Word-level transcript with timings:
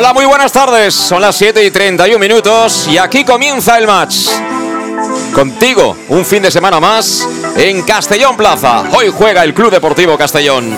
Hola, 0.00 0.14
muy 0.14 0.24
buenas 0.24 0.50
tardes. 0.50 0.94
Son 0.94 1.20
las 1.20 1.36
7 1.36 1.62
y 1.62 1.70
31 1.70 2.18
minutos 2.18 2.88
y 2.88 2.96
aquí 2.96 3.22
comienza 3.22 3.76
el 3.76 3.86
match. 3.86 4.28
Contigo, 5.34 5.94
un 6.08 6.24
fin 6.24 6.42
de 6.42 6.50
semana 6.50 6.80
más 6.80 7.28
en 7.54 7.82
Castellón 7.82 8.34
Plaza. 8.34 8.84
Hoy 8.94 9.12
juega 9.14 9.44
el 9.44 9.52
Club 9.52 9.70
Deportivo 9.70 10.16
Castellón. 10.16 10.74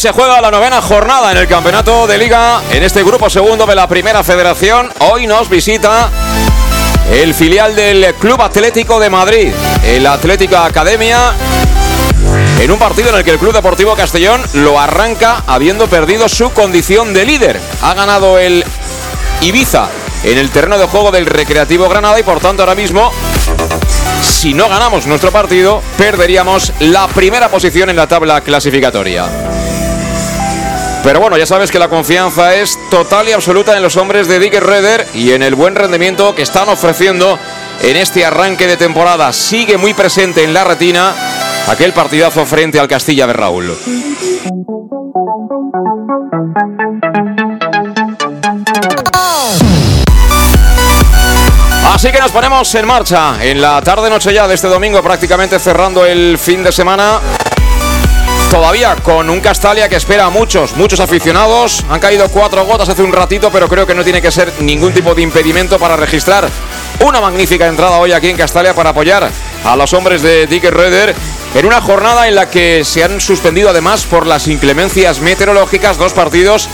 Se 0.00 0.12
juega 0.12 0.40
la 0.40 0.50
novena 0.50 0.80
jornada 0.80 1.30
en 1.30 1.36
el 1.36 1.46
campeonato 1.46 2.06
de 2.06 2.16
liga 2.16 2.62
en 2.70 2.82
este 2.82 3.02
grupo 3.02 3.28
segundo 3.28 3.66
de 3.66 3.74
la 3.74 3.86
primera 3.86 4.24
federación. 4.24 4.90
Hoy 5.00 5.26
nos 5.26 5.50
visita 5.50 6.08
el 7.12 7.34
filial 7.34 7.76
del 7.76 8.14
Club 8.14 8.40
Atlético 8.40 8.98
de 8.98 9.10
Madrid, 9.10 9.52
el 9.84 10.06
Atlética 10.06 10.64
Academia, 10.64 11.34
en 12.58 12.70
un 12.70 12.78
partido 12.78 13.10
en 13.10 13.16
el 13.16 13.24
que 13.24 13.32
el 13.32 13.38
Club 13.38 13.52
Deportivo 13.52 13.94
Castellón 13.94 14.40
lo 14.54 14.80
arranca 14.80 15.44
habiendo 15.46 15.86
perdido 15.86 16.30
su 16.30 16.50
condición 16.54 17.12
de 17.12 17.26
líder. 17.26 17.60
Ha 17.82 17.92
ganado 17.92 18.38
el 18.38 18.64
Ibiza 19.42 19.90
en 20.24 20.38
el 20.38 20.48
terreno 20.48 20.78
de 20.78 20.86
juego 20.86 21.10
del 21.10 21.26
Recreativo 21.26 21.90
Granada 21.90 22.18
y 22.18 22.22
por 22.22 22.40
tanto 22.40 22.62
ahora 22.62 22.74
mismo 22.74 23.12
si 24.22 24.54
no 24.54 24.70
ganamos 24.70 25.06
nuestro 25.06 25.30
partido, 25.30 25.82
perderíamos 25.98 26.72
la 26.80 27.06
primera 27.08 27.50
posición 27.50 27.90
en 27.90 27.96
la 27.96 28.06
tabla 28.06 28.40
clasificatoria. 28.40 29.59
Pero 31.02 31.18
bueno, 31.18 31.38
ya 31.38 31.46
sabes 31.46 31.70
que 31.70 31.78
la 31.78 31.88
confianza 31.88 32.54
es 32.54 32.78
total 32.90 33.28
y 33.28 33.32
absoluta 33.32 33.76
en 33.76 33.82
los 33.82 33.96
hombres 33.96 34.28
de 34.28 34.38
Dick 34.38 34.54
Reder 34.54 35.06
y 35.14 35.32
en 35.32 35.42
el 35.42 35.54
buen 35.54 35.74
rendimiento 35.74 36.34
que 36.34 36.42
están 36.42 36.68
ofreciendo 36.68 37.38
en 37.82 37.96
este 37.96 38.24
arranque 38.24 38.66
de 38.66 38.76
temporada. 38.76 39.32
Sigue 39.32 39.78
muy 39.78 39.94
presente 39.94 40.44
en 40.44 40.52
la 40.52 40.64
retina 40.64 41.14
aquel 41.68 41.92
partidazo 41.92 42.44
frente 42.44 42.78
al 42.78 42.88
Castilla 42.88 43.26
de 43.26 43.32
Raúl. 43.32 43.76
Así 51.92 52.12
que 52.12 52.20
nos 52.20 52.30
ponemos 52.30 52.74
en 52.74 52.86
marcha 52.86 53.42
en 53.42 53.60
la 53.60 53.80
tarde-noche 53.82 54.32
ya 54.32 54.46
de 54.46 54.54
este 54.54 54.68
domingo, 54.68 55.02
prácticamente 55.02 55.58
cerrando 55.58 56.04
el 56.04 56.38
fin 56.38 56.62
de 56.62 56.72
semana. 56.72 57.20
Todavía 58.50 58.96
con 58.96 59.30
un 59.30 59.38
Castalia 59.38 59.88
que 59.88 59.94
espera 59.94 60.26
a 60.26 60.30
muchos, 60.30 60.76
muchos 60.76 60.98
aficionados. 60.98 61.84
Han 61.88 62.00
caído 62.00 62.28
cuatro 62.30 62.64
gotas 62.64 62.88
hace 62.88 63.00
un 63.00 63.12
ratito, 63.12 63.48
pero 63.52 63.68
creo 63.68 63.86
que 63.86 63.94
no 63.94 64.02
tiene 64.02 64.20
que 64.20 64.32
ser 64.32 64.52
ningún 64.58 64.92
tipo 64.92 65.14
de 65.14 65.22
impedimento 65.22 65.78
para 65.78 65.94
registrar 65.94 66.48
una 66.98 67.20
magnífica 67.20 67.68
entrada 67.68 67.98
hoy 67.98 68.10
aquí 68.10 68.28
en 68.28 68.36
Castalia 68.36 68.74
para 68.74 68.90
apoyar 68.90 69.30
a 69.64 69.76
los 69.76 69.92
hombres 69.92 70.22
de 70.22 70.48
Dick 70.48 70.64
Röder 70.64 71.14
en 71.54 71.66
una 71.66 71.80
jornada 71.80 72.26
en 72.26 72.34
la 72.34 72.50
que 72.50 72.84
se 72.84 73.04
han 73.04 73.20
suspendido 73.20 73.70
además 73.70 74.04
por 74.04 74.26
las 74.26 74.48
inclemencias 74.48 75.20
meteorológicas 75.20 75.96
dos 75.96 76.12
partidos 76.12 76.68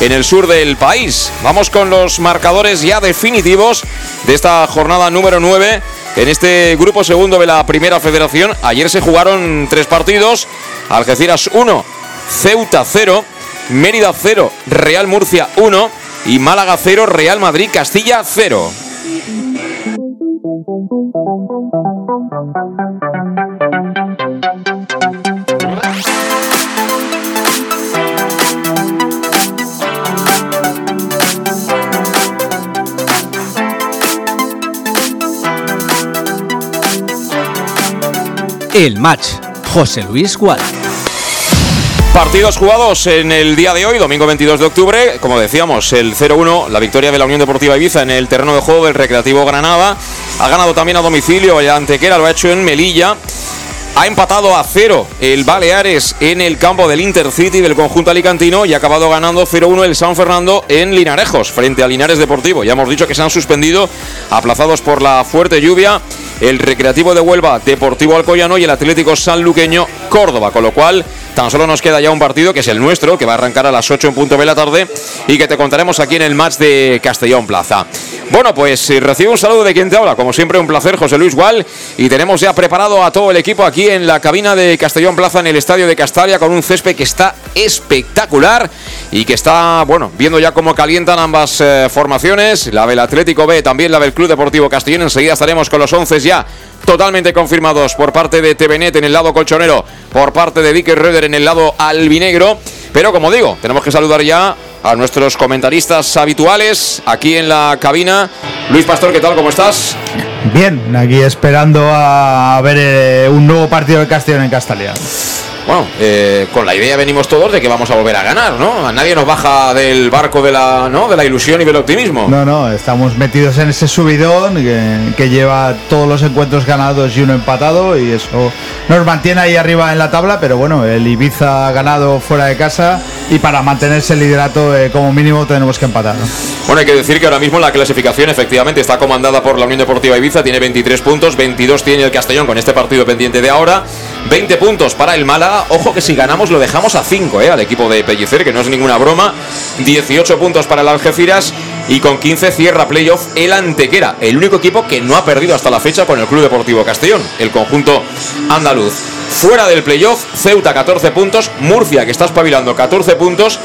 en 0.00 0.12
el 0.12 0.24
sur 0.24 0.46
del 0.46 0.76
país. 0.76 1.32
Vamos 1.42 1.70
con 1.70 1.88
los 1.88 2.20
marcadores 2.20 2.82
ya 2.82 3.00
definitivos 3.00 3.84
de 4.26 4.34
esta 4.34 4.66
jornada 4.66 5.10
número 5.10 5.40
9 5.40 5.82
en 6.16 6.28
este 6.28 6.76
grupo 6.78 7.04
segundo 7.04 7.38
de 7.38 7.46
la 7.46 7.64
primera 7.64 8.00
federación. 8.00 8.52
Ayer 8.62 8.90
se 8.90 9.00
jugaron 9.00 9.66
tres 9.68 9.86
partidos. 9.86 10.46
Algeciras 10.92 11.48
1, 11.54 11.84
Ceuta 12.28 12.84
0, 12.84 13.24
Mérida 13.70 14.12
0, 14.12 14.52
Real 14.66 15.06
Murcia 15.06 15.48
1 15.56 15.90
y 16.26 16.38
Málaga 16.38 16.76
0, 16.76 17.06
Real 17.06 17.40
Madrid 17.40 17.70
Castilla 17.72 18.22
0. 18.22 18.70
El 38.74 38.98
match. 38.98 39.52
José 39.72 40.02
Luis 40.02 40.36
Gual. 40.36 40.81
Partidos 42.14 42.58
jugados 42.58 43.06
en 43.06 43.32
el 43.32 43.56
día 43.56 43.72
de 43.72 43.86
hoy, 43.86 43.96
domingo 43.96 44.26
22 44.26 44.60
de 44.60 44.66
octubre. 44.66 45.18
Como 45.18 45.40
decíamos, 45.40 45.94
el 45.94 46.14
0-1, 46.14 46.68
la 46.68 46.78
victoria 46.78 47.10
de 47.10 47.18
la 47.18 47.24
Unión 47.24 47.40
Deportiva 47.40 47.74
Ibiza 47.74 48.02
en 48.02 48.10
el 48.10 48.28
terreno 48.28 48.54
de 48.54 48.60
juego 48.60 48.84
del 48.84 48.94
Recreativo 48.94 49.46
Granada. 49.46 49.96
Ha 50.38 50.48
ganado 50.50 50.74
también 50.74 50.98
a 50.98 51.00
domicilio 51.00 51.58
el 51.58 51.70
Antequera, 51.70 52.18
lo 52.18 52.26
ha 52.26 52.30
hecho 52.30 52.50
en 52.50 52.62
Melilla. 52.64 53.16
Ha 53.94 54.06
empatado 54.06 54.54
a 54.54 54.62
cero 54.62 55.06
el 55.20 55.44
Baleares 55.44 56.14
en 56.20 56.42
el 56.42 56.58
campo 56.58 56.86
del 56.86 57.00
Intercity 57.00 57.60
del 57.60 57.74
conjunto 57.74 58.10
alicantino 58.10 58.66
y 58.66 58.74
ha 58.74 58.76
acabado 58.76 59.08
ganando 59.08 59.46
0-1 59.46 59.84
el 59.84 59.96
San 59.96 60.14
Fernando 60.14 60.66
en 60.68 60.94
Linarejos 60.94 61.50
frente 61.50 61.82
a 61.82 61.88
Linares 61.88 62.18
Deportivo. 62.18 62.62
Ya 62.62 62.72
hemos 62.72 62.90
dicho 62.90 63.06
que 63.06 63.14
se 63.14 63.22
han 63.22 63.30
suspendido, 63.30 63.88
aplazados 64.30 64.82
por 64.82 65.00
la 65.00 65.24
fuerte 65.24 65.62
lluvia, 65.62 66.00
el 66.42 66.58
Recreativo 66.58 67.14
de 67.14 67.20
Huelva 67.20 67.58
Deportivo 67.58 68.16
Alcoyano 68.16 68.58
y 68.58 68.64
el 68.64 68.70
Atlético 68.70 69.16
Sanluqueño 69.16 69.86
Córdoba, 70.10 70.50
con 70.50 70.62
lo 70.62 70.72
cual 70.72 71.04
tan 71.34 71.50
solo 71.50 71.66
nos 71.66 71.80
queda 71.80 72.00
ya 72.00 72.10
un 72.10 72.18
partido 72.18 72.52
que 72.52 72.60
es 72.60 72.68
el 72.68 72.78
nuestro, 72.78 73.16
que 73.16 73.24
va 73.24 73.32
a 73.32 73.34
arrancar 73.36 73.66
a 73.66 73.72
las 73.72 73.90
8 73.90 74.08
en 74.08 74.14
punto 74.14 74.36
de 74.36 74.44
la 74.44 74.54
tarde 74.54 74.86
y 75.26 75.38
que 75.38 75.48
te 75.48 75.56
contaremos 75.56 76.00
aquí 76.00 76.16
en 76.16 76.22
el 76.22 76.34
match 76.34 76.56
de 76.56 77.00
Castellón 77.02 77.46
Plaza. 77.46 77.86
Bueno, 78.30 78.54
pues 78.54 78.88
eh, 78.90 79.00
recibo 79.00 79.32
un 79.32 79.38
saludo 79.38 79.64
de 79.64 79.74
quien 79.74 79.90
te 79.90 79.96
habla, 79.96 80.14
como 80.14 80.32
siempre 80.32 80.58
un 80.58 80.66
placer, 80.66 80.96
José 80.96 81.18
Luis 81.18 81.34
Gual, 81.34 81.66
y 81.98 82.08
tenemos 82.08 82.40
ya 82.40 82.54
preparado 82.54 83.04
a 83.04 83.10
todo 83.10 83.30
el 83.30 83.36
equipo 83.36 83.64
aquí 83.64 83.88
en 83.88 84.06
la 84.06 84.20
cabina 84.20 84.54
de 84.54 84.78
Castellón 84.78 85.16
Plaza 85.16 85.40
en 85.40 85.48
el 85.48 85.56
estadio 85.56 85.86
de 85.86 85.96
Castalia 85.96 86.38
con 86.38 86.50
un 86.50 86.62
césped 86.62 86.96
que 86.96 87.02
está 87.02 87.34
espectacular 87.54 88.70
y 89.10 89.24
que 89.24 89.34
está, 89.34 89.84
bueno, 89.86 90.10
viendo 90.16 90.38
ya 90.38 90.52
cómo 90.52 90.74
calientan 90.74 91.18
ambas 91.18 91.60
eh, 91.60 91.88
formaciones, 91.90 92.72
la 92.72 92.86
del 92.86 93.00
Atlético 93.00 93.46
B, 93.46 93.62
también 93.62 93.92
la 93.92 94.00
del 94.00 94.14
Club 94.14 94.28
Deportivo 94.28 94.68
Castellón, 94.68 95.02
enseguida 95.02 95.34
estaremos 95.34 95.68
con 95.68 95.80
los 95.80 95.92
11 95.92 96.20
ya 96.20 96.46
totalmente 96.84 97.32
confirmados 97.32 97.94
por 97.94 98.12
parte 98.12 98.42
de 98.42 98.54
TVNet 98.54 98.96
en 98.96 99.04
el 99.04 99.12
lado 99.12 99.32
colchonero, 99.32 99.84
por 100.12 100.32
parte 100.32 100.62
de 100.62 100.72
Dick 100.72 100.88
Röder 100.88 101.24
en 101.24 101.34
el 101.34 101.44
lado 101.44 101.74
albinegro. 101.78 102.58
Pero 102.92 103.12
como 103.12 103.30
digo, 103.30 103.56
tenemos 103.60 103.82
que 103.82 103.90
saludar 103.90 104.22
ya 104.22 104.54
a 104.82 104.96
nuestros 104.96 105.36
comentaristas 105.36 106.16
habituales 106.16 107.02
aquí 107.06 107.36
en 107.36 107.48
la 107.48 107.78
cabina. 107.80 108.28
Luis 108.70 108.84
Pastor, 108.84 109.12
¿qué 109.12 109.20
tal? 109.20 109.34
¿Cómo 109.34 109.48
estás? 109.48 109.96
Bien, 110.52 110.94
aquí 110.96 111.20
esperando 111.20 111.88
a 111.92 112.60
ver 112.62 112.76
eh, 112.78 113.28
un 113.30 113.46
nuevo 113.46 113.68
partido 113.68 114.00
de 114.00 114.08
Castellón 114.08 114.42
en 114.42 114.50
Castalia. 114.50 114.92
Bueno, 115.66 115.86
eh, 116.00 116.48
con 116.52 116.66
la 116.66 116.74
idea 116.74 116.96
venimos 116.96 117.28
todos 117.28 117.52
de 117.52 117.60
que 117.60 117.68
vamos 117.68 117.90
a 117.90 117.94
volver 117.94 118.16
a 118.16 118.22
ganar, 118.22 118.54
¿no? 118.54 118.86
A 118.86 118.92
nadie 118.92 119.14
nos 119.14 119.26
baja 119.26 119.74
del 119.74 120.10
barco 120.10 120.42
de 120.42 120.52
la, 120.52 120.88
¿no? 120.90 121.08
de 121.08 121.16
la 121.16 121.24
ilusión 121.24 121.60
y 121.60 121.64
del 121.64 121.76
optimismo. 121.76 122.26
No, 122.28 122.44
no, 122.44 122.70
estamos 122.72 123.16
metidos 123.16 123.58
en 123.58 123.68
ese 123.68 123.86
subidón 123.86 124.56
que, 124.56 125.14
que 125.16 125.28
lleva 125.28 125.74
todos 125.88 126.08
los 126.08 126.22
encuentros 126.22 126.66
ganados 126.66 127.16
y 127.16 127.22
uno 127.22 127.34
empatado 127.34 127.98
y 127.98 128.12
eso 128.12 128.52
nos 128.88 129.06
mantiene 129.06 129.40
ahí 129.40 129.56
arriba 129.56 129.92
en 129.92 129.98
la 129.98 130.10
tabla, 130.10 130.40
pero 130.40 130.56
bueno, 130.56 130.84
el 130.84 131.06
Ibiza 131.06 131.68
ha 131.68 131.72
ganado 131.72 132.20
fuera 132.20 132.46
de 132.46 132.56
casa 132.56 133.00
y 133.30 133.38
para 133.38 133.62
mantenerse 133.62 134.14
el 134.14 134.20
liderato 134.20 134.76
eh, 134.76 134.90
como 134.90 135.12
mínimo 135.12 135.46
tenemos 135.46 135.78
que 135.78 135.84
empatar. 135.84 136.14
¿no? 136.16 136.26
Bueno, 136.66 136.80
hay 136.80 136.86
que 136.86 136.94
decir 136.94 137.20
que 137.20 137.26
ahora 137.26 137.38
mismo 137.38 137.58
la 137.58 137.72
clasificación 137.72 138.30
efectivamente 138.30 138.80
está 138.80 138.98
comandada 138.98 139.42
por 139.42 139.58
la 139.58 139.64
Unión 139.64 139.78
Deportiva 139.78 140.16
Ibiza, 140.16 140.42
tiene 140.42 140.58
23 140.58 141.00
puntos, 141.00 141.36
22 141.36 141.82
tiene 141.82 142.02
el 142.02 142.10
Castellón 142.10 142.46
con 142.46 142.58
este 142.58 142.72
partido 142.72 143.04
pendiente 143.04 143.40
de 143.40 143.50
ahora, 143.50 143.84
20 144.28 144.56
puntos 144.56 144.94
para 144.94 145.14
el 145.14 145.24
Málaga, 145.24 145.66
ojo 145.70 145.92
que 145.92 146.00
si 146.00 146.14
ganamos 146.14 146.50
lo 146.50 146.58
dejamos 146.58 146.94
a 146.94 147.04
5 147.04 147.40
¿eh? 147.40 147.50
al 147.50 147.60
equipo 147.60 147.88
de 147.88 148.04
Pellicer, 148.04 148.44
que 148.44 148.52
no 148.52 148.60
es 148.60 148.68
ninguna 148.68 148.98
broma, 148.98 149.34
18 149.78 150.38
puntos 150.38 150.66
para 150.66 150.82
el 150.82 150.88
Algeciras 150.88 151.52
y 151.88 152.00
con 152.00 152.18
15 152.18 152.52
cierra 152.52 152.88
playoff 152.88 153.28
el 153.36 153.52
Antequera, 153.52 154.16
el 154.20 154.36
único 154.36 154.56
equipo 154.56 154.86
que 154.86 155.00
no 155.00 155.16
ha 155.16 155.24
perdido 155.24 155.54
hasta 155.54 155.70
la 155.70 155.80
fecha 155.80 156.06
con 156.06 156.18
el 156.18 156.26
Club 156.26 156.42
Deportivo 156.42 156.84
Castellón, 156.84 157.22
el 157.38 157.50
conjunto 157.50 158.02
andaluz. 158.48 158.94
Fuera 159.30 159.66
del 159.66 159.82
playoff, 159.82 160.24
Ceuta 160.34 160.72
14 160.72 161.10
puntos, 161.10 161.50
Murcia 161.60 162.04
que 162.04 162.12
está 162.12 162.26
espabilando 162.26 162.74
14 162.74 163.16
puntos 163.16 163.58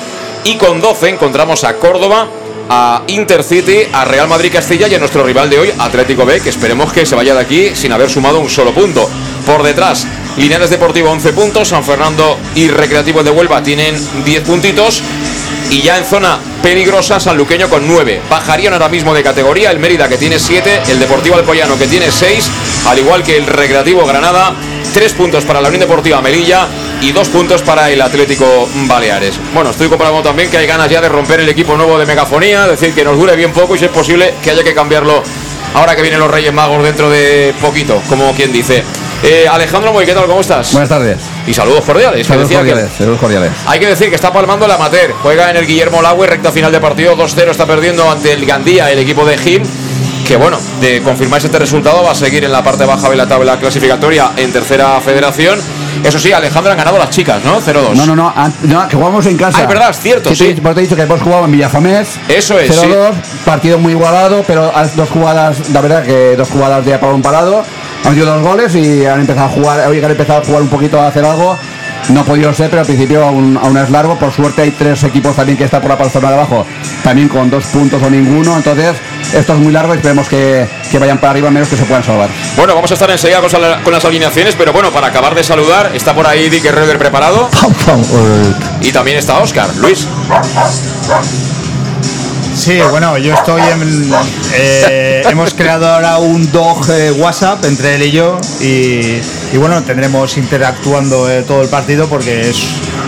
y 0.43 0.55
con 0.55 0.81
12 0.81 1.09
encontramos 1.09 1.63
a 1.63 1.75
Córdoba, 1.75 2.27
a 2.69 3.03
Intercity, 3.07 3.87
a 3.93 4.05
Real 4.05 4.27
Madrid 4.27 4.51
Castilla 4.51 4.87
y 4.87 4.95
a 4.95 4.99
nuestro 4.99 5.23
rival 5.23 5.49
de 5.49 5.59
hoy, 5.59 5.73
Atlético 5.77 6.25
B, 6.25 6.41
que 6.41 6.49
esperemos 6.49 6.91
que 6.91 7.05
se 7.05 7.15
vaya 7.15 7.33
de 7.33 7.41
aquí 7.41 7.75
sin 7.75 7.91
haber 7.91 8.09
sumado 8.09 8.39
un 8.39 8.49
solo 8.49 8.73
punto. 8.73 9.09
Por 9.45 9.63
detrás, 9.63 10.05
Linares 10.37 10.69
Deportivo 10.69 11.09
11 11.09 11.33
puntos, 11.33 11.69
San 11.69 11.83
Fernando 11.83 12.37
y 12.53 12.67
Recreativo 12.67 13.23
de 13.23 13.31
Huelva 13.31 13.63
tienen 13.63 13.95
10 14.23 14.43
puntitos. 14.43 15.01
Y 15.69 15.81
ya 15.81 15.97
en 15.97 16.05
zona 16.05 16.39
peligrosa, 16.61 17.19
Sanluqueño 17.19 17.69
con 17.69 17.87
9. 17.87 18.21
Bajarían 18.29 18.73
ahora 18.73 18.87
mismo 18.87 19.13
de 19.13 19.23
categoría 19.23 19.71
el 19.71 19.79
Mérida 19.79 20.07
que 20.07 20.17
tiene 20.17 20.39
7, 20.39 20.83
el 20.89 20.99
Deportivo 20.99 21.35
Alcoyano 21.35 21.77
que 21.77 21.87
tiene 21.87 22.11
6, 22.11 22.51
al 22.85 22.99
igual 22.99 23.23
que 23.23 23.35
el 23.35 23.47
Recreativo 23.47 24.05
Granada. 24.05 24.55
3 24.93 25.13
puntos 25.13 25.43
para 25.43 25.59
la 25.59 25.67
Unión 25.67 25.81
Deportiva 25.81 26.21
Melilla 26.21 26.67
y 27.01 27.11
2 27.11 27.27
puntos 27.29 27.61
para 27.63 27.89
el 27.91 28.01
Atlético 28.01 28.69
Baleares. 28.87 29.39
Bueno, 29.53 29.71
estoy 29.71 29.89
comprobando 29.89 30.29
también 30.29 30.49
que 30.49 30.57
hay 30.57 30.67
ganas 30.67 30.89
ya 30.89 31.01
de 31.01 31.09
romper 31.09 31.39
el 31.39 31.49
equipo 31.49 31.75
nuevo 31.75 31.99
de 31.99 32.05
megafonía, 32.05 32.65
decir, 32.67 32.93
que 32.93 33.03
nos 33.03 33.17
dure 33.17 33.35
bien 33.35 33.51
poco 33.51 33.75
y 33.75 33.79
si 33.79 33.85
es 33.85 33.91
posible 33.91 34.35
que 34.43 34.51
haya 34.51 34.63
que 34.63 34.73
cambiarlo 34.73 35.21
ahora 35.73 35.95
que 35.95 36.01
vienen 36.01 36.19
los 36.19 36.31
Reyes 36.31 36.53
Magos 36.53 36.83
dentro 36.83 37.09
de 37.09 37.53
poquito, 37.59 38.01
como 38.07 38.33
quien 38.33 38.53
dice. 38.53 38.83
Eh, 39.23 39.47
Alejandro 39.49 39.91
Moy, 39.91 40.05
¿qué 40.05 40.13
tal? 40.13 40.25
¿Cómo 40.27 40.41
estás? 40.41 40.71
Buenas 40.73 40.89
tardes. 40.89 41.17
Y 41.47 41.53
saludos 41.53 41.83
cordiales. 41.83 42.25
Saludos 42.27 42.49
que- 42.49 42.55
cordiales, 42.55 42.91
saludos 42.97 43.19
cordiales. 43.19 43.51
hay 43.65 43.79
que 43.79 43.87
decir 43.87 44.09
que 44.09 44.15
está 44.15 44.31
palmando 44.31 44.65
el 44.65 44.71
amateur. 44.71 45.11
Juega 45.23 45.49
en 45.49 45.57
el 45.57 45.65
Guillermo 45.65 46.01
Lagüe, 46.01 46.27
recta 46.27 46.51
final 46.51 46.71
de 46.71 46.79
partido 46.79 47.15
2-0. 47.15 47.49
Está 47.51 47.65
perdiendo 47.65 48.09
ante 48.09 48.33
el 48.33 48.45
Gandía, 48.45 48.91
el 48.91 48.99
equipo 48.99 49.25
de 49.25 49.37
Jim. 49.37 49.63
Que 50.27 50.35
bueno, 50.35 50.57
de 50.81 51.01
confirmarse 51.01 51.47
este 51.47 51.57
resultado, 51.57 52.03
va 52.03 52.11
a 52.11 52.15
seguir 52.15 52.43
en 52.43 52.51
la 52.51 52.61
parte 52.61 52.85
baja 52.85 53.09
de 53.09 53.15
la 53.15 53.27
tabla 53.27 53.57
clasificatoria 53.57 54.31
en 54.35 54.51
tercera 54.51 54.99
federación. 54.99 55.59
Eso 56.03 56.19
sí, 56.19 56.31
Alejandro 56.31 56.71
han 56.73 56.77
ganado 56.77 56.97
las 56.99 57.09
chicas, 57.09 57.43
¿no? 57.43 57.59
0-2. 57.61 57.95
No, 57.95 58.05
no, 58.15 58.33
no, 58.63 58.87
que 58.87 58.95
jugamos 58.97 59.25
en 59.25 59.37
casa. 59.37 59.59
Ah, 59.59 59.61
es 59.63 59.67
verdad, 59.69 59.89
es 59.89 59.99
cierto, 59.99 60.29
Que 60.29 60.35
te- 60.35 60.53
sí. 60.55 60.61
Pues 60.61 60.75
te 60.75 60.81
he 60.81 60.83
dicho 60.83 60.95
que 60.95 61.01
hemos 61.03 61.21
jugado 61.21 61.45
en 61.45 61.51
Villafamés. 61.53 62.09
Eso 62.27 62.59
es, 62.59 62.69
0-2, 62.69 63.15
partido 63.45 63.79
muy 63.79 63.93
igualado, 63.93 64.43
pero 64.45 64.71
dos 64.95 65.09
jugadas, 65.09 65.69
la 65.71 65.81
verdad 65.81 66.03
que 66.05 66.35
dos 66.35 66.49
jugadas 66.49 66.85
de 66.85 66.93
apagón 66.93 67.21
parado. 67.21 67.63
Han 68.07 68.13
metido 68.13 68.33
dos 68.33 68.41
goles 68.41 68.73
y 68.73 69.05
han 69.05 69.19
empezado 69.19 69.47
a 69.47 69.49
jugar, 69.49 69.85
hoy 69.85 70.01
han 70.01 70.11
empezado 70.11 70.41
a 70.41 70.45
jugar 70.45 70.61
un 70.61 70.69
poquito 70.69 70.97
a 70.97 71.07
hacer 71.07 71.25
algo. 71.25 71.59
No 72.07 72.21
ha 72.21 72.23
podido 72.23 72.53
ser, 72.53 72.69
pero 72.69 72.79
al 72.79 72.85
principio 72.85 73.21
aún, 73.21 73.59
aún 73.61 73.77
es 73.77 73.89
largo. 73.89 74.17
Por 74.17 74.31
suerte 74.31 74.61
hay 74.61 74.71
tres 74.71 75.03
equipos 75.03 75.35
también 75.35 75.57
que 75.57 75.65
están 75.65 75.81
por 75.81 75.89
la 75.89 76.09
zona 76.09 76.29
de 76.29 76.35
abajo, 76.35 76.65
también 77.03 77.27
con 77.27 77.49
dos 77.49 77.65
puntos 77.65 78.01
o 78.01 78.09
ninguno. 78.09 78.55
Entonces, 78.55 78.95
esto 79.33 79.51
es 79.51 79.59
muy 79.59 79.73
largo 79.73 79.93
y 79.93 79.97
esperemos 79.97 80.29
que, 80.29 80.65
que 80.89 80.99
vayan 80.99 81.17
para 81.17 81.31
arriba, 81.31 81.51
menos 81.51 81.67
que 81.67 81.75
se 81.75 81.83
puedan 81.83 82.01
salvar. 82.01 82.29
Bueno, 82.55 82.75
vamos 82.75 82.89
a 82.91 82.93
estar 82.93 83.11
enseguida 83.11 83.41
con, 83.41 83.91
las 83.91 84.05
alineaciones, 84.05 84.55
pero 84.55 84.71
bueno, 84.71 84.89
para 84.91 85.07
acabar 85.07 85.35
de 85.35 85.43
saludar, 85.43 85.91
está 85.93 86.15
por 86.15 86.27
ahí 86.27 86.47
Dick 86.47 86.63
Herreder 86.63 86.97
preparado 86.97 87.49
y 88.79 88.93
también 88.93 89.17
está 89.17 89.37
Oscar. 89.39 89.67
Luis, 89.81 90.07
Sí, 92.57 92.79
bueno, 92.89 93.17
yo 93.19 93.35
estoy 93.35 93.61
en. 93.61 94.11
eh, 94.55 95.21
hemos 95.29 95.53
creado 95.53 95.87
ahora 95.87 96.17
un 96.17 96.51
dog 96.51 96.89
eh, 96.89 97.11
WhatsApp 97.11 97.63
entre 97.65 97.95
él 97.95 98.03
y 98.03 98.11
yo. 98.11 98.39
Y, 98.59 99.21
y 99.53 99.57
bueno, 99.57 99.83
tendremos 99.83 100.35
interactuando 100.37 101.29
eh, 101.29 101.43
todo 101.43 101.61
el 101.61 101.69
partido 101.69 102.09
porque 102.09 102.49
es, 102.49 102.57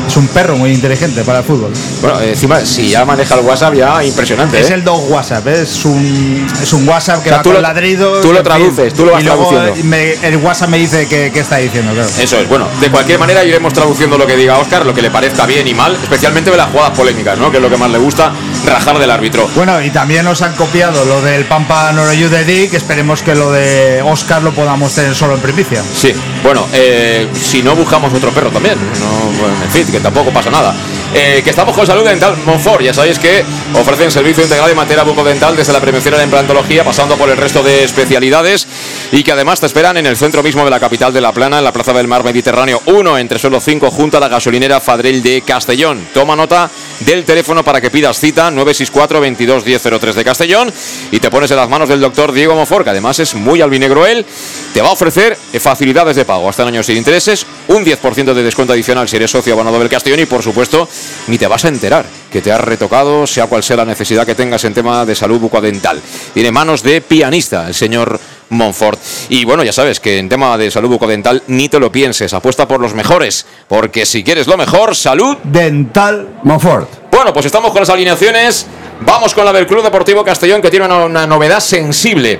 es 0.09 0.17
un 0.17 0.27
perro 0.27 0.56
muy 0.57 0.71
inteligente 0.71 1.23
para 1.23 1.39
el 1.39 1.45
fútbol. 1.45 1.71
bueno, 2.01 2.19
eh, 2.21 2.29
encima, 2.31 2.59
si 2.65 2.89
ya 2.89 3.06
maneja 3.06 3.35
el 3.35 3.41
WhatsApp, 3.45 3.73
ya 3.75 4.03
impresionante. 4.03 4.59
Es 4.59 4.69
¿eh? 4.69 4.73
el 4.73 4.83
dog 4.83 5.09
WhatsApp, 5.11 5.47
¿eh? 5.47 5.61
es 5.61 5.85
un, 5.85 6.47
es 6.61 6.73
un 6.73 6.88
WhatsApp 6.88 7.23
que 7.23 7.29
O 7.29 7.31
sea, 7.31 7.38
va 7.38 7.44
tú 7.44 7.50
con 7.50 7.56
lo- 7.56 7.61
ladridos. 7.61 8.21
tú 8.21 8.33
lo 8.33 8.44
traduces, 8.44 8.94
tú 8.94 9.06
lo 9.06 9.11
vas 9.13 9.21
y 9.21 9.25
luego 9.25 9.47
traduciendo. 9.50 9.83
me- 9.89 10.13
el 10.27 10.38
WhatsApp 10.38 10.69
me 10.69 10.77
dice 10.77 11.07
qué 11.07 11.31
qué 11.33 11.39
está 11.41 11.57
diciendo, 11.57 11.94
claro. 11.94 12.09
Eso 12.19 12.38
es, 12.38 12.50
bueno, 12.50 12.67
de 12.81 12.89
cualquier 12.89 13.19
manera 13.19 13.44
iremos 13.44 13.71
traduciendo 13.73 14.17
lo 14.17 14.25
que 14.25 14.35
diga 14.35 14.57
Oscar, 14.57 14.85
lo 14.85 14.94
que 14.94 15.01
le 15.01 15.11
parezca 15.11 15.45
bien 15.45 15.67
y 15.67 15.73
mal, 15.73 15.95
especialmente 16.01 16.50
de 16.51 16.57
las 16.57 16.69
jugadas 16.71 16.97
polémicas, 16.97 17.38
¿no? 17.38 17.51
Que 17.51 17.57
es 17.57 17.63
lo 17.63 17.69
que 17.69 17.77
más 17.77 17.91
le 17.91 17.97
gusta, 18.00 18.31
rajar 18.65 18.97
del 19.00 19.11
árbitro. 19.11 19.47
Bueno, 19.56 19.81
y 19.81 19.89
también 19.91 20.25
nos 20.25 20.41
han 20.41 20.56
copiado 20.56 21.06
lo 21.06 21.21
del 21.21 21.45
Pampa 21.45 21.91
Noroyu 21.91 22.29
de 22.29 22.44
Dick. 22.44 22.73
Esperemos 22.73 23.21
que 23.21 23.35
lo 23.35 23.51
de 23.51 24.01
Oscar 24.03 24.41
lo 24.41 24.51
podamos 24.53 24.94
tener 24.94 25.13
solo 25.15 25.35
en 25.35 25.41
primicia. 25.41 25.83
Sí, 25.94 26.13
bueno, 26.44 26.65
eh, 26.73 27.27
si 27.39 27.61
no 27.61 27.75
buscamos 27.75 28.13
otro 28.13 28.31
perro 28.31 28.50
también, 28.50 28.75
no, 29.00 29.39
bueno, 29.39 29.56
en 29.63 29.69
fin, 29.71 29.85
que 29.91 29.99
tampoco 30.01 30.31
pasa 30.31 30.50
nada. 30.50 30.75
Eh, 31.13 31.42
que 31.44 31.50
estamos 31.50 31.75
con 31.75 31.88
Salud 31.88 32.04
Dental 32.04 32.38
Monfort, 32.46 32.84
ya 32.84 32.94
sabéis 32.94 33.18
que 33.18 33.44
ofrecen 33.74 34.12
servicio 34.12 34.44
integral 34.44 34.69
de 34.69 34.75
materia 34.75 35.04
bucodental 35.04 35.56
desde 35.56 35.74
la 35.74 35.80
prevención 35.80 36.13
a 36.13 36.18
la 36.18 36.24
implantología, 36.24 36.84
pasando 36.84 37.18
por 37.18 37.30
el 37.30 37.38
resto 37.38 37.63
de 37.63 37.84
especialidades 37.84 38.68
y 39.12 39.24
que 39.24 39.31
además 39.31 39.60
te 39.60 39.66
esperan 39.66 39.98
en 39.98 40.06
el 40.06 40.18
centro 40.18 40.44
mismo 40.44 40.63
de 40.63 40.69
la 40.69 40.80
capital 40.80 41.12
de 41.12 41.22
La 41.22 41.31
Plana, 41.31 41.57
en 41.57 41.63
la 41.63 41.74
Plaza 41.74 41.94
del 41.94 42.07
Mar 42.07 42.24
Mediterráneo 42.24 42.81
1, 42.86 43.18
entre 43.18 43.40
solo 43.40 43.60
5, 43.60 43.90
junto 43.90 44.18
a 44.18 44.19
la 44.19 44.28
gasolinera 44.28 44.80
Fadrell 44.80 45.24
de 45.24 45.42
Castellón. 45.42 46.07
Toma 46.13 46.36
nota 46.36 46.69
del 47.01 47.25
teléfono 47.25 47.63
para 47.63 47.81
que 47.81 47.90
pidas 47.90 48.19
cita 48.19 48.51
964 48.51 49.22
22 49.22 49.66
1003 49.66 50.16
de 50.16 50.24
Castellón 50.24 50.74
y 51.12 51.19
te 51.19 51.30
pones 51.30 51.51
en 51.51 51.57
las 51.57 51.69
manos 51.69 51.90
del 51.90 52.00
doctor 52.00 52.31
Diego 52.31 52.56
Monfort, 52.56 52.84
que 52.84 52.90
además 52.92 53.19
es 53.19 53.36
muy 53.36 53.62
albinegro 53.62 54.06
él, 54.06 54.25
te 54.74 54.81
va 54.81 54.90
a 54.90 54.94
ofrecer 54.94 55.38
eh, 55.54 55.60
facilidades 55.60 56.16
de 56.16 56.25
pago 56.25 56.50
hasta 56.50 56.63
el 56.63 56.69
año 56.69 56.84
sin 56.84 56.98
intereses, 56.98 57.46
un 57.68 57.86
10% 57.86 58.34
de 58.34 58.44
descuento 58.44 58.74
adicional 58.74 59.07
si 59.07 59.16
eres 59.16 59.31
socio 59.31 59.54
abonado 59.54 59.80
del 59.80 59.90
Castellón 59.90 60.19
y 60.19 60.25
por 60.25 60.44
supuesto 60.44 60.88
ni 61.28 61.38
te 61.38 61.48
vas 61.48 61.66
a 61.66 61.69
enterar 61.69 62.06
que 62.31 62.42
te 62.42 62.51
has 62.51 62.62
retocado, 62.62 63.25
sea 63.25 63.48
cual 63.48 63.63
sea 63.63 63.78
la 63.78 63.86
necesidad 63.86 64.25
que 64.25 64.36
tengas 64.36 64.63
en 64.63 64.74
tema 64.74 65.06
de 65.06 65.16
salud 65.16 65.40
bucodental. 65.40 66.02
Tiene 66.34 66.52
manos 66.52 66.84
de 66.84 67.02
pianista 67.02 67.68
el 67.68 67.73
señor 67.73 68.19
Monfort. 68.50 69.00
Y 69.30 69.45
bueno, 69.45 69.64
ya 69.64 69.73
sabes 69.73 70.00
que 70.00 70.18
en 70.18 70.30
tema 70.30 70.57
de 70.57 70.71
salud 70.71 70.90
bucodental 70.90 71.44
ni 71.47 71.69
te 71.69 71.80
lo 71.80 71.92
pienses, 71.92 72.33
apuesta 72.33 72.68
por 72.68 72.80
los 72.80 72.94
mejores, 72.94 73.45
porque 73.68 74.06
si 74.06 74.23
quieres 74.23 74.47
lo 74.47 74.57
mejor, 74.57 74.95
salud 74.95 75.38
Dental. 75.44 76.40
Monfort. 76.44 76.98
Bueno, 77.19 77.33
pues 77.33 77.47
estamos 77.47 77.71
con 77.73 77.81
las 77.81 77.90
alineaciones. 77.90 78.66
Vamos 79.02 79.33
con 79.33 79.44
la 79.44 79.52
del 79.52 79.68
Club 79.68 79.83
Deportivo 79.83 80.23
Castellón, 80.23 80.61
que 80.61 80.69
tiene 80.69 80.85
una, 80.85 81.28
novedad 81.28 81.59
sensible. 81.59 82.40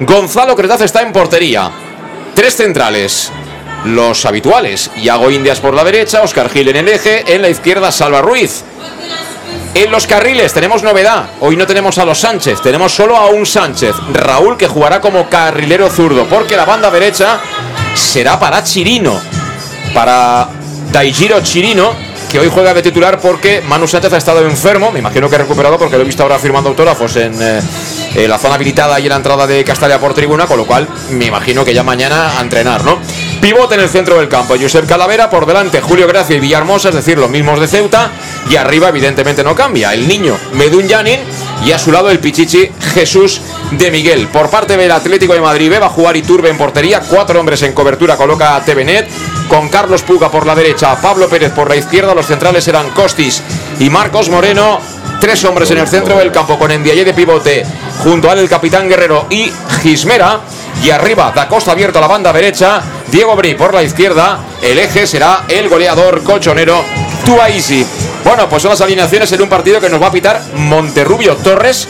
Gonzalo 0.00 0.56
Cretaz 0.56 0.80
está 0.80 1.02
en 1.02 1.12
portería. 1.12 1.70
Tres 2.34 2.56
centrales. 2.56 3.30
Los 3.84 4.26
habituales. 4.26 4.90
Iago 4.96 5.30
Indias 5.30 5.60
por 5.60 5.72
la 5.72 5.84
derecha, 5.84 6.22
Oscar 6.22 6.50
Gil 6.50 6.66
en 6.66 6.78
el 6.78 6.88
eje, 6.88 7.32
en 7.32 7.42
la 7.42 7.48
izquierda 7.48 7.92
Salva 7.92 8.20
Ruiz. 8.20 8.64
En 9.74 9.88
los 9.92 10.08
carriles 10.08 10.52
tenemos 10.52 10.82
novedad. 10.82 11.26
Hoy 11.38 11.56
no 11.56 11.64
tenemos 11.64 11.96
a 11.98 12.04
los 12.04 12.18
Sánchez, 12.18 12.60
tenemos 12.60 12.92
solo 12.92 13.16
a 13.16 13.26
un 13.26 13.46
Sánchez. 13.46 13.94
Raúl 14.14 14.56
que 14.56 14.66
jugará 14.66 15.00
como 15.00 15.30
carrilero 15.30 15.88
zurdo, 15.90 16.26
porque 16.26 16.56
la 16.56 16.64
banda 16.64 16.90
derecha 16.90 17.38
será 17.94 18.40
para 18.40 18.64
Chirino. 18.64 19.20
Para 19.94 20.48
Daijiro 20.90 21.40
Chirino, 21.40 22.07
que 22.28 22.38
hoy 22.38 22.50
juega 22.52 22.74
de 22.74 22.82
titular 22.82 23.18
porque 23.20 23.62
Manu 23.62 23.88
Sánchez 23.88 24.12
ha 24.12 24.16
estado 24.18 24.46
enfermo. 24.46 24.90
Me 24.92 24.98
imagino 24.98 25.28
que 25.28 25.36
ha 25.36 25.38
recuperado 25.38 25.78
porque 25.78 25.96
lo 25.96 26.02
he 26.02 26.04
visto 26.04 26.22
ahora 26.22 26.38
firmando 26.38 26.68
autógrafos 26.68 27.16
en 27.16 27.34
eh, 27.40 27.60
eh, 28.14 28.28
la 28.28 28.38
zona 28.38 28.54
habilitada 28.54 29.00
y 29.00 29.04
en 29.04 29.10
la 29.10 29.16
entrada 29.16 29.46
de 29.46 29.64
Castalia 29.64 29.98
por 29.98 30.14
tribuna, 30.14 30.46
con 30.46 30.58
lo 30.58 30.66
cual 30.66 30.86
me 31.10 31.26
imagino 31.26 31.64
que 31.64 31.72
ya 31.72 31.82
mañana 31.82 32.38
a 32.38 32.42
entrenar, 32.42 32.84
¿no? 32.84 32.98
Pivote 33.40 33.76
en 33.76 33.80
el 33.80 33.88
centro 33.88 34.18
del 34.18 34.28
campo, 34.28 34.56
Josep 34.60 34.86
Calavera, 34.86 35.30
por 35.30 35.46
delante 35.46 35.80
Julio 35.80 36.06
Gracia 36.06 36.36
y 36.36 36.40
Villarmosa, 36.40 36.88
es 36.90 36.94
decir, 36.96 37.18
los 37.18 37.30
mismos 37.30 37.60
de 37.60 37.68
Ceuta, 37.68 38.10
y 38.50 38.56
arriba 38.56 38.88
evidentemente 38.88 39.44
no 39.44 39.54
cambia, 39.54 39.94
el 39.94 40.08
niño 40.08 40.36
Medun 40.54 40.88
Yanin 40.88 41.20
y 41.64 41.72
a 41.72 41.78
su 41.78 41.92
lado 41.92 42.10
el 42.10 42.18
Pichichi 42.18 42.70
Jesús 42.94 43.40
de 43.72 43.90
Miguel. 43.90 44.28
Por 44.28 44.50
parte 44.50 44.76
del 44.76 44.90
Atlético 44.90 45.34
de 45.34 45.40
Madrid 45.40 45.72
va 45.80 45.86
a 45.86 45.90
jugar 45.90 46.16
Iturbe 46.16 46.48
en 46.48 46.56
portería, 46.56 47.00
cuatro 47.00 47.40
hombres 47.40 47.62
en 47.62 47.72
cobertura 47.72 48.16
coloca 48.16 48.56
a 48.56 48.64
TVNet, 48.64 49.08
con 49.48 49.68
Carlos 49.68 50.02
Puga 50.02 50.30
por 50.30 50.46
la 50.46 50.54
derecha, 50.54 51.00
Pablo 51.00 51.28
Pérez 51.28 51.52
por 51.52 51.68
la 51.68 51.76
izquierda, 51.76 52.14
los 52.14 52.26
centrales 52.26 52.66
eran 52.68 52.90
Costis 52.90 53.42
y 53.78 53.90
Marcos 53.90 54.28
Moreno, 54.30 54.80
tres 55.20 55.44
hombres 55.44 55.70
en 55.70 55.78
el 55.78 55.88
centro 55.88 56.16
del 56.16 56.32
campo 56.32 56.58
con 56.58 56.70
Endiaye 56.70 57.04
de 57.04 57.14
pivote, 57.14 57.66
junto 58.02 58.30
a 58.30 58.34
él 58.34 58.40
el 58.40 58.48
capitán 58.48 58.88
Guerrero 58.88 59.26
y 59.30 59.52
Gismera, 59.82 60.40
y 60.82 60.90
arriba 60.90 61.32
da 61.34 61.48
costa 61.48 61.72
abierta 61.72 61.98
a 61.98 62.02
la 62.02 62.08
banda 62.08 62.32
derecha, 62.32 62.82
Diego 63.10 63.34
Bri 63.36 63.54
por 63.54 63.74
la 63.74 63.82
izquierda. 63.82 64.38
El 64.62 64.78
eje 64.78 65.06
será 65.06 65.44
el 65.48 65.68
goleador 65.68 66.22
colchonero 66.22 66.84
Tuaisi. 67.24 67.84
Bueno, 68.24 68.48
pues 68.48 68.62
son 68.62 68.70
las 68.70 68.80
alineaciones 68.80 69.32
en 69.32 69.42
un 69.42 69.48
partido 69.48 69.80
que 69.80 69.88
nos 69.88 70.00
va 70.00 70.08
a 70.08 70.12
pitar 70.12 70.40
Monterrubio 70.54 71.36
Torres, 71.36 71.88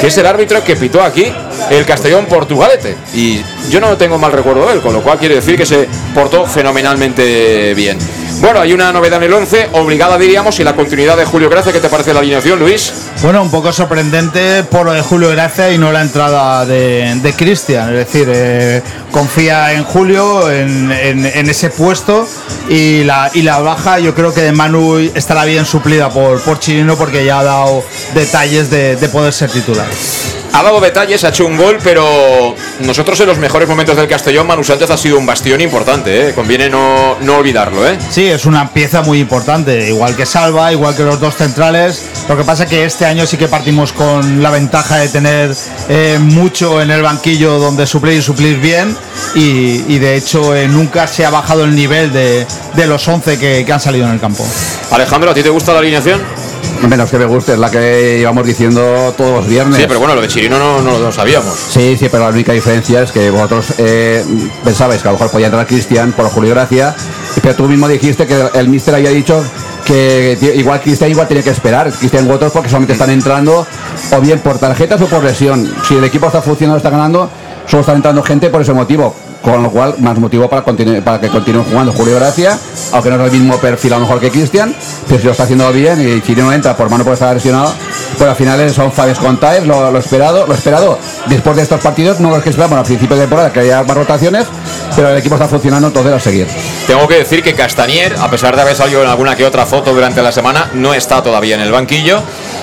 que 0.00 0.08
es 0.08 0.18
el 0.18 0.26
árbitro 0.26 0.62
que 0.62 0.76
pitó 0.76 1.02
aquí 1.02 1.32
el 1.70 1.84
Castellón 1.84 2.26
Portugalete. 2.26 2.96
Y 3.14 3.40
yo 3.70 3.80
no 3.80 3.96
tengo 3.96 4.18
mal 4.18 4.32
recuerdo 4.32 4.66
de 4.66 4.74
él, 4.74 4.80
con 4.80 4.92
lo 4.92 5.02
cual 5.02 5.18
quiere 5.18 5.36
decir 5.36 5.56
que 5.56 5.66
se 5.66 5.88
portó 6.14 6.46
fenomenalmente 6.46 7.74
bien. 7.74 7.98
Bueno, 8.40 8.60
hay 8.60 8.72
una 8.72 8.92
novedad 8.92 9.22
en 9.22 9.24
el 9.24 9.32
11, 9.32 9.70
obligada 9.72 10.18
diríamos, 10.18 10.60
y 10.60 10.64
la 10.64 10.76
continuidad 10.76 11.16
de 11.16 11.24
Julio 11.24 11.48
Gracia. 11.48 11.72
¿Qué 11.72 11.80
te 11.80 11.88
parece 11.88 12.12
la 12.12 12.20
alineación, 12.20 12.58
Luis? 12.58 12.92
Bueno, 13.22 13.42
un 13.42 13.50
poco 13.50 13.72
sorprendente 13.72 14.62
por 14.64 14.84
lo 14.84 14.92
de 14.92 15.00
Julio 15.00 15.30
Gracia 15.30 15.72
y 15.72 15.78
no 15.78 15.90
la 15.90 16.02
entrada 16.02 16.66
de, 16.66 17.34
Cristian. 17.36 17.88
Es 17.90 18.06
decir, 18.06 18.28
eh, 18.30 18.82
confía 19.10 19.72
en 19.72 19.84
Julio, 19.84 20.50
en, 20.50 20.90
ese 21.48 21.70
puesto 21.70 22.28
y 22.68 23.04
la, 23.04 23.30
baja 23.60 23.98
yo 23.98 24.14
creo 24.14 24.34
que 24.34 24.42
de 24.42 24.52
Manu 24.52 24.98
estará 24.98 25.44
bien 25.44 25.64
suplida 25.64 26.10
por, 26.10 26.40
por 26.42 26.58
Chirino 26.60 26.96
porque 26.96 27.24
ya 27.24 27.40
ha 27.40 27.44
dado 27.44 27.84
detalles 28.14 28.70
de, 28.70 28.96
de 28.96 29.08
poder 29.08 29.32
ser 29.32 29.50
titular. 29.50 29.86
Ha 30.56 30.62
dado 30.62 30.80
detalles, 30.80 31.22
ha 31.22 31.28
hecho 31.28 31.44
un 31.44 31.58
gol, 31.58 31.76
pero 31.84 32.54
nosotros 32.80 33.20
en 33.20 33.26
los 33.26 33.36
mejores 33.36 33.68
momentos 33.68 33.94
del 33.94 34.08
Castellón, 34.08 34.46
Manu 34.46 34.64
Sánchez 34.64 34.90
ha 34.90 34.96
sido 34.96 35.18
un 35.18 35.26
bastión 35.26 35.60
importante, 35.60 36.30
¿eh? 36.30 36.32
conviene 36.32 36.70
no, 36.70 37.18
no 37.20 37.36
olvidarlo. 37.36 37.86
¿eh? 37.86 37.98
Sí, 38.08 38.24
es 38.24 38.46
una 38.46 38.72
pieza 38.72 39.02
muy 39.02 39.20
importante, 39.20 39.86
igual 39.86 40.16
que 40.16 40.24
Salva, 40.24 40.72
igual 40.72 40.96
que 40.96 41.02
los 41.02 41.20
dos 41.20 41.36
centrales. 41.36 42.04
Lo 42.26 42.38
que 42.38 42.44
pasa 42.44 42.64
es 42.64 42.70
que 42.70 42.86
este 42.86 43.04
año 43.04 43.26
sí 43.26 43.36
que 43.36 43.48
partimos 43.48 43.92
con 43.92 44.42
la 44.42 44.50
ventaja 44.50 44.96
de 44.96 45.10
tener 45.10 45.54
eh, 45.90 46.18
mucho 46.18 46.80
en 46.80 46.90
el 46.90 47.02
banquillo 47.02 47.58
donde 47.58 47.86
suplir 47.86 48.14
y 48.16 48.22
suplir 48.22 48.58
bien. 48.58 48.96
Y, 49.34 49.84
y 49.94 49.98
de 49.98 50.16
hecho 50.16 50.56
eh, 50.56 50.68
nunca 50.68 51.06
se 51.06 51.26
ha 51.26 51.30
bajado 51.30 51.64
el 51.64 51.74
nivel 51.74 52.14
de, 52.14 52.46
de 52.74 52.86
los 52.86 53.06
11 53.06 53.38
que, 53.38 53.62
que 53.66 53.72
han 53.74 53.80
salido 53.80 54.06
en 54.06 54.12
el 54.12 54.20
campo. 54.20 54.46
Alejandro, 54.90 55.32
¿a 55.32 55.34
ti 55.34 55.42
te 55.42 55.50
gusta 55.50 55.74
la 55.74 55.80
alineación? 55.80 56.45
Menos 56.88 57.10
que 57.10 57.18
me 57.18 57.24
guste, 57.24 57.54
es 57.54 57.58
la 57.58 57.70
que 57.70 58.18
íbamos 58.20 58.46
diciendo 58.46 59.14
todos 59.16 59.32
los 59.32 59.46
viernes. 59.48 59.78
Sí, 59.78 59.84
pero 59.88 59.98
bueno, 59.98 60.14
lo 60.14 60.20
de 60.20 60.28
Chirino 60.28 60.58
no, 60.58 60.80
no 60.82 60.98
lo 60.98 61.12
sabíamos. 61.12 61.54
Sí, 61.54 61.96
sí, 61.98 62.08
pero 62.10 62.24
la 62.24 62.30
única 62.30 62.52
diferencia 62.52 63.02
es 63.02 63.12
que 63.12 63.30
vosotros 63.30 63.74
eh, 63.78 64.24
pensabais 64.64 65.02
que 65.02 65.08
a 65.08 65.12
lo 65.12 65.18
mejor 65.18 65.30
podía 65.30 65.46
entrar 65.46 65.66
Cristian 65.66 66.12
por 66.12 66.26
Julio 66.28 66.50
Gracia, 66.50 66.94
pero 67.42 67.54
tú 67.54 67.64
mismo 67.68 67.88
dijiste 67.88 68.26
que 68.26 68.40
el 68.54 68.68
míster 68.68 68.94
había 68.94 69.10
dicho 69.10 69.42
que 69.84 70.36
igual 70.56 70.80
Cristian 70.80 71.10
igual 71.10 71.28
tiene 71.28 71.42
que 71.42 71.50
esperar, 71.50 71.92
Cristian 71.92 72.28
u 72.28 72.32
otros 72.32 72.52
porque 72.52 72.68
solamente 72.68 72.94
están 72.94 73.10
entrando 73.10 73.66
o 74.12 74.20
bien 74.20 74.40
por 74.40 74.58
tarjetas 74.58 75.00
o 75.00 75.06
por 75.06 75.22
lesión. 75.22 75.72
Si 75.86 75.94
el 75.94 76.04
equipo 76.04 76.26
está 76.26 76.42
funcionando, 76.42 76.76
está 76.76 76.90
ganando, 76.90 77.30
solo 77.66 77.80
están 77.80 77.96
entrando 77.96 78.22
gente 78.22 78.50
por 78.50 78.62
ese 78.62 78.72
motivo. 78.72 79.14
Con 79.42 79.62
lo 79.62 79.70
cual, 79.70 79.94
más 79.98 80.18
motivo 80.18 80.48
para, 80.48 80.64
para 80.64 81.20
que 81.20 81.28
continúe 81.28 81.62
jugando 81.62 81.92
Julio 81.92 82.16
Gracia, 82.16 82.58
aunque 82.92 83.10
no 83.10 83.16
es 83.24 83.32
el 83.32 83.38
mismo 83.38 83.58
perfil 83.58 83.92
a 83.92 83.96
lo 83.96 84.02
mejor 84.02 84.20
que 84.20 84.30
Cristian, 84.30 84.74
pero 85.06 85.20
si 85.20 85.24
lo 85.24 85.30
está 85.30 85.44
haciendo 85.44 85.70
bien 85.72 86.00
y 86.00 86.20
Chirino 86.20 86.52
entra 86.52 86.76
por 86.76 86.90
mano 86.90 87.04
por 87.04 87.12
estar 87.12 87.32
lesionado, 87.34 87.72
pues 88.18 88.28
al 88.28 88.36
final 88.36 88.70
son 88.72 88.90
Fabies 88.90 89.18
Contaes, 89.18 89.66
lo, 89.66 89.90
lo 89.90 89.98
esperado, 89.98 90.46
lo 90.46 90.54
esperado 90.54 90.98
después 91.26 91.56
de 91.56 91.62
estos 91.62 91.80
partidos, 91.80 92.18
no 92.18 92.30
los 92.30 92.42
que 92.42 92.50
esperamos 92.50 92.78
al 92.78 92.84
principio 92.84 93.16
de 93.16 93.22
temporada, 93.22 93.52
que 93.52 93.60
haya 93.60 93.84
más 93.84 93.96
rotaciones, 93.96 94.46
pero 94.96 95.10
el 95.10 95.18
equipo 95.18 95.36
está 95.36 95.46
funcionando, 95.46 95.88
entonces 95.88 96.12
a 96.12 96.20
seguir. 96.20 96.46
Tengo 96.86 97.06
que 97.06 97.18
decir 97.18 97.42
que 97.42 97.54
Castanier, 97.54 98.16
a 98.18 98.30
pesar 98.30 98.56
de 98.56 98.62
haber 98.62 98.74
salido 98.74 99.02
en 99.02 99.08
alguna 99.08 99.36
que 99.36 99.44
otra 99.44 99.66
foto 99.66 99.92
durante 99.92 100.22
la 100.22 100.32
semana, 100.32 100.70
no 100.74 100.94
está 100.94 101.22
todavía 101.22 101.54
en 101.54 101.60
el 101.60 101.72
banquillo. 101.72 102.22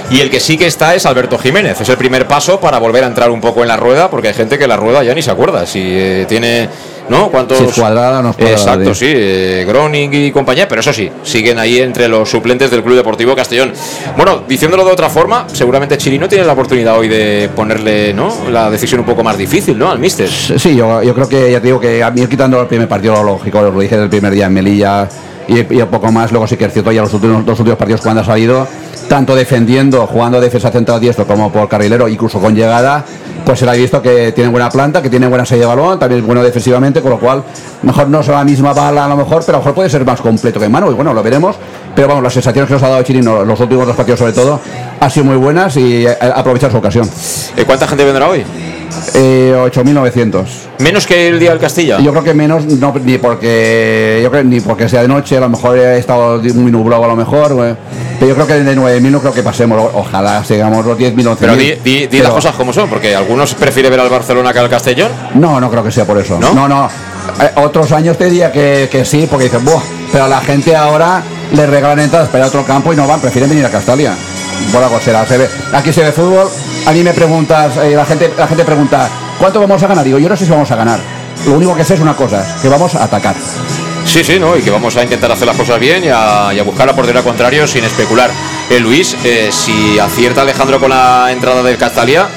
Y 0.10 0.20
el 0.20 0.30
que 0.30 0.40
sí 0.40 0.58
que 0.58 0.68
está 0.68 0.96
es 0.96 1.06
Alberto 1.06 1.38
Jiménez. 1.38 1.80
Es 1.82 1.90
el 1.90 1.98
primer 1.98 2.28
paso 2.28 2.60
para 2.60 2.78
volver 2.78 3.04
a 3.04 3.08
entrar 3.08 3.30
un 3.32 3.42
poco 3.42 3.62
en 3.62 3.68
la 3.68 3.78
rueda, 3.78 4.10
porque 4.10 4.28
hay 4.28 4.34
gente 4.34 4.58
que 4.58 4.68
la 4.68 4.78
rueda 4.78 5.04
ya 5.04 5.14
ni 5.14 5.22
se 5.22 5.32
acuerda. 5.32 5.66
Si 5.66 5.80
eh, 5.82 6.26
tiene, 6.28 6.70
¿no? 7.10 7.30
¿Cuántos? 7.30 7.58
Si 7.58 7.80
cuadrada, 7.80 8.22
no 8.22 8.34
cuadrada, 8.34 8.52
Exacto, 8.56 8.94
sí. 8.94 9.06
sí. 9.06 9.12
eh, 9.16 9.66
Groning 9.68 10.14
y 10.14 10.32
compañía, 10.32 10.68
pero 10.68 10.82
eso 10.82 10.94
sí, 10.94 11.10
siguen 11.24 11.58
ahí 11.58 11.80
entre 11.80 12.08
los 12.08 12.30
suplentes 12.30 12.70
del 12.70 12.84
Club 12.84 12.96
Deportivo 12.96 13.36
Castellón. 13.36 13.74
Bueno, 14.16 14.44
diciéndolo 14.48 14.86
de 14.86 14.92
otra 14.92 15.10
forma, 15.10 15.48
seguramente 15.52 15.98
Chirino 15.98 16.28
tiene 16.28 16.44
la 16.46 16.54
oportunidad 16.54 16.98
hoy 16.98 17.08
de 17.08 17.50
ponerle, 17.56 18.14
¿no? 18.14 18.32
La 18.52 18.70
decisión 18.70 19.00
un 19.00 19.06
poco 19.06 19.24
más 19.24 19.38
difícil, 19.38 19.78
¿no? 19.78 19.90
Al 19.90 20.00
míster. 20.00 20.30
Sí, 20.30 20.76
yo, 20.76 21.02
yo 21.02 21.14
creo 21.16 21.28
que 21.28 21.52
ya 21.52 21.60
te 21.60 21.68
digo 21.68 21.80
que 21.80 22.04
a 22.04 22.12
mí 22.12 22.26
quitando 22.28 22.60
el 22.62 22.68
primer 22.68 22.88
partido, 22.88 23.16
lo 23.16 23.24
lógico, 23.24 23.62
lo 23.62 23.80
dije 23.80 23.96
el 23.96 24.10
primer 24.10 24.34
día 24.34 24.46
en 24.46 24.54
Melilla 24.54 25.10
y, 25.48 25.60
y 25.60 25.84
poco 25.84 26.12
más, 26.12 26.32
luego 26.32 26.48
sí 26.48 26.58
que 26.58 26.66
es 26.66 26.74
cierto, 26.74 26.92
ya 26.92 27.02
los 27.02 27.14
últimos, 27.14 27.46
dos 27.46 27.60
últimos 27.60 27.78
partidos 27.78 28.02
cuando 28.02 28.22
ha 28.22 28.26
salido, 28.26 28.68
tanto 29.08 29.36
defendiendo, 29.36 30.08
jugando 30.08 30.40
defensa 30.40 30.72
central 30.72 31.00
diestro 31.00 31.26
como 31.26 31.52
por 31.52 31.68
carrilero, 31.68 32.08
incluso 32.08 32.40
con 32.40 32.56
llegada, 32.56 33.04
pues 33.46 33.60
se 33.60 33.66
le 33.66 33.72
ha 33.72 33.76
visto 33.76 34.02
que 34.02 34.32
tiene 34.32 34.50
buena 34.50 34.70
planta, 34.70 35.02
que 35.02 35.10
tiene 35.10 35.28
buena 35.28 35.46
salida 35.46 35.68
de 35.68 35.76
balón, 35.76 36.00
también 36.00 36.22
es 36.22 36.26
bueno 36.26 36.44
defensivamente, 36.44 37.02
con 37.02 37.12
lo 37.12 37.20
cual, 37.20 37.44
mejor 37.82 38.08
no 38.08 38.24
será 38.24 38.40
la 38.40 38.44
misma 38.46 38.74
bala 38.74 39.06
a 39.06 39.08
lo 39.08 39.18
mejor, 39.18 39.44
pero 39.46 39.58
a 39.58 39.60
lo 39.60 39.64
mejor 39.64 39.76
puede 39.76 39.90
ser 39.90 40.06
más 40.06 40.22
completo 40.22 40.60
que 40.60 40.70
Manu, 40.70 40.92
y 40.92 40.94
bueno, 40.94 41.14
lo 41.14 41.22
veremos. 41.22 41.58
Pero 41.96 42.08
vamos, 42.08 42.24
las 42.24 42.34
sensaciones 42.34 42.68
que 42.68 42.74
nos 42.74 42.84
ha 42.84 42.90
dado 42.90 43.04
Chirino 43.04 43.46
los 43.46 43.60
últimos 43.60 43.86
dos 43.86 43.96
partidos 43.96 44.20
sobre 44.20 44.34
todo, 44.34 44.60
han 45.00 45.12
sido 45.12 45.26
muy 45.26 45.36
buenas 45.36 45.76
y 45.78 46.06
eh, 46.08 46.18
aprovechar 46.36 46.72
su 46.72 46.78
ocasión. 46.78 47.08
Eh, 47.56 47.64
¿Cuánta 47.66 47.88
gente 47.88 48.04
vendrá 48.04 48.28
hoy? 48.30 48.44
Eh, 49.16 49.54
8.900. 49.56 50.44
Menos 50.80 51.06
que 51.06 51.28
el 51.28 51.40
día 51.40 51.52
del 51.52 51.60
Castilla. 51.60 52.00
Yo 52.00 52.12
creo 52.12 52.24
que 52.24 52.34
menos, 52.34 52.66
no, 52.66 52.94
ni 53.04 53.18
porque 53.18 54.20
yo 54.24 54.32
creo, 54.32 54.44
ni 54.44 54.60
porque 54.60 54.88
sea 54.90 55.02
de 55.02 55.08
noche, 55.08 55.38
a 55.38 55.42
lo 55.42 55.50
mejor 55.50 55.78
he 55.78 55.98
estado 55.98 56.42
muy 56.56 56.72
nublado 56.72 57.04
a 57.04 57.08
lo 57.08 57.16
mejor, 57.16 57.54
güey. 57.54 57.76
pero 58.20 58.30
yo 58.30 58.36
creo 58.36 58.48
que 58.48 58.54
de 58.64 58.76
9.000 58.78 59.02
no 59.12 59.20
creo 59.20 59.34
que 59.34 59.44
pasemos, 59.44 59.92
ojalá 59.94 60.44
sigamos 60.44 60.86
los 60.86 60.98
10.000, 60.98 61.14
11.000. 61.16 61.36
Pero 61.40 61.56
di, 61.56 61.74
di- 61.84 62.08
di 62.08 62.18
las 62.18 62.28
Pero- 62.28 62.34
cosas 62.36 62.56
como 62.56 62.74
son, 62.74 62.90
porque 62.90 63.16
algunos 63.16 63.54
prefieren 63.56 63.92
ver 63.92 64.00
al 64.00 64.10
Barcelona 64.10 64.52
que 64.54 64.60
al 64.60 64.70
Castellón. 64.70 65.10
No, 65.36 65.60
no 65.60 65.70
creo 65.70 65.84
que 65.84 65.92
sea 65.92 66.06
por 66.06 66.18
eso. 66.18 66.40
¿No? 66.40 66.54
No, 66.54 66.68
no. 66.68 66.90
Eh, 67.42 67.50
otros 67.56 67.92
años 67.92 68.18
te 68.18 68.26
diría 68.26 68.52
que, 68.52 68.90
que 68.92 69.06
sí, 69.06 69.28
porque 69.30 69.46
dicen, 69.46 69.64
Buah, 69.66 69.82
pero 70.12 70.28
la 70.28 70.42
gente 70.42 70.76
ahora 70.76 71.22
le 71.54 71.68
regalan 71.68 72.00
entradas 72.00 72.30
para 72.30 72.46
a 72.46 72.48
otro 72.48 72.66
campo 72.66 72.92
y 72.92 72.96
no 72.96 73.08
van, 73.08 73.22
prefieren 73.22 73.50
venir 73.50 73.66
a 73.66 73.70
Castalia. 73.70 74.16
Por 74.72 74.84
algo 74.84 75.00
será. 75.00 75.26
Se 75.26 75.38
ve. 75.38 75.50
Aquí 75.72 75.94
se 75.94 76.04
ve 76.04 76.12
fútbol. 76.12 76.50
A 76.86 76.92
mí 76.92 77.04
me 77.04 77.14
preguntas, 77.14 77.78
eh, 77.78 77.94
la, 77.96 78.06
gente, 78.06 78.32
la 78.38 78.48
gente 78.48 78.66
pregunta, 78.66 79.08
¿cuánto 79.40 79.60
vamos 79.60 79.82
a 79.82 79.88
ganar? 79.88 80.04
Digo, 80.04 80.20
yo 80.20 80.28
no 80.28 80.36
sé 80.36 80.46
si 80.46 80.52
vamos 80.52 80.70
a 80.72 80.76
ganar. 80.76 81.00
Lo 81.46 81.54
único 81.54 81.76
que 81.76 81.84
sé 81.84 81.94
es 81.94 82.00
una 82.00 82.16
cosa, 82.16 82.46
que 82.62 82.68
vamos 82.70 82.96
a 82.96 83.04
atacar. 83.04 83.36
Sí, 84.06 84.24
sí, 84.24 84.40
¿no? 84.40 84.58
Y 84.58 84.62
que 84.62 84.70
vamos 84.70 84.96
a 84.98 85.04
intentar 85.04 85.32
hacer 85.32 85.48
las 85.48 85.56
cosas 85.56 85.80
bien 85.80 86.04
y 86.04 86.10
a, 86.10 86.52
y 86.54 86.60
a 86.60 86.64
buscar 86.64 86.88
la 86.88 86.96
portería 86.96 87.20
al 87.20 87.26
contrario 87.26 87.68
sin 87.68 87.84
especular. 87.84 88.30
Eh, 88.70 88.80
Luis, 88.80 89.16
eh, 89.24 89.50
si 89.52 90.00
acierta 90.00 90.42
Alejandro 90.42 90.80
con 90.80 90.90
la 90.90 91.32
entrada 91.32 91.64
del 91.64 91.78
Castalia, 91.78 92.28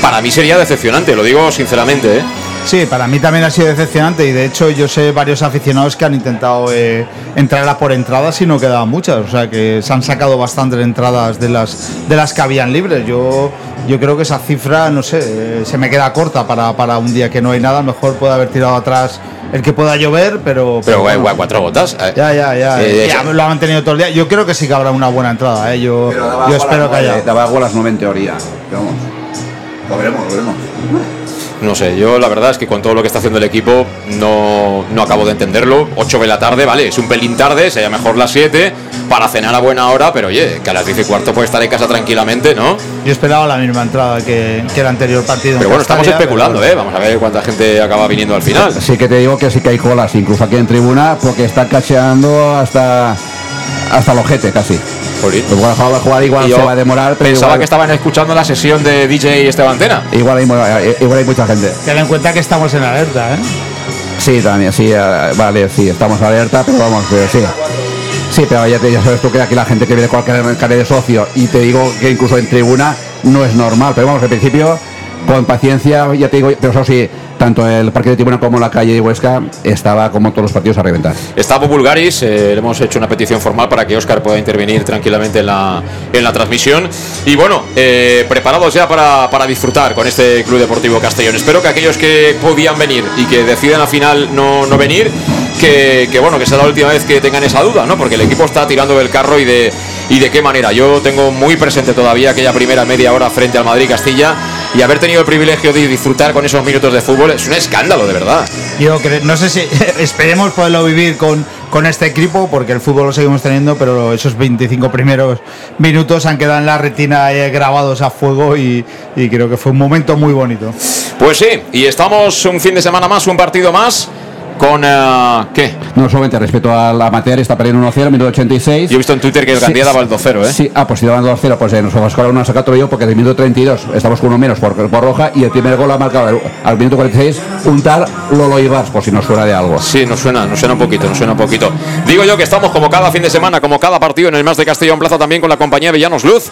para 0.00 0.20
mí 0.20 0.30
sería 0.30 0.58
decepcionante, 0.58 1.14
lo 1.14 1.22
digo 1.22 1.50
sinceramente, 1.52 2.18
¿eh? 2.18 2.24
Sí, 2.64 2.86
para 2.86 3.06
mí 3.06 3.18
también 3.20 3.44
ha 3.44 3.50
sido 3.50 3.68
decepcionante 3.68 4.26
y 4.26 4.32
de 4.32 4.46
hecho 4.46 4.70
yo 4.70 4.88
sé 4.88 5.12
varios 5.12 5.42
aficionados 5.42 5.96
que 5.96 6.06
han 6.06 6.14
intentado 6.14 6.72
eh, 6.72 7.06
entrar 7.36 7.68
a 7.68 7.78
por 7.78 7.92
entradas 7.92 8.40
y 8.40 8.46
no 8.46 8.58
quedaban 8.58 8.88
muchas, 8.88 9.18
o 9.18 9.28
sea 9.28 9.50
que 9.50 9.80
se 9.82 9.92
han 9.92 10.02
sacado 10.02 10.38
bastantes 10.38 10.80
entradas 10.80 11.38
de 11.38 11.50
las 11.50 12.08
de 12.08 12.16
las 12.16 12.32
que 12.32 12.40
habían 12.40 12.72
libres. 12.72 13.06
Yo 13.06 13.52
yo 13.86 14.00
creo 14.00 14.16
que 14.16 14.22
esa 14.22 14.38
cifra, 14.38 14.88
no 14.88 15.02
sé, 15.02 15.20
eh, 15.22 15.62
se 15.66 15.76
me 15.76 15.90
queda 15.90 16.10
corta 16.14 16.46
para, 16.46 16.72
para 16.74 16.96
un 16.96 17.12
día 17.12 17.28
que 17.30 17.42
no 17.42 17.50
hay 17.50 17.60
nada, 17.60 17.82
mejor 17.82 18.14
puede 18.14 18.32
haber 18.32 18.48
tirado 18.48 18.74
atrás 18.76 19.20
el 19.52 19.60
que 19.62 19.72
pueda 19.74 19.94
llover, 19.96 20.40
pero... 20.42 20.80
Pero, 20.84 21.02
guay, 21.02 21.16
bueno. 21.18 21.36
cuatro 21.36 21.60
botas. 21.60 21.94
eh. 22.00 22.12
Ya, 22.16 22.32
ya, 22.32 22.56
ya. 22.56 22.82
Eh, 22.82 23.06
Ya 23.08 23.22
lo 23.22 23.30
han 23.42 23.48
mantenido 23.50 23.82
todo 23.82 23.92
el 23.92 23.98
día. 23.98 24.10
Yo 24.10 24.26
creo 24.26 24.46
que 24.46 24.54
sí 24.54 24.66
que 24.66 24.72
habrá 24.74 24.90
una 24.90 25.08
buena 25.08 25.30
entrada, 25.30 25.72
¿eh? 25.72 25.80
Yo, 25.80 26.10
yo 26.12 26.56
espero 26.56 26.90
que 26.90 26.96
haya. 26.96 27.20
Daba 27.20 27.46
igual 27.46 27.62
a 27.62 27.66
las 27.66 27.74
9 27.74 27.90
en 27.90 27.98
teoría. 27.98 28.34
Pero 28.70 28.82
vamos. 28.82 28.94
Lo 29.90 29.96
veremos, 29.98 30.20
lo 30.24 30.30
veremos. 30.30 30.54
No 31.64 31.74
sé, 31.74 31.96
yo 31.96 32.18
la 32.18 32.28
verdad 32.28 32.50
es 32.50 32.58
que 32.58 32.66
con 32.66 32.82
todo 32.82 32.94
lo 32.94 33.00
que 33.02 33.06
está 33.06 33.18
haciendo 33.18 33.38
el 33.38 33.44
equipo 33.44 33.86
no, 34.18 34.84
no 34.92 35.02
acabo 35.02 35.24
de 35.24 35.32
entenderlo. 35.32 35.88
8 35.96 36.18
de 36.18 36.26
la 36.26 36.38
tarde, 36.38 36.66
vale, 36.66 36.88
es 36.88 36.98
un 36.98 37.08
pelín 37.08 37.36
tarde, 37.36 37.70
sería 37.70 37.88
mejor 37.88 38.16
las 38.18 38.30
7 38.32 38.72
para 39.08 39.28
cenar 39.28 39.54
a 39.54 39.60
buena 39.60 39.88
hora, 39.90 40.12
pero 40.12 40.28
oye, 40.28 40.60
que 40.62 40.70
a 40.70 40.72
las 40.74 40.84
10 40.84 40.98
y 41.00 41.04
cuarto 41.04 41.32
puede 41.32 41.46
estar 41.46 41.62
en 41.62 41.70
casa 41.70 41.86
tranquilamente, 41.86 42.54
¿no? 42.54 42.76
Yo 43.04 43.12
esperaba 43.12 43.46
la 43.46 43.56
misma 43.56 43.82
entrada 43.82 44.20
que, 44.20 44.64
que 44.74 44.80
el 44.80 44.86
anterior 44.86 45.24
partido. 45.24 45.56
Pero 45.58 45.70
bueno, 45.70 45.82
estamos 45.82 46.06
especulando, 46.06 46.60
pero- 46.60 46.72
¿eh? 46.72 46.76
Vamos 46.76 46.94
a 46.94 46.98
ver 46.98 47.18
cuánta 47.18 47.40
gente 47.42 47.80
acaba 47.80 48.06
viniendo 48.08 48.34
al 48.34 48.42
final. 48.42 48.72
Sí 48.72 48.96
que 48.98 49.08
te 49.08 49.16
digo 49.18 49.38
que 49.38 49.50
sí 49.50 49.60
que 49.60 49.70
hay 49.70 49.78
colas, 49.78 50.14
incluso 50.14 50.44
aquí 50.44 50.56
en 50.56 50.66
tribuna, 50.66 51.16
porque 51.22 51.44
están 51.44 51.68
cacheando 51.68 52.56
hasta 52.56 53.16
hasta 53.90 54.12
el 54.12 54.18
ojete 54.18 54.50
casi. 54.52 54.78
Jolín. 55.20 55.42
Pues 55.48 55.52
igual 55.60 56.00
jugar 56.00 56.24
se 56.48 56.62
va 56.62 56.72
a 56.72 56.76
demorar, 56.76 57.16
pero 57.16 57.30
Pensaba 57.30 57.50
igual, 57.52 57.58
que 57.58 57.64
estaban 57.64 57.90
escuchando 57.90 58.34
la 58.34 58.44
sesión 58.44 58.82
de 58.82 59.06
DJ 59.08 59.48
Esteban 59.48 59.78
Tena. 59.78 60.04
igual, 60.12 60.38
hay, 60.38 60.46
mu- 60.46 60.54
igual 61.00 61.18
hay 61.18 61.24
mucha 61.24 61.46
gente. 61.46 61.72
Ten 61.84 61.98
en 61.98 62.06
cuenta 62.06 62.32
que 62.32 62.40
estamos 62.40 62.72
en 62.74 62.82
alerta, 62.82 63.34
¿eh? 63.34 63.38
Sí, 64.18 64.40
también, 64.40 64.72
sí, 64.72 64.90
eh, 64.92 65.32
vale, 65.36 65.68
sí, 65.68 65.88
estamos 65.88 66.20
alerta, 66.22 66.62
pero 66.64 66.78
vamos, 66.78 67.04
pero 67.10 67.28
sí. 67.28 67.40
Sí, 68.30 68.46
pero 68.48 68.66
ya, 68.66 68.78
te, 68.78 68.90
ya 68.90 69.02
sabes 69.02 69.20
tú 69.20 69.30
que 69.30 69.40
aquí 69.40 69.54
la 69.54 69.64
gente 69.64 69.86
que 69.86 69.94
viene 69.94 70.08
con 70.08 70.22
cualquier 70.22 70.56
carnet 70.56 70.78
de 70.78 70.84
socio 70.84 71.28
y 71.34 71.46
te 71.46 71.60
digo 71.60 71.92
que 72.00 72.10
incluso 72.10 72.36
en 72.38 72.48
tribuna 72.48 72.96
no 73.24 73.44
es 73.44 73.54
normal, 73.54 73.92
pero 73.94 74.06
vamos, 74.08 74.22
al 74.22 74.28
principio 74.28 74.78
con 75.26 75.44
paciencia, 75.44 76.14
ya 76.14 76.28
te 76.28 76.36
digo, 76.36 76.50
pero 76.60 76.72
eso 76.72 76.84
sí, 76.84 77.08
tanto 77.38 77.66
el 77.66 77.92
Parque 77.92 78.10
de 78.10 78.16
Tribuna 78.16 78.38
como 78.38 78.58
la 78.58 78.70
calle 78.70 78.92
de 78.92 79.00
Huesca 79.00 79.42
estaba 79.62 80.10
como 80.10 80.30
todos 80.30 80.44
los 80.44 80.52
partidos 80.52 80.78
a 80.78 80.82
reventar. 80.82 81.14
Está 81.36 81.58
Bulgaris, 81.58 82.22
eh, 82.22 82.50
le 82.52 82.58
hemos 82.58 82.80
hecho 82.80 82.98
una 82.98 83.08
petición 83.08 83.40
formal 83.40 83.68
para 83.68 83.86
que 83.86 83.96
Oscar 83.96 84.22
pueda 84.22 84.38
intervenir 84.38 84.84
tranquilamente 84.84 85.40
en 85.40 85.46
la, 85.46 85.82
en 86.12 86.24
la 86.24 86.32
transmisión. 86.32 86.88
Y 87.26 87.36
bueno, 87.36 87.62
eh, 87.74 88.24
preparados 88.28 88.72
ya 88.74 88.88
para, 88.88 89.28
para, 89.30 89.46
disfrutar 89.46 89.94
con 89.94 90.06
este 90.06 90.44
Club 90.44 90.58
Deportivo 90.58 90.98
Castellón. 91.00 91.36
Espero 91.36 91.60
que 91.62 91.68
aquellos 91.68 91.96
que 91.96 92.36
podían 92.40 92.78
venir 92.78 93.04
y 93.16 93.24
que 93.26 93.44
deciden 93.44 93.80
al 93.80 93.88
final 93.88 94.34
no, 94.34 94.66
no 94.66 94.78
venir, 94.78 95.10
que, 95.60 96.08
que, 96.10 96.18
bueno, 96.18 96.38
que 96.38 96.46
sea 96.46 96.58
la 96.58 96.64
última 96.64 96.88
vez 96.88 97.04
que 97.04 97.20
tengan 97.20 97.44
esa 97.44 97.62
duda, 97.62 97.86
¿no? 97.86 97.96
Porque 97.96 98.16
el 98.16 98.22
equipo 98.22 98.44
está 98.44 98.66
tirando 98.66 98.98
del 98.98 99.10
carro 99.10 99.38
y 99.38 99.44
de, 99.44 99.72
y 100.08 100.18
de 100.18 100.30
qué 100.30 100.42
manera. 100.42 100.72
Yo 100.72 101.00
tengo 101.00 101.30
muy 101.30 101.56
presente 101.56 101.92
todavía 101.92 102.30
aquella 102.30 102.52
primera 102.52 102.84
media 102.84 103.12
hora 103.12 103.30
frente 103.30 103.58
al 103.58 103.64
Madrid 103.64 103.88
Castilla 103.88 104.36
y 104.74 104.82
haber 104.82 104.98
tenido 104.98 105.20
el 105.20 105.26
privilegio 105.26 105.72
de 105.72 105.86
disfrutar 105.86 106.32
con 106.32 106.44
esos 106.44 106.64
minutos 106.64 106.92
de 106.92 107.00
fútbol 107.00 107.30
es 107.30 107.46
un 107.46 107.54
escándalo, 107.54 108.06
de 108.06 108.12
verdad. 108.12 108.48
Yo 108.78 108.98
creo, 108.98 109.20
no 109.24 109.36
sé 109.36 109.48
si 109.48 109.60
esperemos 109.98 110.52
poderlo 110.52 110.84
vivir 110.84 111.16
con, 111.16 111.44
con 111.70 111.86
este 111.86 112.06
equipo, 112.06 112.48
porque 112.50 112.72
el 112.72 112.80
fútbol 112.80 113.06
lo 113.06 113.12
seguimos 113.12 113.40
teniendo, 113.40 113.76
pero 113.76 114.12
esos 114.12 114.36
25 114.36 114.90
primeros 114.90 115.38
minutos 115.78 116.26
han 116.26 116.38
quedado 116.38 116.58
en 116.58 116.66
la 116.66 116.78
retina 116.78 117.32
eh, 117.32 117.50
grabados 117.50 118.02
a 118.02 118.10
fuego 118.10 118.56
y, 118.56 118.84
y 119.14 119.28
creo 119.28 119.48
que 119.48 119.56
fue 119.56 119.72
un 119.72 119.78
momento 119.78 120.16
muy 120.16 120.32
bonito. 120.32 120.72
Pues 121.18 121.38
sí, 121.38 121.62
y 121.72 121.84
estamos 121.84 122.44
un 122.44 122.60
fin 122.60 122.74
de 122.74 122.82
semana 122.82 123.06
más, 123.06 123.26
un 123.28 123.36
partido 123.36 123.72
más 123.72 124.08
con 124.58 124.84
uh, 124.84 125.52
¿qué? 125.52 125.74
No 125.96 126.08
solamente 126.08 126.38
respecto 126.38 126.72
a 126.72 126.92
la 126.92 127.10
materia 127.10 127.42
está 127.42 127.56
perdiendo 127.56 127.86
1-0, 127.86 128.10
minuto 128.10 128.28
86. 128.28 128.90
Yo 128.90 128.94
he 128.94 128.98
visto 128.98 129.12
en 129.12 129.20
Twitter 129.20 129.44
que 129.44 129.52
el 129.52 129.60
Gandía 129.60 129.84
sí, 129.84 129.86
daba 129.86 130.02
el 130.02 130.08
2-0, 130.08 130.44
¿eh? 130.44 130.52
Sí, 130.52 130.70
ah, 130.74 130.86
pues 130.86 131.00
si 131.00 131.06
daban 131.06 131.24
2-0, 131.24 131.56
pues 131.56 131.72
eh, 131.72 131.82
nos 131.82 131.92
vamos 131.92 132.06
a 132.06 132.08
escolar 132.08 132.30
una 132.30 132.44
sacado 132.44 132.74
yo 132.76 132.88
porque 132.88 133.04
el 133.04 133.16
minuto 133.16 133.36
32 133.36 133.86
estamos 133.94 134.20
con 134.20 134.28
uno 134.28 134.38
menos 134.38 134.58
por, 134.58 134.74
por 134.74 135.04
roja 135.04 135.30
y 135.34 135.44
el 135.44 135.50
primer 135.50 135.76
gol 135.76 135.90
ha 135.90 135.98
marcado 135.98 136.28
al, 136.28 136.40
al 136.64 136.78
minuto 136.78 136.96
46 136.96 137.40
un 137.66 137.82
tal 137.82 138.04
Lolo 138.30 138.58
Ibars, 138.58 138.90
por 138.90 139.02
si 139.02 139.10
nos 139.12 139.24
suena 139.24 139.44
de 139.44 139.54
algo. 139.54 139.78
Sí, 139.80 140.06
nos 140.06 140.20
suena, 140.20 140.46
nos 140.46 140.58
suena 140.58 140.74
un 140.74 140.80
poquito, 140.80 141.08
nos 141.08 141.16
suena 141.16 141.32
un 141.32 141.38
poquito. 141.38 141.70
Digo 142.06 142.24
yo 142.24 142.36
que 142.36 142.42
estamos 142.42 142.70
como 142.70 142.90
cada 142.90 143.10
fin 143.10 143.22
de 143.22 143.30
semana, 143.30 143.60
como 143.60 143.78
cada 143.78 143.98
partido 144.00 144.28
en 144.28 144.34
el 144.34 144.44
Más 144.44 144.56
de 144.56 144.64
Castellón 144.64 144.98
Plaza 144.98 145.18
también 145.18 145.40
con 145.40 145.50
la 145.50 145.56
compañía 145.56 145.92
Villanos 145.92 146.24
Luz, 146.24 146.50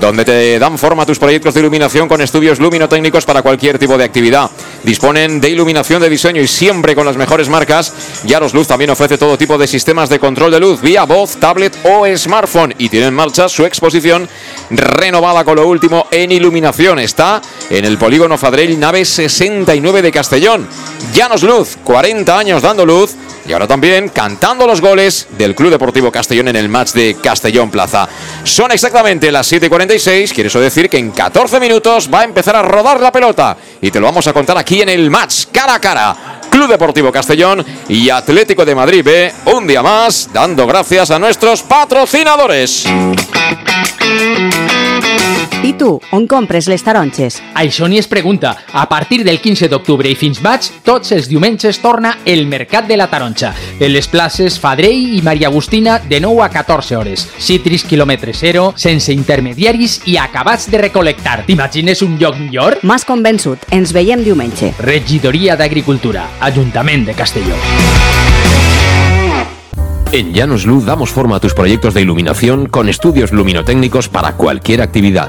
donde 0.00 0.24
te 0.24 0.58
dan 0.58 0.78
forma 0.78 1.02
a 1.02 1.06
tus 1.06 1.18
proyectos 1.18 1.54
de 1.54 1.60
iluminación 1.60 2.08
con 2.08 2.20
estudios 2.20 2.58
luminotécnicos 2.58 3.24
para 3.24 3.42
cualquier 3.42 3.78
tipo 3.78 3.98
de 3.98 4.04
actividad. 4.04 4.50
Disponen 4.82 5.40
de 5.40 5.50
iluminación 5.50 6.00
de 6.00 6.08
diseño 6.08 6.40
y 6.40 6.48
siempre 6.48 6.94
con 6.94 7.06
las 7.06 7.16
mejores 7.16 7.48
marcas 7.48 7.92
Yaros 8.24 8.54
Luz 8.54 8.68
también 8.68 8.90
ofrece 8.90 9.18
todo 9.18 9.38
tipo 9.38 9.58
de 9.58 9.66
sistemas 9.66 10.08
de 10.08 10.18
control 10.18 10.52
de 10.52 10.60
luz 10.60 10.80
vía 10.80 11.04
voz, 11.04 11.36
tablet 11.36 11.76
o 11.84 12.06
smartphone 12.16 12.74
y 12.78 12.88
tiene 12.88 13.06
en 13.06 13.14
marcha 13.14 13.48
su 13.48 13.64
exposición 13.64 14.28
renovada 14.70 15.44
con 15.44 15.56
lo 15.56 15.66
último 15.66 16.06
en 16.10 16.32
iluminación. 16.32 16.98
Está 16.98 17.40
en 17.70 17.84
el 17.84 17.98
polígono 17.98 18.38
Fadrell, 18.38 18.78
nave 18.78 19.04
69 19.04 20.02
de 20.02 20.12
Castellón. 20.12 20.68
Llanos 21.12 21.42
Luz, 21.42 21.76
40 21.82 22.38
años 22.38 22.62
dando 22.62 22.86
luz 22.86 23.14
y 23.48 23.52
ahora 23.52 23.66
también 23.66 24.10
cantando 24.10 24.66
los 24.66 24.80
goles 24.80 25.26
del 25.38 25.54
Club 25.54 25.70
Deportivo 25.70 26.12
Castellón 26.12 26.48
en 26.48 26.56
el 26.56 26.68
match 26.68 26.92
de 26.92 27.16
Castellón 27.20 27.70
Plaza. 27.70 28.06
Son 28.44 28.70
exactamente 28.70 29.32
las 29.32 29.50
7:46, 29.50 30.32
quiere 30.34 30.48
eso 30.48 30.60
decir 30.60 30.90
que 30.90 30.98
en 30.98 31.10
14 31.10 31.58
minutos 31.58 32.10
va 32.12 32.20
a 32.20 32.24
empezar 32.24 32.54
a 32.56 32.62
rodar 32.62 33.00
la 33.00 33.10
pelota 33.10 33.56
y 33.80 33.90
te 33.90 34.00
lo 34.00 34.06
vamos 34.06 34.26
a 34.26 34.34
contar 34.34 34.58
aquí 34.58 34.82
en 34.82 34.90
el 34.90 35.10
match 35.10 35.46
cara 35.50 35.74
a 35.74 35.80
cara. 35.80 36.16
Club 36.50 36.68
Deportivo 36.68 37.10
Castellón 37.10 37.64
y 37.88 38.10
Atlético 38.10 38.64
de 38.64 38.74
Madrid 38.74 39.02
B, 39.04 39.32
un 39.46 39.66
día 39.66 39.82
más, 39.82 40.28
dando 40.32 40.66
gracias 40.66 41.10
a 41.10 41.18
nuestros 41.18 41.62
patrocinadores. 41.62 42.84
I 45.58 45.72
tu, 45.74 45.96
on 46.14 46.26
compres 46.30 46.68
les 46.70 46.84
taronges? 46.86 47.40
Això 47.58 47.88
ni 47.90 47.98
es 47.98 48.06
pregunta. 48.06 48.52
A 48.72 48.84
partir 48.88 49.24
del 49.26 49.40
15 49.42 49.66
d'octubre 49.68 50.06
i 50.06 50.14
fins 50.14 50.38
maig, 50.44 50.68
tots 50.86 51.10
els 51.16 51.26
diumenges 51.26 51.80
torna 51.82 52.18
el 52.24 52.46
Mercat 52.46 52.86
de 52.86 52.96
la 52.96 53.08
Taronja. 53.10 53.50
En 53.80 53.90
les 53.92 54.06
places 54.06 54.60
Fadrell 54.62 55.16
i 55.16 55.22
Maria 55.26 55.48
Agustina 55.48 55.98
de 55.98 56.20
9 56.22 56.44
a 56.46 56.48
14 56.54 56.96
hores. 56.96 57.26
Citris 57.42 57.82
quilòmetre 57.82 58.32
zero, 58.38 58.72
sense 58.76 59.12
intermediaris 59.12 59.98
i 60.06 60.14
acabats 60.16 60.70
de 60.70 60.78
recolectar. 60.78 61.42
T'imagines 61.48 62.04
un 62.06 62.14
lloc 62.22 62.38
millor? 62.38 62.78
M'has 62.86 63.04
convençut. 63.08 63.66
Ens 63.74 63.92
veiem 63.92 64.22
diumenge. 64.22 64.70
Regidoria 64.78 65.58
d'Agricultura, 65.58 66.28
Ajuntament 66.40 67.08
de 67.10 67.18
Castelló. 67.18 67.58
En 70.12 70.32
Llanos 70.32 70.64
Luz 70.64 70.86
damos 70.86 71.10
forma 71.10 71.36
a 71.36 71.40
tus 71.40 71.52
proyectos 71.52 71.92
de 71.92 72.00
iluminación 72.00 72.66
con 72.66 72.88
estudios 72.88 73.32
luminotécnicos 73.32 74.08
para 74.08 74.36
cualquier 74.36 74.80
actividad. 74.80 75.28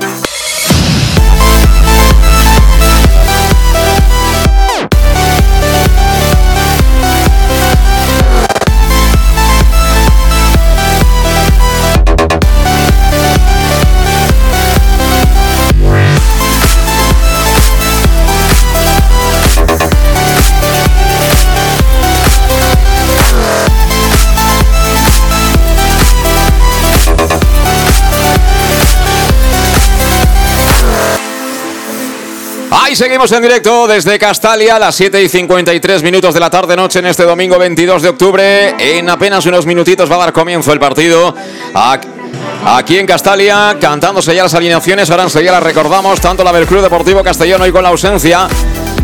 Ahí 32.91 32.95
seguimos 32.97 33.31
en 33.31 33.41
directo 33.41 33.87
desde 33.87 34.19
Castalia 34.19 34.77
las 34.77 34.93
7 34.95 35.23
y 35.23 35.29
53 35.29 36.03
minutos 36.03 36.33
de 36.33 36.41
la 36.41 36.49
tarde 36.49 36.75
noche 36.75 36.99
en 36.99 37.05
este 37.05 37.23
domingo 37.23 37.57
22 37.57 38.01
de 38.01 38.09
octubre. 38.09 38.75
En 38.77 39.09
apenas 39.09 39.45
unos 39.45 39.65
minutitos 39.65 40.11
va 40.11 40.15
a 40.15 40.19
dar 40.19 40.33
comienzo 40.33 40.73
el 40.73 40.79
partido. 40.79 41.33
Aquí 42.65 42.97
en 42.97 43.07
Castalia, 43.07 43.77
cantándose 43.79 44.35
ya 44.35 44.43
las 44.43 44.55
alineaciones, 44.55 45.09
ahora 45.09 45.23
enseguida 45.23 45.53
las 45.53 45.63
recordamos, 45.63 46.19
tanto 46.19 46.43
la 46.43 46.51
del 46.51 46.65
Club 46.65 46.81
Deportivo 46.81 47.23
Castellón 47.23 47.61
hoy 47.61 47.71
con 47.71 47.81
la 47.81 47.89
ausencia 47.89 48.49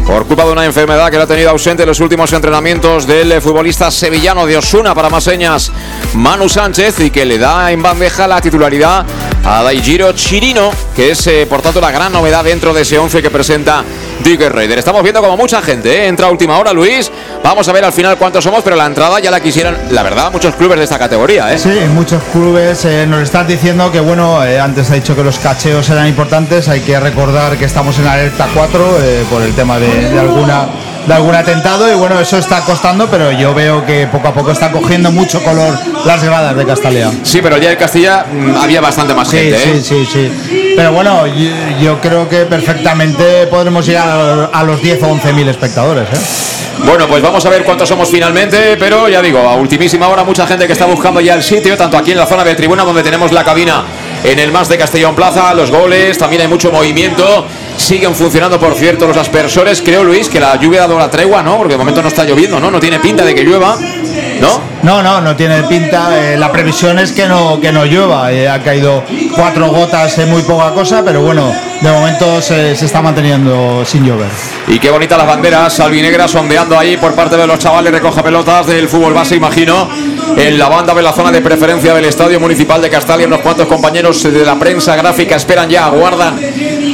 por 0.07 0.25
culpa 0.25 0.45
de 0.45 0.53
una 0.53 0.63
enfermedad 0.63 1.11
que 1.11 1.17
lo 1.17 1.23
ha 1.23 1.27
tenido 1.27 1.49
ausente 1.49 1.83
en 1.83 1.89
los 1.89 1.99
últimos 1.99 2.31
entrenamientos 2.31 3.05
del 3.05 3.41
futbolista 3.41 3.91
sevillano 3.91 4.45
de 4.45 4.55
Osuna 4.55 4.95
para 4.95 5.09
más 5.09 5.25
señas, 5.25 5.69
Manu 6.13 6.47
Sánchez, 6.47 7.01
y 7.01 7.11
que 7.11 7.25
le 7.25 7.37
da 7.37 7.73
en 7.73 7.83
bandeja 7.83 8.25
la 8.25 8.39
titularidad 8.39 9.05
a 9.43 9.63
Daijiro 9.63 10.13
Chirino, 10.13 10.71
que 10.95 11.11
es 11.11 11.27
eh, 11.27 11.45
por 11.47 11.61
tanto 11.61 11.81
la 11.81 11.91
gran 11.91 12.13
novedad 12.13 12.45
dentro 12.45 12.73
de 12.73 12.83
ese 12.83 12.97
11 12.97 13.21
que 13.21 13.29
presenta 13.29 13.83
Dick 14.23 14.41
Raider. 14.41 14.77
Estamos 14.77 15.03
viendo 15.03 15.21
como 15.21 15.37
mucha 15.37 15.61
gente, 15.61 15.91
¿eh? 15.91 16.07
entra 16.07 16.27
a 16.27 16.31
última 16.31 16.57
hora 16.57 16.73
Luis, 16.73 17.11
vamos 17.43 17.67
a 17.67 17.71
ver 17.71 17.85
al 17.85 17.93
final 17.93 18.17
cuántos 18.17 18.43
somos, 18.43 18.63
pero 18.63 18.75
la 18.75 18.85
entrada 18.85 19.19
ya 19.19 19.31
la 19.31 19.39
quisieran, 19.39 19.77
la 19.91 20.03
verdad, 20.03 20.31
muchos 20.31 20.55
clubes 20.55 20.77
de 20.77 20.83
esta 20.83 20.99
categoría. 20.99 21.53
¿eh? 21.53 21.57
Sí, 21.57 21.69
muchos 21.93 22.21
clubes 22.31 22.83
eh, 22.85 23.05
nos 23.07 23.21
están 23.21 23.47
diciendo 23.47 23.91
que, 23.91 23.99
bueno, 23.99 24.43
eh, 24.45 24.59
antes 24.59 24.89
ha 24.91 24.95
dicho 24.95 25.15
que 25.15 25.23
los 25.23 25.39
cacheos 25.39 25.89
eran 25.89 26.07
importantes, 26.07 26.67
hay 26.67 26.81
que 26.81 26.99
recordar 26.99 27.57
que 27.57 27.65
estamos 27.65 27.97
en 27.99 28.07
alerta 28.07 28.47
4 28.53 28.97
eh, 29.01 29.25
por 29.29 29.41
el 29.41 29.53
tema 29.53 29.79
de 29.79 30.19
alguna 30.19 30.67
de 31.07 31.13
algún 31.13 31.33
atentado 31.33 31.89
y 31.89 31.95
bueno, 31.95 32.19
eso 32.19 32.37
está 32.37 32.61
costando, 32.61 33.07
pero 33.07 33.31
yo 33.31 33.53
veo 33.53 33.85
que 33.85 34.07
poco 34.07 34.27
a 34.27 34.33
poco 34.33 34.51
está 34.51 34.71
cogiendo 34.71 35.09
mucho 35.11 35.41
color 35.41 35.73
las 36.05 36.21
gradas 36.21 36.55
de 36.55 36.65
Castalia. 36.65 37.09
Sí, 37.23 37.39
pero 37.41 37.57
ya 37.57 37.71
en 37.71 37.77
Castilla 37.77 38.25
mm, 38.31 38.55
había 38.57 38.81
bastante 38.81 39.13
más 39.13 39.29
Sí, 39.29 39.37
gente. 39.37 39.55
¿eh? 39.55 39.81
sí, 39.81 40.05
sí, 40.05 40.09
sí. 40.11 40.73
Pero 40.75 40.91
bueno, 40.91 41.25
yo, 41.25 41.49
yo 41.81 42.01
creo 42.01 42.27
que 42.27 42.45
perfectamente 42.45 43.47
podremos 43.47 43.85
llegar 43.85 44.07
a, 44.07 44.59
a 44.59 44.63
los 44.63 44.81
10 44.81 45.01
o 45.03 45.07
11 45.07 45.33
mil 45.33 45.47
espectadores. 45.47 46.07
¿eh? 46.11 46.17
Bueno, 46.85 47.07
pues 47.07 47.23
vamos 47.23 47.43
a 47.45 47.49
ver 47.49 47.63
cuántos 47.63 47.87
somos 47.89 48.09
finalmente, 48.09 48.75
pero 48.77 49.07
ya 49.09 49.21
digo, 49.21 49.39
a 49.39 49.55
ultimísima 49.55 50.09
hora 50.09 50.23
mucha 50.23 50.45
gente 50.45 50.67
que 50.67 50.73
está 50.73 50.85
buscando 50.85 51.19
ya 51.21 51.33
el 51.33 51.41
sitio, 51.41 51.75
tanto 51.77 51.97
aquí 51.97 52.11
en 52.11 52.17
la 52.17 52.25
zona 52.27 52.43
de 52.43 52.53
tribuna 52.53 52.83
donde 52.83 53.01
tenemos 53.01 53.31
la 53.31 53.43
cabina 53.43 53.83
en 54.23 54.37
el 54.39 54.51
más 54.51 54.69
de 54.69 54.77
Castellón 54.77 55.15
Plaza, 55.15 55.53
los 55.53 55.71
goles, 55.71 56.17
también 56.17 56.43
hay 56.43 56.47
mucho 56.47 56.71
movimiento, 56.71 57.47
siguen 57.77 58.13
funcionando 58.15 58.59
por 58.59 58.75
cierto 58.75 59.07
los 59.07 59.15
aspersores, 59.17 59.81
creo 59.81 60.03
Luis 60.03 60.27
que 60.29 60.39
la 60.39 60.55
lluvia 60.57 60.83
ha 60.83 60.87
dado 60.87 60.99
la 60.99 61.09
tregua, 61.09 61.41
¿no? 61.43 61.57
Porque 61.57 61.73
de 61.73 61.77
momento 61.77 62.01
no 62.01 62.07
está 62.09 62.23
lloviendo, 62.25 62.59
¿no? 62.59 62.69
No 62.71 62.79
tiene 62.79 62.99
pinta 62.99 63.23
de 63.23 63.33
que 63.33 63.43
llueva, 63.43 63.77
¿no? 64.41 64.61
No, 64.83 65.01
no, 65.01 65.21
no 65.21 65.35
tiene 65.35 65.63
pinta. 65.63 66.33
eh, 66.33 66.37
la 66.37 66.51
previsión 66.51 66.99
es 66.99 67.11
que 67.11 67.27
no, 67.27 67.59
que 67.61 67.71
no 67.71 67.85
llueva. 67.85 68.31
eh, 68.31 68.47
ha 68.49 68.61
caído 68.61 69.03
cuatro 69.35 69.69
gotas, 69.69 70.17
en 70.17 70.29
muy 70.29 70.41
poca 70.43 70.71
cosa, 70.71 71.03
pero 71.03 71.21
bueno, 71.21 71.51
de 71.81 71.91
momento 71.91 72.41
se, 72.41 72.75
se 72.75 72.85
está 72.85 73.01
manteniendo 73.01 73.83
sin 73.85 74.05
llover. 74.05 74.29
Y 74.67 74.79
qué 74.79 74.89
bonitas 74.89 75.17
las 75.17 75.27
banderas 75.27 75.79
albinegras 75.79 76.33
ondeando 76.35 76.77
ahí 76.77 76.97
por 76.97 77.13
parte 77.13 77.37
de 77.37 77.47
los 77.47 77.59
chavales 77.59 77.91
recoge 77.91 78.21
pelotas 78.23 78.67
del 78.67 78.87
fútbol 78.89 79.13
base, 79.13 79.35
imagino. 79.35 79.89
En 80.35 80.59
la 80.59 80.69
banda 80.69 80.93
de 80.93 81.01
la 81.01 81.13
zona 81.13 81.31
de 81.31 81.41
preferencia 81.41 81.93
del 81.95 82.05
Estadio 82.05 82.39
Municipal 82.39 82.79
de 82.81 82.89
Castalia, 82.89 83.25
unos 83.25 83.39
cuantos 83.39 83.65
compañeros 83.67 84.21
de 84.21 84.45
la 84.45 84.55
prensa 84.55 84.95
gráfica 84.95 85.35
esperan 85.35 85.67
ya, 85.69 85.85
aguardan 85.85 86.37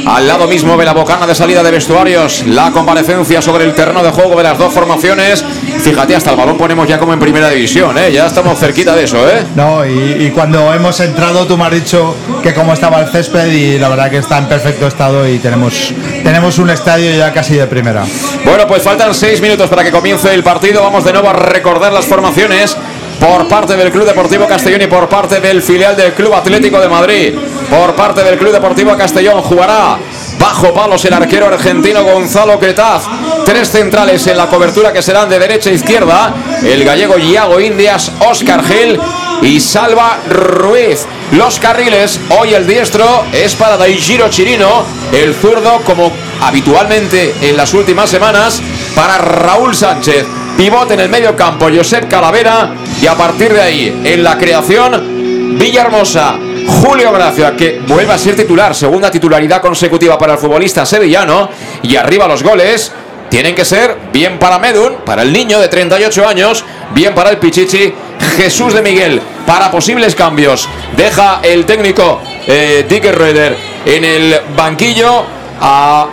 al 0.06 0.26
lado 0.26 0.46
mismo 0.46 0.76
de 0.76 0.84
la 0.84 0.92
bocana 0.92 1.26
de 1.26 1.34
salida 1.34 1.62
de 1.62 1.70
vestuarios, 1.70 2.44
la 2.46 2.70
comparecencia 2.70 3.40
sobre 3.40 3.64
el 3.64 3.74
terreno 3.74 4.02
de 4.02 4.10
juego 4.10 4.36
de 4.36 4.42
las 4.42 4.58
dos 4.58 4.72
formaciones. 4.72 5.44
Fíjate, 5.82 6.16
hasta 6.16 6.30
el 6.30 6.36
balón 6.36 6.56
ponemos 6.56 6.88
ya 6.88 6.98
como 6.98 7.12
en 7.12 7.18
primera 7.18 7.50
división, 7.50 7.96
¿eh? 7.98 8.12
ya 8.12 8.26
estamos 8.26 8.58
cerquita 8.58 8.94
de 8.94 9.04
eso. 9.04 9.28
¿eh? 9.28 9.44
No, 9.54 9.84
y, 9.84 10.24
y 10.26 10.30
cuando 10.30 10.72
hemos 10.72 10.98
entrado 11.00 11.46
tú 11.46 11.56
me 11.56 11.64
has 11.64 11.72
dicho 11.72 12.16
que 12.42 12.54
cómo 12.54 12.72
estaba 12.72 13.00
el 13.00 13.08
césped 13.08 13.52
y 13.52 13.78
la 13.78 13.88
verdad 13.88 14.10
que 14.10 14.18
está 14.18 14.38
en 14.38 14.46
perfecto 14.46 14.86
estado 14.86 15.28
y 15.28 15.38
tenemos, 15.38 15.92
tenemos 16.22 16.58
un 16.58 16.70
estadio 16.70 17.10
ya 17.16 17.32
casi 17.32 17.54
de 17.54 17.66
primera. 17.66 18.04
Bueno, 18.44 18.66
pues 18.66 18.82
faltan 18.82 19.14
seis 19.14 19.40
minutos 19.40 19.68
para 19.68 19.84
que 19.84 19.90
comience 19.90 20.32
el 20.32 20.42
partido. 20.42 20.82
Vamos 20.82 21.04
de 21.04 21.12
nuevo 21.12 21.28
a 21.28 21.32
recordar 21.32 21.92
las 21.92 22.06
formaciones 22.06 22.76
por 23.24 23.48
parte 23.48 23.74
del 23.74 23.90
Club 23.90 24.04
Deportivo 24.04 24.46
Castellón 24.46 24.82
y 24.82 24.86
por 24.86 25.08
parte 25.08 25.40
del 25.40 25.62
filial 25.62 25.96
del 25.96 26.12
Club 26.12 26.34
Atlético 26.34 26.78
de 26.78 26.88
Madrid. 26.88 27.34
Por 27.70 27.94
parte 27.94 28.22
del 28.22 28.36
Club 28.36 28.52
Deportivo 28.52 28.94
Castellón 28.98 29.40
jugará 29.40 29.96
bajo 30.38 30.74
palos 30.74 31.02
el 31.06 31.14
arquero 31.14 31.46
argentino 31.46 32.04
Gonzalo 32.04 32.58
Cretaz. 32.58 33.04
Tres 33.46 33.70
centrales 33.70 34.26
en 34.26 34.36
la 34.36 34.46
cobertura 34.46 34.92
que 34.92 35.00
serán 35.00 35.30
de 35.30 35.38
derecha 35.38 35.70
e 35.70 35.74
izquierda. 35.74 36.34
El 36.62 36.84
gallego 36.84 37.16
Iago 37.16 37.58
Indias, 37.60 38.12
Oscar 38.28 38.62
Gil 38.62 39.00
y 39.40 39.58
Salva 39.58 40.18
Ruiz. 40.28 41.06
Los 41.32 41.58
carriles, 41.58 42.20
hoy 42.38 42.52
el 42.52 42.66
diestro 42.66 43.24
es 43.32 43.54
para 43.54 43.78
Daijiro 43.78 44.28
Chirino, 44.28 44.84
el 45.12 45.34
zurdo 45.34 45.80
como 45.86 46.12
habitualmente 46.42 47.34
en 47.40 47.56
las 47.56 47.72
últimas 47.72 48.10
semanas 48.10 48.60
para 48.94 49.16
Raúl 49.16 49.74
Sánchez. 49.74 50.43
Pivote 50.56 50.94
en 50.94 51.00
el 51.00 51.08
medio 51.08 51.34
campo, 51.34 51.66
Josep 51.74 52.08
Calavera 52.08 52.70
y 53.02 53.06
a 53.08 53.14
partir 53.14 53.52
de 53.52 53.60
ahí 53.60 54.02
en 54.04 54.22
la 54.22 54.38
creación 54.38 55.58
Villahermosa. 55.58 56.36
Julio 56.66 57.12
Gracia, 57.12 57.54
que 57.56 57.80
vuelve 57.86 58.12
a 58.12 58.18
ser 58.18 58.36
titular, 58.36 58.74
segunda 58.74 59.10
titularidad 59.10 59.60
consecutiva 59.60 60.16
para 60.16 60.34
el 60.34 60.38
futbolista 60.38 60.86
sevillano. 60.86 61.50
Y 61.82 61.96
arriba 61.96 62.28
los 62.28 62.42
goles 62.42 62.92
tienen 63.28 63.54
que 63.54 63.64
ser 63.64 63.96
bien 64.12 64.38
para 64.38 64.58
Medun, 64.58 64.98
para 65.04 65.22
el 65.22 65.32
niño 65.32 65.58
de 65.58 65.68
38 65.68 66.26
años, 66.26 66.64
bien 66.94 67.14
para 67.14 67.30
el 67.30 67.38
Pichichi, 67.38 67.92
Jesús 68.36 68.72
de 68.74 68.82
Miguel. 68.82 69.20
Para 69.46 69.70
posibles 69.70 70.14
cambios, 70.14 70.68
deja 70.96 71.40
el 71.42 71.66
técnico 71.66 72.22
eh, 72.46 72.86
Dick 72.88 73.04
Reuter 73.04 73.56
en 73.84 74.04
el 74.04 74.40
banquillo 74.56 75.26
a 75.66 76.06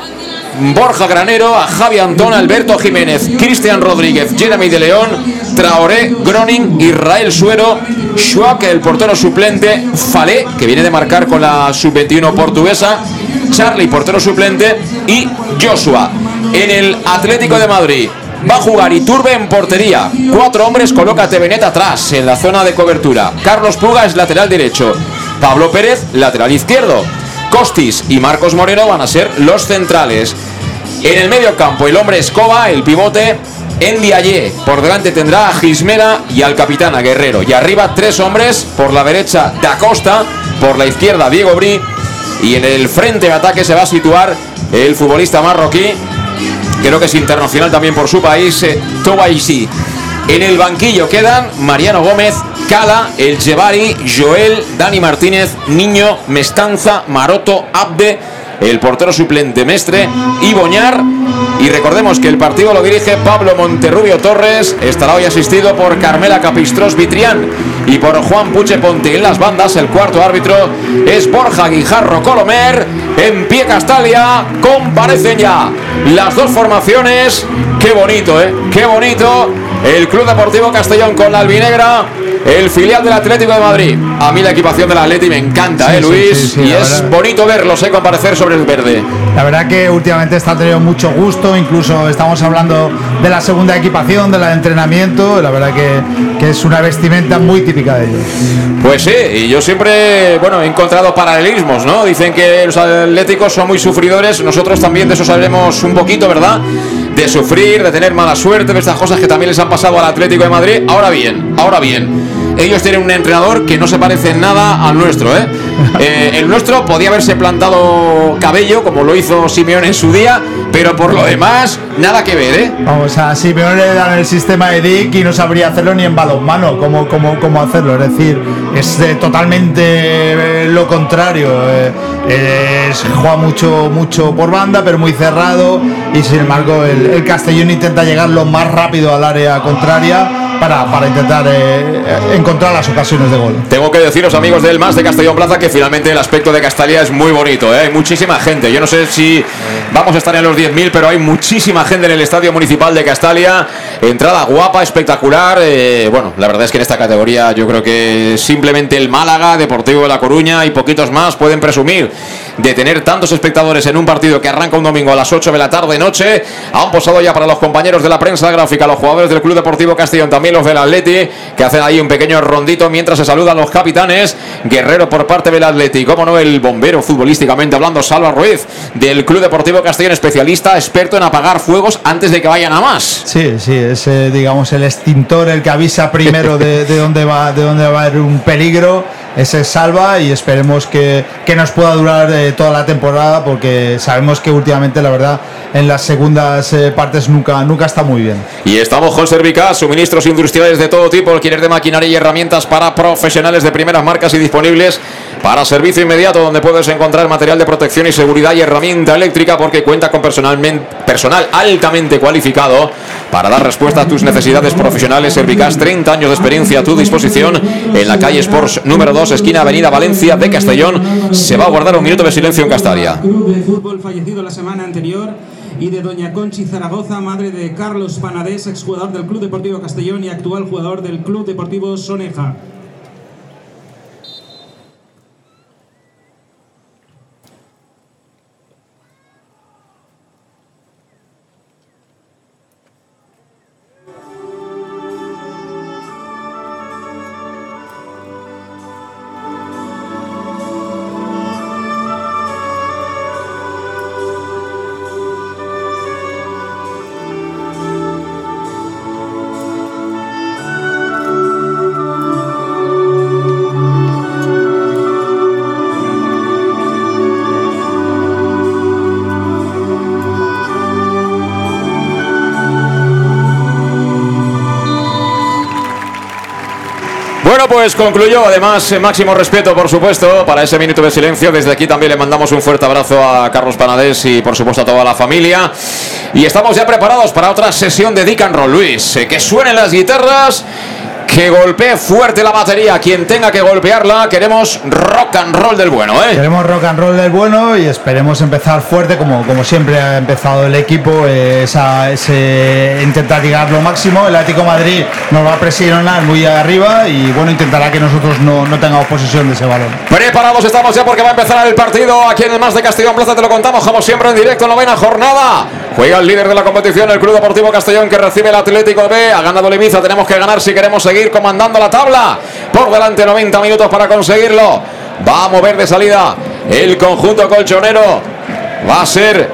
Borja 0.73 1.07
Granero, 1.07 1.57
a 1.57 1.67
Javi 1.67 1.99
Antón, 1.99 2.33
Alberto 2.33 2.79
Jiménez, 2.79 3.31
Cristian 3.37 3.81
Rodríguez, 3.81 4.33
Jeremy 4.37 4.69
de 4.69 4.79
León, 4.79 5.09
Traoré, 5.57 6.15
Groning, 6.23 6.79
Israel 6.79 7.31
Suero, 7.33 7.79
Schwab, 8.15 8.63
el 8.63 8.79
portero 8.79 9.13
suplente, 9.13 9.89
Falé, 9.93 10.45
que 10.57 10.65
viene 10.65 10.83
de 10.83 10.89
marcar 10.89 11.27
con 11.27 11.41
la 11.41 11.73
sub-21 11.73 12.33
portuguesa, 12.33 12.99
Charlie, 13.51 13.89
portero 13.89 14.21
suplente, 14.21 14.79
y 15.07 15.27
Joshua. 15.61 16.09
En 16.53 16.71
el 16.71 16.97
Atlético 17.05 17.59
de 17.59 17.67
Madrid 17.67 18.09
va 18.49 18.55
a 18.55 18.61
jugar 18.61 18.93
Iturbe 18.93 19.33
en 19.33 19.49
portería. 19.49 20.09
Cuatro 20.33 20.65
hombres, 20.65 20.93
coloca 20.93 21.29
Tevenet 21.29 21.63
atrás, 21.63 22.13
en 22.13 22.25
la 22.25 22.37
zona 22.37 22.63
de 22.63 22.73
cobertura. 22.73 23.33
Carlos 23.43 23.75
Puga 23.75 24.05
es 24.05 24.15
lateral 24.15 24.47
derecho. 24.47 24.93
Pablo 25.41 25.69
Pérez, 25.71 26.05
lateral 26.13 26.51
izquierdo. 26.53 27.03
Costis 27.51 28.05
y 28.09 28.19
Marcos 28.19 28.55
Moreno 28.55 28.87
van 28.87 29.01
a 29.01 29.07
ser 29.07 29.29
los 29.37 29.65
centrales. 29.65 30.35
En 31.03 31.19
el 31.19 31.29
medio 31.29 31.55
campo, 31.55 31.87
el 31.87 31.97
hombre 31.97 32.17
Escoba, 32.17 32.71
el 32.71 32.81
pivote, 32.81 33.37
en 33.79 34.01
Diallé. 34.01 34.51
Por 34.65 34.81
delante 34.81 35.11
tendrá 35.11 35.49
a 35.49 35.53
Gismera 35.53 36.21
y 36.29 36.41
al 36.41 36.55
capitán, 36.55 36.95
a 36.95 37.01
Guerrero. 37.01 37.43
Y 37.43 37.53
arriba 37.53 37.93
tres 37.93 38.19
hombres, 38.19 38.65
por 38.75 38.93
la 38.93 39.03
derecha 39.03 39.53
Da 39.61 39.77
Costa, 39.77 40.23
por 40.59 40.77
la 40.77 40.85
izquierda 40.85 41.29
Diego 41.29 41.53
Bri. 41.55 41.79
Y 42.41 42.55
en 42.55 42.65
el 42.65 42.89
frente 42.89 43.27
de 43.27 43.33
ataque 43.33 43.63
se 43.63 43.75
va 43.75 43.83
a 43.83 43.85
situar 43.85 44.35
el 44.71 44.95
futbolista 44.95 45.41
marroquí, 45.41 45.91
creo 46.81 46.99
que 46.99 47.05
es 47.05 47.15
internacional 47.15 47.69
también 47.69 47.93
por 47.93 48.07
su 48.07 48.21
país, 48.21 48.63
eh, 48.63 48.81
Tobaisi. 49.03 49.67
En 50.27 50.41
el 50.41 50.57
banquillo 50.57 51.09
quedan 51.09 51.49
Mariano 51.59 52.01
Gómez, 52.01 52.35
Cala, 52.71 53.09
El 53.17 53.37
Jebari, 53.37 53.97
Joel, 54.17 54.63
Dani 54.77 55.01
Martínez, 55.01 55.57
Niño, 55.67 56.19
Mestanza, 56.27 57.03
Maroto, 57.09 57.65
Abde, 57.73 58.17
el 58.61 58.79
portero 58.79 59.11
suplente 59.11 59.65
Mestre 59.65 60.07
y 60.41 60.53
Boñar. 60.53 61.03
Y 61.59 61.67
recordemos 61.67 62.21
que 62.21 62.29
el 62.29 62.37
partido 62.37 62.73
lo 62.73 62.81
dirige 62.81 63.17
Pablo 63.25 63.57
Monterrubio 63.57 64.19
Torres, 64.19 64.73
estará 64.81 65.15
hoy 65.15 65.25
asistido 65.25 65.75
por 65.75 65.99
Carmela 65.99 66.39
Capistros 66.39 66.95
Vitrián 66.95 67.45
y 67.87 67.97
por 67.97 68.15
Juan 68.21 68.53
Puche 68.53 68.77
Ponte 68.77 69.17
en 69.17 69.23
las 69.23 69.37
bandas. 69.37 69.75
El 69.75 69.87
cuarto 69.87 70.23
árbitro 70.23 70.55
es 71.05 71.29
Borja 71.29 71.67
Guijarro 71.67 72.23
Colomer. 72.23 72.87
En 73.17 73.49
pie 73.49 73.65
Castalia 73.65 74.45
comparecen 74.61 75.37
ya 75.37 75.69
las 76.13 76.37
dos 76.37 76.49
formaciones. 76.51 77.45
Qué 77.81 77.91
bonito, 77.91 78.41
¿eh? 78.41 78.53
Qué 78.71 78.85
bonito. 78.85 79.70
El 79.83 80.07
Club 80.07 80.25
Deportivo 80.27 80.71
Castellón 80.71 81.15
con 81.15 81.31
la 81.31 81.39
albinegra, 81.39 82.05
el 82.45 82.69
filial 82.69 83.03
del 83.03 83.13
Atlético 83.13 83.51
de 83.53 83.59
Madrid. 83.59 83.97
A 84.19 84.31
mí 84.31 84.41
la 84.41 84.51
equipación 84.51 84.87
del 84.87 84.97
Atleti 84.99 85.27
me 85.27 85.37
encanta, 85.37 85.87
Sí, 85.89 85.95
¿eh, 85.95 86.01
Luis? 86.01 86.37
sí, 86.37 86.47
sí, 86.47 86.61
y 86.61 86.71
es 86.71 87.01
verdad. 87.01 87.09
bonito 87.09 87.45
verlos, 87.47 87.81
¿eh? 87.83 87.89
Comparecer 87.89 88.35
sobre 88.35 88.55
el 88.55 88.63
verde. 88.65 89.03
La 89.35 89.43
verdad 89.43 89.67
que 89.67 89.89
últimamente 89.89 90.35
está 90.35 90.55
teniendo 90.55 90.79
mucho 90.79 91.11
gusto, 91.11 91.57
incluso 91.57 92.07
estamos 92.09 92.41
hablando 92.43 92.91
de 93.23 93.29
la 93.29 93.41
segunda 93.41 93.75
equipación, 93.75 94.31
de 94.31 94.37
la 94.37 94.47
de 94.49 94.53
entrenamiento, 94.53 95.41
la 95.41 95.49
verdad 95.49 95.73
que, 95.73 95.89
que 96.39 96.51
es 96.51 96.63
una 96.63 96.79
vestimenta 96.81 97.39
muy 97.39 97.61
típica 97.61 97.95
de 97.95 98.05
ellos. 98.05 98.21
Pues 98.83 99.01
sí, 99.03 99.11
y 99.33 99.47
yo 99.49 99.61
siempre, 99.61 100.37
bueno, 100.39 100.61
he 100.61 100.67
encontrado 100.67 101.13
paralelismos, 101.15 101.85
¿no? 101.85 102.05
Dicen 102.05 102.33
que 102.33 102.65
los 102.65 102.77
atléticos 102.77 103.51
son 103.53 103.67
muy 103.67 103.79
sufridores, 103.79 104.41
nosotros 104.43 104.79
también 104.79 105.07
de 105.07 105.15
eso 105.15 105.25
sabemos 105.25 105.81
un 105.83 105.93
poquito, 105.93 106.27
¿verdad? 106.27 106.59
De 107.21 107.27
sufrir, 107.27 107.83
de 107.83 107.91
tener 107.91 108.15
mala 108.15 108.35
suerte, 108.35 108.73
de 108.73 108.79
estas 108.79 108.97
cosas 108.97 109.19
que 109.19 109.27
también 109.27 109.49
les 109.49 109.59
han 109.59 109.69
pasado 109.69 109.99
al 109.99 110.05
Atlético 110.05 110.43
de 110.43 110.49
Madrid. 110.49 110.81
Ahora 110.87 111.11
bien, 111.11 111.53
ahora 111.55 111.79
bien. 111.79 112.40
Ellos 112.61 112.81
tienen 112.83 113.01
un 113.01 113.09
entrenador 113.11 113.65
que 113.65 113.77
no 113.77 113.87
se 113.87 113.97
parece 113.97 114.29
en 114.31 114.41
nada 114.41 114.87
al 114.87 114.97
nuestro, 114.97 115.35
¿eh? 115.35 115.47
Eh, 115.99 116.37
el 116.39 116.47
nuestro 116.47 116.85
podía 116.85 117.09
haberse 117.09 117.35
plantado 117.35 118.37
cabello, 118.39 118.83
como 118.83 119.03
lo 119.03 119.15
hizo 119.15 119.49
Simeone 119.49 119.87
en 119.87 119.93
su 119.93 120.11
día, 120.13 120.39
pero 120.71 120.95
por 120.95 121.11
lo 121.13 121.23
demás, 121.25 121.79
nada 121.97 122.23
que 122.23 122.35
ver, 122.35 122.53
¿eh? 122.59 122.71
Vamos 122.85 123.17
a 123.17 123.35
Simeone 123.35 123.75
le 123.75 123.93
dan 123.95 124.17
el 124.19 124.25
sistema 124.25 124.69
de 124.69 124.81
Dick 124.81 125.15
y 125.15 125.23
no 125.23 125.33
sabría 125.33 125.69
hacerlo 125.69 125.93
ni 125.95 126.03
en 126.03 126.15
balonmano, 126.15 126.77
cómo, 126.77 127.07
cómo, 127.07 127.39
cómo 127.39 127.61
hacerlo. 127.61 127.95
Es 128.01 128.11
decir, 128.11 128.39
es 128.75 128.99
eh, 128.99 129.15
totalmente 129.19 129.81
eh, 129.83 130.67
lo 130.69 130.87
contrario. 130.87 131.49
es- 131.69 133.03
juega 133.15 133.37
mucho, 133.37 133.89
mucho 133.91 134.33
por 134.35 134.51
banda, 134.51 134.81
pero 134.83 134.97
muy 134.99 135.13
cerrado. 135.13 135.81
Y 136.13 136.21
sin 136.21 136.39
embargo, 136.39 136.83
el, 136.85 137.07
el 137.07 137.23
Castellón 137.25 137.71
intenta 137.71 138.03
llegar 138.03 138.29
lo 138.29 138.45
más 138.45 138.69
rápido 138.71 139.13
al 139.15 139.23
área 139.23 139.59
contraria 139.61 140.29
para, 140.61 140.85
para 140.85 141.07
intentar 141.07 141.43
eh, 141.47 142.03
eh, 142.05 142.35
encontrar 142.35 142.71
las 142.71 142.87
ocasiones 142.87 143.31
de 143.31 143.37
gol. 143.37 143.63
Tengo 143.67 143.89
que 143.89 143.97
deciros, 143.97 144.35
amigos 144.35 144.61
del 144.61 144.77
Más 144.77 144.95
de 144.95 145.01
Castellón 145.01 145.35
Plaza, 145.35 145.57
que 145.57 145.69
finalmente 145.69 146.11
el 146.11 146.17
aspecto 146.19 146.53
de 146.53 146.61
Castalia 146.61 147.01
es 147.01 147.09
muy 147.09 147.31
bonito. 147.31 147.73
¿eh? 147.73 147.79
Hay 147.79 147.89
muchísima 147.89 148.35
gente. 148.35 148.71
Yo 148.71 148.79
no 148.79 148.85
sé 148.85 149.07
si 149.07 149.43
vamos 149.91 150.13
a 150.13 150.19
estar 150.19 150.35
en 150.35 150.43
los 150.43 150.55
10.000, 150.55 150.91
pero 150.93 151.07
hay 151.07 151.17
muchísima 151.17 151.83
gente 151.83 152.05
en 152.05 152.11
el 152.11 152.21
Estadio 152.21 152.53
Municipal 152.53 152.93
de 152.93 153.03
Castalia. 153.03 153.67
Entrada 154.03 154.43
guapa, 154.43 154.83
espectacular. 154.83 155.57
bueno, 156.11 156.33
la 156.37 156.45
verdad 156.45 156.65
es 156.65 156.71
que 156.71 156.77
en 156.77 156.83
esta 156.83 156.97
categoría 156.97 157.53
yo 157.53 157.67
creo 157.67 157.81
que 157.81 158.35
simplemente 158.37 158.97
el 158.97 159.09
Málaga, 159.09 159.57
Deportivo 159.57 160.03
de 160.03 160.09
La 160.09 160.19
Coruña 160.19 160.63
y 160.63 160.69
poquitos 160.69 161.09
más 161.09 161.35
pueden 161.37 161.59
presumir 161.59 162.11
de 162.61 162.73
tener 162.73 163.01
tantos 163.01 163.31
espectadores 163.31 163.85
en 163.85 163.97
un 163.97 164.05
partido 164.05 164.39
que 164.39 164.49
arranca 164.49 164.77
un 164.77 164.83
domingo 164.83 165.11
a 165.11 165.15
las 165.15 165.31
8 165.31 165.51
de 165.51 165.57
la 165.57 165.69
tarde 165.69 165.97
noche. 165.97 166.43
Han 166.73 166.91
posado 166.91 167.21
ya 167.21 167.33
para 167.33 167.47
los 167.47 167.57
compañeros 167.57 168.03
de 168.03 168.09
la 168.09 168.19
prensa 168.19 168.51
gráfica, 168.51 168.87
los 168.87 168.97
jugadores 168.97 169.29
del 169.29 169.41
Club 169.41 169.55
Deportivo 169.55 169.95
Castellón, 169.95 170.29
también 170.29 170.53
los 170.53 170.65
del 170.65 170.77
Atleti, 170.77 171.29
que 171.55 171.63
hacen 171.63 171.81
ahí 171.81 171.99
un 171.99 172.07
pequeño 172.07 172.41
rondito 172.41 172.89
mientras 172.89 173.17
se 173.17 173.25
saludan 173.25 173.57
los 173.57 173.69
capitanes. 173.71 174.35
Guerrero 174.63 175.09
por 175.09 175.25
parte 175.25 175.49
del 175.51 175.63
Atleti, 175.63 176.05
como 176.05 176.25
no, 176.25 176.37
el 176.37 176.59
bombero 176.59 177.01
futbolísticamente 177.01 177.75
hablando, 177.75 178.03
Salva 178.03 178.31
Ruiz, 178.31 178.65
del 178.93 179.25
Club 179.25 179.41
Deportivo 179.41 179.81
Castellón, 179.81 180.13
especialista, 180.13 180.75
experto 180.75 181.17
en 181.17 181.23
apagar 181.23 181.59
fuegos 181.59 181.99
antes 182.03 182.31
de 182.31 182.41
que 182.41 182.47
vayan 182.47 182.73
a 182.73 182.81
más. 182.81 183.23
Sí, 183.25 183.55
sí, 183.57 183.75
es 183.75 184.07
eh, 184.07 184.29
digamos 184.31 184.71
el 184.73 184.83
extintor 184.83 185.49
el 185.49 185.61
que 185.61 185.69
avisa 185.69 186.11
primero 186.11 186.57
de, 186.57 186.85
de 186.85 186.97
dónde 186.97 187.25
va 187.25 187.51
de 187.51 187.63
dónde 187.63 187.87
va 187.87 188.03
a 188.03 188.05
haber 188.05 188.21
un 188.21 188.39
peligro. 188.39 189.03
Ese 189.35 189.63
salva 189.63 190.19
y 190.19 190.31
esperemos 190.31 190.87
que, 190.87 191.23
que 191.45 191.55
nos 191.55 191.71
pueda 191.71 191.93
durar 191.93 192.31
eh, 192.31 192.51
toda 192.51 192.71
la 192.71 192.85
temporada 192.85 193.43
porque 193.43 193.97
sabemos 193.99 194.41
que 194.41 194.51
últimamente 194.51 195.01
la 195.01 195.09
verdad 195.09 195.39
en 195.73 195.87
las 195.87 196.01
segundas 196.01 196.73
eh, 196.73 196.91
partes 196.91 197.29
nunca 197.29 197.63
nunca 197.63 197.85
está 197.85 198.03
muy 198.03 198.21
bien. 198.21 198.43
Y 198.65 198.77
estamos 198.77 199.15
con 199.15 199.27
Servica, 199.27 199.73
suministros 199.73 200.25
industriales 200.25 200.79
de 200.79 200.87
todo 200.87 201.09
tipo, 201.09 201.31
alquiler 201.31 201.61
de 201.61 201.69
maquinaria 201.69 202.09
y 202.09 202.15
herramientas 202.15 202.65
para 202.65 202.93
profesionales 202.93 203.63
de 203.63 203.71
primeras 203.71 204.03
marcas 204.03 204.33
y 204.33 204.37
disponibles 204.37 204.99
para 205.41 205.65
servicio 205.65 206.03
inmediato 206.03 206.39
donde 206.39 206.61
puedes 206.61 206.87
encontrar 206.87 207.27
material 207.27 207.57
de 207.57 207.65
protección 207.65 208.05
y 208.07 208.11
seguridad 208.11 208.53
y 208.53 208.61
herramienta 208.61 209.15
eléctrica 209.15 209.57
porque 209.57 209.83
cuenta 209.83 210.11
con 210.11 210.21
personal 210.21 211.47
altamente 211.51 212.19
cualificado 212.19 212.91
para 213.31 213.49
dar 213.49 213.63
respuesta 213.63 214.01
a 214.01 214.07
tus 214.07 214.23
necesidades 214.23 214.73
profesionales. 214.73 215.33
Servicas 215.33 215.77
30 215.77 216.11
años 216.11 216.29
de 216.29 216.35
experiencia 216.35 216.79
a 216.79 216.83
tu 216.83 216.95
disposición 216.95 217.59
en 217.95 218.07
la 218.07 218.19
calle 218.19 218.39
Sports 218.39 218.81
número 218.83 219.13
2, 219.13 219.20
esquina 219.29 219.61
Avenida 219.61 219.91
Valencia 219.91 220.35
de 220.35 220.49
Castellón. 220.49 221.01
Se 221.31 221.57
va 221.57 221.65
a 221.65 221.69
guardar 221.69 221.95
un 221.95 222.03
minuto 222.03 222.23
de 222.23 222.31
silencio 222.31 222.63
en 222.63 222.69
Castalia. 222.69 223.21
Club 223.21 223.53
de 223.53 223.61
fútbol 223.61 223.99
fallecido 223.99 224.41
la 224.41 224.49
semana 224.49 224.83
anterior 224.83 225.29
y 225.79 225.89
de 225.89 226.01
doña 226.01 226.33
Conchi 226.33 226.65
Zaragoza, 226.65 227.21
madre 227.21 227.51
de 227.51 227.73
Carlos 227.75 228.17
Panadés, 228.19 228.65
exjugador 228.65 229.11
del 229.11 229.25
Club 229.25 229.41
Deportivo 229.41 229.79
Castellón 229.81 230.23
y 230.23 230.29
actual 230.29 230.63
jugador 230.63 231.03
del 231.03 231.19
Club 231.19 231.45
Deportivo 231.45 231.95
Soneja. 231.97 232.55
Pues 277.81 277.95
concluyó. 277.95 278.45
Además, 278.45 278.91
eh, 278.91 278.99
máximo 278.99 279.33
respeto, 279.33 279.73
por 279.73 279.89
supuesto, 279.89 280.45
para 280.45 280.61
ese 280.61 280.77
minuto 280.77 281.01
de 281.01 281.09
silencio. 281.09 281.51
Desde 281.51 281.71
aquí 281.71 281.87
también 281.87 282.11
le 282.11 282.15
mandamos 282.15 282.51
un 282.51 282.61
fuerte 282.61 282.85
abrazo 282.85 283.19
a 283.23 283.49
Carlos 283.49 283.75
Panadés 283.75 284.23
y, 284.25 284.43
por 284.43 284.55
supuesto, 284.55 284.83
a 284.83 284.85
toda 284.85 285.03
la 285.03 285.15
familia. 285.15 285.71
Y 286.35 286.45
estamos 286.45 286.75
ya 286.75 286.85
preparados 286.85 287.31
para 287.31 287.49
otra 287.49 287.71
sesión 287.71 288.13
de 288.13 288.23
Dick 288.23 288.39
and 288.41 288.55
Roll, 288.55 288.71
Luis. 288.71 289.15
Eh, 289.15 289.27
que 289.27 289.39
suenen 289.39 289.75
las 289.75 289.91
guitarras. 289.91 290.63
Que 291.33 291.49
golpee 291.49 291.95
fuerte 291.95 292.43
la 292.43 292.51
batería. 292.51 292.99
Quien 292.99 293.25
tenga 293.25 293.49
que 293.51 293.61
golpearla, 293.61 294.27
queremos 294.29 294.81
rock 294.83 295.37
and 295.37 295.55
roll 295.55 295.77
del 295.77 295.89
bueno, 295.89 296.13
¿eh? 296.25 296.35
Queremos 296.35 296.65
rock 296.65 296.83
and 296.83 296.99
roll 296.99 297.15
del 297.15 297.31
bueno 297.31 297.77
y 297.77 297.85
esperemos 297.85 298.41
empezar 298.41 298.81
fuerte 298.81 299.17
como, 299.17 299.47
como 299.47 299.63
siempre 299.63 299.97
ha 299.97 300.17
empezado 300.17 300.65
el 300.65 300.75
equipo. 300.75 301.25
eh, 301.25 301.63
esa, 301.63 302.11
ese 302.11 302.99
intentar 303.01 303.41
llegar 303.41 303.71
lo 303.71 303.79
máximo. 303.79 304.27
El 304.27 304.35
Atlético 304.35 304.65
Madrid 304.65 305.05
nos 305.31 305.45
va 305.45 305.53
a 305.53 305.57
presionar 305.57 306.23
muy 306.23 306.45
arriba 306.45 307.07
y 307.07 307.31
bueno, 307.31 307.49
intentará 307.51 307.89
que 307.89 308.01
nosotros 308.01 308.39
no, 308.39 308.65
no 308.65 308.77
tengamos 308.77 309.07
posesión 309.07 309.47
de 309.47 309.53
ese 309.53 309.65
balón. 309.65 309.87
Preparados 310.09 310.65
estamos 310.65 310.93
ya 310.93 311.05
porque 311.05 311.21
va 311.21 311.29
a 311.29 311.31
empezar 311.31 311.65
el 311.65 311.75
partido 311.75 312.27
aquí 312.27 312.43
en 312.43 312.51
el 312.51 312.59
Más 312.59 312.73
de 312.73 312.81
Castellón 312.81 313.15
Plaza. 313.15 313.35
Te 313.35 313.41
lo 313.41 313.47
contamos 313.47 313.85
como 313.85 314.01
siempre 314.01 314.29
en 314.31 314.35
directo, 314.35 314.67
novena 314.67 314.97
jornada. 314.97 315.65
Juega 315.95 316.19
el 316.19 316.27
líder 316.27 316.47
de 316.47 316.55
la 316.55 316.63
competición, 316.63 317.11
el 317.11 317.19
Club 317.19 317.33
Deportivo 317.33 317.69
Castellón, 317.69 318.07
que 318.07 318.17
recibe 318.17 318.49
el 318.49 318.55
Atlético 318.55 319.09
B. 319.09 319.31
Ha 319.33 319.41
ganado 319.41 319.69
el. 319.69 320.01
Tenemos 320.01 320.25
que 320.27 320.39
ganar 320.39 320.61
si 320.61 320.73
queremos 320.73 321.03
seguir 321.03 321.29
comandando 321.29 321.79
la 321.79 321.89
tabla. 321.89 322.39
Por 322.71 322.89
delante, 322.89 323.25
90 323.25 323.61
minutos 323.61 323.87
para 323.89 324.07
conseguirlo. 324.07 324.81
Va 325.27 325.45
a 325.45 325.49
mover 325.49 325.75
de 325.75 325.85
salida 325.85 326.35
el 326.69 326.97
conjunto 326.97 327.47
colchonero. 327.49 328.21
Va 328.89 329.01
a 329.01 329.05
ser 329.05 329.49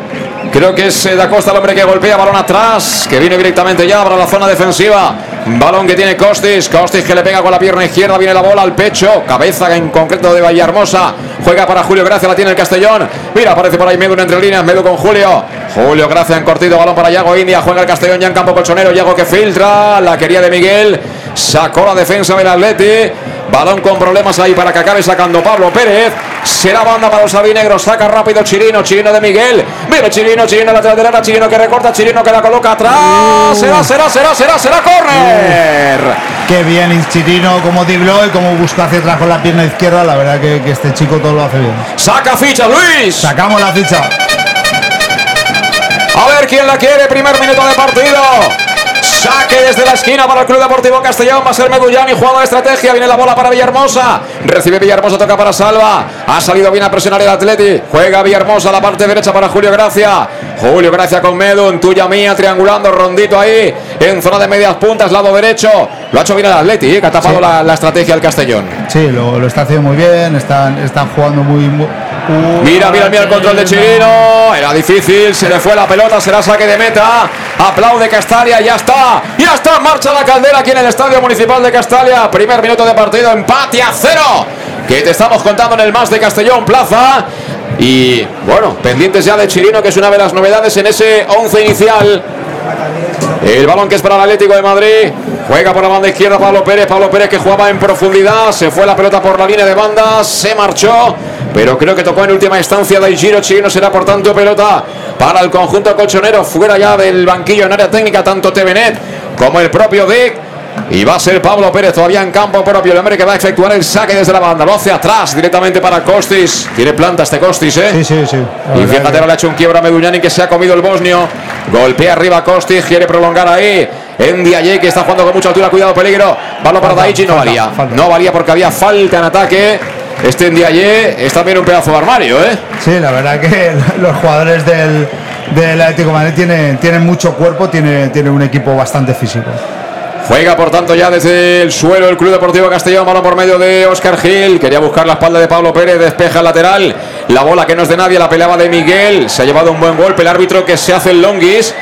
Creo 0.51 0.73
que 0.73 0.87
es 0.87 1.05
eh, 1.05 1.15
Da 1.15 1.29
Costa 1.29 1.51
el 1.51 1.57
hombre 1.57 1.75
que 1.75 1.83
golpea 1.83 2.15
balón 2.17 2.35
atrás, 2.35 3.05
que 3.09 3.19
viene 3.19 3.37
directamente 3.37 3.85
ya 3.87 4.03
para 4.03 4.15
la 4.15 4.27
zona 4.27 4.47
defensiva. 4.47 5.13
Balón 5.45 5.85
que 5.85 5.95
tiene 5.95 6.15
Costis, 6.15 6.69
Costis 6.69 7.03
que 7.03 7.13
le 7.13 7.21
pega 7.21 7.41
con 7.41 7.51
la 7.51 7.59
pierna 7.59 7.85
izquierda, 7.85 8.17
viene 8.17 8.33
la 8.33 8.41
bola 8.41 8.61
al 8.61 8.73
pecho, 8.73 9.23
cabeza 9.27 9.75
en 9.75 9.89
concreto 9.89 10.33
de 10.33 10.41
Vallehermosa. 10.41 11.13
Juega 11.43 11.65
para 11.65 11.83
Julio 11.83 12.03
Gracia, 12.03 12.27
la 12.27 12.35
tiene 12.35 12.51
el 12.51 12.57
Castellón. 12.57 13.07
Mira, 13.35 13.51
aparece 13.51 13.77
por 13.77 13.87
ahí 13.87 13.97
Medu 13.97 14.13
en 14.13 14.21
entre 14.21 14.39
líneas, 14.39 14.63
Medu 14.63 14.83
con 14.83 14.97
Julio. 14.97 15.43
Julio 15.73 16.07
Gracia 16.07 16.37
en 16.37 16.43
cortito, 16.43 16.77
balón 16.77 16.95
para 16.95 17.09
Yago 17.09 17.35
India, 17.35 17.61
juega 17.61 17.81
el 17.81 17.87
Castellón 17.87 18.19
ya 18.19 18.27
en 18.27 18.33
campo 18.33 18.53
colchonero, 18.53 18.91
Yago 18.91 19.15
que 19.15 19.25
filtra, 19.25 20.01
la 20.01 20.17
quería 20.17 20.41
de 20.41 20.49
Miguel, 20.49 20.99
sacó 21.33 21.85
la 21.85 21.95
defensa 21.95 22.35
del 22.35 22.47
Atleti. 22.47 23.11
Balón 23.49 23.79
con 23.79 23.97
problemas 23.97 24.37
ahí 24.39 24.53
para 24.53 24.73
que 24.73 24.79
acabe 24.79 25.01
sacando 25.01 25.41
Pablo 25.41 25.71
Pérez. 25.71 26.13
Será 26.43 26.83
banda 26.83 27.09
para 27.09 27.23
los 27.23 27.33
albinegros. 27.33 27.81
Saca 27.81 28.07
rápido 28.07 28.43
Chirino. 28.43 28.83
Chirino 28.83 29.11
de 29.11 29.21
Miguel. 29.21 29.63
Mira 29.89 30.09
Chirino. 30.09 30.45
Chirino 30.45 30.73
lateral 30.73 30.97
derecha. 30.97 31.21
Chirino 31.21 31.47
que 31.47 31.57
recorta. 31.57 31.91
Chirino 31.91 32.21
que 32.23 32.31
la 32.31 32.41
coloca 32.41 32.73
atrás. 32.73 33.57
Será, 33.57 33.83
será, 33.83 34.09
será, 34.09 34.35
será, 34.35 34.59
será. 34.59 34.81
Corner. 34.81 35.99
Qué 36.47 36.63
bien 36.63 37.05
Chirino 37.09 37.61
como 37.61 37.85
dibló 37.85 38.25
y 38.25 38.29
como 38.29 38.53
busca 38.55 38.85
hacia 38.85 38.99
atrás 38.99 39.17
con 39.17 39.29
la 39.29 39.41
pierna 39.41 39.63
izquierda. 39.63 40.03
La 40.03 40.15
verdad 40.15 40.39
que, 40.39 40.61
que 40.61 40.71
este 40.71 40.93
chico 40.93 41.15
todo 41.17 41.33
lo 41.33 41.43
hace 41.43 41.59
bien. 41.59 41.73
Saca 41.95 42.35
ficha, 42.35 42.67
Luis. 42.67 43.15
Sacamos 43.15 43.61
la 43.61 43.71
ficha. 43.71 44.26
A 46.17 46.27
ver 46.39 46.47
quién 46.47 46.65
la 46.65 46.77
quiere. 46.77 47.05
Primer 47.07 47.39
minuto 47.39 47.65
de 47.67 47.73
partido. 47.73 48.21
Saque 49.01 49.61
desde 49.61 49.85
la 49.85 49.91
esquina 49.93 50.27
para 50.27 50.41
el 50.41 50.47
Club 50.47 50.59
Deportivo 50.61 51.01
Castellón. 51.01 51.41
Va 51.45 51.51
a 51.51 51.53
ser 51.53 51.69
Medullani. 51.69 52.13
Jugada 52.13 52.39
de 52.39 52.43
estrategia. 52.45 52.91
Viene 52.91 53.07
la 53.07 53.15
bola 53.15 53.35
para 53.35 53.49
Villahermosa. 53.49 54.21
Recibe 54.45 54.79
Villahermosa. 54.79 55.17
Toca 55.17 55.37
para 55.37 55.53
Salva. 55.53 56.05
Ha 56.27 56.41
salido 56.41 56.71
bien 56.71 56.83
a 56.83 56.91
presionar 56.91 57.21
el 57.21 57.29
Atleti. 57.29 57.81
Juega 57.91 58.21
Villahermosa. 58.23 58.71
La 58.71 58.81
parte 58.81 59.07
derecha 59.07 59.31
para 59.31 59.49
Julio 59.49 59.71
Gracia. 59.71 60.27
Julio 60.59 60.91
Gracia 60.91 61.21
con 61.21 61.35
Medun. 61.37 61.79
Tuya 61.79 62.07
mía. 62.07 62.35
Triangulando. 62.35 62.91
Rondito 62.91 63.39
ahí. 63.39 63.73
En 63.99 64.21
zona 64.21 64.39
de 64.39 64.47
medias 64.47 64.75
puntas. 64.75 65.11
Lado 65.11 65.33
derecho. 65.35 65.69
Lo 66.11 66.19
ha 66.19 66.21
hecho 66.23 66.35
bien 66.35 66.47
el 66.47 66.53
Atleti. 66.53 66.95
eh, 66.95 67.01
Que 67.01 67.07
ha 67.07 67.11
tapado 67.11 67.35
Sí. 67.35 67.41
la, 67.41 67.63
la 67.63 67.73
estrategia 67.73 68.13
del 68.15 68.23
Castellón. 68.23 68.65
Sí, 68.87 69.07
lo, 69.09 69.39
lo 69.39 69.47
está 69.47 69.61
haciendo 69.61 69.87
muy 69.89 69.97
bien. 69.97 70.35
Están, 70.35 70.77
están 70.79 71.09
jugando 71.15 71.43
muy. 71.43 71.63
muy- 71.67 71.87
Mira, 72.63 72.91
mira, 72.91 73.09
mira 73.09 73.23
el 73.23 73.29
control 73.29 73.55
de 73.55 73.65
Chirino. 73.65 74.53
Era 74.53 74.73
difícil, 74.73 75.33
se 75.33 75.47
le 75.47 75.59
fue 75.59 75.75
la 75.75 75.87
pelota, 75.87 76.19
será 76.19 76.41
saque 76.41 76.65
de 76.65 76.77
meta. 76.77 77.29
Aplaude 77.57 78.09
Castalia, 78.09 78.59
ya 78.61 78.75
está. 78.75 79.21
Ya 79.37 79.53
está 79.55 79.79
marcha 79.79 80.13
la 80.13 80.25
caldera 80.25 80.59
aquí 80.59 80.71
en 80.71 80.79
el 80.79 80.87
Estadio 80.87 81.21
Municipal 81.21 81.63
de 81.63 81.71
Castalia. 81.71 82.29
Primer 82.29 82.61
minuto 82.61 82.85
de 82.85 82.93
partido, 82.93 83.31
empate 83.31 83.81
a 83.81 83.91
cero. 83.93 84.45
Que 84.87 85.01
te 85.01 85.11
estamos 85.11 85.41
contando 85.41 85.75
en 85.75 85.81
el 85.81 85.93
más 85.93 86.09
de 86.09 86.19
Castellón 86.19 86.65
Plaza. 86.65 87.25
Y 87.79 88.23
bueno, 88.45 88.75
pendientes 88.81 89.23
ya 89.23 89.37
de 89.37 89.47
Chirino, 89.47 89.81
que 89.81 89.89
es 89.89 89.97
una 89.97 90.09
de 90.09 90.17
las 90.17 90.33
novedades 90.33 90.75
en 90.77 90.87
ese 90.87 91.25
11 91.27 91.61
inicial. 91.61 92.23
El 93.45 93.67
balón 93.67 93.87
que 93.87 93.95
es 93.95 94.01
para 94.01 94.15
el 94.15 94.21
Atlético 94.21 94.53
de 94.53 94.61
Madrid. 94.61 95.11
Juega 95.47 95.73
por 95.73 95.83
la 95.83 95.87
banda 95.87 96.09
izquierda 96.09 96.37
Pablo 96.37 96.63
Pérez. 96.63 96.87
Pablo 96.87 97.09
Pérez 97.09 97.29
que 97.29 97.37
jugaba 97.37 97.69
en 97.69 97.79
profundidad. 97.79 98.51
Se 98.51 98.71
fue 98.71 98.85
la 98.85 98.95
pelota 98.95 99.21
por 99.21 99.39
la 99.39 99.45
línea 99.45 99.65
de 99.65 99.73
banda. 99.73 100.23
Se 100.23 100.55
marchó. 100.55 101.15
Pero 101.57 101.75
creo 101.75 101.95
que 101.95 102.03
tocó 102.03 102.23
en 102.23 102.33
última 102.33 102.59
instancia 102.59 102.99
Daijiro 102.99 103.41
Chirino. 103.41 103.67
Será 103.67 103.91
por 103.91 104.05
tanto 104.05 104.31
pelota 104.31 104.83
para 105.17 105.39
el 105.39 105.49
conjunto 105.49 105.95
colchonero. 105.95 106.43
Fuera 106.43 106.77
ya 106.77 106.95
del 106.95 107.25
banquillo 107.25 107.65
en 107.65 107.73
área 107.73 107.89
técnica. 107.89 108.23
Tanto 108.23 108.53
Tevenet 108.53 108.95
como 109.35 109.59
el 109.59 109.71
propio 109.71 110.05
Dick. 110.05 110.35
Y 110.91 111.03
va 111.03 111.15
a 111.15 111.19
ser 111.19 111.41
Pablo 111.41 111.71
Pérez 111.71 111.93
todavía 111.93 112.21
en 112.21 112.29
campo 112.29 112.63
propio. 112.63 112.91
El 112.91 112.99
hombre 112.99 113.17
que 113.17 113.25
va 113.25 113.33
a 113.33 113.37
efectuar 113.37 113.71
el 113.71 113.83
saque 113.83 114.13
desde 114.13 114.31
la 114.31 114.39
banda. 114.39 114.63
Lo 114.65 114.75
hace 114.75 114.91
atrás 114.91 115.35
directamente 115.35 115.81
para 115.81 116.03
Costis. 116.03 116.69
Tiene 116.75 116.93
planta 116.93 117.23
este 117.23 117.39
Costis, 117.39 117.75
¿eh? 117.77 117.89
Sí, 117.91 118.03
sí, 118.03 118.27
sí. 118.29 118.37
Y 118.75 118.85
fíjate, 118.85 119.19
le 119.19 119.31
ha 119.31 119.33
hecho 119.33 119.47
un 119.47 119.55
quiebra 119.55 119.79
a 119.79 119.81
Meduñani 119.81 120.19
que 120.19 120.29
se 120.29 120.43
ha 120.43 120.47
comido 120.47 120.75
el 120.75 120.81
bosnio. 120.81 121.27
Golpea 121.71 122.13
arriba 122.13 122.43
Kostic, 122.43 122.85
quiere 122.85 123.07
prolongar 123.07 123.47
ahí. 123.47 123.89
En 124.19 124.43
Diaye 124.43 124.79
que 124.79 124.89
está 124.89 125.01
jugando 125.01 125.23
con 125.23 125.33
mucha 125.33 125.49
altura, 125.49 125.69
cuidado, 125.69 125.95
peligro. 125.95 126.37
Balón 126.63 126.81
para 126.83 126.93
Daichi, 126.93 127.25
no 127.25 127.35
valía. 127.35 127.71
No 127.95 128.09
valía 128.09 128.31
porque 128.31 128.51
había 128.51 128.69
falta 128.69 129.17
en 129.17 129.23
ataque. 129.23 129.79
Este 130.23 130.47
en 130.47 130.55
Diaye 130.55 131.25
es 131.25 131.31
también 131.33 131.57
un 131.57 131.65
pedazo 131.65 131.91
de 131.91 131.97
armario, 131.97 132.39
¿eh? 132.39 132.57
Sí, 132.83 132.99
la 132.99 133.11
verdad 133.11 133.39
que 133.39 133.71
los 134.01 134.15
jugadores 134.17 134.65
del, 134.65 135.07
del 135.55 135.81
Atlético 135.81 136.09
de 136.09 136.13
Madrid 136.13 136.33
tienen, 136.35 136.77
tienen 136.77 137.05
mucho 137.05 137.33
cuerpo, 137.35 137.69
tiene, 137.69 138.09
tiene 138.09 138.29
un 138.29 138.41
equipo 138.41 138.75
bastante 138.75 139.13
físico. 139.13 139.49
Juega 140.27 140.57
por 140.57 140.69
tanto 140.69 140.93
ya 140.93 141.09
desde 141.09 141.61
el 141.61 141.71
suelo 141.71 142.09
el 142.09 142.17
Club 142.17 142.31
Deportivo 142.31 142.69
Castellón, 142.69 143.05
balón 143.05 143.23
por 143.23 143.37
medio 143.37 143.57
de 143.57 143.85
Oscar 143.85 144.17
Gil, 144.17 144.59
quería 144.59 144.79
buscar 144.79 145.07
la 145.07 145.13
espalda 145.13 145.39
de 145.39 145.47
Pablo 145.47 145.71
Pérez, 145.71 145.99
despeja 145.99 146.39
el 146.39 146.45
lateral, 146.45 146.93
la 147.29 147.43
bola 147.43 147.65
que 147.65 147.77
no 147.77 147.83
es 147.83 147.89
de 147.89 147.95
nadie, 147.95 148.19
la 148.19 148.27
peleaba 148.27 148.57
de 148.57 148.67
Miguel, 148.67 149.29
se 149.29 149.43
ha 149.43 149.45
llevado 149.45 149.71
un 149.71 149.79
buen 149.79 149.95
golpe 149.95 150.23
el 150.23 150.27
árbitro 150.27 150.65
que 150.65 150.75
se 150.75 150.93
hace 150.93 151.11
el 151.11 151.21
longuis, 151.21 151.73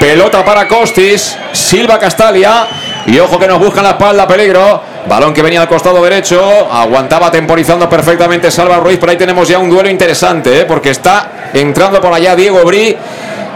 pelota 0.00 0.42
para 0.42 0.66
Costis, 0.66 1.36
Silva 1.52 1.98
Castalia, 1.98 2.66
y 3.06 3.18
ojo 3.18 3.38
que 3.38 3.48
nos 3.48 3.58
buscan 3.58 3.84
la 3.84 3.90
espalda, 3.90 4.26
peligro, 4.26 4.80
balón 5.08 5.34
que 5.34 5.42
venía 5.42 5.60
al 5.60 5.68
costado 5.68 6.02
derecho, 6.02 6.40
aguantaba 6.70 7.30
temporizando 7.30 7.88
perfectamente 7.88 8.50
Salva 8.50 8.78
Ruiz, 8.78 8.98
por 8.98 9.10
ahí 9.10 9.16
tenemos 9.16 9.48
ya 9.48 9.58
un 9.58 9.70
duelo 9.70 9.88
interesante, 9.88 10.60
¿eh? 10.60 10.64
porque 10.64 10.90
está 10.90 11.50
entrando 11.52 12.00
por 12.00 12.12
allá 12.12 12.36
Diego 12.36 12.62
Bri, 12.64 12.96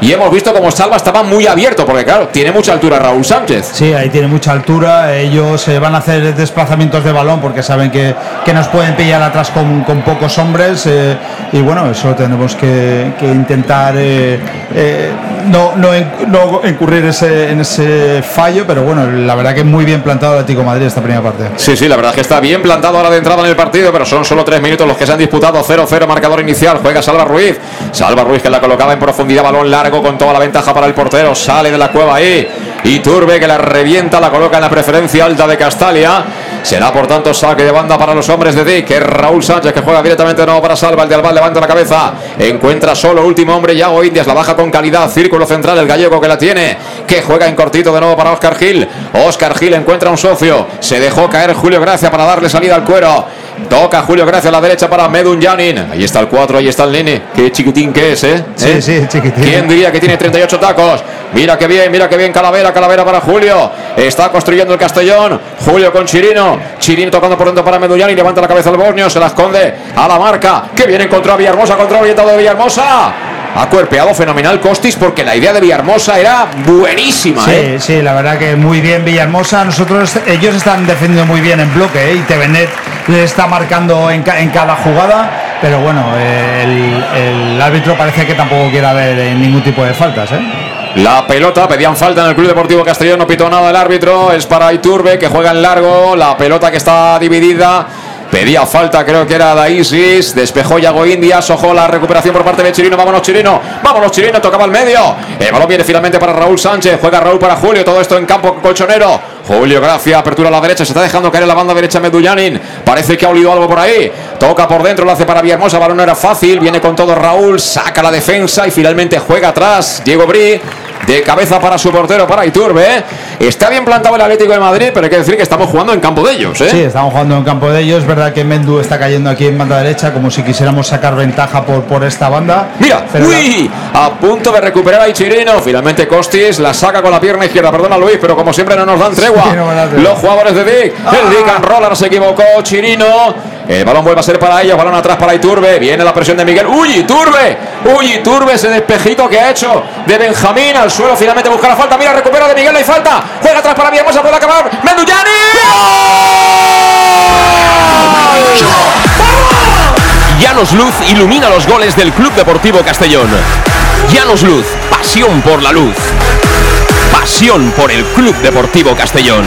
y 0.07 0.13
hemos 0.13 0.31
visto 0.31 0.53
como 0.53 0.71
Salva 0.71 0.97
estaba 0.97 1.23
muy 1.23 1.47
abierto, 1.47 1.85
porque 1.85 2.05
claro, 2.05 2.29
tiene 2.29 2.53
mucha 2.53 2.73
altura 2.73 2.99
Raúl 2.99 3.25
Sánchez. 3.25 3.71
Sí, 3.73 3.93
ahí 3.93 4.09
tiene 4.09 4.29
mucha 4.29 4.53
altura. 4.53 5.15
Ellos 5.17 5.67
eh, 5.69 5.79
van 5.79 5.95
a 5.95 5.99
hacer 5.99 6.35
desplazamientos 6.35 7.03
de 7.05 7.13
balón 7.13 7.41
porque 7.41 7.63
saben 7.63 7.91
que, 7.91 8.15
que 8.45 8.53
nos 8.53 8.69
pueden 8.69 8.95
pillar 8.95 9.21
atrás 9.23 9.51
con, 9.51 9.83
con 9.83 10.03
pocos 10.03 10.39
hombres. 10.39 10.85
eh, 10.87 11.17
y 11.53 11.61
bueno, 11.61 11.91
eso 11.91 12.15
tenemos 12.15 12.55
que, 12.55 13.13
que 13.19 13.27
intentar 13.27 13.95
eh, 13.97 14.39
eh, 14.75 15.11
no, 15.49 15.75
no, 15.77 15.89
no 16.29 16.61
incurrir 16.69 17.05
ese- 17.07 17.51
en 17.51 17.61
ese 17.61 18.23
fallo. 18.23 18.65
Pero 18.67 18.83
bueno, 18.83 19.07
la 19.11 19.35
verdad 19.35 19.55
que 19.55 19.65
muy 19.65 19.85
bien 19.85 20.03
plantado 20.03 20.35
el 20.35 20.41
Atlético 20.41 20.61
de 20.61 20.67
Madrid 20.67 20.87
esta 20.87 21.01
primera 21.01 21.23
parte. 21.23 21.51
Sí, 21.57 21.77
sí, 21.77 21.89
la 21.89 21.97
verdad 21.97 22.11
es 22.13 22.15
que 22.17 22.21
está 22.23 22.41
bien 22.41 22.63
plantado 22.63 22.97
ahora 22.99 23.11
de 23.11 23.19
entrada 23.19 23.41
en 23.43 23.49
el 23.49 23.57
partido, 23.57 23.91
pero 23.93 24.05
son 24.05 24.25
solo 24.25 24.45
tres 24.45 24.61
minutos 24.63 24.87
los 24.87 24.97
que 24.97 25.05
se 25.07 25.13
han 25.13 25.19
disputado. 25.19 25.63
0-0 25.65 26.07
marcador 26.07 26.41
inicial. 26.41 26.79
Juega 26.83 27.03
Salva 27.03 27.25
Ruiz. 27.25 27.59
Salva 27.93 28.23
Ruiz 28.25 28.43
que 28.43 28.51
la 28.51 28.61
colocaba 28.61 28.93
en 28.93 28.99
profundidad, 28.99 29.43
balón 29.43 29.71
largo 29.71 29.96
con 30.03 30.19
toda 30.19 30.33
la 30.33 30.39
ventaja 30.39 30.73
para 30.73 30.87
el 30.87 30.95
portero. 30.95 31.35
Sale 31.35 31.71
de 31.71 31.79
la 31.79 31.89
cueva 31.89 32.17
ahí. 32.17 32.49
Y 32.85 33.01
Turbe 33.01 33.41
que 33.41 33.49
la 33.49 33.59
revienta, 33.59 34.21
la 34.21 34.31
coloca 34.31 34.57
en 34.57 34.63
la 34.63 34.71
preferencia 34.71 35.25
alta 35.25 35.47
de 35.47 35.57
Castalia. 35.57 36.25
Será 36.63 36.93
por 36.93 37.07
tanto 37.07 37.33
saque 37.33 37.65
de 37.65 37.71
banda 37.71 37.97
para 37.97 38.15
los 38.15 38.29
hombres 38.29 38.55
de 38.55 38.65
Dick, 38.65 38.91
es 38.91 39.01
Raúl 39.01 39.43
Sánchez 39.43 39.73
que 39.73 39.81
juega 39.81 40.03
directamente 40.03 40.43
de 40.43 40.47
nuevo 40.47 40.63
para 40.63 40.77
Salva. 40.77 41.05
El 41.05 41.09
de 41.09 41.15
Albal 41.15 41.35
levanta 41.35 41.61
la 41.61 41.67
cabeza. 41.67 42.13
Encuentra 42.39 42.95
solo 42.95 43.25
último 43.25 43.55
hombre, 43.55 43.77
Yago 43.77 44.03
Indias. 44.03 44.27
La 44.27 44.35
baja 44.35 44.57
con 44.57 44.71
calidad. 44.71 45.09
Círculo 45.09 45.47
central, 45.47 45.79
el 45.79 45.87
gallego 45.87 46.21
que 46.21 46.29
la 46.29 46.39
tiene. 46.39 46.77
Que 47.07 47.23
juega 47.23 47.47
en 47.47 47.55
cortito 47.55 47.93
de 47.93 48.01
nuevo 48.01 48.17
para 48.17 48.33
Oscar 48.33 48.57
Gil. 48.57 48.87
Oscar 49.27 49.57
Gil 49.57 49.75
encuentra 49.75 50.11
un 50.11 50.19
socio. 50.19 50.67
Se 50.81 50.99
dejó 50.99 51.29
caer 51.29 51.55
Julio 51.55 51.81
Gracia 51.81 52.11
para 52.11 52.25
darle 52.25 52.49
salida 52.49 52.75
al 52.75 52.85
cuero. 52.85 53.27
Toca 53.69 54.03
Julio 54.03 54.25
Gracia 54.27 54.49
a 54.49 54.53
la 54.53 54.61
derecha 54.61 54.89
para 54.89 55.09
Medun 55.09 55.41
Janin. 55.41 55.79
Ahí 55.91 56.05
está 56.05 56.21
el 56.21 56.29
4, 56.29 56.59
ahí 56.59 56.69
está 56.69 56.85
el 56.85 56.93
nene. 56.93 57.23
Qué 57.35 57.51
chiquitín 57.51 57.93
que 57.93 58.13
es, 58.13 58.25
¿eh? 58.25 58.45
Sí, 58.55 58.69
¿Eh? 58.71 58.83
sí, 58.83 59.07
chiquitín. 59.09 59.43
¿Quién 59.43 59.69
diría 59.69 59.91
que 59.91 59.99
tiene 59.99 60.17
38 60.17 60.61
tacos? 60.61 61.03
Mira 61.33 61.59
que 61.59 61.67
bien, 61.67 61.91
mira 61.91 62.09
que 62.09 62.17
bien 62.17 62.33
Calavera, 62.33 62.73
Calavera 62.73 63.05
para 63.05 63.21
Julio. 63.21 63.71
Está 63.97 64.31
construyendo 64.31 64.73
el 64.75 64.79
Castellón. 64.81 65.41
Julio 65.65 65.93
con 65.93 66.05
Chirino. 66.07 66.59
Chirino 66.79 67.11
tocando 67.11 67.37
por 67.37 67.47
dentro 67.47 67.65
para 67.65 67.79
Medullani. 67.79 68.15
Levanta 68.15 68.41
la 68.41 68.49
cabeza 68.49 68.71
al 68.71 68.77
Borneo, 68.77 69.11
se 69.11 69.19
la 69.19 69.27
esconde 69.27 69.75
a 69.97 70.07
la 70.07 70.19
marca. 70.19 70.65
Que 70.75 70.87
viene 70.87 71.09
contra 71.09 71.37
Villahermosa, 71.37 71.77
contra 71.77 71.99
orientado 71.99 72.29
de 72.31 72.37
Villahermosa. 72.39 73.13
Ha 73.59 73.69
cuerpeado 73.69 74.15
fenomenal 74.15 74.61
Costis 74.61 74.97
porque 74.97 75.25
la 75.25 75.35
idea 75.35 75.53
de 75.53 75.61
Villahermosa 75.61 76.19
era 76.19 76.47
buenísima. 76.67 77.43
Sí, 77.45 77.51
¿eh? 77.55 77.77
sí, 77.81 78.03
la 78.03 78.13
verdad 78.13 78.39
que 78.39 78.55
muy 78.55 78.81
bien 78.81 79.05
Villahermosa. 79.05 79.65
Nosotros, 79.65 80.19
ellos 80.27 80.55
están 80.55 80.87
defendiendo 80.87 81.25
muy 81.25 81.41
bien 81.41 81.61
en 81.61 81.73
bloque 81.75 82.11
¿eh? 82.11 82.15
y 82.17 82.19
Tevenet 82.21 82.69
le 83.09 83.25
está 83.25 83.47
marcando 83.47 84.11
en, 84.11 84.23
ca- 84.23 84.39
en 84.41 84.51
cada 84.51 84.77
jugada. 84.77 85.59
Pero 85.63 85.81
bueno, 85.81 86.05
eh, 86.19 86.65
el, 87.15 87.55
el 87.55 87.63
árbitro 87.63 87.97
parece 87.97 88.27
que 88.27 88.35
tampoco 88.35 88.71
quiere 88.71 88.87
haber 88.87 89.19
eh, 89.19 89.35
ningún 89.35 89.63
tipo 89.63 89.83
de 89.85 89.95
faltas. 89.95 90.31
¿eh? 90.33 90.41
La 90.97 91.27
pelota, 91.27 91.67
pedían 91.67 91.97
falta 91.97 92.23
en 92.23 92.29
el 92.29 92.35
Club 92.35 92.49
Deportivo 92.49 92.85
Castellón, 92.85 93.19
no 93.19 93.27
pitó 93.27 93.49
nada 93.51 93.71
el 93.71 93.77
árbitro, 93.77 94.33
es 94.33 94.47
para 94.47 94.73
Iturbe 94.73 95.19
que 95.19 95.29
juega 95.29 95.51
en 95.51 95.63
largo, 95.63 96.15
la 96.17 96.37
pelota 96.37 96.71
que 96.71 96.77
está 96.79 97.19
dividida. 97.19 97.87
Pedía 98.31 98.67
falta, 98.67 99.05
creo 99.05 99.27
que 99.27 99.35
era 99.35 99.55
Daisis. 99.55 100.35
Despejó 100.35 100.79
Yago 100.79 101.07
Indias. 101.07 101.49
Ojo 101.51 101.73
la 101.73 101.87
recuperación 101.87 102.35
por 102.35 102.45
parte 102.45 102.63
de 102.63 102.73
Chirino. 102.73 102.97
Vámonos, 102.97 103.23
Chirino. 103.23 103.61
Vámonos, 103.83 104.11
Chirino. 104.11 104.41
Tocaba 104.41 104.65
el 104.65 104.71
medio. 104.71 105.17
El 105.39 105.53
balón 105.53 105.69
viene 105.69 105.85
finalmente 105.85 106.19
para 106.19 106.33
Raúl 106.33 106.59
Sánchez. 106.59 106.99
Juega 107.01 107.21
Raúl 107.21 107.39
para 107.39 107.57
Julio. 107.57 107.85
Todo 107.85 108.01
esto 108.01 108.19
en 108.19 108.27
campo 108.27 108.55
colchonero. 108.57 109.21
Julio 109.47 109.81
Gracia. 109.81 110.19
Apertura 110.19 110.49
a 110.49 110.53
la 110.53 110.61
derecha. 110.61 110.85
Se 110.85 110.93
está 110.93 111.03
dejando 111.03 111.31
caer 111.31 111.47
la 111.47 111.55
banda 111.55 111.73
derecha 111.73 112.01
Medullanin. 112.01 112.61
Parece 112.85 113.17
que 113.17 113.25
ha 113.25 113.29
olido 113.29 113.53
algo 113.53 113.69
por 113.69 113.79
ahí. 113.79 114.11
Toca 114.39 114.67
por 114.67 114.83
dentro. 114.83 115.05
Lo 115.05 115.13
hace 115.13 115.25
para 115.25 115.41
Villahermosa. 115.41 115.79
Balón 115.79 115.97
no 115.97 116.03
era 116.03 116.15
fácil. 116.15 116.61
Viene 116.61 116.81
con 116.81 116.97
todo 116.97 117.15
Raúl. 117.15 117.61
Saca 117.61 118.03
la 118.03 118.11
defensa 118.11 118.67
y 118.67 118.71
finalmente 118.71 119.19
juega 119.19 119.49
atrás. 119.49 120.03
Diego 120.05 120.27
Bri. 120.27 120.61
De 121.07 121.23
cabeza 121.23 121.61
para 121.61 121.79
su 121.79 121.91
portero, 121.91 122.27
para 122.27 122.45
Iturbe. 122.45 123.05
Está 123.39 123.71
bien 123.71 123.85
plantado 123.85 124.17
el 124.17 124.23
Atlético 124.23 124.53
de 124.53 124.59
Madrid, 124.59 124.89
pero 124.93 125.05
hay 125.05 125.11
que 125.11 125.19
decir 125.19 125.37
que 125.37 125.43
estamos 125.43 125.69
jugando 125.69 125.93
en 125.93 126.01
campo 126.01 126.27
de 126.27 126.35
ellos. 126.35 126.61
¿eh? 126.61 126.69
Sí, 126.71 126.81
estamos 126.81 127.13
jugando 127.13 127.37
en 127.37 127.45
campo 127.45 127.71
de 127.71 127.81
ellos. 127.81 128.01
Es 128.01 128.07
verdad 128.07 128.33
que 128.33 128.43
Mendu 128.45 128.81
está 128.81 128.99
cayendo 128.99 129.31
aquí 129.31 129.47
en 129.47 129.57
banda 129.57 129.79
derecha, 129.79 130.13
como 130.13 130.31
si 130.31 130.43
quisiéramos 130.43 130.87
sacar 130.87 131.15
ventaja 131.15 131.63
por, 131.65 131.85
por 131.85 132.03
esta 132.05 132.29
banda. 132.29 132.71
Mira, 132.79 133.05
Pero 133.13 133.27
uy, 133.29 133.71
a 133.95 134.11
punto 134.11 134.51
de 134.51 134.61
recuperar 134.61 135.03
a 135.03 135.09
Ichirino. 135.09 135.61
Finalmente 135.61 136.09
Costis 136.09 136.59
la 136.59 136.75
saca 136.75 137.03
con 137.03 137.11
la 137.11 137.21
pierna 137.21 137.45
izquierda. 137.45 137.71
Perdona 137.71 137.97
Luis, 137.99 138.19
pero 138.21 138.35
como 138.35 138.53
siempre 138.53 138.75
no 138.77 138.85
nos 138.87 138.99
dan 138.99 139.15
tregua. 139.15 139.45
Sí, 139.51 139.57
no 139.57 139.67
me 139.67 139.75
dan 139.75 139.89
tregua. 139.91 140.11
Los 140.11 140.19
jugadores 140.19 140.55
de 140.55 140.65
Dick. 140.65 140.95
El 140.97 141.31
Dick 141.31 141.49
and 141.55 141.65
Roller 141.65 141.97
se 141.97 142.07
equivocó. 142.07 142.43
Chirino. 142.63 143.35
El 143.69 143.85
balón 143.85 144.05
vuelve 144.05 144.21
a 144.21 144.23
ser 144.23 144.39
para 144.39 144.63
ellos. 144.63 144.77
Balón 144.77 144.95
atrás 144.95 145.17
para 145.17 145.35
Iturbe. 145.35 145.79
Viene 145.79 146.05
la 146.05 146.15
presión 146.15 146.37
de 146.37 146.45
Miguel. 146.45 146.67
Uy, 146.67 146.99
Iturbe. 147.01 147.57
Uy, 147.97 148.15
Iturbe. 148.15 148.55
Ese 148.55 148.69
despejito 148.69 149.29
que 149.29 149.39
ha 149.41 149.51
hecho 149.51 149.83
de 150.07 150.19
Benjamín 150.19 150.77
al 150.77 150.91
suelo. 150.97 151.17
Finalmente 151.17 151.51
busca 151.51 151.69
la 151.69 151.77
falta. 151.77 151.97
Mira, 151.99 152.13
recupera 152.13 152.49
de 152.49 152.55
Miguel. 152.55 152.73
No 152.73 152.79
hay 152.79 152.85
falta. 152.85 153.23
Juega 153.43 153.59
atrás 153.59 153.75
para 153.75 153.91
Villahermosa. 153.91 154.23
Puede 154.23 154.37
acabar. 154.37 154.71
Mendullani. 154.83 155.31
Llanos 160.41 160.73
Luz 160.73 160.95
ilumina 161.09 161.51
los 161.51 161.67
goles 161.67 161.97
del 161.97 162.13
Club 162.13 162.33
Deportivo 162.35 162.81
Castellón. 162.83 163.29
Llanos 164.13 164.43
Luz, 164.43 164.67
pasión 164.91 165.43
por 165.43 165.63
la 165.63 165.73
luz. 165.73 165.97
Pasión 167.13 167.73
por 167.73 167.91
el 167.91 168.05
Club 168.05 168.37
Deportivo 168.37 168.95
Castellón. 168.95 169.45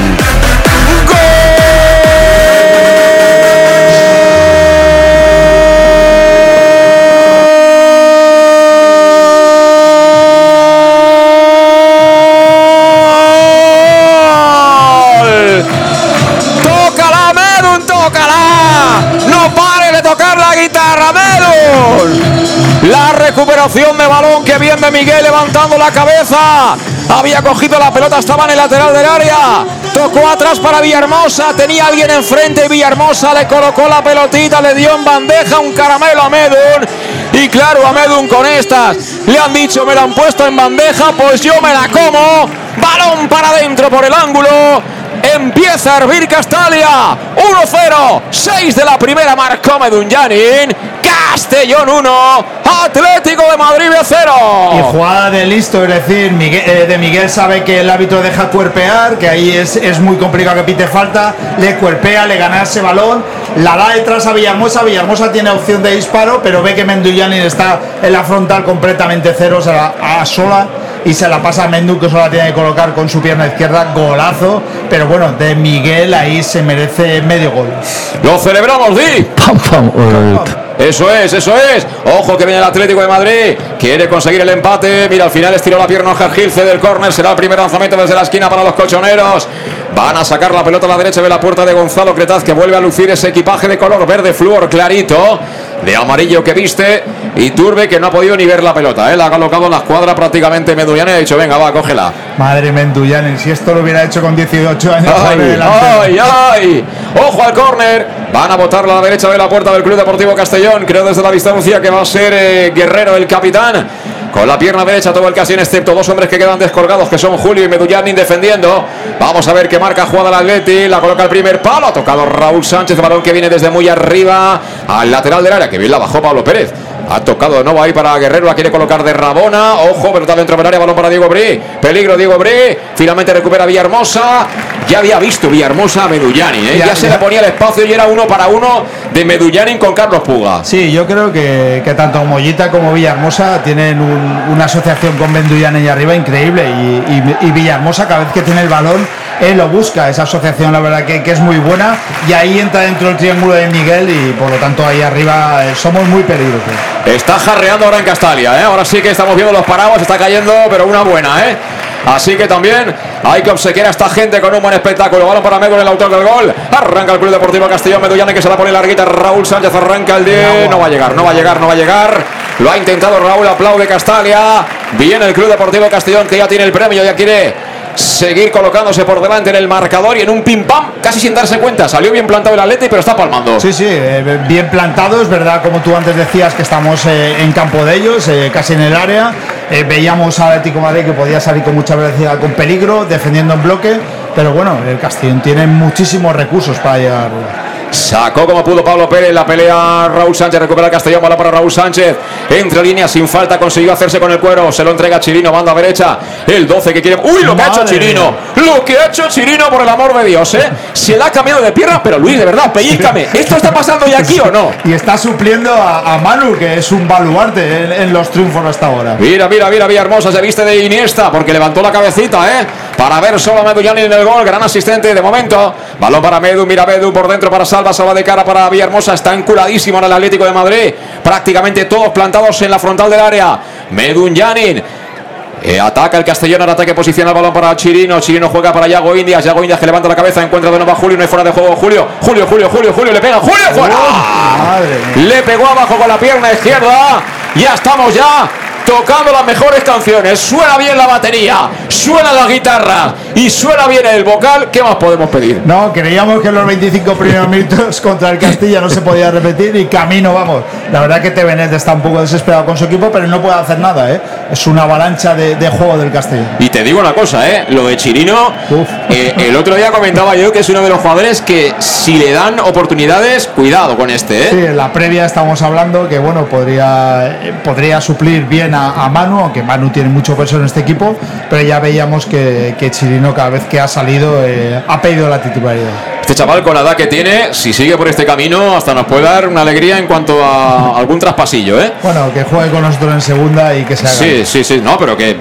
Recuperación 23.59 23.97
de 23.97 24.07
balón 24.07 24.45
que 24.45 24.57
viene 24.57 24.79
de 24.79 24.91
Miguel 24.91 25.21
levantando 25.21 25.77
la 25.77 25.91
cabeza. 25.91 26.77
Había 27.09 27.41
cogido 27.41 27.77
la 27.77 27.91
pelota, 27.91 28.19
estaba 28.19 28.45
en 28.45 28.51
el 28.51 28.57
lateral 28.57 28.93
del 28.93 29.05
área. 29.05 29.65
Tocó 29.93 30.27
atrás 30.29 30.59
para 30.59 30.79
Villahermosa. 30.79 31.53
Tenía 31.57 31.87
alguien 31.87 32.09
enfrente 32.09 32.65
y 32.65 32.67
Villahermosa 32.69 33.33
le 33.33 33.47
colocó 33.47 33.87
la 33.89 34.01
pelotita, 34.01 34.61
le 34.61 34.75
dio 34.75 34.95
en 34.95 35.03
bandeja 35.03 35.59
un 35.59 35.73
caramelo 35.73 36.21
a 36.21 36.29
Medun. 36.29 36.87
Y 37.33 37.49
claro, 37.49 37.85
a 37.85 37.91
Medun 37.91 38.27
con 38.27 38.45
estas 38.45 38.95
le 39.27 39.37
han 39.37 39.53
dicho, 39.53 39.85
me 39.85 39.93
la 39.93 40.03
han 40.03 40.13
puesto 40.13 40.45
en 40.47 40.55
bandeja, 40.55 41.11
pues 41.11 41.41
yo 41.41 41.53
me 41.61 41.73
la 41.73 41.89
como. 41.89 42.49
Balón 42.77 43.27
para 43.27 43.49
adentro 43.49 43.89
por 43.89 44.05
el 44.05 44.13
ángulo. 44.13 44.49
Empieza 45.21 45.95
a 45.95 45.97
hervir 45.97 46.27
Castalia. 46.27 47.17
1-0. 47.35 48.21
6 48.29 48.75
de 48.75 48.85
la 48.85 48.97
primera 48.97 49.35
marcó 49.35 49.77
Medunjanin. 49.79 50.73
Castellón 51.03 51.89
1. 51.89 52.45
Atlético 52.85 53.18
de 53.51 53.57
Madrid 53.57 53.87
0. 54.03 54.31
Y 54.77 54.81
jugada 54.91 55.29
de 55.29 55.45
listo, 55.45 55.83
es 55.83 55.89
decir, 55.89 56.31
Miguel- 56.31 56.63
eh, 56.65 56.85
de 56.87 56.97
Miguel 56.97 57.29
sabe 57.29 57.63
que 57.63 57.79
el 57.81 57.89
árbitro 57.89 58.21
deja 58.21 58.49
cuerpear, 58.49 59.17
que 59.17 59.29
ahí 59.29 59.51
es, 59.55 59.75
es 59.75 59.99
muy 59.99 60.17
complicado 60.17 60.57
que 60.57 60.63
pite 60.63 60.87
falta, 60.87 61.33
le 61.59 61.75
cuerpea, 61.75 62.25
le 62.25 62.37
gana 62.37 62.63
ese 62.63 62.81
balón, 62.81 63.23
la 63.57 63.75
da 63.75 63.89
detrás 63.89 64.25
a 64.27 64.33
Villahermosa, 64.33 64.83
Villahermosa 64.83 65.31
tiene 65.31 65.49
opción 65.49 65.81
de 65.83 65.95
disparo, 65.95 66.41
pero 66.43 66.61
ve 66.61 66.75
que 66.75 66.85
Menduyanin 66.85 67.41
está 67.41 67.79
en 68.01 68.13
la 68.13 68.23
frontal 68.23 68.63
completamente 68.63 69.33
cero, 69.37 69.61
se 69.61 69.71
la, 69.71 69.93
a 70.01 70.25
sola 70.25 70.67
y 71.05 71.13
se 71.13 71.27
la 71.29 71.41
pasa 71.41 71.63
a 71.63 71.67
Mendu 71.69 71.97
que 71.99 72.09
solo 72.09 72.23
la 72.23 72.29
tiene 72.29 72.47
que 72.49 72.53
colocar 72.53 72.93
con 72.93 73.07
su 73.07 73.21
pierna 73.21 73.47
izquierda, 73.47 73.93
golazo, 73.95 74.61
pero 74.89 75.07
bueno, 75.07 75.31
de 75.39 75.55
Miguel 75.55 76.13
ahí 76.13 76.43
se 76.43 76.61
merece 76.61 77.21
medio 77.21 77.51
gol. 77.51 77.69
Lo 78.23 78.37
celebramos, 78.37 78.97
Di. 78.97 79.25
Eso 80.79 81.13
es, 81.13 81.33
eso 81.33 81.53
es. 81.57 81.85
Ojo 82.05 82.37
que 82.37 82.45
viene 82.45 82.59
el 82.59 82.63
Atlético 82.63 83.01
de 83.01 83.07
Madrid. 83.07 83.57
Quiere 83.77 84.07
conseguir 84.07 84.39
el 84.39 84.47
empate. 84.47 85.09
Mira, 85.09 85.25
al 85.25 85.31
final 85.31 85.53
estiró 85.53 85.77
la 85.77 85.85
pierna 85.85 86.11
Oscar 86.11 86.31
Gilce 86.31 86.63
del 86.63 86.79
córner. 86.79 87.11
Será 87.11 87.31
el 87.31 87.35
primer 87.35 87.59
lanzamiento 87.59 87.97
desde 87.97 88.15
la 88.15 88.21
esquina 88.21 88.49
para 88.49 88.63
los 88.63 88.73
colchoneros. 88.73 89.45
Van 89.93 90.15
a 90.15 90.23
sacar 90.23 90.53
la 90.53 90.63
pelota 90.63 90.85
a 90.85 90.89
la 90.89 90.97
derecha 90.97 91.21
de 91.21 91.27
la 91.27 91.37
puerta 91.37 91.65
de 91.65 91.73
Gonzalo 91.73 92.15
Cretaz, 92.15 92.45
que 92.45 92.53
vuelve 92.53 92.77
a 92.77 92.79
lucir 92.79 93.11
ese 93.11 93.27
equipaje 93.27 93.67
de 93.67 93.77
color 93.77 94.07
verde 94.07 94.33
flúor 94.33 94.69
clarito. 94.69 95.37
De 95.83 95.95
amarillo 95.97 96.41
que 96.41 96.53
viste. 96.53 97.03
Y 97.35 97.51
Turbe 97.51 97.87
que 97.87 97.99
no 97.99 98.07
ha 98.07 98.11
podido 98.11 98.35
ni 98.35 98.45
ver 98.45 98.63
la 98.63 98.73
pelota. 98.73 99.13
¿eh? 99.13 99.17
La 99.17 99.27
ha 99.27 99.29
colocado 99.29 99.65
en 99.65 99.71
la 99.71 99.77
escuadra 99.77 100.15
prácticamente 100.15 100.75
Medullán 100.75 101.07
y 101.09 101.11
ha 101.11 101.17
dicho, 101.17 101.37
venga, 101.37 101.57
va, 101.57 101.71
cógela. 101.71 102.11
Madre 102.37 102.71
Menduyanin, 102.71 103.37
si 103.37 103.51
esto 103.51 103.73
lo 103.73 103.81
hubiera 103.81 104.03
hecho 104.03 104.21
con 104.21 104.35
18 104.35 104.93
años, 104.93 105.13
¡Ay, 105.17 105.59
ay, 105.61 106.19
ay! 106.19 106.85
¡Ojo 107.27 107.43
al 107.43 107.53
córner! 107.53 108.07
Van 108.33 108.51
a 108.51 108.57
botarla 108.57 108.93
a 108.93 108.95
la 108.97 109.01
derecha 109.01 109.29
de 109.29 109.37
la 109.37 109.47
puerta 109.49 109.71
del 109.71 109.83
Club 109.83 109.95
Deportivo 109.95 110.35
Castellón. 110.35 110.85
Creo 110.85 111.05
desde 111.05 111.21
la 111.21 111.31
distancia 111.31 111.81
que 111.81 111.89
va 111.89 112.01
a 112.01 112.05
ser 112.05 112.33
eh, 112.33 112.71
Guerrero 112.73 113.15
el 113.15 113.25
capitán. 113.25 113.87
Con 114.31 114.47
la 114.47 114.59
pierna 114.59 114.85
derecha 114.85 115.11
todo 115.11 115.27
el 115.27 115.33
casín, 115.33 115.59
excepto 115.59 115.95
dos 115.95 116.07
hombres 116.09 116.29
que 116.29 116.37
quedan 116.37 116.59
descolgados, 116.59 117.09
que 117.09 117.17
son 117.17 117.35
Julio 117.37 117.63
y 117.63 117.67
Medullanin 117.67 118.15
defendiendo. 118.15 118.85
Vamos 119.19 119.47
a 119.47 119.53
ver 119.53 119.67
qué 119.67 119.79
marca 119.79 120.05
jugada 120.05 120.29
el 120.29 120.35
Atleti. 120.35 120.87
La 120.87 120.99
coloca 120.99 121.23
el 121.23 121.29
primer 121.29 121.61
palo. 121.61 121.87
Ha 121.87 121.93
tocado 121.93 122.25
Raúl 122.25 122.63
Sánchez, 122.63 122.99
balón 123.01 123.23
que 123.23 123.33
viene 123.33 123.49
desde 123.49 123.71
muy 123.71 123.87
arriba 123.87 124.61
al 124.87 125.09
lateral 125.09 125.43
del 125.43 125.53
área. 125.53 125.69
Que 125.69 125.79
bien 125.79 125.89
la 125.89 125.97
bajó 125.97 126.21
Pablo 126.21 126.43
Pérez. 126.43 126.71
Ha 127.11 127.21
tocado 127.21 127.57
de 127.57 127.63
nuevo 127.63 127.81
ahí 127.81 127.91
para 127.91 128.17
Guerrero, 128.19 128.45
la 128.45 128.53
quiere 128.53 128.69
colocar 128.71 129.03
de 129.03 129.13
Rabona. 129.13 129.75
Ojo, 129.75 130.11
pero 130.13 130.21
está 130.25 130.35
dentro 130.35 130.55
del 130.55 130.65
área, 130.65 130.79
balón 130.79 130.95
para 130.95 131.09
Diego 131.09 131.27
Brí. 131.27 131.59
Peligro 131.81 132.15
Diego 132.15 132.37
Brí. 132.37 132.77
Finalmente 132.95 133.33
recupera 133.33 133.65
Villahermosa. 133.65 134.45
Ya 134.87 134.99
había 134.99 135.19
visto 135.19 135.49
Villahermosa 135.49 136.05
a 136.05 136.07
Medullani, 136.07 136.59
¿eh? 136.67 136.77
ya, 136.79 136.87
Ya, 136.87 136.95
se 136.95 137.07
ya. 137.07 137.13
le 137.13 137.19
ponía 137.19 137.39
el 137.39 137.45
espacio 137.45 137.85
y 137.85 137.93
era 137.93 138.05
uno 138.07 138.27
para 138.27 138.47
uno 138.47 138.83
de 139.13 139.25
Medullani 139.25 139.77
con 139.77 139.93
Carlos 139.93 140.21
Puga. 140.21 140.63
Sí, 140.63 140.91
yo 140.91 141.05
creo 141.07 141.31
que, 141.31 141.81
que 141.83 141.93
tanto 141.93 142.23
Mollita 142.25 142.69
como 142.71 142.93
Villahermosa 142.93 143.61
tienen 143.63 143.99
un- 144.01 144.43
una 144.51 144.65
asociación 144.65 145.15
con 145.17 145.31
Benduyán 145.33 145.75
ahí 145.75 145.87
arriba 145.87 146.15
increíble 146.15 146.63
y, 146.69 147.11
y- 147.11 147.47
y 147.47 147.51
Villahermosa 147.51 148.07
cada 148.07 148.21
vez 148.21 148.33
que 148.33 148.41
tiene 148.41 148.61
el 148.61 148.69
balón, 148.69 149.07
él 149.41 149.57
lo 149.57 149.67
busca, 149.69 150.09
esa 150.09 150.23
asociación 150.23 150.71
la 150.71 150.79
verdad 150.79 151.05
que, 151.05 151.23
que 151.23 151.31
es 151.31 151.39
muy 151.39 151.57
buena 151.57 151.97
y 152.27 152.33
ahí 152.33 152.59
entra 152.59 152.81
dentro 152.81 153.07
del 153.07 153.17
triángulo 153.17 153.53
de 153.53 153.67
Miguel 153.67 154.09
y 154.09 154.33
por 154.33 154.49
lo 154.49 154.57
tanto 154.57 154.85
ahí 154.85 155.01
arriba 155.01 155.65
eh, 155.65 155.75
somos 155.75 156.07
muy 156.07 156.23
peligrosos. 156.23 156.73
Está 157.05 157.39
jarreando 157.39 157.85
ahora 157.85 157.99
en 157.99 158.05
Castalia, 158.05 158.59
¿eh? 158.59 158.63
Ahora 158.63 158.83
sí 158.85 159.01
que 159.01 159.11
estamos 159.11 159.35
viendo 159.35 159.53
los 159.53 159.65
paraguas, 159.65 160.01
está 160.01 160.17
cayendo, 160.17 160.53
pero 160.69 160.85
una 160.85 161.03
buena, 161.03 161.49
¿eh? 161.49 161.57
Así 162.05 162.35
que 162.35 162.47
también 162.47 162.93
hay 163.23 163.41
que 163.41 163.51
obsequiar 163.51 163.87
a 163.87 163.89
esta 163.89 164.09
gente 164.09 164.39
con 164.39 164.53
un 164.53 164.61
buen 164.61 164.73
espectáculo. 164.73 165.27
Balón 165.27 165.43
para 165.43 165.59
Medo, 165.59 165.79
el 165.79 165.87
autor 165.87 166.09
del 166.09 166.23
gol. 166.23 166.53
Arranca 166.71 167.13
el 167.13 167.19
Club 167.19 167.31
Deportivo 167.31 167.67
Castellón, 167.67 168.01
Medullane 168.01 168.33
que 168.33 168.41
se 168.41 168.49
la 168.49 168.57
pone 168.57 168.71
larguita. 168.71 169.05
Raúl 169.05 169.45
Sánchez 169.45 169.73
arranca 169.75 170.17
el 170.17 170.25
10. 170.25 170.69
No 170.69 170.79
va 170.79 170.85
a 170.85 170.89
llegar, 170.89 171.13
no 171.13 171.23
va 171.23 171.31
a 171.31 171.33
llegar, 171.33 171.59
no 171.59 171.67
va 171.67 171.73
a 171.73 171.75
llegar. 171.75 172.23
Lo 172.59 172.71
ha 172.71 172.77
intentado 172.77 173.19
Raúl, 173.19 173.47
aplaude 173.47 173.85
Castalia. 173.85 174.65
Viene 174.93 175.25
el 175.25 175.33
Club 175.33 175.49
Deportivo 175.49 175.87
Castellón 175.89 176.27
que 176.27 176.37
ya 176.37 176.47
tiene 176.47 176.63
el 176.63 176.71
premio, 176.71 177.03
ya 177.03 177.15
quiere 177.15 177.53
seguir 177.95 178.51
colocándose 178.51 179.03
por 179.05 179.21
delante 179.21 179.49
en 179.49 179.55
el 179.55 179.67
marcador 179.67 180.17
y 180.17 180.21
en 180.21 180.29
un 180.29 180.43
pim 180.43 180.63
pam, 180.63 180.85
casi 181.01 181.19
sin 181.19 181.33
darse 181.33 181.59
cuenta. 181.59 181.87
Salió 181.87 182.11
bien 182.11 182.27
plantado 182.27 182.55
el 182.55 182.59
Atleti, 182.59 182.87
pero 182.89 182.99
está 182.99 183.15
palmando. 183.15 183.59
Sí, 183.59 183.73
sí, 183.73 183.85
eh, 183.87 184.39
bien 184.47 184.69
plantado, 184.69 185.21
es 185.21 185.29
verdad, 185.29 185.61
como 185.61 185.79
tú 185.79 185.95
antes 185.95 186.15
decías, 186.15 186.53
que 186.53 186.61
estamos 186.61 187.05
eh, 187.05 187.41
en 187.41 187.51
campo 187.51 187.83
de 187.85 187.95
ellos, 187.95 188.27
eh, 188.27 188.49
casi 188.53 188.73
en 188.73 188.81
el 188.81 188.95
área. 188.95 189.31
Veíamos 189.87 190.39
al 190.39 190.53
Atlético 190.53 190.79
Madrid 190.79 191.05
que 191.05 191.13
podía 191.13 191.39
salir 191.39 191.63
con 191.63 191.75
mucha 191.75 191.95
velocidad, 191.95 192.39
con 192.39 192.53
peligro, 192.53 193.05
defendiendo 193.05 193.53
en 193.53 193.61
bloque, 193.61 193.99
pero 194.35 194.51
bueno, 194.51 194.79
el 194.87 194.97
Castellón 194.97 195.41
tiene 195.41 195.67
muchísimos 195.67 196.35
recursos 196.35 196.77
para 196.79 196.97
llegar. 196.97 197.68
Sacó 197.91 198.45
como 198.45 198.63
pudo 198.63 198.83
Pablo 198.83 199.07
Pérez 199.09 199.33
la 199.33 199.45
pelea 199.45 200.07
Raúl 200.13 200.35
Sánchez, 200.35 200.59
recupera 200.59 200.87
el 200.87 200.91
Castellón, 200.91 201.21
bala 201.21 201.37
para 201.37 201.51
Raúl 201.51 201.71
Sánchez, 201.71 202.15
entre 202.49 202.83
líneas 202.83 203.11
sin 203.11 203.27
falta, 203.27 203.57
consiguió 203.59 203.93
hacerse 203.93 204.19
con 204.19 204.31
el 204.31 204.39
cuero, 204.39 204.71
se 204.71 204.83
lo 204.83 204.91
entrega 204.91 205.19
Chirino, 205.19 205.51
banda 205.51 205.73
derecha, 205.73 206.17
el 206.47 206.67
12 206.67 206.93
que 206.93 207.01
quiere... 207.01 207.21
¡Uy, 207.23 207.43
lo 207.43 207.55
que 207.55 207.61
ha 207.61 207.67
hecho 207.67 207.85
Chirino! 207.85 208.35
Lo 208.55 208.83
que 208.85 208.97
ha 208.97 209.05
hecho 209.07 209.27
Chirino, 209.27 209.69
por 209.69 209.81
el 209.81 209.89
amor 209.89 210.17
de 210.17 210.25
Dios, 210.25 210.53
¿eh? 210.55 210.69
Se 210.93 211.17
la 211.17 211.27
ha 211.27 211.31
cambiado 211.31 211.61
de 211.61 211.71
pierna, 211.71 212.01
pero 212.03 212.19
Luis, 212.19 212.37
de 212.37 212.45
verdad, 212.45 212.71
pellízcame, 212.71 213.27
¿esto 213.33 213.55
está 213.55 213.73
pasando 213.73 214.05
ya 214.07 214.19
aquí 214.19 214.39
o 214.39 214.51
no? 214.51 214.71
Y 214.85 214.93
está 214.93 215.17
supliendo 215.17 215.73
a, 215.73 216.13
a 216.13 216.17
Manu, 216.19 216.57
que 216.57 216.75
es 216.75 216.91
un 216.91 217.07
baluarte 217.07 217.85
en, 217.85 217.91
en 217.91 218.13
los 218.13 218.29
triunfos 218.29 218.65
hasta 218.65 218.87
ahora. 218.87 219.15
Mira, 219.19 219.47
mira, 219.47 219.69
mira, 219.69 219.87
Villahermosa 219.87 220.31
se 220.31 220.41
viste 220.41 220.63
de 220.65 220.77
Iniesta 220.77 221.31
porque 221.31 221.53
levantó 221.53 221.81
la 221.81 221.91
cabecita, 221.91 222.61
¿eh? 222.61 222.65
Para 222.97 223.19
ver 223.21 223.39
solo 223.39 223.61
a 223.61 223.63
Medu 223.63 223.81
Gianni 223.81 224.01
en 224.01 224.13
el 224.13 224.25
gol, 224.25 224.43
gran 224.43 224.61
asistente 224.61 225.13
de 225.13 225.21
momento. 225.21 225.73
Balón 225.99 226.21
para 226.21 226.39
Medu, 226.39 226.65
mira 226.65 226.85
Medu 226.85 227.11
por 227.11 227.27
dentro 227.27 227.49
para 227.49 227.65
Salva, 227.65 227.91
Salva 227.91 228.13
de 228.13 228.23
cara 228.23 228.45
para 228.45 228.69
Villahermosa, 228.69 229.13
está 229.13 229.33
enculadísimo 229.33 229.97
en 229.97 230.05
el 230.05 230.13
Atlético 230.13 230.45
de 230.45 230.51
Madrid. 230.53 230.93
Prácticamente 231.21 231.85
todos 231.85 232.09
plantados 232.09 232.61
en 232.61 232.71
la 232.71 232.79
frontal 232.79 233.09
del 233.09 233.19
área. 233.19 233.59
Medu 233.91 234.29
Janin. 234.33 234.81
Eh, 235.61 235.77
ataca 235.77 236.17
el 236.17 236.23
Castellón, 236.23 236.61
ahora 236.61 236.71
ataque 236.71 236.93
posiciona 236.93 237.31
el 237.31 237.35
balón 237.35 237.51
para 237.51 237.75
Chirino. 237.75 238.17
Chirino 238.21 238.47
juega 238.47 238.71
para 238.71 238.87
Yago 238.87 239.13
Indias. 239.13 239.43
Yago 239.43 239.61
Indias 239.61 239.77
que 239.77 239.85
levanta 239.85 240.07
la 240.07 240.15
cabeza, 240.15 240.41
encuentra 240.41 240.71
de 240.71 240.77
nuevo 240.77 240.91
a 240.93 240.95
Julio. 240.95 241.17
No 241.17 241.23
hay 241.23 241.27
fuera 241.27 241.43
de 241.43 241.51
juego. 241.51 241.75
Julio, 241.75 242.07
Julio, 242.21 242.47
Julio, 242.47 242.69
Julio, 242.69 242.93
Julio 242.93 243.11
le 243.11 243.19
pega. 243.19 243.39
¡Julio 243.39 243.65
fuera! 243.73 243.95
Madre. 244.57 244.99
Le 245.17 245.43
pegó 245.43 245.67
abajo 245.67 245.95
con 245.97 246.07
la 246.07 246.17
pierna 246.17 246.53
izquierda. 246.53 247.21
Ya 247.55 247.73
estamos 247.73 248.13
ya 248.13 248.49
tocando 248.89 249.31
las 249.31 249.45
mejores 249.45 249.83
canciones. 249.83 250.39
Suena 250.39 250.75
bien 250.77 250.97
la 250.97 251.05
batería, 251.05 251.69
suena 251.87 252.33
la 252.33 252.47
guitarra 252.47 253.13
y 253.35 253.47
suena 253.49 253.87
bien 253.87 254.03
el 254.07 254.23
vocal. 254.23 254.71
¿Qué 254.71 254.81
más 254.81 254.95
podemos 254.95 255.29
pedir? 255.29 255.61
No, 255.63 255.93
creíamos 255.93 256.41
que 256.41 256.47
en 256.47 256.55
los 256.55 256.65
25 256.65 257.13
primeros 257.13 257.47
minutos 257.49 258.01
contra 258.01 258.31
el 258.31 258.39
Castilla 258.39 258.81
no 258.81 258.89
se 258.89 259.01
podía 259.01 259.29
repetir 259.29 259.75
y 259.75 259.85
camino, 259.85 260.33
vamos. 260.33 260.63
La 260.91 261.01
verdad 261.01 261.21
que 261.21 261.29
Tevenet 261.29 261.71
está 261.71 261.93
un 261.93 262.01
poco 262.01 262.21
desesperado 262.21 262.65
con 262.65 262.75
su 262.75 262.85
equipo, 262.85 263.11
pero 263.11 263.27
no 263.27 263.39
puede 263.41 263.55
hacer 263.55 263.77
nada, 263.77 264.11
¿eh? 264.11 264.19
Es 264.51 264.65
una 264.65 264.83
avalancha 264.83 265.35
de, 265.35 265.55
de 265.55 265.69
juego 265.69 265.95
del 265.99 266.11
Castilla. 266.11 266.57
Y 266.57 266.69
te 266.69 266.83
digo 266.83 266.99
una 266.99 267.13
cosa, 267.13 267.47
¿eh? 267.47 267.65
lo 267.69 267.85
de 267.85 267.95
Chirino, 267.95 268.51
eh, 269.09 269.33
el 269.37 269.55
otro 269.55 269.75
día 269.75 269.91
comentaba 269.91 270.35
yo 270.35 270.51
que 270.51 270.59
es 270.59 270.69
uno 270.69 270.81
de 270.81 270.89
los 270.89 270.99
jugadores 270.99 271.41
que 271.41 271.73
si 271.79 272.17
le 272.17 272.31
dan 272.31 272.59
oportunidades, 272.59 273.47
cuidado 273.47 273.95
con 273.97 274.09
este. 274.09 274.43
¿eh? 274.43 274.47
Sí, 274.49 274.65
en 274.65 274.77
la 274.77 274.91
previa 274.91 275.25
estamos 275.25 275.61
hablando 275.61 276.07
que 276.07 276.17
bueno 276.17 276.45
podría 276.45 277.39
eh, 277.41 277.53
podría 277.63 278.01
suplir 278.01 278.45
bien 278.45 278.73
a, 278.73 278.78
a 278.87 279.09
Manu, 279.09 279.39
aunque 279.39 279.63
Manu 279.63 279.89
tiene 279.89 280.09
mucho 280.09 280.35
peso 280.35 280.57
en 280.57 280.65
este 280.65 280.79
equipo, 280.81 281.17
pero 281.49 281.61
ya 281.61 281.79
veíamos 281.79 282.25
que, 282.25 282.75
que 282.77 282.91
Chirino 282.91 283.33
cada 283.33 283.49
vez 283.49 283.65
que 283.65 283.79
ha 283.79 283.87
salido 283.87 284.43
eh, 284.45 284.81
ha 284.87 285.01
pedido 285.01 285.29
la 285.29 285.41
titularidad. 285.41 286.19
Este 286.21 286.35
chaval 286.35 286.61
con 286.61 286.75
la 286.75 286.81
edad 286.81 286.95
que 286.95 287.07
tiene, 287.07 287.53
si 287.53 287.73
sigue 287.73 287.97
por 287.97 288.07
este 288.07 288.23
camino, 288.23 288.75
hasta 288.75 288.93
nos 288.93 289.05
puede 289.07 289.23
dar 289.23 289.47
una 289.47 289.61
alegría 289.61 289.97
en 289.97 290.05
cuanto 290.05 290.43
a 290.43 290.95
algún 290.95 291.17
traspasillo, 291.17 291.81
¿eh? 291.81 291.91
Bueno, 292.03 292.31
que 292.31 292.43
juegue 292.43 292.69
con 292.69 292.81
nosotros 292.83 293.13
en 293.15 293.21
segunda 293.21 293.75
y 293.75 293.83
que 293.83 293.95
se 293.95 294.05
haga. 294.05 294.15
Sí, 294.15 294.45
sí, 294.45 294.63
sí, 294.63 294.79
no, 294.83 294.95
pero 294.97 295.17
que 295.17 295.35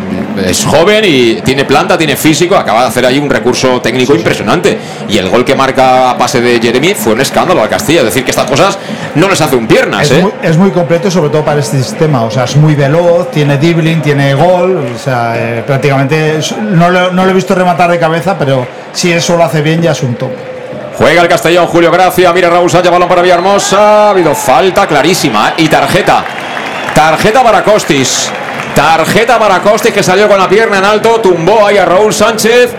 es 0.47 0.65
joven 0.65 1.05
y 1.07 1.35
tiene 1.43 1.65
planta, 1.65 1.97
tiene 1.97 2.17
físico, 2.17 2.57
acaba 2.57 2.83
de 2.83 2.89
hacer 2.89 3.07
ahí 3.07 3.19
un 3.19 3.31
recurso 3.31 3.81
técnico 3.81 4.15
impresionante. 4.15 4.79
Y 5.09 5.19
el 5.19 5.29
gol 5.29 5.45
que 5.45 5.55
marca 5.55 6.11
a 6.11 6.19
pase 6.19 6.41
de 6.41 6.61
Jeremy 6.61 6.95
fue 6.95 7.15
un 7.15 7.21
escándalo 7.21 7.63
al 7.63 7.69
Castilla, 7.69 8.01
es 8.01 8.07
decir, 8.07 8.25
que 8.25 8.31
estas 8.31 8.51
cosas 8.51 8.79
no 9.15 9.29
les 9.29 9.41
hace 9.41 9.57
un 9.57 9.67
piernas, 9.67 10.11
Es, 10.11 10.19
¿eh? 10.19 10.23
muy, 10.23 10.33
es 10.43 10.57
muy 10.57 10.71
completo, 10.71 11.11
sobre 11.11 11.31
todo 11.31 11.45
para 11.45 11.61
este 11.61 11.79
sistema. 11.83 12.23
O 12.23 12.31
sea, 12.31 12.45
es 12.45 12.57
muy 12.57 12.75
veloz, 12.75 13.31
tiene 13.31 13.59
dribbling, 13.59 14.03
tiene 14.03 14.35
gol. 14.35 14.85
O 14.95 14.99
sea, 14.99 15.35
eh, 15.37 15.63
prácticamente 15.67 16.39
no 16.61 16.91
lo, 16.91 17.13
no 17.13 17.25
lo 17.25 17.31
he 17.31 17.35
visto 17.35 17.55
rematar 17.55 17.91
de 17.91 17.99
cabeza, 17.99 18.37
pero 18.39 18.67
si 18.93 19.13
eso 19.13 19.37
lo 19.37 19.45
hace 19.45 19.63
bien, 19.63 19.83
ya 19.83 19.93
es 19.93 20.03
un 20.03 20.15
top. 20.15 20.31
Juega 20.97 21.23
el 21.23 21.29
Castellón, 21.29 21.67
Julio 21.69 21.93
Gracia, 21.93 22.33
mira 22.33 22.51
Raúl 22.51 22.69
Sánchez, 22.69 22.91
balón 22.91 23.09
para 23.09 23.23
Villahermosa, 23.23 24.07
ha 24.07 24.11
habido 24.11 24.35
falta 24.35 24.87
clarísima, 24.87 25.51
¿eh? 25.51 25.63
y 25.63 25.69
tarjeta. 25.69 26.25
Tarjeta 26.93 27.45
para 27.45 27.63
Costis. 27.63 28.29
Tarjeta 28.79 29.41
para 29.41 29.59
Costis 29.59 29.93
que 29.93 30.05
salió 30.05 30.29
con 30.29 30.39
la 30.39 30.49
pierna 30.49 30.79
en 30.79 30.85
alto, 30.85 31.21
tumbó 31.21 31.67
ahí 31.67 31.77
a 31.77 31.85
Raúl 31.85 32.15
Sánchez. 32.15 32.71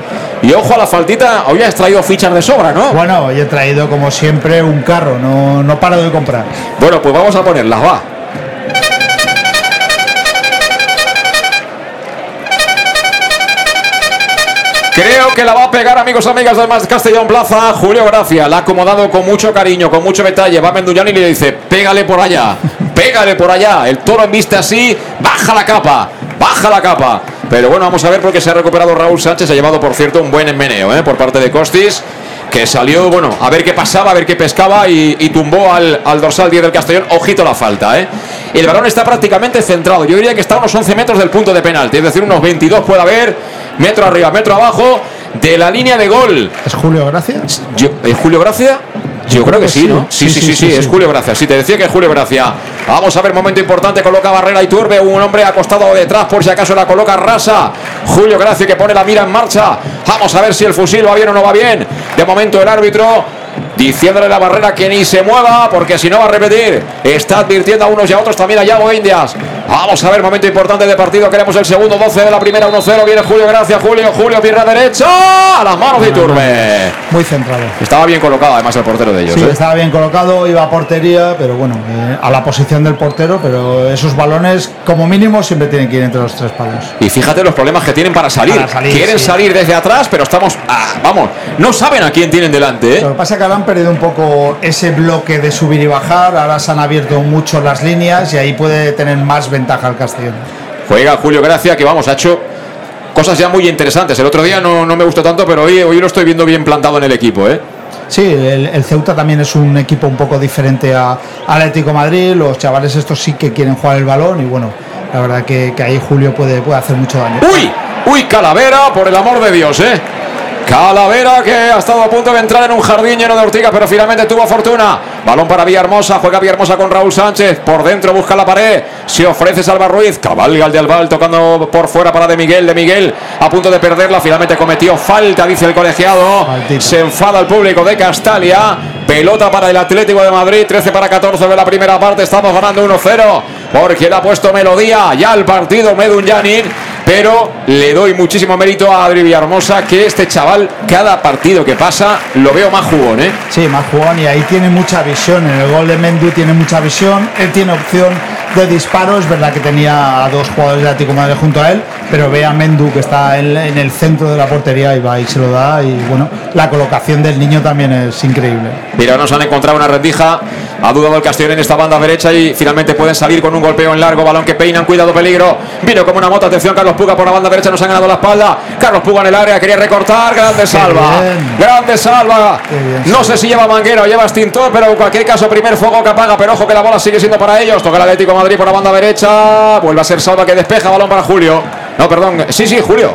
Y 0.41 0.53
ojo 0.53 0.73
a 0.73 0.77
la 0.77 0.87
faltita, 0.87 1.43
hoy 1.47 1.61
has 1.61 1.75
traído 1.75 2.01
fichas 2.01 2.33
de 2.33 2.41
sobra, 2.41 2.71
¿no? 2.71 2.93
Bueno, 2.93 3.25
hoy 3.25 3.41
he 3.41 3.43
traído 3.43 3.89
como 3.89 4.09
siempre 4.09 4.63
un 4.63 4.81
carro, 4.81 5.19
no, 5.19 5.61
no 5.61 5.77
paro 5.77 6.01
de 6.01 6.09
comprar. 6.09 6.45
Bueno, 6.79 7.01
pues 7.01 7.13
vamos 7.13 7.35
a 7.35 7.43
ponerlas, 7.43 7.83
va. 7.83 8.01
Creo 15.01 15.33
que 15.33 15.45
la 15.45 15.53
va 15.53 15.63
a 15.63 15.71
pegar, 15.71 15.97
amigos, 15.97 16.27
amigas 16.27 16.57
del 16.57 16.67
Más 16.67 16.85
Castellón 16.85 17.25
Plaza. 17.25 17.71
Julio 17.71 18.03
Gracia 18.03 18.49
la 18.49 18.57
ha 18.57 18.59
acomodado 18.59 19.09
con 19.09 19.25
mucho 19.25 19.53
cariño, 19.53 19.89
con 19.89 20.03
mucho 20.03 20.23
detalle. 20.23 20.59
Va 20.59 20.73
Mendullán 20.73 21.07
y 21.07 21.13
le 21.13 21.29
dice: 21.29 21.53
Pégale 21.53 22.03
por 22.03 22.19
allá, 22.19 22.57
pégale 22.93 23.35
por 23.35 23.49
allá. 23.49 23.87
El 23.87 23.99
toro 23.99 24.25
en 24.25 24.55
así, 24.57 24.97
baja 25.21 25.53
la 25.53 25.65
capa, 25.65 26.09
baja 26.37 26.69
la 26.69 26.81
capa. 26.81 27.21
Pero 27.49 27.69
bueno, 27.69 27.85
vamos 27.85 28.03
a 28.03 28.09
ver 28.09 28.19
porque 28.19 28.41
se 28.41 28.49
ha 28.49 28.53
recuperado 28.53 28.93
Raúl 28.93 29.21
Sánchez. 29.21 29.49
Ha 29.49 29.53
llevado, 29.53 29.79
por 29.79 29.93
cierto, 29.93 30.21
un 30.21 30.31
buen 30.31 30.49
enmeneo 30.49 30.93
¿eh? 30.93 31.01
por 31.01 31.15
parte 31.15 31.39
de 31.39 31.49
Costis. 31.49 32.03
Que 32.51 32.65
salió, 32.65 33.09
bueno, 33.09 33.29
a 33.39 33.49
ver 33.49 33.63
qué 33.63 33.73
pasaba, 33.73 34.11
a 34.11 34.13
ver 34.13 34.25
qué 34.25 34.35
pescaba 34.35 34.87
y, 34.87 35.15
y 35.19 35.29
tumbó 35.29 35.71
al, 35.71 36.01
al 36.03 36.19
dorsal 36.19 36.49
10 36.49 36.63
del 36.63 36.71
Castellón. 36.71 37.05
Ojito 37.11 37.43
la 37.43 37.53
falta, 37.53 37.99
¿eh? 37.99 38.07
El 38.53 38.65
balón 38.65 38.85
está 38.87 39.03
prácticamente 39.03 39.61
centrado. 39.61 40.05
Yo 40.05 40.15
diría 40.15 40.33
que 40.33 40.41
está 40.41 40.55
a 40.55 40.57
unos 40.57 40.73
11 40.73 40.95
metros 40.95 41.19
del 41.19 41.29
punto 41.29 41.53
de 41.53 41.61
penalti. 41.61 41.97
Es 41.97 42.03
decir, 42.03 42.23
unos 42.23 42.41
22 42.41 42.81
puede 42.81 43.01
haber. 43.01 43.35
Metro 43.77 44.05
arriba, 44.05 44.31
metro 44.31 44.55
abajo. 44.55 44.99
De 45.39 45.57
la 45.59 45.69
línea 45.69 45.95
de 45.95 46.07
gol. 46.07 46.49
¿Es 46.65 46.73
Julio 46.73 47.05
Gracia? 47.05 47.41
Yo- 47.77 47.91
¿Es 48.03 48.17
Julio 48.17 48.39
Gracia? 48.39 48.79
Yo 49.29 49.43
creo 49.43 49.59
que 49.59 49.67
sí, 49.67 49.87
¿no? 49.87 50.07
Sí, 50.09 50.29
sí, 50.29 50.41
sí, 50.41 50.55
sí, 50.55 50.73
es 50.73 50.87
Julio 50.87 51.07
Gracia. 51.09 51.35
Sí, 51.35 51.45
te 51.45 51.55
decía 51.55 51.77
que 51.77 51.83
es 51.83 51.91
Julio 51.91 52.09
Gracia. 52.09 52.53
Vamos 52.87 53.15
a 53.15 53.21
ver, 53.21 53.33
momento 53.33 53.59
importante. 53.59 54.01
Coloca 54.01 54.31
Barrera 54.31 54.63
y 54.63 54.67
Turbe. 54.67 54.99
Un 54.99 55.21
hombre 55.21 55.43
acostado 55.43 55.93
detrás, 55.93 56.25
por 56.25 56.43
si 56.43 56.49
acaso 56.49 56.73
la 56.73 56.87
coloca 56.87 57.15
Rasa. 57.15 57.71
Julio 58.05 58.39
Gracia 58.39 58.65
que 58.65 58.75
pone 58.75 58.93
la 58.93 59.03
mira 59.03 59.23
en 59.23 59.31
marcha. 59.31 59.77
Vamos 60.07 60.33
a 60.33 60.41
ver 60.41 60.53
si 60.53 60.65
el 60.65 60.73
fusil 60.73 61.05
va 61.05 61.15
bien 61.15 61.29
o 61.29 61.33
no 61.33 61.43
va 61.43 61.51
bien. 61.51 61.85
De 62.17 62.25
momento, 62.25 62.61
el 62.61 62.67
árbitro 62.67 63.25
diciéndole 63.75 64.25
a 64.25 64.29
la 64.29 64.39
barrera 64.39 64.75
que 64.75 64.89
ni 64.89 65.05
se 65.05 65.21
mueva, 65.21 65.69
porque 65.69 65.97
si 65.97 66.09
no 66.09 66.19
va 66.19 66.25
a 66.25 66.29
repetir. 66.29 66.81
Está 67.03 67.39
advirtiendo 67.39 67.85
a 67.85 67.87
unos 67.87 68.09
y 68.09 68.13
a 68.13 68.19
otros 68.19 68.35
también 68.35 68.59
a 68.59 68.63
Yago 68.63 68.91
Indias. 68.91 69.35
Vamos 69.69 70.03
a 70.03 70.09
ver, 70.09 70.23
momento 70.23 70.47
importante 70.47 70.87
de 70.87 70.95
partido. 70.95 71.29
Queremos 71.29 71.55
el 71.55 71.63
segundo 71.63 71.95
12 71.95 72.25
de 72.25 72.31
la 72.31 72.39
primera 72.39 72.67
1-0. 72.71 73.05
Viene 73.05 73.21
Julio, 73.21 73.47
gracias 73.47 73.79
Julio. 73.79 74.11
Julio, 74.11 74.41
pierna 74.41 74.65
derecha. 74.65 75.59
A 75.59 75.63
las 75.63 75.77
manos 75.77 76.01
de 76.01 76.09
Iturbe. 76.09 76.91
Muy 77.11 77.23
centrado. 77.23 77.61
Estaba 77.79 78.07
bien 78.07 78.19
colocado, 78.19 78.55
además, 78.55 78.75
el 78.75 78.83
portero 78.83 79.13
de 79.13 79.23
ellos. 79.23 79.35
Sí, 79.35 79.41
¿eh? 79.41 79.49
estaba 79.51 79.75
bien 79.75 79.91
colocado, 79.91 80.47
iba 80.47 80.63
a 80.63 80.69
portería, 80.71 81.35
pero 81.37 81.55
bueno, 81.55 81.75
eh, 81.87 82.17
a 82.19 82.31
la 82.31 82.43
posición 82.43 82.83
del 82.83 82.95
portero, 82.95 83.39
pero 83.43 83.87
esos 83.89 84.15
balones, 84.15 84.71
como 84.85 85.05
mínimo, 85.05 85.43
siempre 85.43 85.67
tienen 85.67 85.87
que 85.87 85.97
ir 85.97 86.03
entre 86.03 86.21
los 86.21 86.35
tres 86.35 86.51
palos. 86.51 86.83
Y 86.99 87.09
fíjate 87.11 87.43
los 87.43 87.53
problemas 87.53 87.83
que 87.83 87.93
tienen 87.93 88.11
para 88.11 88.29
salir. 88.31 88.55
Para 88.55 88.67
salir, 88.67 88.91
Quieren 88.91 89.19
sí. 89.19 89.25
salir 89.25 89.53
desde 89.53 89.75
atrás, 89.75 90.07
pero 90.09 90.23
estamos. 90.23 90.57
ah, 90.67 90.95
vamos, 91.03 91.29
no 91.59 91.71
saben 91.73 92.01
a 92.01 92.09
quién 92.09 92.31
tienen 92.31 92.51
delante. 92.51 92.97
¿eh? 92.97 93.01
Lo 93.01 93.09
que 93.09 93.15
pasa 93.15 93.35
es 93.35 93.37
que 93.37 93.43
ahora 93.43 93.55
han 93.57 93.65
perdido 93.65 93.91
un 93.91 93.97
poco 93.97 94.57
ese 94.63 94.89
bloque 94.91 95.37
de 95.37 95.51
subir 95.51 95.79
y 95.81 95.87
bajar, 95.87 96.35
ahora 96.35 96.57
se 96.57 96.71
han 96.71 96.79
abierto 96.79 97.21
mucho 97.21 97.61
las 97.61 97.83
líneas 97.83 98.33
y 98.33 98.37
ahí 98.37 98.53
puede 98.53 98.93
tener 98.93 99.17
más 99.17 99.45
ventaja 99.49 99.58
el 99.67 99.97
Castellón. 99.97 100.33
Juega 100.87 101.17
Julio 101.17 101.41
Gracia, 101.41 101.75
que 101.75 101.83
vamos, 101.83 102.07
ha 102.07 102.13
hecho 102.13 102.39
cosas 103.13 103.37
ya 103.37 103.49
muy 103.49 103.67
interesantes. 103.67 104.17
El 104.19 104.25
otro 104.25 104.41
día 104.41 104.59
no, 104.59 104.85
no 104.85 104.95
me 104.95 105.03
gustó 105.03 105.21
tanto, 105.21 105.45
pero 105.45 105.63
hoy, 105.63 105.81
hoy 105.83 105.99
lo 105.99 106.07
estoy 106.07 106.23
viendo 106.25 106.45
bien 106.45 106.63
plantado 106.63 106.97
en 106.97 107.03
el 107.03 107.11
equipo. 107.11 107.47
¿eh? 107.47 107.59
Sí, 108.07 108.23
el, 108.23 108.67
el 108.67 108.83
Ceuta 108.83 109.15
también 109.15 109.39
es 109.41 109.55
un 109.55 109.77
equipo 109.77 110.07
un 110.07 110.15
poco 110.15 110.39
diferente 110.39 110.95
a 110.95 111.11
al 111.47 111.61
Atlético 111.61 111.89
de 111.89 111.93
Madrid, 111.93 112.33
los 112.33 112.57
chavales 112.57 112.95
estos 112.95 113.21
sí 113.21 113.33
que 113.33 113.53
quieren 113.53 113.75
jugar 113.75 113.97
el 113.97 114.05
balón 114.05 114.41
y 114.41 114.45
bueno, 114.45 114.71
la 115.13 115.21
verdad 115.21 115.43
que, 115.43 115.73
que 115.75 115.83
ahí 115.83 116.01
Julio 116.07 116.33
puede, 116.33 116.61
puede 116.61 116.79
hacer 116.79 116.95
mucho 116.95 117.19
daño. 117.19 117.39
¡Uy! 117.53 117.71
¡Uy, 118.05 118.23
Calavera! 118.23 118.91
Por 118.93 119.07
el 119.07 119.15
amor 119.15 119.39
de 119.39 119.51
Dios, 119.51 119.79
¿eh? 119.79 120.01
Calavera 120.69 121.41
que 121.43 121.51
ha 121.51 121.79
estado 121.79 122.03
a 122.03 122.07
punto 122.07 122.31
de 122.31 122.41
entrar 122.41 122.63
en 122.65 122.71
un 122.71 122.81
jardín 122.81 123.17
lleno 123.17 123.35
de 123.35 123.41
ortigas, 123.41 123.71
pero 123.71 123.87
finalmente 123.87 124.25
tuvo 124.27 124.45
fortuna. 124.45 124.99
Balón 125.25 125.47
para 125.47 125.65
Villahermosa, 125.65 126.19
juega 126.19 126.39
Villahermosa 126.39 126.77
con 126.77 126.91
Raúl 126.91 127.11
Sánchez. 127.11 127.61
Por 127.61 127.81
dentro 127.83 128.13
busca 128.13 128.35
la 128.35 128.45
pared. 128.45 128.83
Se 129.07 129.25
ofrece 129.25 129.63
Salva 129.63 129.87
Ruiz. 129.87 130.19
Cabalga 130.19 130.67
el 130.67 130.71
de 130.71 130.77
Albal 130.77 131.09
tocando 131.09 131.67
por 131.71 131.87
fuera 131.87 132.13
para 132.13 132.27
De 132.27 132.37
Miguel. 132.37 132.67
De 132.67 132.75
Miguel 132.75 133.11
a 133.39 133.49
punto 133.49 133.71
de 133.71 133.79
perderla. 133.79 134.21
Finalmente 134.21 134.55
cometió 134.55 134.95
falta, 134.95 135.47
dice 135.47 135.65
el 135.65 135.73
colegiado. 135.73 136.45
Se 136.77 136.99
enfada 136.99 137.39
el 137.39 137.47
público 137.47 137.83
de 137.83 137.97
Castalia. 137.97 138.77
Pelota 139.07 139.49
para 139.49 139.71
el 139.71 139.77
Atlético 139.77 140.21
de 140.21 140.29
Madrid. 140.29 140.65
13 140.67 140.91
para 140.91 141.09
14 141.09 141.47
de 141.47 141.55
la 141.55 141.65
primera 141.65 141.99
parte. 141.99 142.21
Estamos 142.21 142.53
ganando 142.53 142.85
1-0. 142.85 143.41
Porque 143.73 144.07
le 144.07 144.15
ha 144.15 144.21
puesto 144.21 144.53
melodía 144.53 145.15
ya 145.15 145.31
al 145.31 145.45
partido 145.45 145.95
Medun 145.95 146.25
Yanin. 146.25 146.65
Pero 147.09 147.51
le 147.65 147.91
doy 147.91 148.13
muchísimo 148.13 148.55
mérito 148.55 148.91
a 148.91 149.03
Adri 149.03 149.23
Villahermosa, 149.23 149.83
que 149.83 150.05
este 150.05 150.27
chaval, 150.27 150.69
cada 150.87 151.19
partido 151.19 151.65
que 151.65 151.73
pasa, 151.73 152.19
lo 152.35 152.53
veo 152.53 152.69
más 152.69 152.85
jugón, 152.85 153.19
¿eh? 153.19 153.31
Sí, 153.49 153.61
más 153.67 153.83
jugón 153.89 154.19
y 154.19 154.27
ahí 154.27 154.45
tiene 154.47 154.69
mucha 154.69 155.01
visión. 155.01 155.43
En 155.49 155.59
el 155.59 155.71
gol 155.71 155.87
de 155.87 155.97
Mendu 155.97 156.29
tiene 156.29 156.53
mucha 156.53 156.79
visión. 156.79 157.27
Él 157.39 157.51
tiene 157.51 157.71
opción 157.71 158.13
de 158.55 158.67
disparo. 158.67 159.17
Es 159.17 159.29
verdad 159.29 159.53
que 159.53 159.59
tenía 159.59 160.25
a 160.25 160.29
dos 160.29 160.49
jugadores 160.49 160.83
de 160.83 160.89
Atlético 160.89 161.13
Madrid 161.13 161.35
junto 161.39 161.61
a 161.61 161.71
él, 161.71 161.81
pero 162.09 162.29
ve 162.29 162.45
a 162.45 162.51
Mendu 162.51 162.91
que 162.91 162.99
está 162.99 163.37
en, 163.37 163.55
en 163.55 163.77
el 163.77 163.91
centro 163.91 164.29
de 164.29 164.37
la 164.37 164.47
portería 164.47 164.95
y 164.95 164.99
va 164.99 165.19
y 165.19 165.25
se 165.25 165.39
lo 165.39 165.51
da. 165.51 165.81
Y 165.83 165.93
bueno, 166.09 166.27
la 166.53 166.69
colocación 166.69 167.21
del 167.21 167.39
niño 167.39 167.61
también 167.61 167.91
es 167.93 168.23
increíble. 168.23 168.69
Mira, 168.97 169.17
nos 169.17 169.31
han 169.31 169.41
encontrado 169.41 169.77
una 169.77 169.87
rendija. 169.87 170.39
Ha 170.81 170.93
dudado 170.93 171.17
el 171.17 171.21
Castellón 171.21 171.53
en 171.53 171.59
esta 171.59 171.75
banda 171.75 171.99
derecha 171.99 172.31
y 172.31 172.53
finalmente 172.53 172.93
pueden 172.93 173.13
salir 173.13 173.41
con 173.41 173.53
un 173.53 173.61
golpeo 173.61 173.93
en 173.93 173.99
largo. 173.99 174.23
Balón 174.23 174.45
que 174.45 174.55
peinan, 174.55 174.85
cuidado, 174.85 175.13
peligro. 175.13 175.57
Vino 175.81 176.05
como 176.05 176.19
una 176.19 176.29
moto. 176.29 176.45
Atención, 176.45 176.73
Carlos 176.73 176.95
Puga 176.95 177.17
por 177.17 177.25
la 177.25 177.31
banda 177.31 177.49
derecha. 177.49 177.69
Nos 177.69 177.81
han 177.81 177.89
ganado 177.89 178.07
la 178.07 178.13
espalda. 178.13 178.57
Carlos 178.79 179.01
Puga 179.03 179.21
en 179.21 179.27
el 179.27 179.35
área, 179.35 179.59
quería 179.59 179.75
recortar. 179.75 180.33
Grande 180.33 180.65
salva. 180.65 181.21
Grande 181.59 181.97
salva. 181.97 182.59
No 183.05 183.23
sé 183.23 183.37
si 183.37 183.47
lleva 183.47 183.67
manguera 183.67 184.03
o 184.03 184.05
lleva 184.05 184.23
extintor, 184.23 184.69
pero 184.71 184.87
en 184.87 184.95
cualquier 184.95 185.25
caso, 185.25 185.49
primer 185.49 185.75
fuego 185.75 186.01
que 186.01 186.09
apaga. 186.09 186.37
Pero 186.37 186.53
ojo 186.53 186.65
que 186.65 186.73
la 186.73 186.81
bola 186.81 186.97
sigue 186.97 187.19
siendo 187.19 187.37
para 187.37 187.59
ellos. 187.59 187.83
Toca 187.83 187.97
el 187.97 188.03
Atlético 188.03 188.33
Madrid 188.39 188.57
por 188.57 188.65
la 188.65 188.71
banda 188.71 188.91
derecha. 188.91 189.79
Vuelve 189.79 190.01
a 190.01 190.03
ser 190.03 190.21
salva 190.21 190.45
que 190.45 190.55
despeja. 190.55 190.89
Balón 190.89 191.09
para 191.09 191.23
Julio. 191.23 191.61
No, 191.97 192.09
perdón. 192.09 192.45
Sí, 192.49 192.65
sí, 192.65 192.79
Julio. 192.79 193.13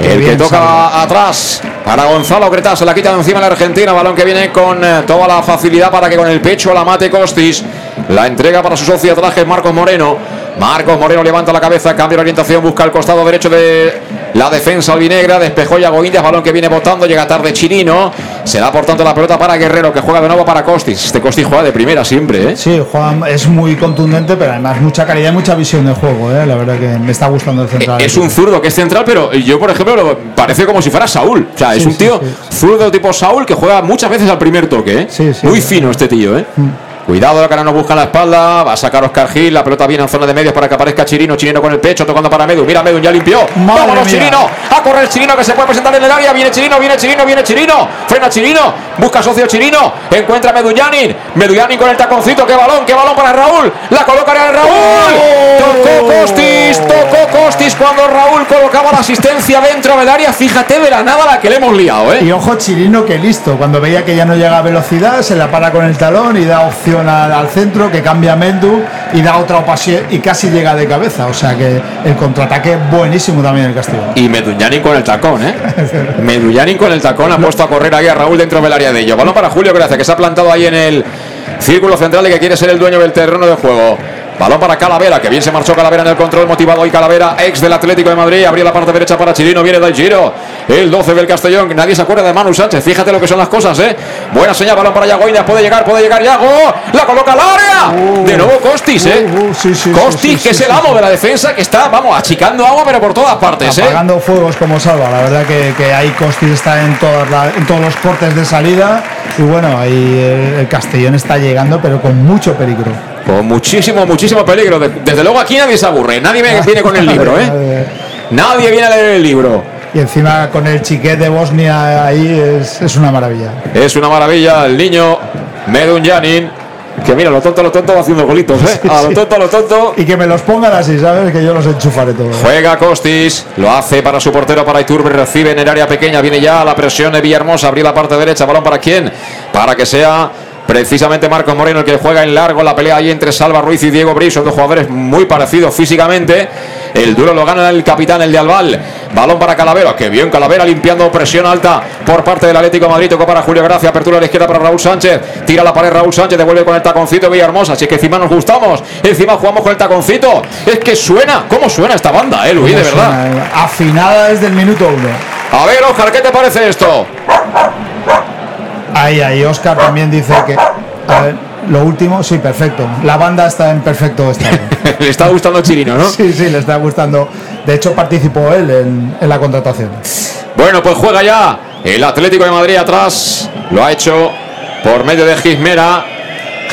El 0.00 0.24
que 0.24 0.36
toca 0.36 0.56
Salva. 0.56 1.02
atrás 1.02 1.62
para 1.84 2.04
Gonzalo 2.06 2.50
Cretá, 2.50 2.74
se 2.74 2.84
la 2.84 2.94
quita 2.94 3.12
de 3.12 3.18
encima 3.18 3.40
la 3.40 3.46
Argentina, 3.46 3.92
balón 3.92 4.14
que 4.14 4.24
viene 4.24 4.50
con 4.50 4.82
eh, 4.82 5.02
toda 5.06 5.28
la 5.28 5.42
facilidad 5.42 5.90
para 5.90 6.08
que 6.08 6.16
con 6.16 6.26
el 6.26 6.40
pecho 6.40 6.72
la 6.72 6.84
mate 6.84 7.10
Costis, 7.10 7.62
la 8.08 8.26
entrega 8.26 8.62
para 8.62 8.76
su 8.76 8.84
socio 8.84 9.14
traje 9.14 9.44
Marcos 9.44 9.72
Moreno, 9.72 10.16
Marcos 10.58 10.98
Moreno 10.98 11.22
levanta 11.22 11.52
la 11.52 11.60
cabeza, 11.60 11.94
cambia 11.94 12.16
la 12.16 12.22
orientación, 12.22 12.62
busca 12.62 12.84
el 12.84 12.90
costado 12.90 13.24
derecho 13.24 13.50
de 13.50 14.00
la 14.34 14.50
defensa 14.50 14.92
albinegra, 14.92 15.38
despejó 15.38 15.78
Yago 15.78 16.04
Indias, 16.04 16.22
balón 16.22 16.42
que 16.42 16.52
viene 16.52 16.68
botando, 16.68 17.06
llega 17.06 17.26
tarde 17.26 17.52
Chirino, 17.52 18.12
se 18.44 18.58
da 18.60 18.70
por 18.72 18.84
tanto 18.84 19.02
la 19.04 19.14
pelota 19.14 19.38
para 19.38 19.56
Guerrero, 19.56 19.92
que 19.92 20.00
juega 20.00 20.20
de 20.20 20.28
nuevo 20.28 20.44
para 20.44 20.64
Costis, 20.64 21.04
este 21.06 21.20
Costis 21.20 21.46
juega 21.46 21.62
de 21.62 21.72
primera 21.72 22.04
siempre, 22.04 22.50
¿eh? 22.52 22.56
Sí, 22.56 22.82
Juan 22.92 23.22
es 23.28 23.46
muy 23.46 23.76
contundente, 23.76 24.36
pero 24.36 24.52
además 24.52 24.80
mucha 24.80 25.06
calidad 25.06 25.30
y 25.30 25.32
mucha 25.34 25.54
visión 25.54 25.86
de 25.86 25.92
juego. 25.92 26.30
¿eh? 26.32 26.44
La 26.46 26.56
verdad 26.56 26.78
que 26.78 26.98
me 26.98 27.12
está 27.12 27.28
gustando 27.28 27.62
el 27.62 27.68
central. 27.68 28.00
Es 28.00 28.16
un 28.16 28.30
zurdo 28.30 28.60
que 28.60 28.68
es 28.68 28.74
central, 28.74 29.04
pero 29.06 29.32
yo, 29.32 29.58
por 29.58 29.70
ejemplo, 29.70 29.96
lo 29.96 30.18
parece 30.34 30.66
como 30.66 30.82
si 30.82 30.90
fuera 30.90 31.06
Saúl. 31.06 31.48
O 31.54 31.58
sea, 31.58 31.74
es 31.74 31.82
Sí, 31.82 31.88
un 31.88 31.92
sí, 31.92 31.98
tío 31.98 32.20
zurdo 32.50 32.90
tipo 32.90 33.12
Saúl 33.12 33.46
que 33.46 33.54
juega 33.54 33.82
muchas 33.82 34.10
veces 34.10 34.28
al 34.28 34.38
primer 34.38 34.68
toque. 34.68 35.06
¿eh? 35.08 35.32
Muy 35.42 35.60
fino 35.60 35.90
este 35.90 36.08
tío, 36.08 36.36
¿eh? 36.38 36.44
Mm. 36.56 36.68
Cuidado, 37.06 37.46
que 37.46 37.54
ahora 37.54 37.64
nos 37.64 37.74
busca 37.74 37.94
la 37.94 38.04
espalda. 38.04 38.62
Va 38.62 38.72
a 38.72 38.76
sacar 38.76 39.04
Oscar 39.04 39.28
Gil. 39.28 39.52
La 39.52 39.62
pelota 39.62 39.86
viene 39.86 40.02
en 40.02 40.08
zona 40.08 40.26
de 40.26 40.32
medios 40.32 40.54
para 40.54 40.68
que 40.68 40.74
aparezca 40.74 41.04
Chirino. 41.04 41.36
Chirino 41.36 41.60
con 41.60 41.72
el 41.72 41.78
pecho, 41.78 42.06
tocando 42.06 42.30
para 42.30 42.46
Medu. 42.46 42.64
Mira, 42.64 42.82
Medu 42.82 42.98
ya 42.98 43.10
limpió. 43.10 43.46
Vámonos. 43.56 44.08
Chirino. 44.08 44.48
A 44.70 44.82
correr 44.82 45.08
Chirino 45.08 45.36
que 45.36 45.44
se 45.44 45.52
puede 45.52 45.66
presentar 45.66 45.94
en 45.94 46.04
el 46.04 46.10
área. 46.10 46.32
Viene 46.32 46.50
Chirino, 46.50 46.78
viene 46.78 46.96
Chirino, 46.96 47.26
viene 47.26 47.42
Chirino. 47.42 47.88
Frena 48.06 48.28
Chirino. 48.28 48.74
Busca 48.96 49.22
socio 49.22 49.46
Chirino. 49.46 49.92
Encuentra 50.10 50.50
a 50.50 50.54
Medullanin. 50.54 51.14
Medullanin 51.34 51.78
con 51.78 51.90
el 51.90 51.96
taconcito. 51.96 52.46
Qué 52.46 52.54
balón, 52.54 52.86
qué 52.86 52.94
balón 52.94 53.14
para 53.14 53.32
Raúl. 53.32 53.72
La 53.90 54.04
coloca 54.04 54.32
en 54.32 54.54
Raúl. 54.54 55.58
Tocó 55.58 56.08
Costis. 56.08 56.80
Tocó 56.80 57.28
Costis 57.30 57.74
cuando 57.74 58.06
Raúl 58.08 58.46
colocaba 58.46 58.92
la 58.92 59.00
asistencia 59.00 59.60
dentro 59.60 59.96
del 59.98 60.08
área. 60.08 60.32
Fíjate 60.32 60.80
de 60.80 60.90
la 60.90 61.02
nada 61.02 61.26
la 61.26 61.40
que 61.40 61.50
le 61.50 61.56
hemos 61.56 61.76
liado, 61.76 62.12
¿eh? 62.14 62.20
Y 62.22 62.32
ojo 62.32 62.54
Chirino 62.56 63.04
que 63.04 63.18
listo, 63.18 63.56
cuando 63.56 63.80
veía 63.80 64.04
que 64.04 64.16
ya 64.16 64.24
no 64.24 64.34
llega 64.34 64.58
a 64.58 64.62
velocidad, 64.62 65.20
se 65.22 65.36
la 65.36 65.50
para 65.50 65.70
con 65.70 65.84
el 65.84 65.96
talón 65.96 66.36
y 66.36 66.44
da 66.44 66.62
opción 66.62 66.93
al, 67.00 67.08
al 67.08 67.48
centro, 67.48 67.90
que 67.90 68.02
cambia 68.02 68.36
Mendu 68.36 68.82
y 69.12 69.22
da 69.22 69.38
otra 69.38 69.58
ocasión 69.58 70.02
y 70.10 70.18
casi 70.18 70.50
llega 70.50 70.74
de 70.74 70.86
cabeza. 70.86 71.26
O 71.26 71.34
sea 71.34 71.56
que 71.56 71.80
el 72.04 72.16
contraataque 72.16 72.76
buenísimo 72.90 73.42
también 73.42 73.66
el 73.66 73.74
Castillo. 73.74 74.02
Y 74.14 74.28
Medullanin 74.28 74.82
con 74.82 74.96
el 74.96 75.02
tacón, 75.02 75.42
¿eh? 75.42 75.54
Medullanin 76.20 76.76
con 76.76 76.92
el 76.92 77.00
tacón 77.00 77.32
ha 77.32 77.38
puesto 77.38 77.62
a 77.62 77.68
correr 77.68 77.94
ahí 77.94 78.08
a 78.08 78.14
Raúl 78.14 78.38
dentro 78.38 78.60
del 78.60 78.72
área 78.72 78.92
de 78.92 79.00
ellos. 79.00 79.16
Balón 79.16 79.34
para 79.34 79.50
Julio 79.50 79.72
Gracia, 79.72 79.96
que 79.96 80.04
se 80.04 80.12
ha 80.12 80.16
plantado 80.16 80.50
ahí 80.52 80.66
en 80.66 80.74
el 80.74 81.04
círculo 81.58 81.96
central 81.96 82.26
y 82.26 82.30
que 82.30 82.38
quiere 82.38 82.56
ser 82.56 82.70
el 82.70 82.78
dueño 82.78 82.98
del 82.98 83.12
terreno 83.12 83.46
de 83.46 83.54
juego. 83.54 83.98
Balón 84.38 84.58
para 84.58 84.76
Calavera, 84.76 85.20
que 85.20 85.28
bien 85.28 85.40
se 85.42 85.52
marchó 85.52 85.74
Calavera 85.74 86.02
en 86.02 86.08
el 86.08 86.16
control, 86.16 86.46
motivado 86.46 86.80
hoy 86.80 86.90
Calavera, 86.90 87.36
ex 87.38 87.60
del 87.60 87.72
Atlético 87.72 88.10
de 88.10 88.16
Madrid, 88.16 88.44
abrió 88.44 88.64
la 88.64 88.72
parte 88.72 88.92
derecha 88.92 89.16
para 89.16 89.32
Chirino, 89.32 89.62
viene 89.62 89.78
del 89.78 89.94
Giro, 89.94 90.34
el 90.68 90.90
12 90.90 91.14
del 91.14 91.26
Castellón, 91.26 91.74
nadie 91.74 91.94
se 91.94 92.02
acuerda 92.02 92.22
de 92.24 92.32
Manu 92.32 92.52
Sánchez, 92.52 92.82
fíjate 92.82 93.12
lo 93.12 93.20
que 93.20 93.28
son 93.28 93.38
las 93.38 93.48
cosas, 93.48 93.78
¿eh? 93.78 93.96
Buena 94.32 94.52
señal, 94.52 94.76
balón 94.76 94.92
para 94.92 95.06
Yago 95.06 95.28
Indias, 95.28 95.44
puede 95.44 95.62
llegar, 95.62 95.84
puede 95.84 96.02
llegar 96.02 96.22
Yago, 96.22 96.74
la 96.92 97.04
coloca 97.06 97.32
al 97.32 97.38
área, 97.40 98.02
de 98.24 98.36
nuevo 98.36 98.58
Costis, 98.58 99.06
¿eh? 99.06 99.26
Costis, 99.92 100.42
que 100.42 100.50
es 100.50 100.60
el 100.62 100.70
amo 100.70 100.94
de 100.94 101.00
la 101.00 101.10
defensa, 101.10 101.54
que 101.54 101.62
está, 101.62 101.88
vamos, 101.88 102.16
achicando 102.18 102.66
agua, 102.66 102.82
pero 102.84 103.00
por 103.00 103.14
todas 103.14 103.36
partes, 103.36 103.78
¿eh? 103.78 103.82
Apagando 103.84 104.18
fuegos 104.18 104.56
como 104.56 104.80
salva. 104.80 105.10
La 105.10 105.22
verdad 105.22 105.44
que, 105.46 105.72
que 105.76 105.92
ahí 105.92 106.10
Costis 106.18 106.50
está 106.50 106.82
en, 106.82 106.98
todas 106.98 107.30
la- 107.30 107.50
en 107.56 107.66
todos 107.66 107.80
los 107.80 107.96
cortes 107.96 108.34
de 108.34 108.44
salida. 108.44 109.02
Y 109.38 109.42
bueno, 109.42 109.78
ahí 109.78 109.90
el, 109.92 110.60
el 110.60 110.68
Castellón 110.68 111.14
está 111.14 111.36
llegando, 111.38 111.80
pero 111.80 112.00
con 112.00 112.24
mucho 112.24 112.54
peligro. 112.54 112.90
Con 113.26 113.46
muchísimo, 113.46 114.04
muchísimo 114.06 114.44
peligro. 114.44 114.78
De- 114.78 114.88
Desde 114.88 115.22
luego 115.22 115.38
aquí 115.40 115.56
nadie 115.56 115.78
se 115.78 115.86
aburre, 115.86 116.20
nadie 116.20 116.42
viene 116.64 116.82
con 116.82 116.94
el 116.96 117.06
libro, 117.06 117.38
¿eh? 117.40 117.86
Nadie 118.30 118.70
viene 118.70 118.86
a 118.86 118.90
leer 118.90 119.04
el 119.16 119.22
libro. 119.22 119.62
Y 119.94 120.00
encima 120.00 120.50
con 120.50 120.66
el 120.66 120.82
chiquet 120.82 121.18
de 121.18 121.28
Bosnia 121.28 122.04
ahí 122.06 122.58
es, 122.60 122.82
es 122.82 122.96
una 122.96 123.10
maravilla. 123.12 123.50
Es 123.72 123.94
una 123.96 124.08
maravilla 124.08 124.66
el 124.66 124.76
niño 124.76 125.18
Medun 125.68 126.04
Janin. 126.04 126.50
Que 127.04 127.14
mira, 127.14 127.28
lo 127.28 127.40
tonto, 127.40 127.60
lo 127.62 127.70
tonto 127.72 127.92
va 127.92 128.00
haciendo 128.00 128.24
golitos, 128.24 128.60
¿eh? 128.62 128.80
A 128.88 129.02
lo 129.02 129.08
tonto, 129.10 129.36
lo 129.38 129.48
tonto. 129.48 129.94
Y 129.96 130.04
que 130.04 130.16
me 130.16 130.26
los 130.26 130.40
pongan 130.42 130.72
así, 130.72 130.98
¿sabes? 130.98 131.32
Que 131.32 131.44
yo 131.44 131.52
los 131.52 131.66
enchufaré 131.66 132.12
todos. 132.12 132.36
Juega 132.40 132.76
Costis, 132.78 133.44
lo 133.56 133.70
hace 133.70 134.00
para 134.02 134.20
su 134.20 134.30
portero, 134.32 134.64
para 134.64 134.80
Iturbe, 134.80 135.10
recibe 135.10 135.50
en 135.50 135.58
el 135.58 135.68
área 135.68 135.86
pequeña, 135.88 136.20
viene 136.20 136.40
ya 136.40 136.64
la 136.64 136.74
presión 136.74 137.12
de 137.12 137.20
Villahermosa, 137.20 137.66
abrir 137.68 137.84
la 137.84 137.92
parte 137.92 138.16
derecha, 138.16 138.46
balón 138.46 138.62
para 138.62 138.78
quién, 138.78 139.10
para 139.52 139.74
que 139.74 139.84
sea 139.84 140.30
precisamente 140.66 141.28
Marcos 141.28 141.54
Moreno 141.54 141.80
el 141.80 141.84
que 141.84 141.96
juega 141.96 142.22
en 142.22 142.34
largo, 142.34 142.62
la 142.62 142.74
pelea 142.74 142.96
ahí 142.96 143.10
entre 143.10 143.32
Salva 143.32 143.60
Ruiz 143.60 143.82
y 143.82 143.90
Diego 143.90 144.14
Briz, 144.14 144.34
son 144.34 144.44
dos 144.44 144.54
jugadores 144.54 144.88
muy 144.88 145.26
parecidos 145.26 145.74
físicamente, 145.74 146.48
el 146.94 147.14
duro 147.14 147.34
lo 147.34 147.44
gana 147.44 147.68
el 147.70 147.82
capitán, 147.84 148.22
el 148.22 148.32
de 148.32 148.38
Albal, 148.38 148.80
balón 149.14 149.38
para 149.38 149.56
Calavera, 149.56 149.94
que 149.94 150.08
bien 150.08 150.30
Calavera 150.30 150.64
limpiando 150.64 151.10
presión 151.10 151.46
alta 151.46 151.82
por 152.04 152.22
parte 152.24 152.46
del 152.46 152.56
Atlético 152.56 152.86
de 152.86 152.92
Madrid, 152.92 153.08
tocó 153.08 153.26
para 153.26 153.42
Julio 153.42 153.62
Gracia, 153.62 153.88
apertura 153.90 154.16
a 154.16 154.20
la 154.20 154.26
izquierda 154.26 154.46
para 154.46 154.58
Raúl 154.60 154.80
Sánchez, 154.80 155.44
tira 155.46 155.62
la 155.62 155.72
pared 155.72 155.90
Raúl 155.90 156.12
Sánchez, 156.12 156.38
devuelve 156.38 156.64
con 156.64 156.74
el 156.74 156.82
taconcito 156.82 157.28
Villahermosa, 157.28 157.74
así 157.74 157.86
que 157.86 157.96
encima 157.96 158.18
nos 158.18 158.30
gustamos, 158.30 158.82
encima 159.02 159.34
jugamos 159.34 159.62
con 159.62 159.72
el 159.72 159.78
taconcito, 159.78 160.42
es 160.66 160.78
que 160.78 160.96
suena, 160.96 161.44
¿cómo 161.48 161.68
suena 161.68 161.94
esta 161.94 162.10
banda, 162.10 162.48
eh, 162.48 162.54
Luis, 162.54 162.74
de 162.74 162.82
verdad? 162.82 163.30
suena, 163.30 163.50
Afinada 163.54 164.28
desde 164.28 164.46
el 164.46 164.52
minuto 164.52 164.86
uno. 164.86 165.08
A 165.52 165.66
ver, 165.66 165.82
Oscar, 165.84 166.10
¿qué 166.10 166.20
te 166.20 166.30
parece 166.30 166.68
esto? 166.68 167.06
Ahí, 168.94 169.20
ahí, 169.20 169.44
Oscar 169.44 169.76
también 169.76 170.10
dice 170.10 170.34
que. 170.46 170.56
A 170.56 171.20
ver, 171.22 171.34
Lo 171.68 171.84
último, 171.84 172.22
sí, 172.22 172.38
perfecto. 172.38 172.86
La 173.04 173.16
banda 173.16 173.46
está 173.46 173.70
en 173.70 173.80
perfecto 173.80 174.30
estado. 174.30 174.56
le 174.98 175.08
está 175.08 175.28
gustando 175.28 175.60
Chirino, 175.62 175.96
¿no? 175.96 176.08
Sí, 176.08 176.32
sí, 176.32 176.48
le 176.48 176.58
está 176.58 176.76
gustando. 176.76 177.28
De 177.66 177.74
hecho, 177.74 177.92
participó 177.94 178.52
él 178.52 178.70
en, 178.70 179.16
en 179.20 179.28
la 179.28 179.38
contratación. 179.38 179.90
Bueno, 180.56 180.82
pues 180.82 180.94
juega 180.96 181.22
ya 181.22 181.58
el 181.84 182.02
Atlético 182.04 182.44
de 182.44 182.50
Madrid 182.50 182.76
atrás. 182.76 183.50
Lo 183.70 183.84
ha 183.84 183.92
hecho 183.92 184.30
por 184.82 185.04
medio 185.04 185.24
de 185.26 185.36
Gismera. 185.36 186.04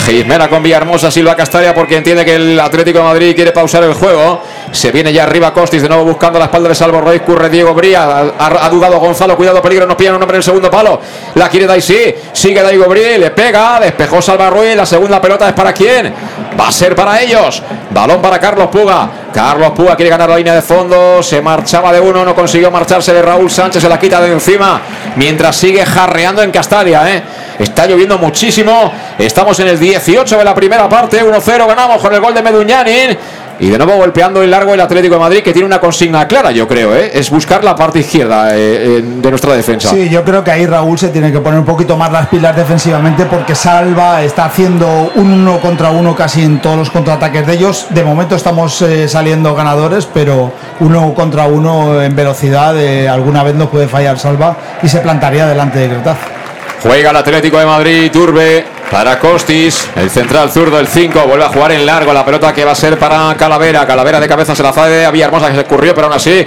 Gismera 0.06 0.50
con 0.50 0.64
Villahermosa, 0.64 1.12
Silva 1.12 1.36
Castalia, 1.36 1.74
porque 1.74 1.98
entiende 1.98 2.26
que 2.26 2.36
el 2.36 2.60
Atlético 2.60 3.00
de 3.00 3.04
Madrid 3.06 3.36
quiere 3.36 3.52
pausar 3.52 3.84
el 3.84 3.94
juego. 3.94 4.42
Se 4.72 4.92
viene 4.92 5.12
ya 5.12 5.24
arriba 5.24 5.54
Costis, 5.54 5.82
de 5.82 5.90
nuevo 5.90 6.06
buscando 6.06 6.40
la 6.40 6.46
espalda 6.46 6.70
de 6.70 6.76
Salvo 6.76 7.02
Roy. 7.02 7.20
Curre 7.20 7.50
Diego 7.50 7.74
Bría. 7.74 8.34
Ha, 8.40 8.70
dudado 8.70 9.00
Gonzalo, 9.00 9.36
cuidado, 9.36 9.62
peligro. 9.62 9.86
Nos 9.86 9.98
pillan 9.98 10.16
un 10.16 10.22
hombre 10.22 10.36
en 10.36 10.40
el 10.40 10.44
segundo 10.44 10.72
palo. 10.72 11.00
La 11.36 11.50
quiere 11.50 11.68
Daisy. 11.68 12.16
Sigue 12.32 12.64
Diego 12.64 12.86
Bría, 12.86 13.18
le 13.18 13.32
pega. 13.32 13.80
Despejó 13.82 14.22
Salva 14.22 14.50
Ruiz. 14.50 14.76
La 14.76 14.86
segunda 14.86 15.22
pelota 15.22 15.48
es 15.50 15.54
para 15.54 15.74
quién? 15.74 16.14
Va 16.58 16.70
a 16.70 16.72
ser 16.72 16.96
para 16.96 17.22
ellos. 17.22 17.62
Balón 17.90 18.22
para 18.22 18.40
Carlos 18.40 18.68
Puga. 18.68 19.10
Carlos 19.34 19.72
Puga 19.72 19.96
quiere 19.96 20.10
ganar 20.10 20.30
la 20.30 20.38
línea 20.38 20.56
de 20.56 20.62
fondo. 20.62 21.22
Se 21.22 21.42
marchaba 21.42 21.92
de 21.92 22.00
uno, 22.00 22.24
no 22.24 22.34
consiguió 22.34 22.72
marcharse 22.72 23.14
de 23.14 23.22
Raúl 23.22 23.52
Sánchez. 23.52 23.82
Se 23.82 23.90
la 23.90 24.00
quita 24.00 24.22
de 24.22 24.32
encima. 24.32 24.82
Mientras 25.18 25.58
sigue 25.58 25.86
jarreando 25.86 26.42
en 26.42 26.52
Castalia, 26.52 27.14
¿eh? 27.14 27.24
Está 27.60 27.86
lloviendo 27.86 28.18
muchísimo. 28.18 28.92
Estamos 29.20 29.60
en 29.60 29.68
el 29.68 29.80
18 29.80 30.38
de 30.38 30.44
la 30.44 30.56
primera 30.56 30.90
parte. 30.90 31.24
1-0 31.24 31.68
ganamos 31.68 32.02
con 32.02 32.14
el 32.14 32.20
gol 32.20 32.34
de 32.34 32.42
Meduñanin. 32.42 33.18
Y 33.60 33.70
de 33.70 33.78
nuevo 33.78 33.96
golpeando 33.96 34.42
el 34.42 34.50
largo 34.50 34.74
el 34.74 34.80
Atlético 34.80 35.16
de 35.16 35.20
Madrid, 35.20 35.44
que 35.44 35.54
tiene 35.54 35.66
una 35.66 35.80
consigna 35.80 36.28
clara, 36.28 36.52
yo 36.52 36.68
creo, 36.68 36.96
¿eh? 36.96 37.12
es 37.14 37.30
buscar 37.30 37.64
la 37.64 37.76
parte 37.76 38.00
izquierda 38.00 38.56
eh, 38.56 38.98
eh, 38.98 39.02
de 39.04 39.30
nuestra 39.30 39.54
defensa. 39.54 39.90
Sí, 39.90 40.10
yo 40.10 40.24
creo 40.24 40.44
que 40.44 40.52
ahí 40.52 40.66
Raúl 40.66 40.98
se 40.98 41.10
tiene 41.10 41.32
que 41.32 41.40
poner 41.40 41.60
un 41.60 41.66
poquito 41.66 41.96
más 41.96 42.12
las 42.12 42.28
pilas 42.28 42.56
defensivamente 42.56 43.26
porque 43.26 43.54
Salva 43.54 44.24
está 44.24 44.46
haciendo 44.46 45.12
un 45.16 45.32
uno 45.32 45.60
contra 45.60 45.92
uno 45.92 46.16
casi 46.16 46.44
en 46.44 46.62
todos 46.62 46.78
los 46.78 46.90
contraataques 46.90 47.46
de 47.48 47.54
ellos. 47.54 47.88
De 47.92 48.04
momento 48.04 48.36
estamos 48.36 48.84
saliendo 49.08 49.56
ganadores, 49.56 50.08
pero 50.12 50.52
uno 50.80 51.14
contra 51.14 51.46
uno 51.46 52.02
en 52.02 52.16
velocidad 52.16 52.76
alguna 53.08 53.44
vez 53.44 53.56
no 53.56 53.70
puede 53.70 53.88
fallar 53.88 54.20
Salva 54.20 54.58
y 54.84 54.90
se 54.90 55.00
plantaría 55.00 55.48
delante 55.48 55.80
de 55.80 55.90
Cretaz. 55.90 56.41
Juega 56.82 57.12
el 57.12 57.16
Atlético 57.16 57.60
de 57.60 57.66
Madrid, 57.66 58.12
Turbe 58.12 58.66
para 58.90 59.20
Costis, 59.20 59.88
el 59.96 60.10
central 60.10 60.52
zurdo, 60.52 60.80
el 60.80 60.88
5, 60.88 61.22
vuelve 61.28 61.46
a 61.46 61.50
jugar 61.50 61.72
en 61.74 61.86
largo, 61.86 62.12
la 62.12 62.26
pelota 62.26 62.52
que 62.54 62.66
va 62.66 62.72
a 62.72 62.76
ser 62.76 62.98
para 62.98 63.36
Calavera, 63.38 63.86
Calavera 63.86 64.20
de 64.20 64.28
cabeza 64.28 64.56
se 64.56 64.64
la 64.64 64.74
fue 64.74 65.06
a 65.06 65.12
Villahermosa 65.12 65.48
que 65.48 65.54
se 65.54 65.62
escurrió, 65.62 65.94
pero 65.94 66.08
aún 66.08 66.16
así 66.16 66.46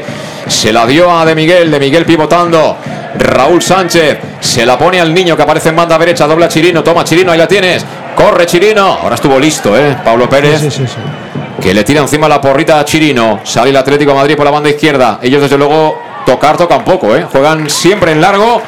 se 0.49 0.73
la 0.73 0.87
dio 0.87 1.17
a 1.17 1.25
De 1.25 1.35
Miguel, 1.37 1.71
De 1.71 1.79
Miguel 1.79 2.05
pivotando, 2.05 2.77
Raúl 3.17 3.63
Sánchez, 3.63 4.19
se 4.41 4.67
la 4.67 4.77
pone 4.77 5.01
al 5.01 5.15
niño 5.15 5.37
que 5.37 5.43
aparece 5.43 5.69
en 5.69 5.77
banda 5.77 5.97
derecha, 5.97 6.27
dobla 6.27 6.49
Chirino, 6.49 6.83
toma 6.83 7.05
Chirino, 7.05 7.31
ahí 7.31 7.39
la 7.39 7.49
tienes, 7.49 7.87
corre 8.17 8.45
Chirino, 8.45 8.99
ahora 9.03 9.15
estuvo 9.15 9.39
listo, 9.39 9.79
¿eh? 9.79 9.97
Pablo 10.05 10.29
Pérez. 10.29 10.61
Sí, 10.61 10.71
sí, 10.71 10.87
sí. 10.87 10.97
Que 11.63 11.73
le 11.73 11.85
tira 11.85 12.01
encima 12.01 12.29
la 12.29 12.41
porrita 12.41 12.81
a 12.81 12.85
Chirino. 12.85 13.41
Sale 13.45 13.71
el 13.71 13.77
Atlético 13.77 14.11
de 14.11 14.17
Madrid 14.19 14.37
por 14.37 14.45
la 14.45 14.51
banda 14.51 14.69
izquierda. 14.69 15.21
Ellos, 15.23 15.41
desde 15.41 15.57
luego, 15.57 16.03
tocar 16.27 16.57
tocan 16.57 16.85
poco, 16.85 17.17
¿eh? 17.17 17.25
Juegan 17.31 17.71
siempre 17.71 18.13
en 18.13 18.21
largo 18.21 18.61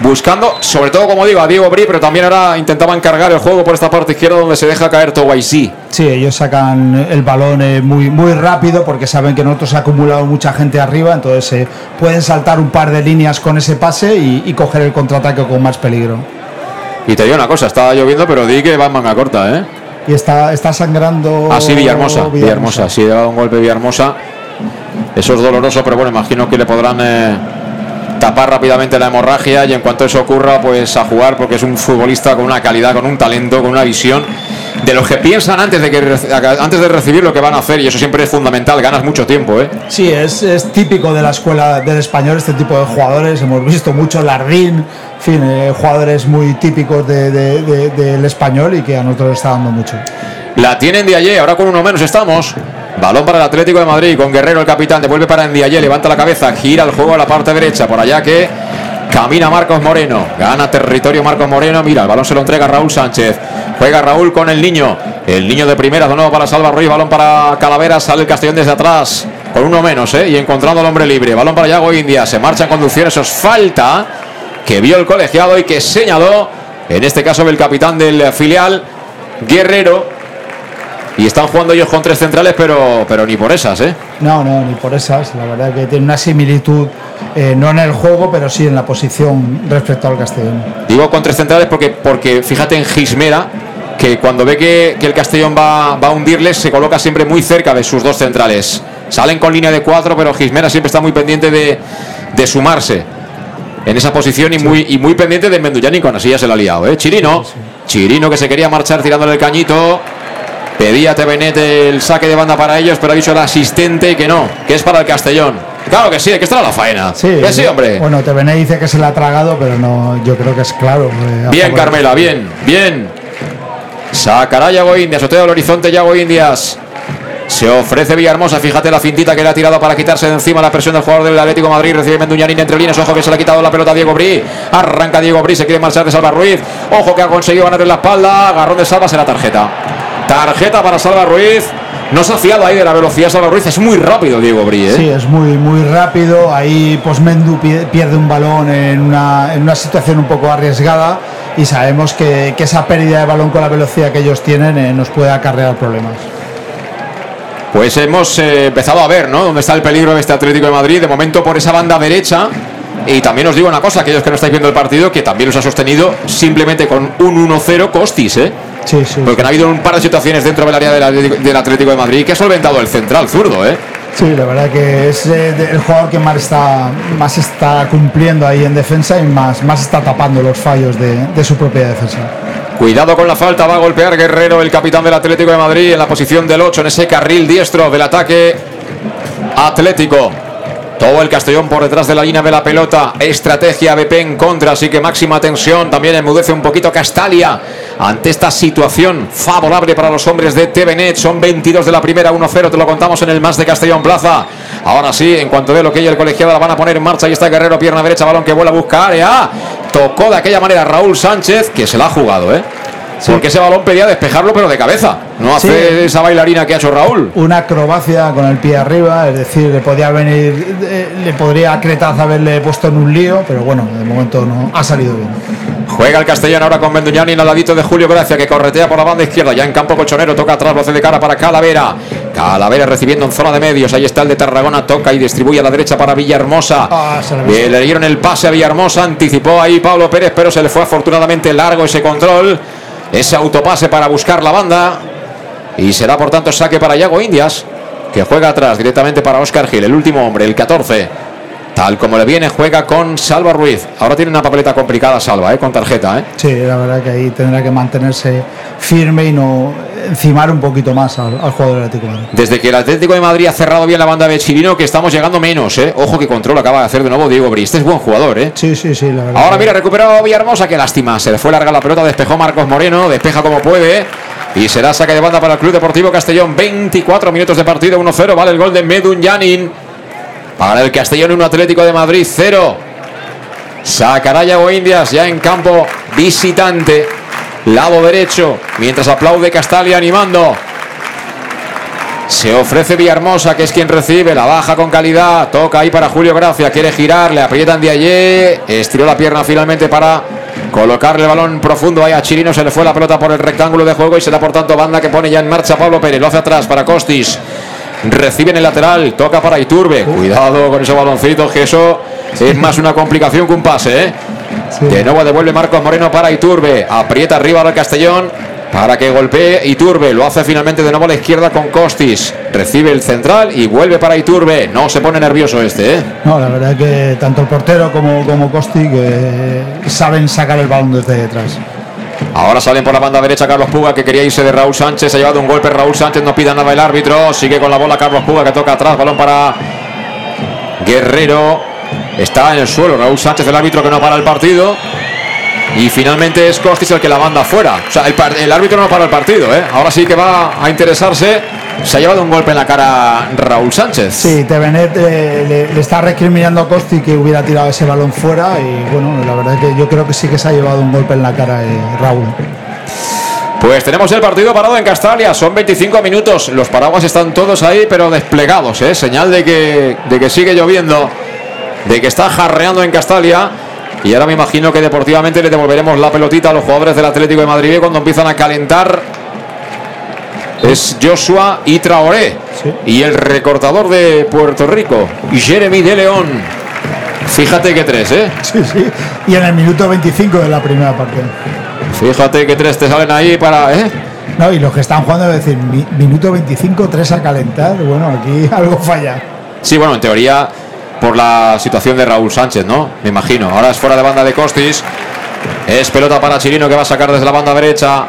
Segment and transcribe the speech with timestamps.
[0.00, 3.62] buscando, sobre todo como digo, a Diego Bri, pero también ahora intentaban cargar el juego
[3.64, 5.72] por esta parte izquierda donde se deja caer Towaisi.
[5.90, 10.24] Sí, ellos sacan el balón eh, muy, muy rápido porque saben que nosotros ha acumulado
[10.26, 14.42] mucha gente arriba, entonces eh, pueden saltar un par de líneas con ese pase y,
[14.46, 16.18] y coger el contraataque con más peligro.
[17.06, 19.64] Y te digo una cosa, estaba lloviendo, pero di que va en manga corta, ¿eh?
[20.06, 21.48] Y está, está sangrando.
[21.52, 24.14] Así Villahermosa, Villahermosa, sí, le ha dado un golpe Villahermosa.
[25.14, 27.36] Eso es doloroso, pero bueno, imagino que le podrán eh,
[28.20, 31.76] tapar rápidamente la hemorragia y en cuanto eso ocurra, pues a jugar, porque es un
[31.76, 34.24] futbolista con una calidad, con un talento, con una visión
[34.84, 35.98] de los que piensan antes de que
[36.60, 39.26] antes de recibir lo que van a hacer y eso siempre es fundamental, ganas mucho
[39.26, 39.68] tiempo, ¿eh?
[39.88, 43.42] Sí, es, es típico de la escuela del español este tipo de jugadores.
[43.42, 44.84] Hemos visto mucho Lardín, en
[45.20, 49.50] fin, eh, jugadores muy típicos de- de- de- del español y que a nosotros está
[49.50, 49.96] dando mucho.
[50.56, 52.54] La tiene Ndiaye, ahora con uno menos estamos.
[53.00, 56.16] Balón para el Atlético de Madrid, con Guerrero el capitán, devuelve para Ndiaye, levanta la
[56.16, 58.48] cabeza, gira el juego a la parte derecha, por allá que
[59.10, 63.38] camina Marcos Moreno, gana territorio Marcos Moreno, mira, el balón se lo entrega Raúl Sánchez,
[63.78, 67.08] juega Raúl con el niño, el niño de primera, de nuevo para Salva Ruiz, balón
[67.08, 70.28] para Calavera, sale el Castellón desde atrás, con uno menos, ¿eh?
[70.28, 73.28] y encontrando al hombre libre, balón para Yago India, se marcha en conducción, eso es
[73.28, 74.06] falta,
[74.66, 76.48] que vio el colegiado y que señaló,
[76.88, 78.82] en este caso el capitán del filial,
[79.48, 80.19] Guerrero,
[81.20, 83.94] y están jugando ellos con tres centrales, pero, pero ni por esas, ¿eh?
[84.20, 85.34] No, no, ni por esas.
[85.34, 86.88] La verdad que tiene una similitud,
[87.36, 90.64] eh, no en el juego, pero sí en la posición respecto al Castellón.
[90.88, 93.48] Digo con tres centrales porque, porque fíjate en Gismera,
[93.98, 97.42] que cuando ve que, que el Castellón va, va a hundirles, se coloca siempre muy
[97.42, 98.82] cerca de sus dos centrales.
[99.10, 101.78] Salen con línea de cuatro, pero Gismera siempre está muy pendiente de,
[102.34, 103.04] de sumarse
[103.84, 106.54] en esa posición y muy, y muy pendiente de Menduyani, con así ya se la
[106.54, 106.96] ha liado, ¿eh?
[106.96, 107.44] Chirino,
[107.86, 110.00] Chirino que se quería marchar tirándole el cañito.
[110.80, 114.48] Pedía Tevenet el saque de banda para ellos, pero ha dicho el asistente que no,
[114.66, 115.54] que es para el Castellón.
[115.90, 117.12] Claro que sí, que está la faena.
[117.12, 117.98] Que sí, hombre.
[117.98, 121.10] Bueno, Tevené dice que se la ha tragado, pero no, yo creo que es claro.
[121.10, 121.74] eh, Bien.
[121.74, 123.10] Carmela, bien, bien.
[124.10, 126.78] Sacará Yago Indias, sorteo del horizonte Yago Indias.
[127.46, 130.72] Se ofrece Villahermosa, fíjate la fintita que le ha tirado para quitarse de encima la
[130.72, 131.94] presión del jugador del Atlético de Madrid.
[131.94, 134.42] Recibe Menduñanín entre líneas, ojo que se le ha quitado la pelota a Diego Brí.
[134.72, 136.58] Arranca Diego Brí, se quiere marchar de Salva Ruiz.
[136.90, 138.48] Ojo que ha conseguido ganar en la espalda.
[138.48, 139.68] Agarrón de Salva, será tarjeta.
[140.34, 141.66] Tarjeta para Salva Ruiz.
[142.12, 143.66] No se ha fiado ahí de la velocidad Salva Ruiz.
[143.66, 144.92] Es muy rápido Diego Brí, ¿eh?
[144.96, 146.54] Sí, es muy, muy rápido.
[146.54, 151.18] Ahí pues Mendu pie- pierde un balón en una, en una situación un poco arriesgada
[151.56, 154.92] y sabemos que, que esa pérdida de balón con la velocidad que ellos tienen eh,
[154.92, 156.12] nos puede acarrear problemas.
[157.72, 159.44] Pues hemos eh, empezado a ver, ¿no?
[159.44, 161.00] Dónde está el peligro de este Atlético de Madrid.
[161.00, 162.48] De momento por esa banda derecha.
[163.06, 165.48] Y también os digo una cosa, aquellos que no estáis viendo el partido, que también
[165.48, 168.52] los ha sostenido simplemente con un 1-0 Costis, ¿eh?
[168.84, 169.20] Sí, sí.
[169.24, 171.96] Porque han habido un par de situaciones dentro del área del Atlético, del Atlético de
[171.96, 173.76] Madrid que ha solventado el central zurdo, ¿eh?
[174.14, 178.64] Sí, la verdad que es eh, el jugador que más está, más está cumpliendo ahí
[178.64, 182.18] en defensa y más, más está tapando los fallos de, de su propia defensa.
[182.78, 185.98] Cuidado con la falta, va a golpear Guerrero, el capitán del Atlético de Madrid, en
[185.98, 188.56] la posición del 8, en ese carril diestro del ataque
[189.56, 190.32] Atlético.
[191.00, 193.14] Todo el Castellón por detrás de la línea de la pelota.
[193.18, 195.88] Estrategia BP en contra, así que máxima tensión.
[195.88, 197.58] También enmudece un poquito Castalia
[197.98, 201.16] ante esta situación favorable para los hombres de TVNet.
[201.16, 202.70] Son 22 de la primera, 1-0.
[202.70, 204.44] Te lo contamos en el más de Castellón Plaza.
[204.84, 207.02] Ahora sí, en cuanto ve lo que hay el colegiado, la van a poner en
[207.02, 207.24] marcha.
[207.24, 209.50] Ahí está Guerrero, pierna derecha, balón que vuela a buscar área.
[209.90, 212.62] Tocó de aquella manera Raúl Sánchez, que se la ha jugado, ¿eh?
[213.26, 215.16] Porque ese balón pedía despejarlo, pero de cabeza.
[215.38, 216.04] No hace Sí.
[216.06, 217.30] esa bailarina que ha hecho Raúl.
[217.34, 221.80] Una acrobacia con el pie arriba, es decir, le podía venir, eh, le podría a
[221.80, 225.28] Cretaz haberle puesto en un lío, pero bueno, de momento no ha salido bien.
[225.88, 229.04] Juega el Castellón ahora con Benduñani al ladito de Julio Gracia que corretea por la
[229.04, 229.52] banda izquierda.
[229.52, 231.94] Ya en campo colchonero toca atrás, lo hace de cara para Calavera.
[232.34, 233.92] Calavera recibiendo en zona de medios.
[233.92, 236.88] Ahí está el de Tarragona, toca y distribuye a la derecha para Villahermosa.
[236.90, 240.68] Ah, Eh, le dieron el pase a Villahermosa, anticipó ahí Pablo Pérez, pero se le
[240.68, 242.58] fue afortunadamente largo ese control.
[243.12, 244.98] Ese autopase para buscar la banda.
[245.76, 247.64] Y será por tanto saque para Yago Indias,
[248.12, 251.29] que juega atrás directamente para Oscar Gil, el último hombre, el 14.
[251.80, 253.88] Tal como le viene, juega con Salva Ruiz.
[254.00, 255.56] Ahora tiene una papeleta complicada Salva, ¿eh?
[255.56, 256.18] con tarjeta.
[256.18, 256.24] ¿eh?
[256.36, 258.42] Sí, la verdad que ahí tendrá que mantenerse
[258.78, 259.72] firme y no
[260.06, 262.28] encimar un poquito más al, al jugador del Atlético de Madrid.
[262.32, 265.10] Desde que el Atlético de Madrid ha cerrado bien la banda de Chirino, que estamos
[265.10, 265.78] llegando menos.
[265.78, 265.94] ¿eh?
[265.96, 267.74] Ojo que control acaba de hacer de nuevo Diego Brist.
[267.76, 268.38] Es buen jugador.
[268.38, 268.52] ¿eh?
[268.54, 269.42] Sí, sí, sí, la verdad.
[269.42, 271.18] Ahora mira, recuperado Villahermosa, qué lástima.
[271.18, 274.04] Se le fue larga la pelota, despejó Marcos Moreno, despeja como puede.
[274.54, 276.54] Y será saque de banda para el Club Deportivo Castellón.
[276.54, 278.34] 24 minutos de partido, 1-0.
[278.34, 279.70] Vale el gol de Medun Yanin.
[280.60, 282.76] Para el Castellón, un Atlético de Madrid, 0.
[283.82, 287.08] Sacará Yago Indias ya en campo visitante.
[287.64, 290.54] Lado derecho, mientras aplaude Castalia animando.
[292.28, 296.34] Se ofrece Villahermosa, que es quien recibe, la baja con calidad, toca ahí para Julio
[296.34, 300.22] Gracia, quiere girar, le aprietan de allí, estiró la pierna finalmente para
[300.70, 303.82] colocarle el balón profundo ahí a Chirino, se le fue la pelota por el rectángulo
[303.82, 306.26] de juego y será por tanto banda que pone ya en marcha Pablo Pérez, lo
[306.26, 307.38] hace atrás para Costis,
[308.04, 312.00] recibe en el lateral, toca para Iturbe, cuidado con ese baloncito, que eso
[312.38, 314.12] es más una complicación que un pase, ¿eh?
[314.80, 316.86] De nuevo devuelve Marcos Moreno para Iturbe.
[316.88, 318.30] Aprieta arriba al Castellón
[318.72, 320.12] para que golpee Iturbe.
[320.14, 322.32] Lo hace finalmente de nuevo a la izquierda con Costis.
[322.52, 324.68] Recibe el central y vuelve para Iturbe.
[324.68, 326.02] No se pone nervioso este, ¿eh?
[326.24, 330.92] No, la verdad que tanto el portero como, como Costi que saben sacar el balón
[330.92, 331.58] desde detrás.
[332.34, 335.14] Ahora salen por la banda derecha Carlos Puga que quería irse de Raúl Sánchez.
[335.14, 336.22] Ha llevado un golpe Raúl Sánchez.
[336.22, 337.32] No pida nada el árbitro.
[337.32, 338.96] Sigue con la bola Carlos Puga que toca atrás.
[338.96, 339.54] Balón para
[340.84, 341.62] Guerrero.
[342.18, 344.76] Está en el suelo Raúl Sánchez, el árbitro que no para el partido.
[345.76, 347.80] Y finalmente es Costis el que la manda fuera.
[347.88, 349.64] O sea, el, el árbitro no para el partido, ¿eh?
[349.72, 351.59] Ahora sí que va a interesarse.
[351.84, 354.14] Se ha llevado un golpe en la cara Raúl Sánchez.
[354.14, 358.58] Sí, Tevenet eh, le, le está recriminando a Costi que hubiera tirado ese balón fuera
[358.60, 361.14] y bueno, la verdad que yo creo que sí que se ha llevado un golpe
[361.14, 361.66] en la cara eh,
[362.00, 362.26] Raúl.
[363.60, 367.86] Pues tenemos el partido parado en Castalia, son 25 minutos, los paraguas están todos ahí
[367.88, 368.94] pero desplegados, ¿eh?
[368.94, 371.10] señal de que, de que sigue lloviendo,
[371.84, 373.50] de que está jarreando en Castalia
[374.02, 377.42] y ahora me imagino que deportivamente le devolveremos la pelotita a los jugadores del Atlético
[377.42, 379.02] de Madrid cuando empiezan a calentar.
[380.62, 382.36] Es Joshua y Traoré
[382.86, 386.26] y el recortador de Puerto Rico, Jeremy de León.
[387.26, 388.30] Fíjate que tres, ¿eh?
[388.42, 388.86] Sí, sí.
[389.26, 391.20] Y en el minuto 25 de la primera parte.
[391.98, 393.90] Fíjate que tres te salen ahí para, ¿eh?
[394.38, 398.06] No, y los que están jugando, es decir, mi- minuto 25, 3 a calentar, bueno,
[398.20, 399.20] aquí algo falla.
[399.62, 400.48] Sí, bueno, en teoría
[401.00, 402.88] por la situación de Raúl Sánchez, ¿no?
[403.02, 403.48] Me imagino.
[403.50, 404.82] Ahora es fuera de banda de Costis.
[405.66, 408.04] Es pelota para Chirino que va a sacar desde la banda derecha.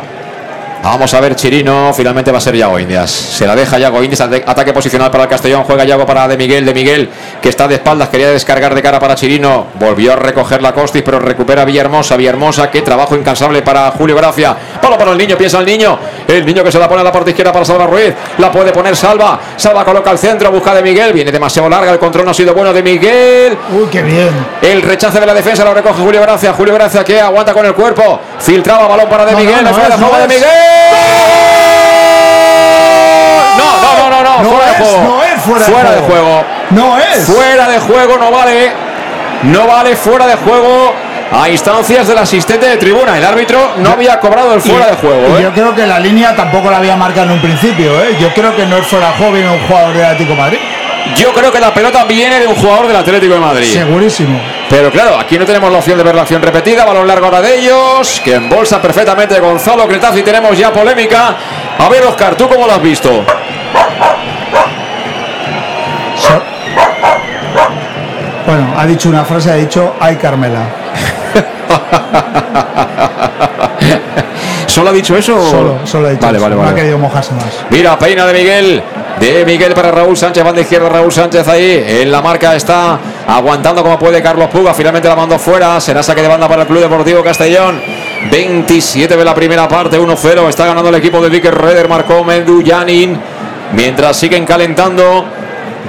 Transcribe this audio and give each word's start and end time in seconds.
Vamos 0.84 1.14
a 1.14 1.20
ver 1.22 1.36
Chirino. 1.36 1.94
Finalmente 1.94 2.32
va 2.32 2.40
a 2.40 2.42
ser 2.42 2.56
Yago 2.56 2.80
Indias. 2.80 3.12
Se 3.12 3.46
la 3.46 3.56
deja 3.56 3.78
Yago 3.78 4.02
Indias. 4.04 4.20
Ataque 4.22 4.74
posicional 4.74 5.12
para 5.12 5.24
el 5.26 5.30
Castellón. 5.30 5.64
Juega 5.64 5.84
Yago 5.84 6.06
para 6.06 6.28
De 6.28 6.38
Miguel. 6.38 6.66
De 6.66 6.74
Miguel 6.74 7.10
que 7.42 7.50
está 7.50 7.68
de 7.68 7.76
espaldas. 7.76 8.10
Quería 8.10 8.30
descargar 8.32 8.74
de 8.74 8.82
cara 8.82 9.00
para 9.00 9.14
Chirino. 9.16 9.68
Volvió 9.76 10.14
a 10.14 10.16
recoger 10.16 10.62
la 10.62 10.74
Costis, 10.74 11.04
pero 11.04 11.20
recupera 11.20 11.66
Villahermosa. 11.66 12.16
Villahermosa. 12.18 12.72
Qué 12.72 12.82
trabajo 12.82 13.16
incansable 13.16 13.62
para 13.62 13.92
Julio 13.92 14.16
Gracia. 14.16 14.56
Palo 14.82 14.98
para 14.98 15.12
el 15.12 15.18
niño. 15.18 15.38
Piensa 15.38 15.60
el 15.60 15.66
niño. 15.66 16.00
El 16.28 16.46
niño 16.46 16.64
que 16.64 16.72
se 16.72 16.80
la 16.80 16.90
pone 16.90 17.02
a 17.02 17.04
la 17.04 17.12
parte 17.12 17.30
izquierda 17.30 17.52
para 17.54 17.64
Salva 17.64 17.86
Ruiz. 17.86 18.14
La 18.40 18.52
puede 18.52 18.72
poner 18.72 18.96
Salva. 18.96 19.40
Salva 19.58 19.86
coloca 19.86 20.10
al 20.10 20.18
centro. 20.18 20.52
Busca 20.52 20.74
de 20.74 20.82
Miguel. 20.82 21.14
Viene 21.14 21.32
demasiado 21.32 21.70
larga. 21.70 21.92
El 21.92 22.00
control 22.00 22.26
no 22.26 22.32
ha 22.32 22.34
sido 22.34 22.54
bueno 22.56 22.74
de 22.74 22.82
Miguel. 22.82 23.56
Uy, 23.72 23.86
qué 23.92 24.02
bien. 24.02 24.30
El 24.62 24.82
rechace 24.82 25.20
de 25.20 25.26
la 25.28 25.34
defensa 25.36 25.64
lo 25.64 25.74
recoge 25.76 26.02
Julio 26.02 26.22
Gracia. 26.22 26.54
Julio 26.54 26.74
Gracia 26.74 27.04
que 27.04 27.20
aguanta 27.22 27.54
con 27.54 27.66
el 27.68 27.74
cuerpo. 27.76 28.20
Filtraba 28.40 28.88
balón 28.88 29.08
para 29.10 29.26
De 29.26 29.34
No, 29.34 29.38
Miguel. 29.38 29.64
no, 29.64 29.70
fuera 29.74 29.90
de 29.96 30.04
juego. 30.04 30.28
Miguel. 30.28 30.71
No, 33.58 34.10
no, 34.10 34.24
no, 34.24 34.44
no, 34.44 34.50
fuera 34.50 34.72
es, 34.72 34.78
de 34.80 34.84
juego. 34.86 35.04
no 35.04 35.24
es 35.24 35.42
fuera 35.42 35.66
de 35.66 35.96
de 35.96 36.02
juego. 36.02 36.26
juego. 36.26 36.46
No 36.72 36.98
es. 36.98 37.26
Fuera 37.26 37.68
de 37.68 37.80
juego 37.80 38.18
no 38.18 38.32
vale. 38.32 38.72
No 39.44 39.68
vale 39.68 39.96
fuera 39.96 40.28
de 40.28 40.36
juego. 40.36 40.94
A 41.34 41.48
instancias 41.48 42.08
del 42.10 42.18
asistente 42.18 42.66
de 42.68 42.76
tribuna. 42.76 43.18
El 43.18 43.24
árbitro 43.24 43.58
no 43.78 43.92
había 43.92 44.20
cobrado 44.20 44.54
el 44.54 44.60
fuera 44.62 44.88
Y- 44.88 44.90
de 44.92 44.96
juego. 44.98 45.38
¿eh? 45.38 45.44
Yo 45.44 45.54
creo 45.54 45.74
que 45.74 45.88
la 45.88 45.98
línea 45.98 46.36
tampoco 46.36 46.70
la 46.70 46.78
había 46.78 46.98
marcado 46.98 47.28
en 47.28 47.32
un 47.34 47.42
principio, 47.42 48.02
¿eh? 48.04 48.18
Yo 48.20 48.34
creo 48.34 48.54
que 48.54 48.66
no 48.66 48.78
es 48.78 48.88
fuera 48.88 49.14
joven 49.18 49.48
un 49.48 49.66
jugador 49.66 49.94
del 49.94 50.04
Atlético 50.06 50.32
de 50.32 50.38
Madrid. 50.42 50.58
Yo 51.18 51.34
creo 51.34 51.52
que 51.52 51.60
la 51.60 51.74
pelota 51.74 52.04
viene 52.06 52.40
de 52.40 52.48
un 52.48 52.56
jugador 52.56 52.88
del 52.88 52.96
Atlético 52.96 53.34
de 53.36 53.40
Madrid. 53.40 53.72
Segurísimo. 53.72 54.40
Pero 54.70 54.90
claro, 54.92 55.18
aquí 55.20 55.38
no 55.38 55.46
tenemos 55.46 55.72
la 55.72 55.80
opción 55.80 55.98
de 55.98 56.04
ver 56.04 56.16
la 56.16 56.22
acción 56.22 56.42
repetida. 56.42 56.86
Balón 56.86 57.08
largo 57.08 57.26
ahora 57.26 57.42
de 57.42 57.60
ellos. 57.60 58.22
Que 58.24 58.36
embolsa 58.36 58.82
perfectamente 58.82 59.40
Gonzalo 59.40 59.88
Cretaz 59.88 60.16
y 60.18 60.22
tenemos 60.24 60.58
ya 60.58 60.72
polémica. 60.72 61.36
A 61.78 61.90
ver, 61.90 62.04
Oscar, 62.06 62.36
¿tú 62.36 62.48
cómo 62.48 62.66
lo 62.66 62.74
has 62.74 62.82
visto? 62.82 63.10
So- 66.18 66.42
Bueno, 68.48 68.74
ha 68.78 68.86
dicho 68.86 69.10
una 69.10 69.26
frase, 69.26 69.52
ha 69.52 69.56
dicho, 69.56 69.96
ay 70.00 70.16
Carmela. 70.16 70.64
¿Solo 74.68 74.90
ha 74.90 74.94
dicho 74.94 75.16
eso? 75.18 75.36
o- 75.38 75.50
Solo, 75.50 75.80
solo 75.86 76.08
ha 76.08 76.12
dicho 76.12 76.26
Vale, 76.26 76.38
eso. 76.38 76.44
vale, 76.46 76.56
No 76.56 76.62
ha 76.62 76.66
vale. 76.66 76.78
querido 76.78 76.98
mojarse 76.98 77.34
más. 77.34 77.66
Mira, 77.70 77.98
peina 78.00 78.26
de 78.26 78.34
Miguel. 78.34 78.84
De 79.22 79.46
Miguel 79.46 79.74
para 79.76 79.92
Raúl 79.92 80.18
Sánchez, 80.18 80.44
van 80.44 80.56
de 80.56 80.62
izquierda 80.62 80.90
Raúl 80.90 81.12
Sánchez 81.12 81.48
ahí, 81.48 81.86
en 81.88 82.12
la 82.12 82.24
marca 82.24 82.56
está 82.56 83.00
aguantando 83.28 83.84
como 83.84 84.00
puede 84.00 84.20
Carlos 84.20 84.50
Puga, 84.50 84.74
finalmente 84.74 85.08
la 85.08 85.16
mandó 85.16 85.38
fuera, 85.38 85.80
será 85.80 86.02
saque 86.02 86.24
de 86.24 86.28
banda 86.28 86.48
para 86.48 86.64
el 86.64 86.68
Club 86.68 86.82
Deportivo 86.82 87.24
Castellón, 87.24 87.80
27 88.32 89.16
de 89.16 89.24
la 89.24 89.36
primera 89.36 89.68
parte, 89.68 90.00
1-0, 90.00 90.50
está 90.50 90.66
ganando 90.66 90.90
el 90.90 90.96
equipo 90.96 91.22
de 91.22 91.30
Vicker 91.30 91.54
Reder, 91.54 91.88
marcó 91.88 92.24
Medullanin, 92.24 93.16
mientras 93.74 94.18
siguen 94.18 94.44
calentando 94.44 95.26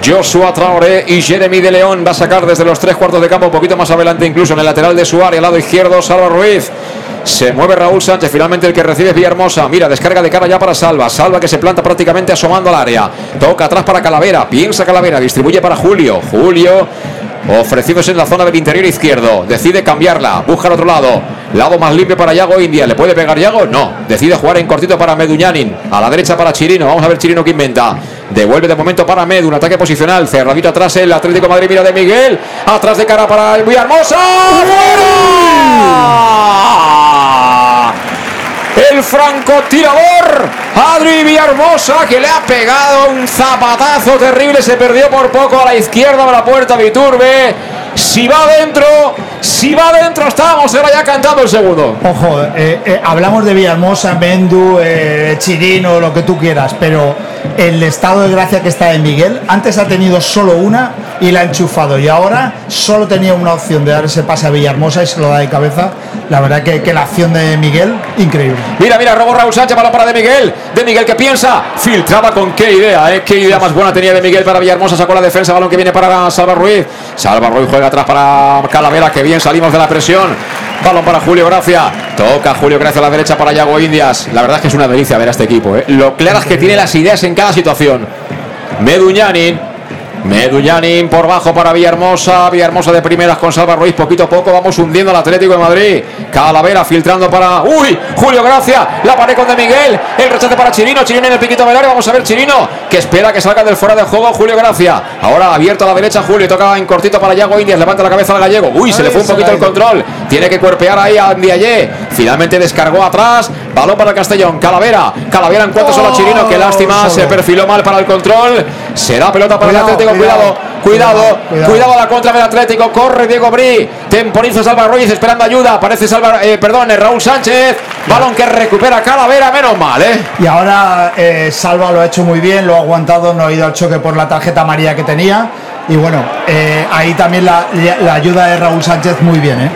Joshua 0.05 0.53
Traoré 0.53 1.05
y 1.07 1.23
Jeremy 1.23 1.61
de 1.61 1.71
León. 1.71 2.05
Va 2.07 2.11
a 2.11 2.15
sacar 2.15 2.45
desde 2.45 2.65
los 2.65 2.79
tres 2.79 2.97
cuartos 2.97 3.21
de 3.21 3.29
campo, 3.29 3.47
un 3.47 3.53
poquito 3.53 3.77
más 3.77 3.91
adelante, 3.91 4.27
incluso 4.27 4.53
en 4.53 4.59
el 4.59 4.65
lateral 4.65 4.97
de 4.97 5.05
su 5.05 5.25
área, 5.25 5.39
al 5.39 5.43
lado 5.43 5.59
izquierdo, 5.59 6.03
Salva 6.03 6.29
Ruiz. 6.29 6.71
Se 7.25 7.53
mueve 7.53 7.77
Raúl 7.77 8.03
Sánchez, 8.03 8.31
finalmente 8.31 8.67
el 8.67 8.73
que 8.73 8.83
recibe 8.83 9.11
es 9.11 9.15
Villahermosa. 9.15 9.69
Mira, 9.69 9.89
descarga 9.89 10.23
de 10.23 10.31
cara 10.31 10.47
ya 10.47 10.59
para 10.59 10.75
Salva. 10.75 11.09
Salva 11.09 11.39
que 11.39 11.49
se 11.49 11.59
planta 11.59 11.83
prácticamente 11.83 12.33
asomando 12.33 12.71
al 12.71 12.77
área. 12.77 13.11
Toca 13.39 13.67
atrás 13.67 13.85
para 13.85 14.03
Calavera. 14.03 14.49
Piensa 14.49 14.85
Calavera, 14.85 15.21
distribuye 15.21 15.61
para 15.61 15.77
Julio. 15.77 16.21
Julio 16.31 16.89
ofrecidos 17.49 18.09
en 18.09 18.17
la 18.17 18.27
zona 18.27 18.45
del 18.45 18.57
interior 18.57 18.85
izquierdo. 18.85 19.45
Decide 19.49 19.83
cambiarla, 19.83 20.45
busca 20.47 20.69
al 20.69 20.75
otro 20.75 20.87
lado. 20.87 21.23
Lado 21.55 21.79
más 21.79 21.95
limpio 21.95 22.17
para 22.17 22.33
Yago 22.33 22.61
India. 22.61 22.87
¿Le 22.87 22.95
puede 22.95 23.15
pegar 23.15 23.39
Yago? 23.39 23.67
No. 23.67 23.93
Decide 24.09 24.37
jugar 24.37 24.59
en 24.59 24.67
cortito 24.67 24.97
para 24.97 25.15
Meduñanin. 25.15 25.77
A 25.91 26.01
la 26.01 26.09
derecha 26.09 26.37
para 26.37 26.53
Chirino. 26.53 26.87
Vamos 26.87 27.05
a 27.05 27.09
ver 27.09 27.19
Chirino 27.19 27.45
que 27.45 27.51
inventa. 27.51 27.97
Devuelve 28.31 28.69
de 28.69 28.75
momento 28.75 29.05
para 29.05 29.27
Medu. 29.27 29.49
Un 29.49 29.55
ataque 29.55 29.77
posicional. 29.77 30.27
Cerradito 30.27 30.71
atrás 30.71 30.97
el 30.97 31.13
Atlético 31.13 31.47
de 31.47 31.51
Madrid. 31.51 31.67
Mira 31.69 31.83
de 31.83 31.93
Miguel. 31.93 32.39
Atrás 32.65 32.97
de 32.97 33.05
cara 33.05 33.27
para 33.27 33.57
el 33.57 33.65
Villahermosa. 33.65 34.17
¡Fuera! 34.65 36.23
El 38.75 39.03
francotirador 39.03 40.49
Adri 40.75 41.25
Villahermosa 41.25 42.07
que 42.09 42.19
le 42.19 42.27
ha 42.27 42.41
pegado 42.47 43.11
un 43.11 43.29
zapatazo 43.29 44.13
terrible. 44.13 44.63
Se 44.63 44.77
perdió 44.77 45.11
por 45.11 45.31
poco 45.31 45.61
a 45.61 45.67
la 45.67 45.75
izquierda 45.75 46.25
de 46.25 46.33
la 46.33 46.45
puerta 46.45 46.77
Viturbe. 46.77 47.55
Si 47.95 48.27
va 48.27 48.45
adentro, 48.45 48.85
si 49.41 49.75
va 49.75 49.91
adentro, 49.91 50.27
estamos 50.27 50.75
ahora 50.75 50.89
ya 50.91 51.05
cantando 51.05 51.43
el 51.43 51.49
segundo. 51.49 51.99
Ojo, 52.03 52.43
eh, 52.57 52.81
eh, 52.87 53.01
hablamos 53.05 53.45
de 53.45 53.53
Villahermosa, 53.53 54.15
Mendu, 54.15 54.79
eh, 54.81 55.37
Chirino, 55.39 56.01
lo 56.01 56.15
que 56.15 56.23
tú 56.23 56.39
quieras, 56.39 56.75
pero 56.81 57.15
el 57.59 57.83
estado 57.83 58.23
de 58.23 58.31
gracia 58.31 58.63
que 58.63 58.71
está 58.71 58.87
de 58.87 58.99
Miguel, 58.99 59.43
antes 59.47 59.77
ha 59.77 59.87
tenido 59.87 60.23
solo 60.23 60.57
una 60.57 60.93
y 61.23 61.31
la 61.31 61.41
ha 61.41 61.43
enchufado, 61.45 61.99
y 62.01 62.09
ahora 62.09 62.53
solo 62.67 63.07
tenía 63.07 63.33
una 63.33 63.55
opción 63.55 63.85
de 63.85 63.93
dar 63.93 64.05
ese 64.05 64.25
pase 64.25 64.49
a 64.49 64.51
Villahermosa 64.51 65.05
y 65.05 65.07
se 65.07 65.21
lo 65.21 65.29
da 65.29 65.39
de 65.39 65.49
cabeza. 65.49 65.93
La 66.29 66.41
verdad 66.41 66.65
que, 66.65 66.83
que 66.83 66.93
la 66.93 67.03
acción 67.03 67.33
de 67.33 67.57
Miguel, 67.57 67.95
increíble. 68.19 68.59
Mira, 68.81 68.99
mira, 68.99 69.15
robo 69.15 69.33
Raúl 69.33 69.53
Sánchez, 69.53 69.77
balón 69.77 69.93
para 69.93 70.05
de 70.07 70.15
Miguel. 70.15 70.53
De 70.75 70.85
Miguel 70.85 71.05
que 71.05 71.15
piensa, 71.15 71.63
filtraba 71.77 72.33
con 72.33 72.53
qué 72.53 72.73
idea, 72.73 73.15
¿eh? 73.15 73.23
Qué 73.25 73.39
idea 73.39 73.61
más 73.61 73.73
buena 73.73 73.93
tenía 73.93 74.13
de 74.13 74.21
Miguel 74.21 74.43
para 74.43 74.59
Villahermosa. 74.59 74.97
Sacó 74.97 75.15
la 75.15 75.21
defensa, 75.21 75.53
balón 75.53 75.71
que 75.71 75.77
viene 75.77 75.93
para 75.93 76.29
Salva 76.29 76.55
Ruiz. 76.55 76.87
Salva 77.15 77.49
Ruiz 77.51 77.69
juega 77.71 77.87
atrás 77.87 78.05
para 78.05 78.69
Calavera, 78.69 79.13
que 79.13 79.23
bien 79.23 79.41
salimos 79.41 79.73
de 79.73 79.79
la 79.79 79.89
presión. 79.89 80.35
Balón 80.85 81.05
para 81.05 81.21
Julio 81.21 81.47
Gracia. 81.47 81.85
Toca 82.17 82.55
Julio 82.55 82.81
Gracia 82.81 82.99
a 82.99 83.03
la 83.03 83.11
derecha 83.11 83.39
para 83.39 83.53
Yago 83.53 83.79
Indias. 83.79 84.29
La 84.33 84.43
verdad 84.43 84.57
es 84.57 84.63
que 84.63 84.69
es 84.69 84.75
una 84.75 84.89
delicia 84.89 85.19
ver 85.19 85.29
a 85.29 85.31
este 85.31 85.45
equipo. 85.45 85.77
¿eh? 85.77 85.85
Lo 85.87 86.17
claras 86.17 86.45
que 86.47 86.57
tiene 86.57 86.75
las 86.75 86.93
ideas 86.97 87.23
en 87.23 87.37
cada 87.37 87.53
situación. 87.53 88.07
Meduñanin. 88.81 89.72
Meduñanin 90.25 91.09
por 91.09 91.27
bajo 91.27 91.53
para 91.53 91.73
Villahermosa. 91.73 92.49
Villahermosa 92.51 92.93
de 92.93 93.03
primeras 93.03 93.39
con 93.39 93.53
Salva 93.53 93.77
Ruiz. 93.77 93.95
Poquito 93.95 94.25
a 94.25 94.29
poco 94.29 94.53
vamos 94.53 94.79
hundiendo 94.79 95.11
al 95.11 95.17
Atlético 95.17 95.53
de 95.53 95.59
Madrid. 95.59 96.05
Calavera 96.33 96.85
filtrando 96.85 97.29
para. 97.29 97.63
¡Uy! 97.63 97.99
Julio 98.17 98.43
Gracia. 98.43 99.01
La 99.05 99.17
pared 99.17 99.35
con 99.35 99.47
de 99.49 99.57
Miguel. 99.57 99.99
El 100.19 100.31
rechace 100.31 100.57
para 100.57 100.71
Chirino. 100.71 101.03
Chirino 101.05 101.27
en 101.27 101.33
el 101.33 101.39
piquito 101.39 101.67
área. 101.67 101.89
Vamos 101.89 102.07
a 102.07 102.13
ver 102.13 102.23
Chirino. 102.23 102.69
Que 102.89 102.99
espera 102.99 103.33
que 103.33 103.41
salga 103.41 103.65
del 103.65 103.77
fuera 103.77 103.95
de 103.95 104.03
juego 104.03 104.33
Julio 104.33 104.57
Gracia. 104.57 105.03
Ahora 105.21 105.55
abierto 105.55 105.85
a 105.85 105.89
la 105.89 105.95
derecha 105.95 106.23
Julio. 106.23 106.47
Toca 106.47 106.77
en 106.79 106.87
cortito 106.87 107.21
para 107.21 107.35
Yago 107.35 107.59
Indias. 107.59 107.79
Levanta 107.79 108.03
la 108.03 108.11
cabeza 108.11 108.35
al 108.35 108.41
gallego. 108.41 108.71
Uy, 108.75 108.93
se 108.93 109.03
le 109.03 109.11
fue 109.11 109.23
un 109.23 109.27
poquito 109.27 109.51
el 109.51 109.59
control. 109.59 110.05
Tiene 110.29 110.49
que 110.49 110.61
cuerpear 110.61 110.99
ahí 110.99 111.19
a 111.19 111.35
Ndiaye. 111.35 111.91
Finalmente 112.13 112.59
descargó 112.59 113.03
atrás. 113.03 113.51
Balón 113.75 113.97
para 113.97 114.15
Castellón. 114.15 114.59
Calavera. 114.59 115.13
Calavera 115.31 115.65
en 115.65 115.71
cuanto 115.71 115.93
solo 115.93 116.09
a 116.09 116.13
Chirino. 116.13 116.49
Qué 116.49 116.59
lástima. 116.59 117.09
Se 117.09 117.27
perfiló 117.27 117.67
mal 117.67 117.83
para 117.83 117.99
el 117.99 118.05
control. 118.05 118.65
Será 118.95 119.33
pelota 119.33 119.59
para 119.59 119.71
el 119.71 119.77
Atlético. 119.77 120.11
Cuidado. 120.13 120.73
Cuidado, 120.83 121.39
cuidado, 121.65 121.93
a 121.93 121.97
la 121.97 122.09
contra 122.09 122.33
del 122.33 122.43
Atlético. 122.43 122.91
Corre 122.91 123.29
Diego 123.29 123.51
Bri. 123.53 123.89
Temporiza 124.11 124.65
Salva 124.65 124.89
Ruiz 124.89 125.09
esperando 125.11 125.45
ayuda. 125.45 125.79
Parece 125.79 126.09
Salva, 126.09 126.43
eh, 126.43 126.59
perdón, 126.59 126.91
es 126.91 126.99
Raúl 126.99 127.21
Sánchez. 127.21 127.77
Balón 128.09 128.35
que 128.35 128.45
recupera 128.45 129.01
Calavera, 129.01 129.53
menos 129.53 129.79
mal, 129.79 130.03
¿eh? 130.03 130.21
Y 130.41 130.47
ahora 130.47 131.13
eh, 131.17 131.51
Salva 131.53 131.93
lo 131.93 132.01
ha 132.01 132.07
hecho 132.07 132.25
muy 132.25 132.41
bien, 132.41 132.67
lo 132.67 132.75
ha 132.75 132.81
aguantado, 132.81 133.33
no 133.33 133.47
ha 133.47 133.53
ido 133.53 133.65
al 133.65 133.73
choque 133.73 134.01
por 134.01 134.17
la 134.17 134.29
tarjeta 134.29 134.63
amarilla 134.63 134.97
que 134.97 135.05
tenía. 135.05 135.49
Y 135.89 135.95
bueno, 135.95 136.25
eh, 136.49 136.85
ahí 136.93 137.15
también 137.15 137.45
la, 137.45 137.67
la 138.01 138.15
ayuda 138.15 138.47
de 138.47 138.57
Raúl 138.57 138.83
Sánchez 138.83 139.21
muy 139.21 139.39
bien, 139.39 139.61
¿eh? 139.61 139.71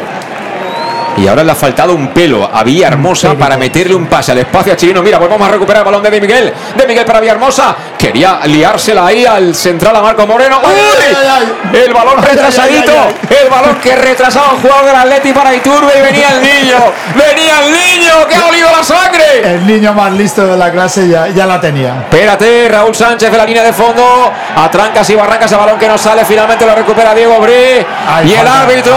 Y 1.16 1.26
ahora 1.26 1.42
le 1.42 1.52
ha 1.52 1.54
faltado 1.54 1.94
un 1.94 2.08
pelo 2.08 2.48
a 2.52 2.62
Villahermosa 2.62 3.34
para 3.34 3.56
meterle 3.56 3.94
un 3.94 4.06
pase 4.06 4.32
al 4.32 4.38
espacio 4.38 4.74
a 4.74 4.76
Chirino. 4.76 5.02
Mira, 5.02 5.18
volvamos 5.18 5.48
a 5.48 5.52
recuperar 5.52 5.80
el 5.80 5.84
balón 5.86 6.02
de, 6.02 6.10
de 6.10 6.20
Miguel. 6.20 6.52
De 6.76 6.86
Miguel 6.86 7.06
para 7.06 7.20
Villahermosa. 7.20 7.74
Quería 7.98 8.40
liársela 8.44 9.06
ahí 9.06 9.24
al 9.24 9.54
central 9.54 9.96
a 9.96 10.02
Marco 10.02 10.26
Moreno. 10.26 10.60
¡Uy! 10.62 11.78
El 11.78 11.94
balón 11.94 12.22
retrasadito. 12.22 12.92
El 13.30 13.48
balón 13.48 13.76
que 13.76 13.96
retrasaba 13.96 14.52
el 14.52 14.60
jugador 14.60 14.86
del 14.86 14.96
Atleti 14.96 15.32
para 15.32 15.54
Iturbe 15.54 15.92
y 15.98 16.02
venía 16.02 16.28
el 16.32 16.42
niño. 16.42 16.76
Venía 17.14 17.60
el 17.64 17.72
niño 17.72 18.26
que 18.28 18.34
ha 18.34 18.46
olido 18.46 18.68
la 18.70 18.84
sangre. 18.84 19.24
El 19.42 19.66
niño 19.66 19.94
más 19.94 20.12
listo 20.12 20.46
de 20.46 20.56
la 20.56 20.70
clase 20.70 21.08
ya, 21.08 21.28
ya 21.28 21.46
la 21.46 21.58
tenía. 21.58 22.00
Espérate, 22.10 22.68
Raúl 22.68 22.94
Sánchez 22.94 23.30
de 23.30 23.38
la 23.38 23.46
línea 23.46 23.62
de 23.62 23.72
fondo. 23.72 24.30
A 24.54 24.70
trancas 24.70 25.08
y 25.08 25.14
barrancas 25.14 25.50
el 25.50 25.58
balón 25.58 25.78
que 25.78 25.88
no 25.88 25.96
sale. 25.96 26.26
Finalmente 26.26 26.66
lo 26.66 26.74
recupera 26.74 27.14
Diego 27.14 27.40
Bri. 27.40 27.86
y 28.24 28.32
el 28.34 28.46
árbitro 28.46 28.94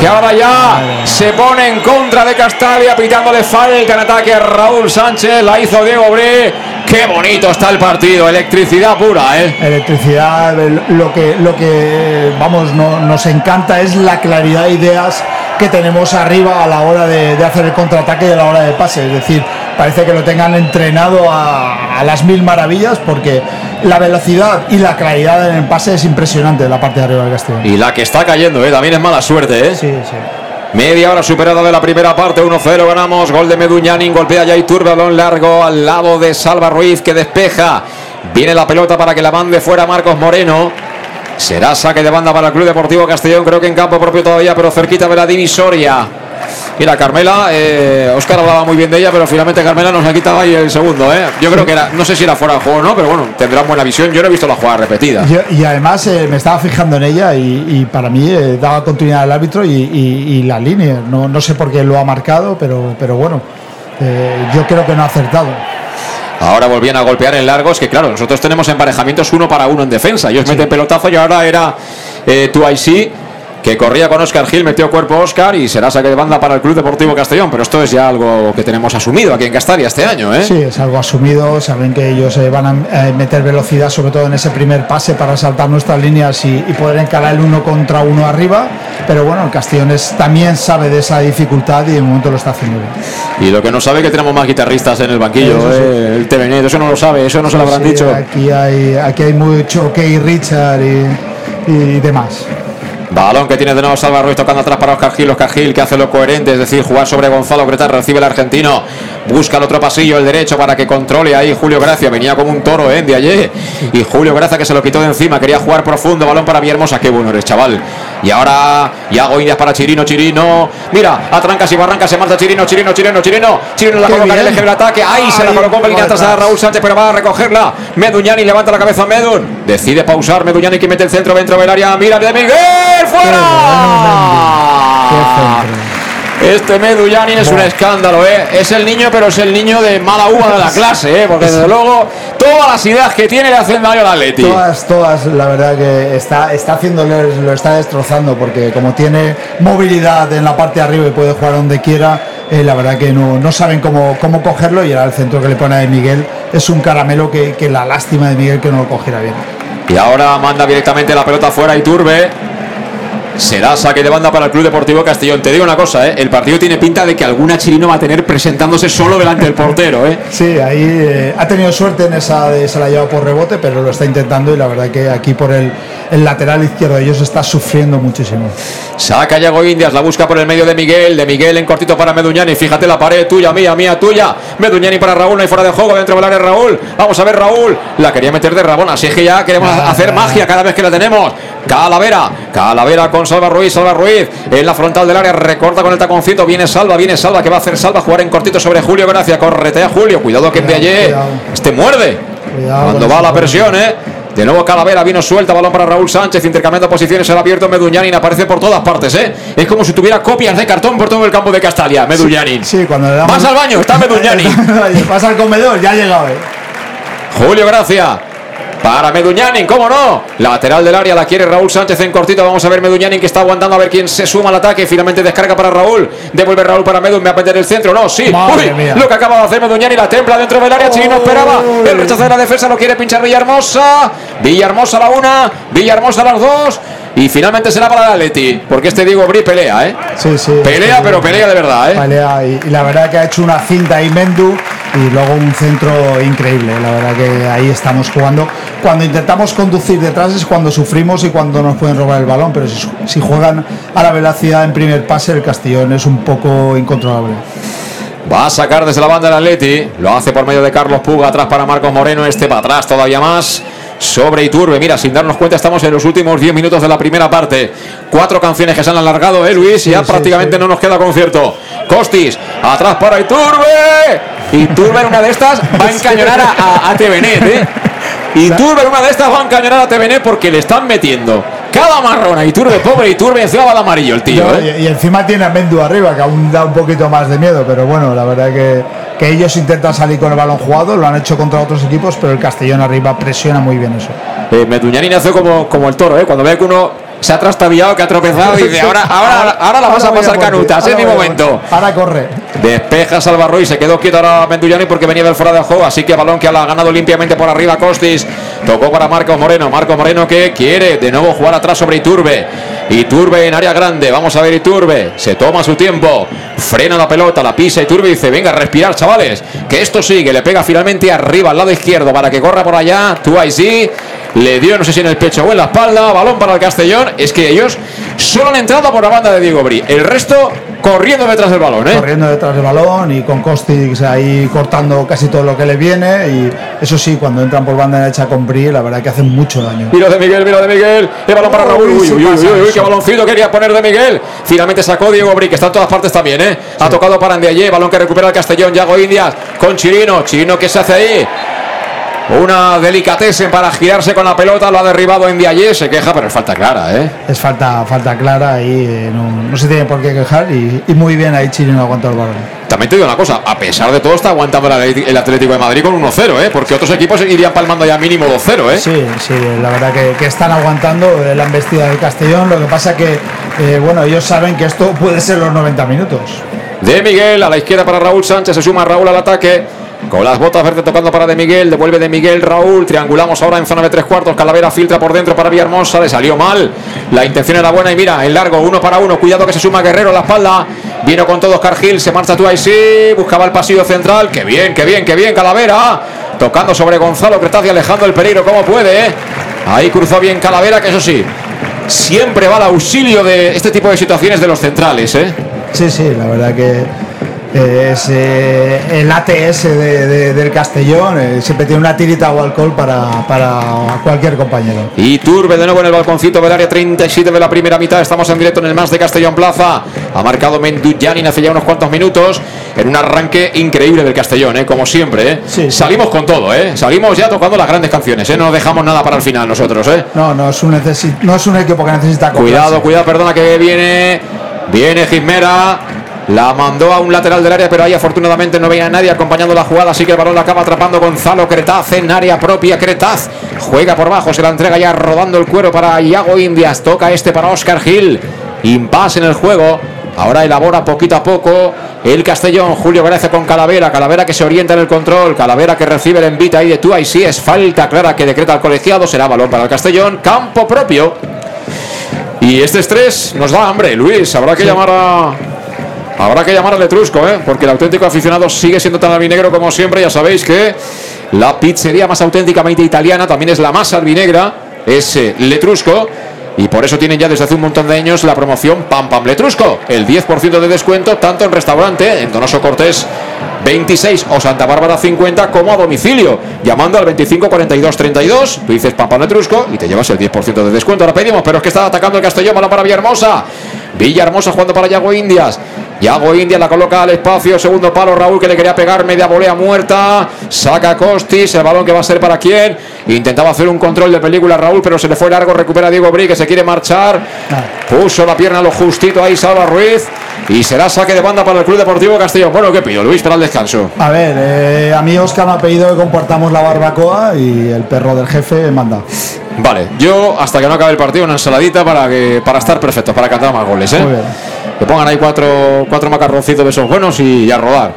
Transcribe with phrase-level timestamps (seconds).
[0.00, 5.42] que ahora ya se pone en contra de Castalia, pitándole falta en ataque Raúl Sánchez.
[5.42, 6.52] La hizo Diego Bri.
[6.86, 8.28] Qué bonito está el partido.
[8.28, 9.56] Electricidad pura, ¿eh?
[9.60, 15.22] Electricidad, el- lo que, lo que vamos, no- nos encanta es la claridad de ideas
[15.58, 18.60] que tenemos arriba a la hora de, de hacer el contraataque y a la hora
[18.60, 19.06] de pase.
[19.06, 19.42] Es decir,
[19.76, 23.42] parece que lo tengan entrenado a, a las mil maravillas porque
[23.84, 27.22] la velocidad y la claridad en el pase es impresionante de la parte de arriba
[27.24, 27.64] del Castellón.
[27.66, 28.70] Y la que está cayendo, ¿eh?
[28.70, 29.74] También es mala suerte, ¿eh?
[29.76, 30.16] Sí, sí.
[30.72, 33.32] Media hora superada de la primera parte, 1-0 ganamos.
[33.32, 37.82] Gol de Meduñanin, golpea ya Iturbe, balón largo al lado de Salva Ruiz que despeja.
[38.32, 40.70] Viene la pelota para que la mande fuera Marcos Moreno.
[41.36, 44.54] Será saque de banda para el Club Deportivo Castellón, creo que en campo propio todavía,
[44.54, 46.06] pero cerquita de la divisoria.
[46.80, 50.40] Mira, Carmela, eh, Oscar hablaba muy bien de ella, pero finalmente Carmela nos la quitaba
[50.40, 51.26] ahí el segundo, ¿eh?
[51.38, 53.26] Yo creo que era, no sé si era fuera de juego o no, pero bueno,
[53.36, 54.10] tendrán buena visión.
[54.12, 55.26] Yo no he visto la jugada repetida.
[55.26, 58.82] Yo- y además eh, me estaba fijando en ella y, y para mí eh, daba
[58.82, 61.00] continuidad al árbitro y, y- y la línea.
[61.06, 63.42] No, no sé por qué lo ha marcado, pero, pero bueno,
[64.00, 65.48] eh, yo creo que no ha acertado.
[66.40, 69.90] Ahora volvían a golpear en largos, que claro, nosotros tenemos emparejamientos uno para uno en
[69.90, 70.30] defensa.
[70.30, 71.74] Ellos meten pelotazo y ahora era
[72.26, 73.10] eh, Tuaisi,
[73.62, 76.60] que corría con Oscar Gil, metió cuerpo Oscar y será saque de banda para el
[76.62, 77.50] Club Deportivo Castellón.
[77.50, 80.42] Pero esto es ya algo que tenemos asumido aquí en Castalia este año, ¿eh?
[80.42, 81.60] Sí, es algo asumido.
[81.60, 85.14] Saben que ellos eh, van a eh, meter velocidad, sobre todo en ese primer pase,
[85.14, 88.66] para saltar nuestras líneas y, y poder encarar el uno contra uno arriba.
[89.06, 92.50] Pero bueno, el Castellón es- también sabe de esa dificultad y de momento lo está
[92.50, 93.48] haciendo bien.
[93.48, 95.78] Y lo que no sabe es que tenemos más guitarristas en el banquillo, Eso sí.
[95.82, 96.16] ¿eh?
[96.16, 98.10] el TVNet, eso no lo sabe, eso no se lo habrán Sí, dicho.
[98.14, 101.06] Aquí hay, aquí hay mucho Key Richard y,
[101.70, 102.46] y demás.
[103.10, 105.30] Balón que tiene de nuevo Salva Ruiz tocando atrás para Oscar Gil.
[105.30, 107.88] Oscar Gil que hace lo coherente, es decir, jugar sobre Gonzalo Greta.
[107.88, 108.82] Recibe el argentino.
[109.28, 112.08] Busca el otro pasillo, el derecho, para que controle ahí Julio Gracia.
[112.08, 113.02] Venía como un toro, ¿eh?
[113.02, 113.50] De ayer.
[113.92, 115.40] Y Julio Gracia que se lo quitó de encima.
[115.40, 116.26] Quería jugar profundo.
[116.26, 117.00] Balón para Villahermosa.
[117.00, 117.80] Qué bueno eres, chaval.
[118.22, 120.68] Y ahora Yago Indias para Chirino, Chirino.
[120.92, 123.60] Mira, a trancas y barrancas se marcha Chirino, Chirino, Chirino, Chirino.
[123.76, 125.02] Chirino la Qué coloca en el eje del ataque.
[125.02, 126.36] Ahí se la colocó en atrás a.
[126.36, 127.74] Raúl Sánchez, pero va a recogerla.
[127.96, 129.64] Meduñani levanta la cabeza a Medun.
[129.66, 130.44] Decide pausar.
[130.44, 131.96] Meduñani que mete el centro dentro del área.
[131.96, 133.06] Mira de Miguel.
[133.06, 133.40] ¡Fuera!
[136.42, 138.48] Este Medullani es un escándalo, ¿eh?
[138.52, 141.26] Es el niño, pero es el niño de mala uva de la clase, ¿eh?
[141.28, 144.42] Porque desde luego todas las ideas que tiene le hacen daño al Atleti.
[144.42, 150.32] Todas, todas, la verdad que está, está haciéndole, lo está destrozando porque como tiene movilidad
[150.32, 152.20] en la parte de arriba y puede jugar donde quiera,
[152.50, 155.48] eh, la verdad que no, no saben cómo, cómo cogerlo y ahora el centro que
[155.48, 158.78] le pone a Miguel es un caramelo que, que la lástima de Miguel que no
[158.78, 159.34] lo cogiera bien.
[159.88, 162.49] Y ahora manda directamente la pelota fuera y Turbe.
[163.36, 165.40] Será saque de banda para el Club Deportivo Castellón.
[165.40, 166.14] Te digo una cosa, ¿eh?
[166.18, 169.54] el partido tiene pinta de que alguna chirino va a tener presentándose solo delante del
[169.54, 170.06] portero.
[170.06, 170.18] ¿eh?
[170.30, 173.82] Sí, ahí eh, ha tenido suerte en esa de se la lleva por rebote, pero
[173.82, 175.72] lo está intentando y la verdad que aquí por el,
[176.10, 178.50] el lateral izquierdo de ellos está sufriendo muchísimo.
[178.96, 182.12] Saca Yago Indias, la busca por el medio de Miguel, de Miguel en cortito para
[182.12, 182.54] Meduñani.
[182.54, 184.34] Fíjate la pared tuya, mía, mía, tuya.
[184.58, 186.78] Meduñani para Raúl, no hay fuera de juego dentro del área Raúl.
[186.98, 188.94] Vamos a ver Raúl, la quería meter de Rabona.
[188.94, 191.32] Así es que ya queremos hacer magia cada vez que la tenemos.
[191.66, 195.98] Calavera, Calavera con Salva Ruiz, Salva Ruiz en la frontal del área, recorta con el
[195.98, 196.44] taconcito.
[196.46, 199.38] Viene Salva, viene Salva, que va a hacer Salva, jugar en cortito sobre Julio Gracia.
[199.38, 201.14] Corretea Julio, cuidado que de ayer
[201.52, 202.18] este muerde.
[202.66, 203.94] Cuando va a la presión, ¿eh?
[204.34, 208.46] De nuevo Calavera, vino suelta, balón para Raúl Sánchez, intercambiando posiciones, el abierto Meduñanin, aparece
[208.46, 209.34] por todas partes, ¿eh?
[209.56, 212.64] Es como si tuviera copias de cartón por todo el campo de Castalia, Meduñanin.
[212.64, 213.36] Sí, cuando le damos.
[213.36, 215.04] Vas al baño, está Meduñanin.
[215.08, 216.28] Pasa al comedor, ya ha llegado.
[216.28, 216.34] eh.
[217.44, 218.20] Julio Gracia.
[218.82, 220.22] Para Meduñanin, ¿cómo no?
[220.38, 222.42] Lateral del área la quiere Raúl Sánchez en cortito.
[222.42, 224.86] Vamos a ver Meduñanin que está aguantando a ver quién se suma al ataque.
[224.86, 226.08] Finalmente descarga para Raúl.
[226.32, 227.22] Devuelve Raúl para Medun.
[227.22, 227.92] Me va a meter el centro.
[227.92, 228.24] No, sí.
[228.24, 229.98] Uy, lo que acaba de hacer Meduñanin.
[229.98, 230.88] La templa dentro del área.
[230.90, 231.60] Chirino esperaba.
[231.86, 234.10] El rechazo de la defensa lo quiere pinchar Villahermosa.
[234.42, 235.50] Villahermosa la una.
[235.72, 236.80] Villahermosa las dos.
[237.16, 238.60] Y finalmente será para el Atleti.
[238.68, 239.96] Porque este Diego Bri pelea, ¿eh?
[240.16, 240.52] Sí, sí.
[240.62, 241.94] Pelea, pero pelea de verdad, ¿eh?
[241.98, 244.56] Pelea y, y la verdad que ha hecho una cinta ahí Mendu
[244.94, 246.72] y luego un centro increíble.
[246.80, 248.46] La verdad que ahí estamos jugando.
[248.82, 252.66] Cuando intentamos conducir detrás es cuando sufrimos y cuando nos pueden robar el balón, pero
[252.68, 257.34] si, si juegan a la velocidad en primer pase, el Castellón es un poco incontrolable.
[258.32, 259.88] Va a sacar desde la banda el Atleti.
[259.98, 261.28] Lo hace por medio de Carlos Puga.
[261.28, 262.24] Atrás para Marcos Moreno.
[262.24, 263.60] Este para atrás todavía más.
[264.00, 264.80] Sobre Iturbe.
[264.80, 267.70] Mira, sin darnos cuenta, estamos en los últimos 10 minutos de la primera parte.
[268.10, 269.86] Cuatro canciones que se han alargado, ¿eh, Luis?
[269.86, 271.54] y ya sí, prácticamente no nos queda concierto.
[271.86, 272.38] Costis.
[272.62, 274.20] Atrás para Iturbe.
[274.52, 276.52] Iturbe en una de estas va a encañonar a,
[276.86, 277.66] a, a Tevenet, ¿eh?
[278.36, 282.00] Iturbe en una de estas va a encañonar a Tevenet porque le están metiendo cada
[282.00, 282.78] marrón a Iturbe.
[282.80, 283.42] Pobre Iturbe.
[283.42, 284.76] Encima va de amarillo el tío, No, ¿eh?
[284.78, 287.64] y, y encima tiene a Mendu arriba, que aún da un poquito más de miedo,
[287.68, 288.82] pero bueno, la verdad que,
[289.20, 292.32] que ellos intentan salir con el balón jugado, lo han hecho contra otros equipos, pero
[292.32, 294.08] el Castellón arriba presiona muy bien eso.
[294.50, 296.24] Eh, Meduñanin hace como, como el toro, ¿eh?
[296.24, 299.80] Cuando ve que uno se ha trastabillado, que ha tropezado, y dice, ahora, ahora, ahora
[299.82, 301.60] la vas a pasar canutas, es mi momento.
[301.70, 302.28] Ahora corre.
[302.62, 305.84] Despeja Salvarro y se quedó quieto ahora Mendullani porque venía del fuera de juego.
[305.84, 308.26] Así que balón que la ha ganado limpiamente por arriba Costis.
[308.64, 309.68] Tocó para Marcos Moreno.
[309.68, 312.46] Marcos Moreno que quiere de nuevo jugar atrás sobre Iturbe.
[312.90, 314.10] Iturbe en área grande.
[314.10, 315.12] Vamos a ver Iturbe.
[315.16, 316.26] Se toma su tiempo.
[316.56, 319.42] Frena la pelota, la pisa Iturbe y dice: Venga, respirar, chavales.
[319.68, 320.32] Que esto sigue.
[320.32, 323.18] Le pega finalmente arriba al lado izquierdo para que corra por allá.
[323.22, 323.88] Tú ahí sí.
[324.34, 326.12] Le dio, no sé si en el pecho o en la espalda.
[326.12, 327.10] Balón para el Castellón.
[327.18, 327.76] Es que ellos
[328.16, 329.82] solo han entrado por la banda de Diego Bri.
[329.88, 331.94] El resto corriendo detrás del balón, ¿eh?
[331.96, 336.28] Corriendo detrás del balón y con Costix ahí cortando casi todo lo que le viene.
[336.28, 336.50] Y
[336.80, 339.88] eso sí, cuando entran por banda derecha con Bri, la verdad que hacen mucho daño.
[339.92, 341.10] Mira de Miguel, mira de Miguel.
[341.26, 341.90] El balón para Raúl.
[341.90, 344.20] Uy, uy, uy, uy, qué baloncito quería poner de Miguel.
[344.44, 346.58] Finalmente sacó Diego Bri, que está en todas partes también, ¿eh?
[346.78, 350.22] Ha tocado para Andiaye, balón que recupera el Castellón, Yago Indias con Chirino.
[350.22, 351.28] Chirino, ¿qué se hace ahí?
[352.28, 356.28] Una delicatesen para girarse con la pelota, lo ha derribado en Diaye, se queja, pero
[356.28, 357.10] es falta clara, ¿eh?
[357.28, 360.50] Es falta, falta clara y eh, no, no se tiene por qué quejar.
[360.52, 362.60] Y, y muy bien ahí Chirino aguanta el balón.
[362.68, 365.82] También te digo una cosa, a pesar de todo está aguantando el Atlético de Madrid
[365.82, 366.50] con 1-0, ¿eh?
[366.52, 368.78] Porque otros equipos irían palmando ya mínimo 2-0, ¿eh?
[368.78, 372.48] Sí, sí, la verdad que, que están aguantando eh, la embestida del Castellón.
[372.48, 373.18] Lo que pasa que,
[373.58, 376.20] eh, bueno, ellos saben que esto puede ser los 90 minutos.
[376.80, 379.79] De Miguel a la izquierda para Raúl Sánchez, se suma Raúl al ataque.
[380.08, 383.66] Con las botas verdes tocando para De Miguel, devuelve De Miguel Raúl, triangulamos ahora en
[383.66, 386.72] zona de tres cuartos, Calavera filtra por dentro para Villahermosa, le salió mal,
[387.12, 389.82] la intención era buena y mira, en largo, uno para uno, cuidado que se suma
[389.82, 390.66] Guerrero a la espalda,
[391.04, 392.72] vino con todo Oscar Gil, se marcha tú ahí sí,
[393.16, 396.00] buscaba el pasillo central, que bien, que bien, que bien, Calavera,
[396.38, 399.14] tocando sobre Gonzalo Cretazi, alejando el peligro como puede, ¿eh?
[399.66, 401.24] ahí cruzó bien Calavera, que eso sí,
[401.86, 405.32] siempre va al auxilio de este tipo de situaciones de los centrales, ¿eh?
[405.72, 406.84] Sí, sí, la verdad que,
[407.52, 411.18] es eh, el ATS de- de- del Castellón.
[411.18, 414.90] eh, siempre tiene una tirita o alcohol para, para cualquier compañero.
[414.96, 418.00] Y Turbe de nuevo en el balconcito del área 37 de la primera mitad.
[418.00, 419.82] Estamos en directo en el más de Castellón Plaza.
[420.14, 422.40] Ha marcado Mendujanin hace ya unos cuantos minutos
[422.76, 424.64] en un arranque increíble del Castellón, ¿eh?
[424.66, 425.40] como siempre.
[425.56, 425.70] ¿eh?
[425.70, 426.76] Salimos con todo, ¿eh?
[426.76, 428.28] salimos ya tocando las grandes canciones.
[428.30, 428.36] ¿eh?
[428.36, 429.86] No dejamos nada para el final nosotros.
[429.88, 430.04] ¿eh?
[430.14, 430.80] No, no es un,
[431.22, 432.80] no es un equipo que necesita Cuidado, acoplarse.
[432.82, 434.20] cuidado, perdona que viene.
[434.72, 435.80] Viene Gismera.
[436.34, 439.52] La mandó a un lateral del área, pero ahí afortunadamente no veía a nadie acompañando
[439.52, 439.90] la jugada.
[439.90, 442.78] Así que el balón la acaba atrapando Gonzalo Cretaz en área propia.
[442.78, 443.28] Cretaz
[443.58, 446.82] juega por bajo, se la entrega ya rodando el cuero para Iago Indias.
[446.82, 448.20] Toca este para Oscar Gil.
[448.62, 449.80] Impasse en el juego.
[450.16, 451.74] Ahora elabora poquito a poco
[452.04, 452.76] el Castellón.
[452.76, 453.90] Julio Gracia con Calavera.
[453.90, 455.34] Calavera que se orienta en el control.
[455.34, 456.94] Calavera que recibe el envite ahí de tú.
[456.94, 459.04] Ahí sí es falta clara que decreta el colegiado.
[459.04, 460.20] Será balón para el Castellón.
[460.22, 461.14] Campo propio.
[462.40, 464.32] Y este estrés nos da hambre, Luis.
[464.36, 465.34] Habrá que llamar a.
[466.20, 467.40] Habrá que llamar al Letrusco, ¿eh?
[467.46, 470.02] porque el auténtico aficionado sigue siendo tan albinegro como siempre.
[470.02, 470.74] Ya sabéis que
[471.32, 474.52] la pizzería más auténticamente italiana también es la más albinegra,
[474.84, 476.08] es eh, Letrusco.
[476.58, 479.24] Y por eso tienen ya desde hace un montón de años la promoción Pam Pam
[479.24, 479.78] Letrusco.
[479.88, 483.06] El 10% de descuento tanto en restaurante, en Donoso Cortés
[483.64, 486.38] 26 o Santa Bárbara 50 como a domicilio.
[486.62, 490.52] Llamando al 25 42 32, tú dices Pam Pam Letrusco y te llevas el 10%
[490.64, 491.04] de descuento.
[491.04, 493.42] Ahora pedimos, pero es que está atacando el Castellón, balón para Villahermosa.
[493.98, 495.58] Villahermosa jugando para Yago Indias.
[496.00, 499.54] Yago Indias la coloca al espacio, segundo palo Raúl que le quería pegar, media volea
[499.54, 500.28] muerta.
[500.48, 502.76] Saca Costis, el balón que va a ser para quién.
[503.08, 505.52] Intentaba hacer un control de película Raúl, pero se le fue largo.
[505.52, 507.20] Recupera Diego Bri que se quiere marchar.
[507.88, 510.06] Puso la pierna lo justito ahí, Salva Ruiz.
[510.48, 512.52] Y será saque de banda para el Club Deportivo Castellón.
[512.52, 513.90] Bueno, ¿qué pido, Luis, para el descanso?
[513.98, 517.82] A ver, eh, a mí Oscar me ha pedido que compartamos la barbacoa y el
[517.84, 519.02] perro del jefe manda.
[519.58, 523.12] Vale, yo hasta que no acabe el partido, una ensaladita para que para estar perfecto,
[523.12, 524.00] para cantar más goles, ¿eh?
[524.00, 524.22] Muy bien.
[524.80, 527.92] Que pongan ahí cuatro, cuatro macarroncitos de esos buenos y a rodar.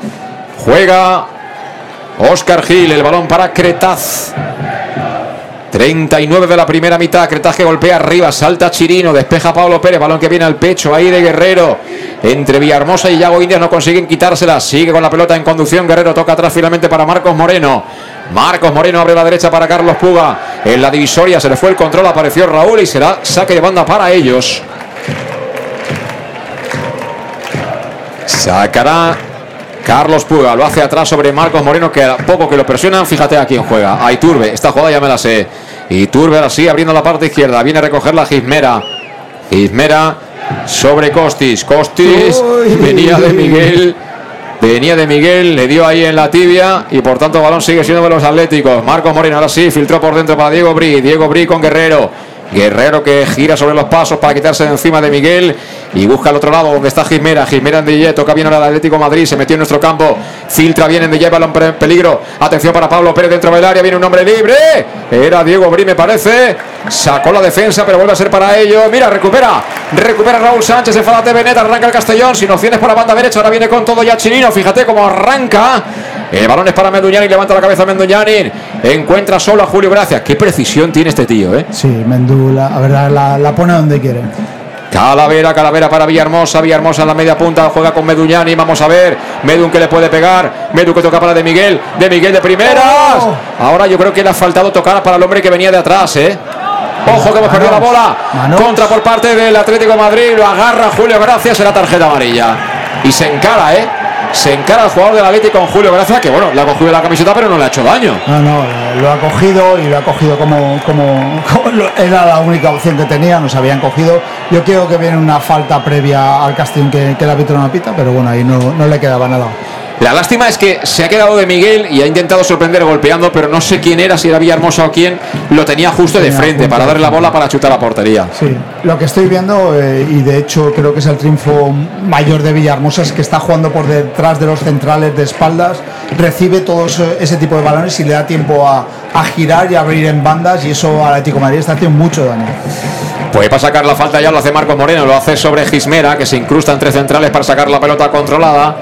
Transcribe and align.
Juega 0.65 1.25
Oscar 2.19 2.61
Gil, 2.61 2.91
el 2.91 3.01
balón 3.01 3.25
para 3.25 3.53
Cretaz. 3.53 4.33
39 5.71 6.45
de 6.45 6.57
la 6.57 6.65
primera 6.65 6.99
mitad, 6.99 7.27
Cretaz 7.27 7.55
que 7.55 7.63
golpea 7.63 7.95
arriba, 7.95 8.31
salta 8.33 8.69
Chirino, 8.69 9.11
despeja 9.13 9.51
Pablo 9.53 9.81
Pérez, 9.81 9.99
balón 9.99 10.19
que 10.19 10.27
viene 10.27 10.45
al 10.45 10.57
pecho, 10.57 10.93
ahí 10.93 11.09
de 11.09 11.21
Guerrero. 11.21 11.79
Entre 12.21 12.59
Villahermosa 12.59 13.09
y 13.09 13.17
Yago 13.17 13.41
Indias 13.41 13.59
no 13.59 13.69
consiguen 13.69 14.05
quitársela, 14.05 14.59
sigue 14.59 14.91
con 14.91 15.01
la 15.01 15.09
pelota 15.09 15.35
en 15.37 15.43
conducción, 15.43 15.87
Guerrero 15.87 16.13
toca 16.13 16.33
atrás 16.33 16.53
finalmente 16.53 16.89
para 16.89 17.05
Marcos 17.05 17.33
Moreno. 17.33 17.85
Marcos 18.33 18.73
Moreno 18.73 18.99
abre 18.99 19.15
la 19.15 19.23
derecha 19.23 19.49
para 19.49 19.67
Carlos 19.67 19.95
Puga. 19.95 20.61
En 20.63 20.81
la 20.81 20.91
divisoria 20.91 21.39
se 21.39 21.49
le 21.49 21.55
fue 21.55 21.69
el 21.69 21.75
control, 21.75 22.05
apareció 22.05 22.45
Raúl 22.45 22.81
y 22.81 22.85
será 22.85 23.19
saque 23.23 23.55
de 23.55 23.61
banda 23.61 23.85
para 23.85 24.11
ellos. 24.11 24.61
Sacará 28.25 29.15
Carlos 29.85 30.23
Puga, 30.25 30.55
lo 30.55 30.65
hace 30.65 30.81
atrás 30.81 31.09
sobre 31.09 31.33
Marcos 31.33 31.63
Moreno, 31.63 31.91
que 31.91 32.03
a 32.03 32.17
poco 32.17 32.47
que 32.47 32.55
lo 32.55 32.65
presionan, 32.65 33.05
fíjate 33.05 33.37
a 33.37 33.45
quién 33.45 33.63
juega. 33.63 34.05
A 34.05 34.11
Iturbe, 34.13 34.53
esta 34.53 34.71
jugada 34.71 34.91
ya 34.91 35.01
me 35.01 35.07
la 35.07 35.17
sé. 35.17 35.45
Iturbe 35.89 36.37
ahora 36.37 36.49
sí, 36.49 36.67
abriendo 36.67 36.93
la 36.93 37.03
parte 37.03 37.25
izquierda, 37.25 37.61
viene 37.63 37.79
a 37.79 37.81
recoger 37.81 38.15
la 38.15 38.25
Gismera. 38.25 38.81
Gismera 39.49 40.15
sobre 40.65 41.11
Costis. 41.11 41.65
Costis 41.65 42.41
Uy. 42.41 42.75
venía 42.75 43.17
de 43.17 43.33
Miguel. 43.33 43.95
Venía 44.61 44.95
de 44.95 45.05
Miguel, 45.05 45.57
le 45.57 45.67
dio 45.67 45.85
ahí 45.85 46.05
en 46.05 46.15
la 46.15 46.31
tibia 46.31 46.85
y 46.89 47.01
por 47.01 47.17
tanto 47.17 47.39
el 47.39 47.43
balón 47.43 47.61
sigue 47.61 47.83
siendo 47.83 48.01
de 48.01 48.09
los 48.09 48.23
Atléticos. 48.23 48.81
Marcos 48.85 49.13
Moreno 49.13 49.35
ahora 49.35 49.49
sí, 49.49 49.69
filtró 49.69 49.99
por 49.99 50.15
dentro 50.15 50.37
para 50.37 50.51
Diego 50.51 50.73
Bri. 50.73 51.01
Diego 51.01 51.27
Bri 51.27 51.45
con 51.45 51.61
Guerrero. 51.61 52.09
Guerrero 52.53 53.03
que 53.03 53.25
gira 53.25 53.57
sobre 53.57 53.73
los 53.73 53.85
pasos 53.85 54.19
para 54.19 54.33
quitarse 54.33 54.63
de 54.63 54.71
encima 54.71 55.01
de 55.01 55.09
Miguel 55.09 55.55
y 55.93 56.05
busca 56.05 56.29
al 56.29 56.35
otro 56.35 56.51
lado 56.51 56.71
donde 56.71 56.87
está 56.87 57.03
Gismera. 57.03 57.45
Gismera 57.45 57.79
en 57.79 57.85
DJ, 57.85 58.13
toca 58.13 58.33
bien 58.33 58.47
ahora 58.47 58.57
el 58.57 58.63
Atlético 58.63 58.97
Madrid, 58.97 59.25
se 59.25 59.35
metió 59.35 59.55
en 59.55 59.59
nuestro 59.59 59.79
campo, 59.79 60.17
filtra 60.49 60.87
bien 60.87 61.03
en 61.03 61.11
DJ, 61.11 61.29
balón 61.29 61.51
en 61.61 61.73
peligro. 61.75 62.21
Atención 62.39 62.73
para 62.73 62.87
Pablo 62.87 63.13
Pérez 63.13 63.31
dentro 63.31 63.53
del 63.53 63.65
área, 63.65 63.81
viene 63.81 63.97
un 63.97 64.03
hombre 64.03 64.23
libre. 64.23 64.55
Era 65.11 65.43
Diego 65.43 65.69
Bri, 65.69 65.85
me 65.85 65.95
parece. 65.95 66.55
Sacó 66.89 67.31
la 67.31 67.41
defensa, 67.41 67.85
pero 67.85 67.97
vuelve 67.97 68.13
a 68.13 68.15
ser 68.15 68.29
para 68.29 68.57
ellos. 68.57 68.83
Mira, 68.91 69.09
recupera, 69.09 69.63
recupera 69.95 70.39
Raúl 70.39 70.61
Sánchez, 70.61 70.95
enfadate 70.95 71.31
Benet, 71.31 71.57
arranca 71.57 71.87
el 71.87 71.91
Castellón, 71.91 72.35
sin 72.35 72.51
opciones 72.51 72.79
por 72.79 72.89
la 72.89 72.93
banda 72.93 73.15
derecha, 73.15 73.39
ahora 73.39 73.49
viene 73.49 73.69
con 73.69 73.85
todo 73.85 74.03
ya 74.03 74.17
Chirino, 74.17 74.51
fíjate 74.51 74.85
cómo 74.85 75.05
arranca. 75.05 75.83
El 76.31 76.47
balón 76.47 76.67
es 76.67 76.73
para 76.73 76.91
Menduñani, 76.91 77.27
levanta 77.27 77.53
la 77.53 77.61
cabeza 77.61 77.85
Menduñani, 77.85 78.51
encuentra 78.83 79.39
solo 79.39 79.63
a 79.63 79.67
Julio 79.67 79.89
Gracias. 79.89 80.21
Qué 80.21 80.35
precisión 80.35 80.91
tiene 80.91 81.09
este 81.09 81.25
tío, 81.25 81.55
¿eh? 81.55 81.65
Sí, 81.71 81.87
ver, 81.87 82.91
la, 82.91 83.37
la 83.37 83.55
pone 83.55 83.73
donde 83.73 84.01
quiere. 84.01 84.21
Calavera, 84.91 85.53
Calavera 85.55 85.89
para 85.89 86.05
Villahermosa, 86.05 86.61
Villahermosa 86.61 87.01
en 87.01 87.07
la 87.07 87.15
media 87.15 87.35
punta, 87.35 87.71
juega 87.73 87.91
con 87.91 88.05
Meduñani, 88.05 88.53
vamos 88.53 88.79
a 88.79 88.87
ver, 88.87 89.17
Medun 89.41 89.71
que 89.71 89.79
le 89.79 89.87
puede 89.87 90.07
pegar, 90.07 90.69
Medu 90.73 90.93
que 90.93 91.01
toca 91.01 91.19
para 91.19 91.33
De 91.33 91.43
Miguel, 91.43 91.81
De 91.97 92.09
Miguel 92.09 92.31
de 92.31 92.39
primeras. 92.39 93.23
Ahora 93.59 93.87
yo 93.87 93.97
creo 93.97 94.13
que 94.13 94.21
le 94.21 94.29
ha 94.29 94.33
faltado 94.35 94.71
tocar 94.71 95.01
para 95.01 95.17
el 95.17 95.23
hombre 95.23 95.41
que 95.41 95.49
venía 95.49 95.71
de 95.71 95.77
atrás, 95.77 96.15
¿eh? 96.17 96.37
Ojo 97.07 97.33
que 97.33 97.39
hemos 97.39 97.51
perdido 97.51 97.71
la 97.71 97.79
bola. 97.79 98.15
Contra 98.57 98.85
por 98.87 99.01
parte 99.03 99.35
del 99.35 99.55
Atlético 99.55 99.91
de 99.91 99.97
Madrid, 99.97 100.33
lo 100.37 100.45
agarra 100.45 100.89
Julio 100.95 101.19
Gracias, 101.19 101.57
será 101.57 101.73
tarjeta 101.73 102.05
amarilla. 102.05 102.55
Y 103.03 103.11
se 103.11 103.33
encara, 103.33 103.75
¿eh? 103.75 103.87
Se 104.31 104.53
encara 104.53 104.85
el 104.85 104.89
jugador 104.89 105.15
del 105.15 105.25
Atlético 105.25 105.59
con 105.59 105.67
Julio 105.67 105.93
Gracias, 105.93 106.19
que 106.19 106.29
bueno, 106.29 106.51
le 106.53 106.61
ha 106.61 106.65
cogido 106.65 106.91
la 106.91 107.01
camiseta, 107.01 107.33
pero 107.33 107.49
no 107.49 107.57
le 107.57 107.65
ha 107.65 107.67
hecho 107.67 107.83
daño. 107.83 108.19
No, 108.25 108.39
no, 108.39 108.63
lo 108.99 109.11
ha 109.11 109.19
cogido 109.19 109.77
y 109.77 109.89
lo 109.89 109.97
ha 109.97 110.01
cogido 110.01 110.37
como, 110.37 110.79
como, 110.85 111.41
era 111.97 112.25
la 112.25 112.39
única 112.39 112.71
opción 112.71 112.97
que 112.97 113.05
tenía, 113.05 113.39
nos 113.39 113.53
habían 113.55 113.79
cogido. 113.79 114.21
Yo 114.49 114.63
creo 114.63 114.87
que 114.87 114.97
viene 114.97 115.17
una 115.17 115.39
falta 115.39 115.83
previa 115.83 116.43
al 116.43 116.55
casting 116.55 116.89
que, 116.89 117.15
que 117.17 117.25
el 117.25 117.29
árbitro 117.29 117.57
no 117.57 117.71
pita, 117.71 117.93
pero 117.95 118.11
bueno, 118.11 118.29
ahí 118.29 118.43
no, 118.43 118.57
no 118.57 118.87
le 118.87 118.99
quedaba 118.99 119.27
nada. 119.27 119.47
La 120.03 120.11
lástima 120.11 120.49
es 120.49 120.57
que 120.57 120.81
se 120.83 121.05
ha 121.05 121.07
quedado 121.07 121.37
de 121.37 121.45
Miguel 121.45 121.87
y 121.89 122.01
ha 122.01 122.05
intentado 122.05 122.43
sorprender 122.43 122.83
golpeando, 122.83 123.31
pero 123.31 123.47
no 123.47 123.61
sé 123.61 123.79
quién 123.79 124.01
era, 124.01 124.17
si 124.17 124.27
era 124.27 124.37
Villahermosa 124.37 124.87
o 124.87 124.91
quién, 124.91 125.17
lo 125.51 125.63
tenía 125.63 125.91
justo 125.91 126.19
de 126.19 126.29
frente 126.29 126.67
para 126.67 126.85
darle 126.85 127.01
la 127.01 127.09
bola 127.09 127.31
para 127.31 127.47
chutar 127.47 127.71
a 127.71 127.79
portería. 127.79 128.27
Sí, 128.37 128.53
lo 128.83 128.99
que 128.99 129.05
estoy 129.05 129.27
viendo, 129.27 129.79
eh, 129.79 130.05
y 130.09 130.21
de 130.21 130.39
hecho 130.39 130.73
creo 130.75 130.91
que 130.91 130.99
es 130.99 131.05
el 131.05 131.15
triunfo 131.15 131.73
mayor 132.05 132.43
de 132.43 132.51
Villahermosa, 132.51 133.03
es 133.03 133.13
que 133.13 133.21
está 133.21 133.39
jugando 133.39 133.71
por 133.71 133.87
detrás 133.87 134.41
de 134.41 134.45
los 134.45 134.59
centrales 134.59 135.15
de 135.15 135.23
espaldas, 135.23 135.77
recibe 136.17 136.59
todos 136.59 136.99
eh, 136.99 137.19
ese 137.21 137.37
tipo 137.37 137.55
de 137.55 137.61
balones 137.61 137.97
y 138.01 138.03
le 138.03 138.11
da 138.11 138.27
tiempo 138.27 138.67
a, 138.67 138.85
a 139.13 139.23
girar 139.23 139.71
y 139.71 139.75
a 139.75 139.79
abrir 139.79 140.05
en 140.07 140.21
bandas, 140.21 140.65
y 140.65 140.71
eso 140.71 140.99
al 141.05 141.13
Atlético 141.13 141.37
de 141.37 141.41
Madrid 141.43 141.59
está 141.59 141.71
haciendo 141.71 141.97
mucho 141.97 142.25
daño. 142.25 142.47
Pues 143.31 143.47
para 143.47 143.59
sacar 143.59 143.85
la 143.85 143.95
falta 143.95 144.19
ya 144.19 144.31
lo 144.31 144.39
hace 144.39 144.51
Marcos 144.51 144.75
Moreno, 144.75 145.05
lo 145.05 145.15
hace 145.15 145.37
sobre 145.37 145.65
Gismera, 145.65 146.17
que 146.17 146.25
se 146.25 146.35
incrusta 146.35 146.73
entre 146.73 146.91
centrales 146.91 147.31
para 147.31 147.45
sacar 147.45 147.69
la 147.69 147.79
pelota 147.79 148.11
controlada. 148.11 148.75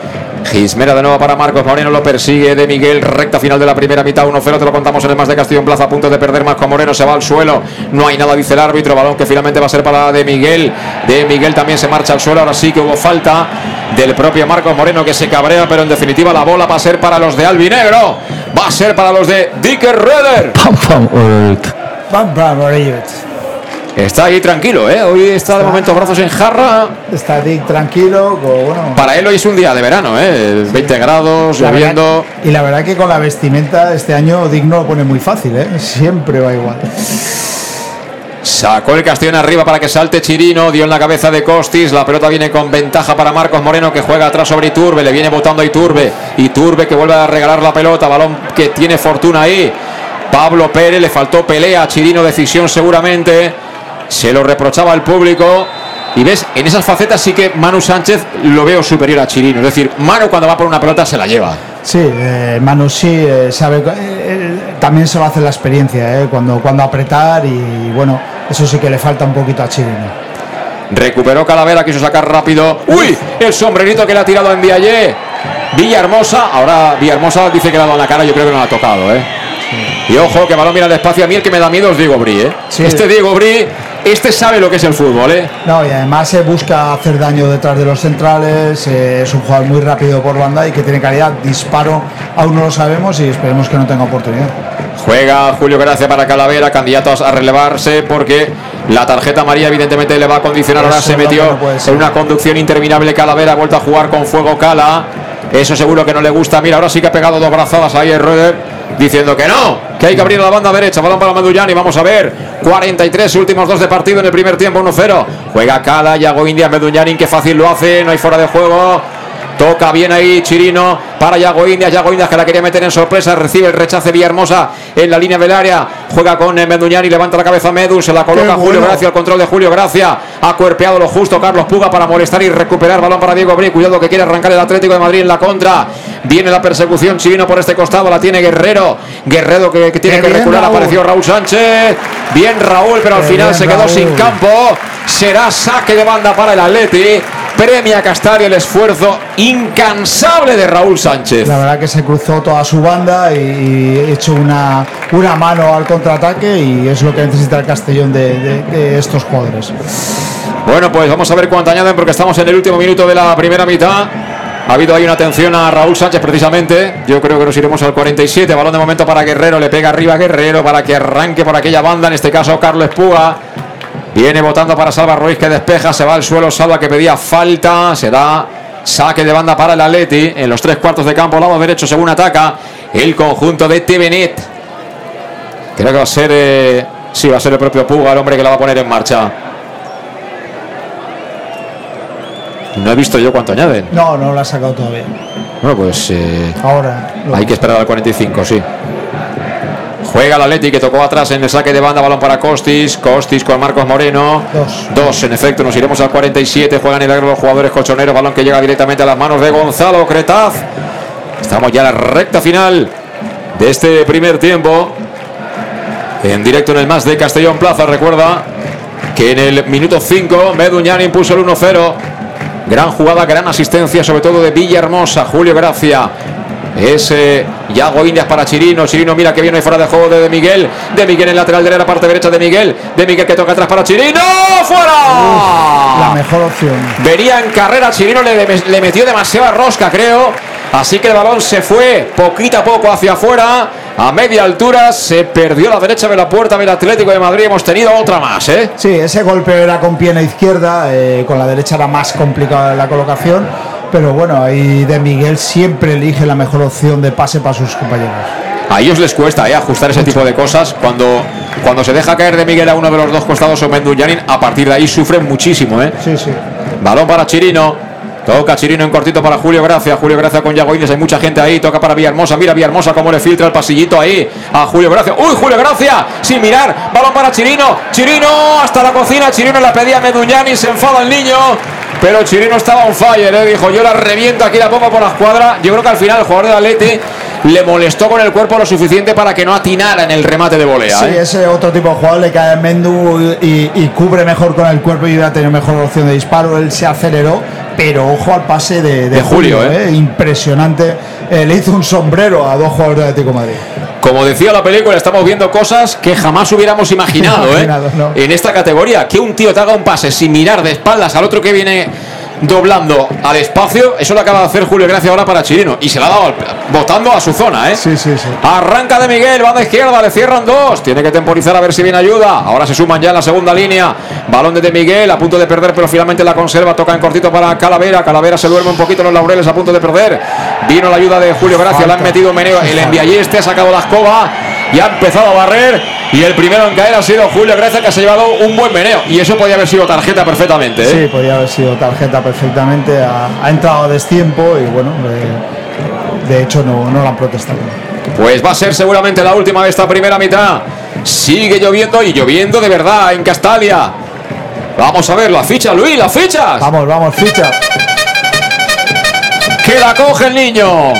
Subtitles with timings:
[0.45, 4.03] Gismera de nuevo para Marcos Moreno, lo persigue de Miguel, recta final de la primera
[4.03, 6.17] mitad, 1-0, te lo contamos en el más de Castillo en Plaza, a punto de
[6.17, 7.61] perder Marcos Moreno, se va al suelo,
[7.91, 10.71] no hay nada, dice el árbitro, balón que finalmente va a ser para de Miguel,
[11.07, 13.47] de Miguel también se marcha al suelo, ahora sí que hubo falta
[13.95, 16.99] del propio Marcos Moreno que se cabrea, pero en definitiva la bola va a ser
[16.99, 18.17] para los de Albinegro,
[18.57, 20.53] va a ser para los de Dicker Reder.
[22.11, 23.30] Bam, bam, Oreyet.
[23.95, 25.03] Está ahí tranquilo, ¿eh?
[25.03, 26.87] Hoy está de momento brazos en jarra.
[27.11, 28.95] Está Dick tranquilo, bueno.
[28.95, 30.65] Para él hoy es un día de verano, ¿eh?
[30.71, 32.25] 20 grados, la verdad- lloviendo.
[32.45, 35.55] y la verdad que con la vestimenta este año Dick no lo pone muy fácil,
[35.57, 35.67] ¿eh?
[35.77, 36.77] Siempre va igual.
[38.43, 42.05] Sacó el Castellón arriba para que salte Chirino, dio en la cabeza de Costis, la
[42.05, 45.61] pelota viene con ventaja para Marcos Moreno que juega atrás sobre Iturbe, le viene botando
[45.61, 49.71] a Iturbe, Iturbe que vuelve a regalar la pelota, balón que tiene fortuna ahí.
[50.31, 53.53] Pablo Pérez, le faltó pelea Chirino, decisión seguramente,
[54.11, 55.65] se lo reprochaba al público.
[56.13, 59.59] Y ves, en esas facetas sí que Manu Sánchez lo veo superior a Chirino.
[59.59, 61.55] Es decir, Manu cuando va por una pelota se la lleva.
[61.81, 66.27] Sí, eh, Manu sí eh, sabe, eh, también se lo hace la experiencia, ¿eh?
[66.29, 68.19] Cuando, cuando apretar y bueno,
[68.49, 70.31] eso sí que le falta un poquito a Chirino.
[70.91, 72.81] Recuperó Calavera, quiso sacar rápido.
[72.87, 73.17] ¡Uy!
[73.39, 75.15] El sombrerito que le ha tirado en Viallé.
[75.77, 76.47] Villahermosa.
[76.51, 78.25] Ahora Villahermosa dice que le ha dado en la cara.
[78.25, 79.23] Yo creo que no la ha tocado, ¿eh?
[80.09, 81.23] Y ojo, que balón mira al espacio.
[81.23, 82.53] A mí el que me da miedo es Diego Bri, ¿eh?
[82.67, 82.83] Sí.
[82.83, 83.65] Este Diego Bri,
[84.05, 85.49] este sabe lo que es el fútbol, ¿eh?
[85.65, 89.67] No, y además se busca hacer daño detrás de los centrales, eh, es un jugador
[89.67, 92.01] muy rápido por banda y que tiene calidad, disparo,
[92.35, 94.47] aún no lo sabemos y esperemos que no tenga oportunidad.
[95.05, 98.51] Juega Julio Gracia para Calavera, candidatos a relevarse porque
[98.89, 100.83] la tarjeta María evidentemente le va a condicionar.
[100.83, 104.25] Ahora Eso se metió no en una conducción interminable Calavera, ha vuelto a jugar con
[104.25, 105.05] fuego Cala.
[105.51, 106.61] Eso seguro que no le gusta.
[106.61, 108.21] Mira, ahora sí que ha pegado dos brazadas ahí el
[108.97, 111.01] diciendo que no, que hay que abrir la banda derecha.
[111.01, 112.31] Balón para Medullani, vamos a ver.
[112.63, 115.25] 43 últimos dos de partido en el primer tiempo, 1-0.
[115.53, 119.01] Juega Cala, Yago India, Medullani, que fácil lo hace, no hay fuera de juego.
[119.57, 121.91] Toca bien ahí Chirino para Yago Indias.
[121.91, 123.35] Yago Indias que la quería meter en sorpresa.
[123.35, 125.87] Recibe el rechace Villahermosa en la línea del área.
[126.13, 127.09] Juega con eh, Meduñani.
[127.09, 128.01] Levanta la cabeza Medu.
[128.01, 128.81] Se la coloca Julio.
[128.81, 129.07] Gracia.
[129.07, 130.17] El control de Julio Gracia.
[130.41, 132.99] Ha cuerpeado lo justo Carlos Puga para molestar y recuperar.
[133.01, 133.69] Balón para Diego Bri.
[133.69, 135.87] Cuidado que quiere arrancar el Atlético de Madrid en la contra.
[136.23, 138.09] Viene la persecución Chirino por este costado.
[138.09, 138.97] La tiene Guerrero.
[139.25, 140.61] Guerrero que, que tiene Qué que recular.
[140.63, 140.75] Raúl.
[140.75, 141.97] Apareció Raúl Sánchez.
[142.33, 143.89] Bien Raúl, pero al Qué final se quedó Raúl.
[143.89, 144.47] sin campo.
[145.05, 147.21] Será saque de banda para el Atleti.
[147.57, 151.47] Premia Castario el esfuerzo incansable de Raúl Sánchez.
[151.47, 155.85] La verdad que se cruzó toda su banda y, y echó una, una mano al
[155.85, 159.71] contraataque y es lo que necesita el Castellón de, de- de estos jugadores.
[160.65, 163.35] Bueno, pues vamos a ver cuánto añaden porque estamos en el último minuto de la
[163.35, 164.05] primera mitad.
[164.67, 167.03] Ha habido ahí una atención a Raúl Sánchez precisamente.
[167.07, 168.53] Yo creo que nos iremos al 47.
[168.55, 169.59] Balón de momento para Guerrero.
[169.59, 172.07] Le pega arriba a Guerrero para que arranque por aquella banda.
[172.07, 173.37] En este caso Carlos Puga.
[174.13, 175.93] Viene votando para Salva Ruiz que despeja.
[175.93, 177.95] Se va al suelo Salva que pedía falta.
[177.95, 178.45] Se da
[178.83, 180.33] saque de banda para el Atleti.
[180.35, 182.55] En los tres cuartos de campo, lado derecho según ataca
[182.93, 184.41] el conjunto de Tevenet.
[185.77, 186.29] Creo que va a ser...
[186.33, 188.77] eh, sí, va a ser el propio Puga el hombre que la va a poner
[188.77, 189.31] en marcha.
[192.77, 193.89] No he visto yo cuánto añaden.
[193.91, 195.03] No, no lo ha sacado todavía.
[195.61, 197.13] Bueno, pues eh, Ahora.
[197.33, 198.61] hay que esperar al 45, sí.
[200.11, 202.97] Juega el Atleti que tocó atrás en el saque de banda, balón para Costis.
[202.97, 204.43] Costis con Marcos Moreno.
[204.53, 204.89] Dos.
[204.93, 206.79] Dos, en efecto, nos iremos al 47.
[206.79, 208.13] Juegan el agro los jugadores colchoneros.
[208.13, 210.55] Balón que llega directamente a las manos de Gonzalo Cretaz.
[211.39, 212.89] Estamos ya en la recta final
[213.57, 214.93] de este primer tiempo.
[216.23, 217.85] En directo en el más de Castellón Plaza.
[217.85, 218.43] Recuerda
[219.15, 221.93] que en el minuto 5 Meduñán impuso el 1-0.
[222.67, 226.09] Gran jugada, gran asistencia, sobre todo de Villahermosa, Julio Gracia.
[226.77, 228.87] Es eh, Yago Indias para Chirino.
[228.87, 230.69] Chirino mira que viene fuera de juego de, de Miguel.
[230.95, 232.75] De Miguel en lateral derecha, parte derecha de Miguel.
[232.95, 234.19] De Miguel que toca atrás para Chirino.
[234.63, 235.99] ¡Fuera!
[235.99, 236.75] La mejor opción.
[237.03, 240.31] Venía en carrera, Chirino le, le metió demasiada rosca, creo.
[240.71, 243.69] Así que el balón se fue poquito a poco hacia afuera.
[243.97, 247.43] A media altura se perdió la derecha de la puerta del Atlético de Madrid.
[247.43, 248.69] Hemos tenido otra más, ¿eh?
[248.77, 252.87] Sí, ese golpe era con pierna izquierda, eh, con la derecha era más complicada la
[252.87, 253.45] colocación,
[253.91, 258.15] pero bueno, ahí de Miguel siempre elige la mejor opción de pase para sus compañeros.
[258.69, 259.53] A ellos les cuesta ¿eh?
[259.53, 260.73] ajustar ese tipo de cosas.
[260.79, 261.21] Cuando,
[261.61, 264.39] cuando se deja caer de Miguel a uno de los dos costados o Mendullanin, a
[264.39, 265.81] partir de ahí sufren muchísimo.
[265.81, 265.91] ¿eh?
[266.01, 266.31] Sí, sí.
[266.81, 267.91] Balón para Chirino.
[268.25, 269.97] Toca Chirino en cortito para Julio Gracia.
[269.97, 270.91] Julio Gracia con Yago Indias.
[270.91, 271.59] Hay mucha gente ahí.
[271.59, 272.37] Toca para Villahermosa.
[272.37, 275.15] Mira Villahermosa cómo le filtra el pasillito ahí a Julio Gracia.
[275.17, 276.05] ¡Uy, Julio Gracia!
[276.21, 276.91] Sin mirar.
[276.93, 277.77] Balón para Chirino.
[277.91, 279.31] Chirino hasta la cocina.
[279.31, 280.55] Chirino la pedía a Meduñani.
[280.55, 281.35] Se enfada el niño.
[281.99, 283.33] Pero Chirino estaba on fire.
[283.33, 283.45] ¿eh?
[283.45, 285.57] Dijo: Yo la reviento aquí la pongo por la escuadra.
[285.61, 286.99] Yo creo que al final el jugador de Atleti
[287.43, 290.65] le molestó con el cuerpo lo suficiente para que no atinara en el remate de
[290.65, 290.97] volea.
[290.97, 291.21] Sí, ¿eh?
[291.21, 294.79] ese otro tipo de jugador le cae en Mendu y, y cubre mejor con el
[294.81, 296.57] cuerpo y hubiera tenido mejor opción de disparo.
[296.57, 297.41] Él se aceleró,
[297.75, 299.89] pero ojo al pase de, de De Julio, Julio, ¿eh?
[299.89, 299.91] ¿eh?
[299.91, 300.95] impresionante.
[301.31, 303.55] Le hizo un sombrero a dos jugadores de Atlético Madrid.
[304.01, 307.67] Como decía la película, estamos viendo cosas que jamás hubiéramos imaginado, ¿eh?
[307.67, 308.11] No.
[308.15, 311.23] En esta categoría, que un tío te haga un pase sin mirar de espaldas al
[311.23, 311.87] otro que viene
[312.41, 313.97] doblando al espacio.
[313.97, 315.77] Eso lo acaba de hacer Julio Gracia ahora para Chirino.
[315.79, 316.33] Y se la ha dado
[316.71, 317.75] votando a su zona, ¿eh?
[317.75, 318.27] Sí, sí, sí.
[318.43, 320.83] Arranca de Miguel, va de izquierda, le cierran dos.
[320.83, 322.39] Tiene que temporizar a ver si viene ayuda.
[322.39, 323.95] Ahora se suman ya en la segunda línea.
[324.27, 326.75] Balón de De Miguel, a punto de perder, pero finalmente la conserva.
[326.75, 328.03] Toca en cortito para Calavera.
[328.03, 330.19] Calavera se duerme un poquito en los laureles, a punto de perder.
[330.67, 332.61] Vino la ayuda de Julio Gracia, le han metido meneo.
[332.61, 334.31] El envialleste ha sacado la escoba
[334.73, 335.81] y ha empezado a barrer.
[336.13, 338.73] Y el primero en caer ha sido Julio Gracia, que se ha llevado un buen
[338.73, 339.01] meneo.
[339.09, 340.83] Y eso podía haber sido tarjeta perfectamente.
[340.83, 340.85] ¿eh?
[340.85, 343.01] Sí, podía haber sido tarjeta perfectamente.
[343.01, 344.91] Ha, ha entrado a destiempo y bueno,
[346.27, 347.59] de hecho no, no lo han protestado.
[348.17, 350.61] Pues va a ser seguramente la última de esta primera mitad.
[351.03, 353.91] Sigue lloviendo y lloviendo de verdad en Castalia.
[354.77, 356.59] Vamos a ver la ficha, Luis, las fichas.
[356.59, 357.51] Vamos, vamos, ficha.
[359.65, 360.93] Que la coge el niño.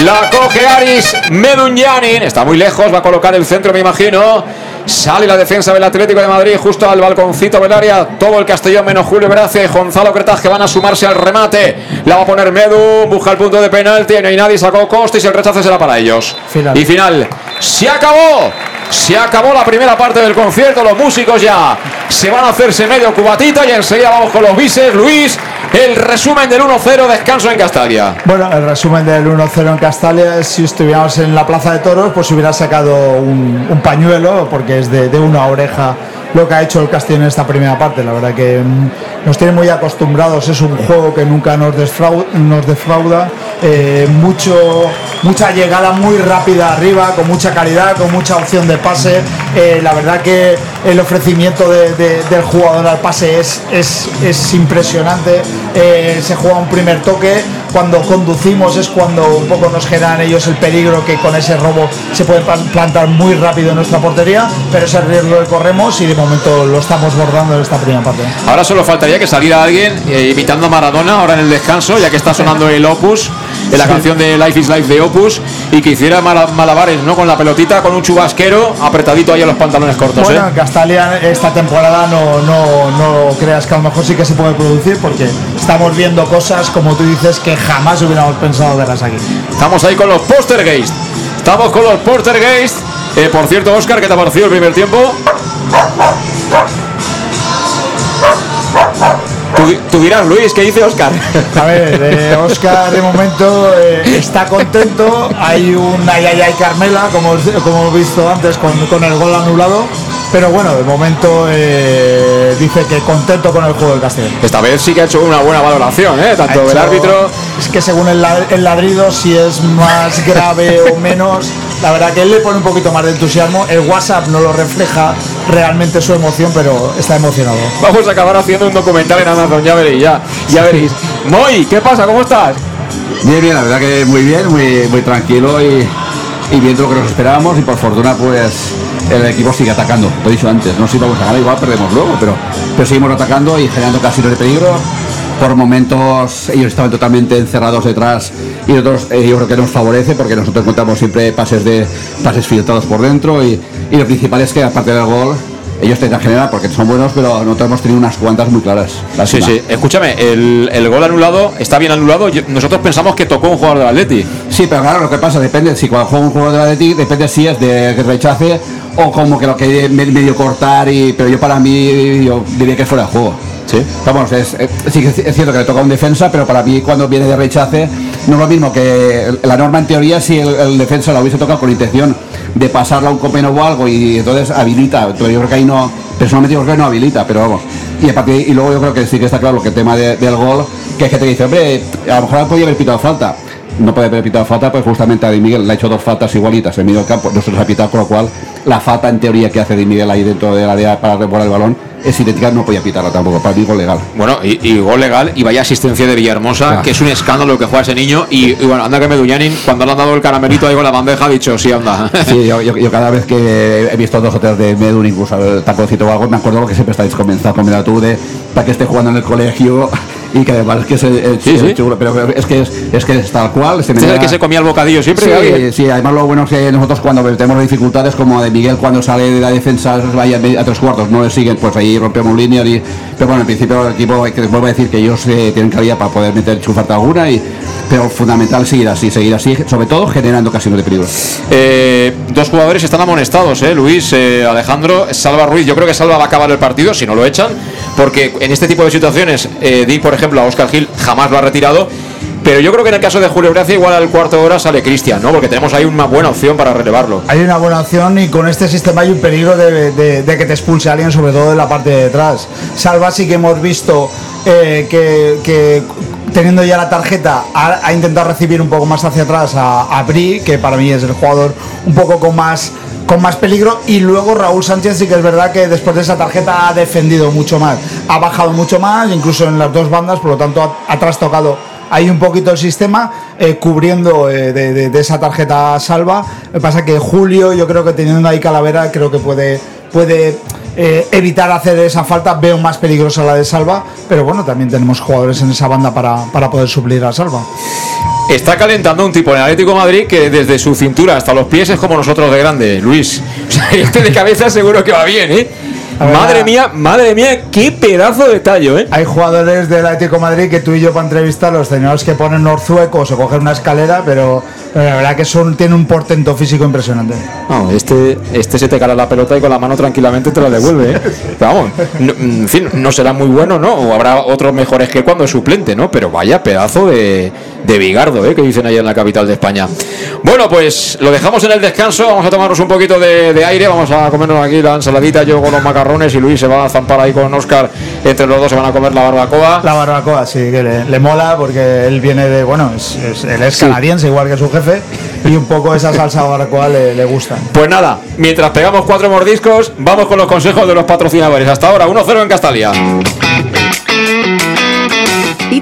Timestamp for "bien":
133.24-133.40, 133.40-133.54, 134.22-134.48, 161.80-161.90, 305.04-305.30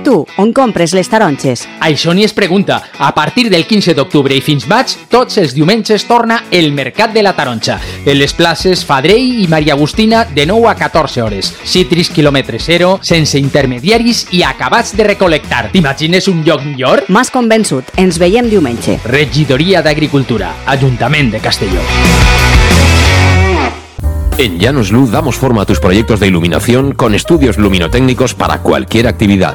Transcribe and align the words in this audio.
I 0.00 0.02
tu, 0.02 0.22
on 0.40 0.48
compres 0.56 0.94
les 0.96 1.08
taronges? 1.12 1.66
Això 1.84 2.14
ni 2.16 2.22
es 2.24 2.32
pregunta. 2.32 2.78
A 3.04 3.10
partir 3.12 3.50
del 3.52 3.66
15 3.68 3.92
d'octubre 3.98 4.32
i 4.32 4.40
fins 4.40 4.64
maig, 4.70 4.94
tots 5.12 5.36
els 5.42 5.52
diumenges 5.52 6.06
torna 6.08 6.38
el 6.50 6.70
Mercat 6.72 7.12
de 7.12 7.20
la 7.20 7.34
Taronja. 7.36 7.76
En 8.06 8.16
les 8.16 8.32
places 8.32 8.80
Fadrell 8.88 9.42
i 9.42 9.46
Maria 9.52 9.74
Agustina 9.74 10.22
de 10.24 10.46
9 10.48 10.70
a 10.70 10.74
14 10.78 11.20
hores. 11.20 11.50
Citris 11.68 12.08
quilòmetre 12.08 12.56
zero, 12.64 12.94
sense 13.04 13.36
intermediaris 13.36 14.22
i 14.32 14.40
acabats 14.40 14.94
de 14.96 15.04
recol·lectar. 15.10 15.66
T'imagines 15.74 16.30
un 16.32 16.40
lloc 16.46 16.64
millor? 16.64 17.04
M'has 17.12 17.28
convençut. 17.34 17.92
Ens 18.00 18.16
veiem 18.16 18.48
diumenge. 18.48 18.96
Regidoria 19.04 19.82
d'Agricultura, 19.84 20.54
Ajuntament 20.64 21.28
de 21.34 21.42
Castelló. 21.44 21.84
En 24.38 24.56
Llanos 24.58 24.90
Luz 24.90 25.10
damos 25.10 25.36
forma 25.36 25.60
a 25.60 25.66
tus 25.66 25.80
proyectos 25.80 26.20
de 26.20 26.28
iluminación 26.28 26.94
con 26.94 27.14
estudios 27.14 27.58
luminotécnicos 27.58 28.32
para 28.34 28.62
cualquier 28.62 29.06
actividad. 29.06 29.54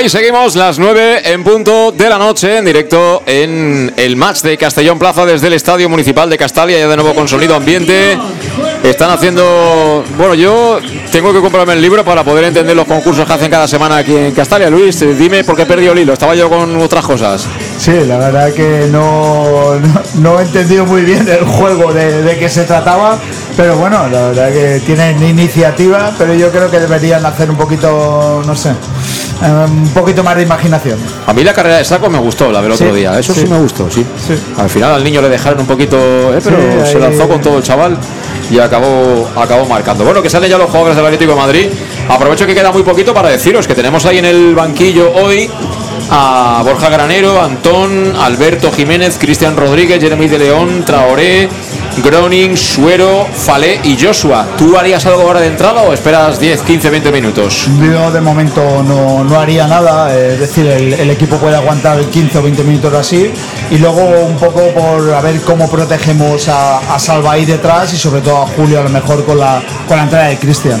Ahí 0.00 0.08
seguimos, 0.08 0.56
las 0.56 0.78
9 0.78 1.30
en 1.30 1.44
punto 1.44 1.92
de 1.92 2.08
la 2.08 2.16
noche, 2.16 2.56
en 2.56 2.64
directo 2.64 3.22
en 3.26 3.92
el 3.98 4.16
match 4.16 4.40
de 4.40 4.56
Castellón 4.56 4.98
Plaza 4.98 5.26
desde 5.26 5.48
el 5.48 5.52
Estadio 5.52 5.90
Municipal 5.90 6.30
de 6.30 6.38
Castalia, 6.38 6.78
ya 6.78 6.88
de 6.88 6.96
nuevo 6.96 7.14
con 7.14 7.28
sonido 7.28 7.54
ambiente. 7.54 8.16
Están 8.82 9.10
haciendo. 9.10 10.02
Bueno, 10.16 10.34
yo 10.34 10.78
tengo 11.12 11.34
que 11.34 11.40
comprarme 11.40 11.74
el 11.74 11.82
libro 11.82 12.02
para 12.02 12.24
poder 12.24 12.44
entender 12.44 12.74
los 12.74 12.86
concursos 12.86 13.26
que 13.26 13.32
hacen 13.34 13.50
cada 13.50 13.68
semana 13.68 13.98
aquí 13.98 14.16
en 14.16 14.32
Castalia. 14.32 14.70
Luis, 14.70 14.98
dime 15.18 15.44
por 15.44 15.54
qué 15.54 15.66
perdí 15.66 15.86
el 15.88 15.98
hilo. 15.98 16.14
Estaba 16.14 16.34
yo 16.34 16.48
con 16.48 16.80
otras 16.80 17.04
cosas. 17.04 17.46
Sí, 17.76 17.92
la 18.06 18.16
verdad 18.16 18.54
que 18.54 18.88
no, 18.90 19.74
no, 20.14 20.40
he 20.40 20.44
entendido 20.44 20.86
muy 20.86 21.02
bien 21.02 21.28
el 21.28 21.44
juego 21.44 21.92
de, 21.92 22.22
de 22.22 22.38
qué 22.38 22.48
se 22.48 22.64
trataba, 22.64 23.18
pero 23.54 23.76
bueno, 23.76 24.08
la 24.08 24.28
verdad 24.28 24.50
que 24.50 24.80
tienen 24.86 25.22
iniciativa, 25.22 26.14
pero 26.16 26.32
yo 26.32 26.50
creo 26.50 26.70
que 26.70 26.78
deberían 26.78 27.26
hacer 27.26 27.50
un 27.50 27.58
poquito, 27.58 28.42
no 28.46 28.56
sé, 28.56 28.70
eh, 29.42 29.66
un 29.90 29.94
poquito 30.02 30.22
más 30.22 30.36
de 30.36 30.42
imaginación. 30.42 30.98
A 31.26 31.32
mí 31.32 31.42
la 31.44 31.52
carrera 31.52 31.78
de 31.78 31.84
saco 31.84 32.08
me 32.08 32.18
gustó, 32.18 32.50
la 32.52 32.62
del 32.62 32.72
otro 32.72 32.94
día. 32.94 33.18
Eso 33.18 33.34
sí. 33.34 33.40
sí. 33.40 33.46
me 33.48 33.58
gustó, 33.58 33.90
sí. 33.90 34.04
Al 34.56 34.70
final 34.70 34.92
al 34.94 35.04
niño 35.04 35.20
le 35.20 35.28
dejaron 35.28 35.60
un 35.60 35.66
poquito, 35.66 35.96
eh, 35.98 36.40
pero 36.42 36.86
se 36.86 36.96
ahí- 36.96 37.02
lanzó 37.02 37.28
con 37.28 37.40
todo 37.40 37.58
el 37.58 37.62
chaval 37.62 37.96
y 38.50 38.58
acabó, 38.58 39.28
acabó 39.36 39.66
marcando. 39.66 40.04
Bueno, 40.04 40.22
que 40.22 40.30
salen 40.30 40.48
ya 40.50 40.58
los 40.58 40.66
jugadores 40.68 40.96
del 40.96 41.04
Atlético 41.04 41.32
de 41.32 41.38
Madrid. 41.38 41.66
Aprovecho 42.08 42.46
que 42.46 42.54
queda 42.54 42.72
muy 42.72 42.82
poquito 42.82 43.12
para 43.12 43.28
deciros 43.28 43.66
que 43.66 43.74
tenemos 43.74 44.04
ahí 44.06 44.18
en 44.18 44.24
el 44.26 44.54
banquillo 44.54 45.12
hoy 45.14 45.50
a 46.10 46.62
Borja 46.64 46.88
Granero, 46.88 47.40
Antón, 47.40 48.14
Alberto 48.20 48.72
Jiménez, 48.72 49.16
Cristian 49.18 49.56
Rodríguez, 49.56 50.00
Jeremy 50.00 50.26
de 50.28 50.38
León, 50.38 50.82
Traoré, 50.84 51.48
Groning, 51.98 52.56
Suero, 52.56 53.26
Falé 53.32 53.80
y 53.84 53.96
Joshua. 54.00 54.46
¿Tú 54.56 54.76
harías 54.76 55.04
algo 55.06 55.22
ahora 55.22 55.40
de 55.40 55.48
entrada 55.48 55.82
o 55.82 55.92
esperas 55.92 56.38
10, 56.40 56.62
15, 56.62 56.90
20 56.90 57.12
minutos? 57.12 57.68
Yo 57.80 58.10
de 58.10 58.20
momento 58.20 58.82
no, 58.82 59.24
no 59.24 59.38
haría 59.38 59.66
nada, 59.66 60.16
es 60.16 60.40
decir, 60.40 60.66
el, 60.66 60.92
el 60.92 61.10
equipo 61.10 61.36
puede 61.36 61.56
aguantar 61.56 62.02
15 62.04 62.38
o 62.38 62.42
20 62.42 62.62
minutos 62.64 62.94
así 62.94 63.30
y 63.70 63.78
luego 63.78 64.02
un 64.26 64.36
poco 64.36 64.60
por 64.68 65.12
a 65.12 65.20
ver 65.20 65.40
cómo 65.42 65.70
protegemos 65.70 66.48
a, 66.48 66.94
a 66.94 66.98
Salva 66.98 67.32
ahí 67.32 67.44
detrás 67.44 67.92
y 67.92 67.96
sobre 67.96 68.20
todo 68.20 68.42
a 68.42 68.46
Julio 68.46 68.80
a 68.80 68.84
lo 68.84 68.90
mejor 68.90 69.24
con 69.24 69.38
la, 69.38 69.62
con 69.86 69.96
la 69.96 70.04
entrada 70.04 70.26
de 70.28 70.38
Cristian. 70.38 70.80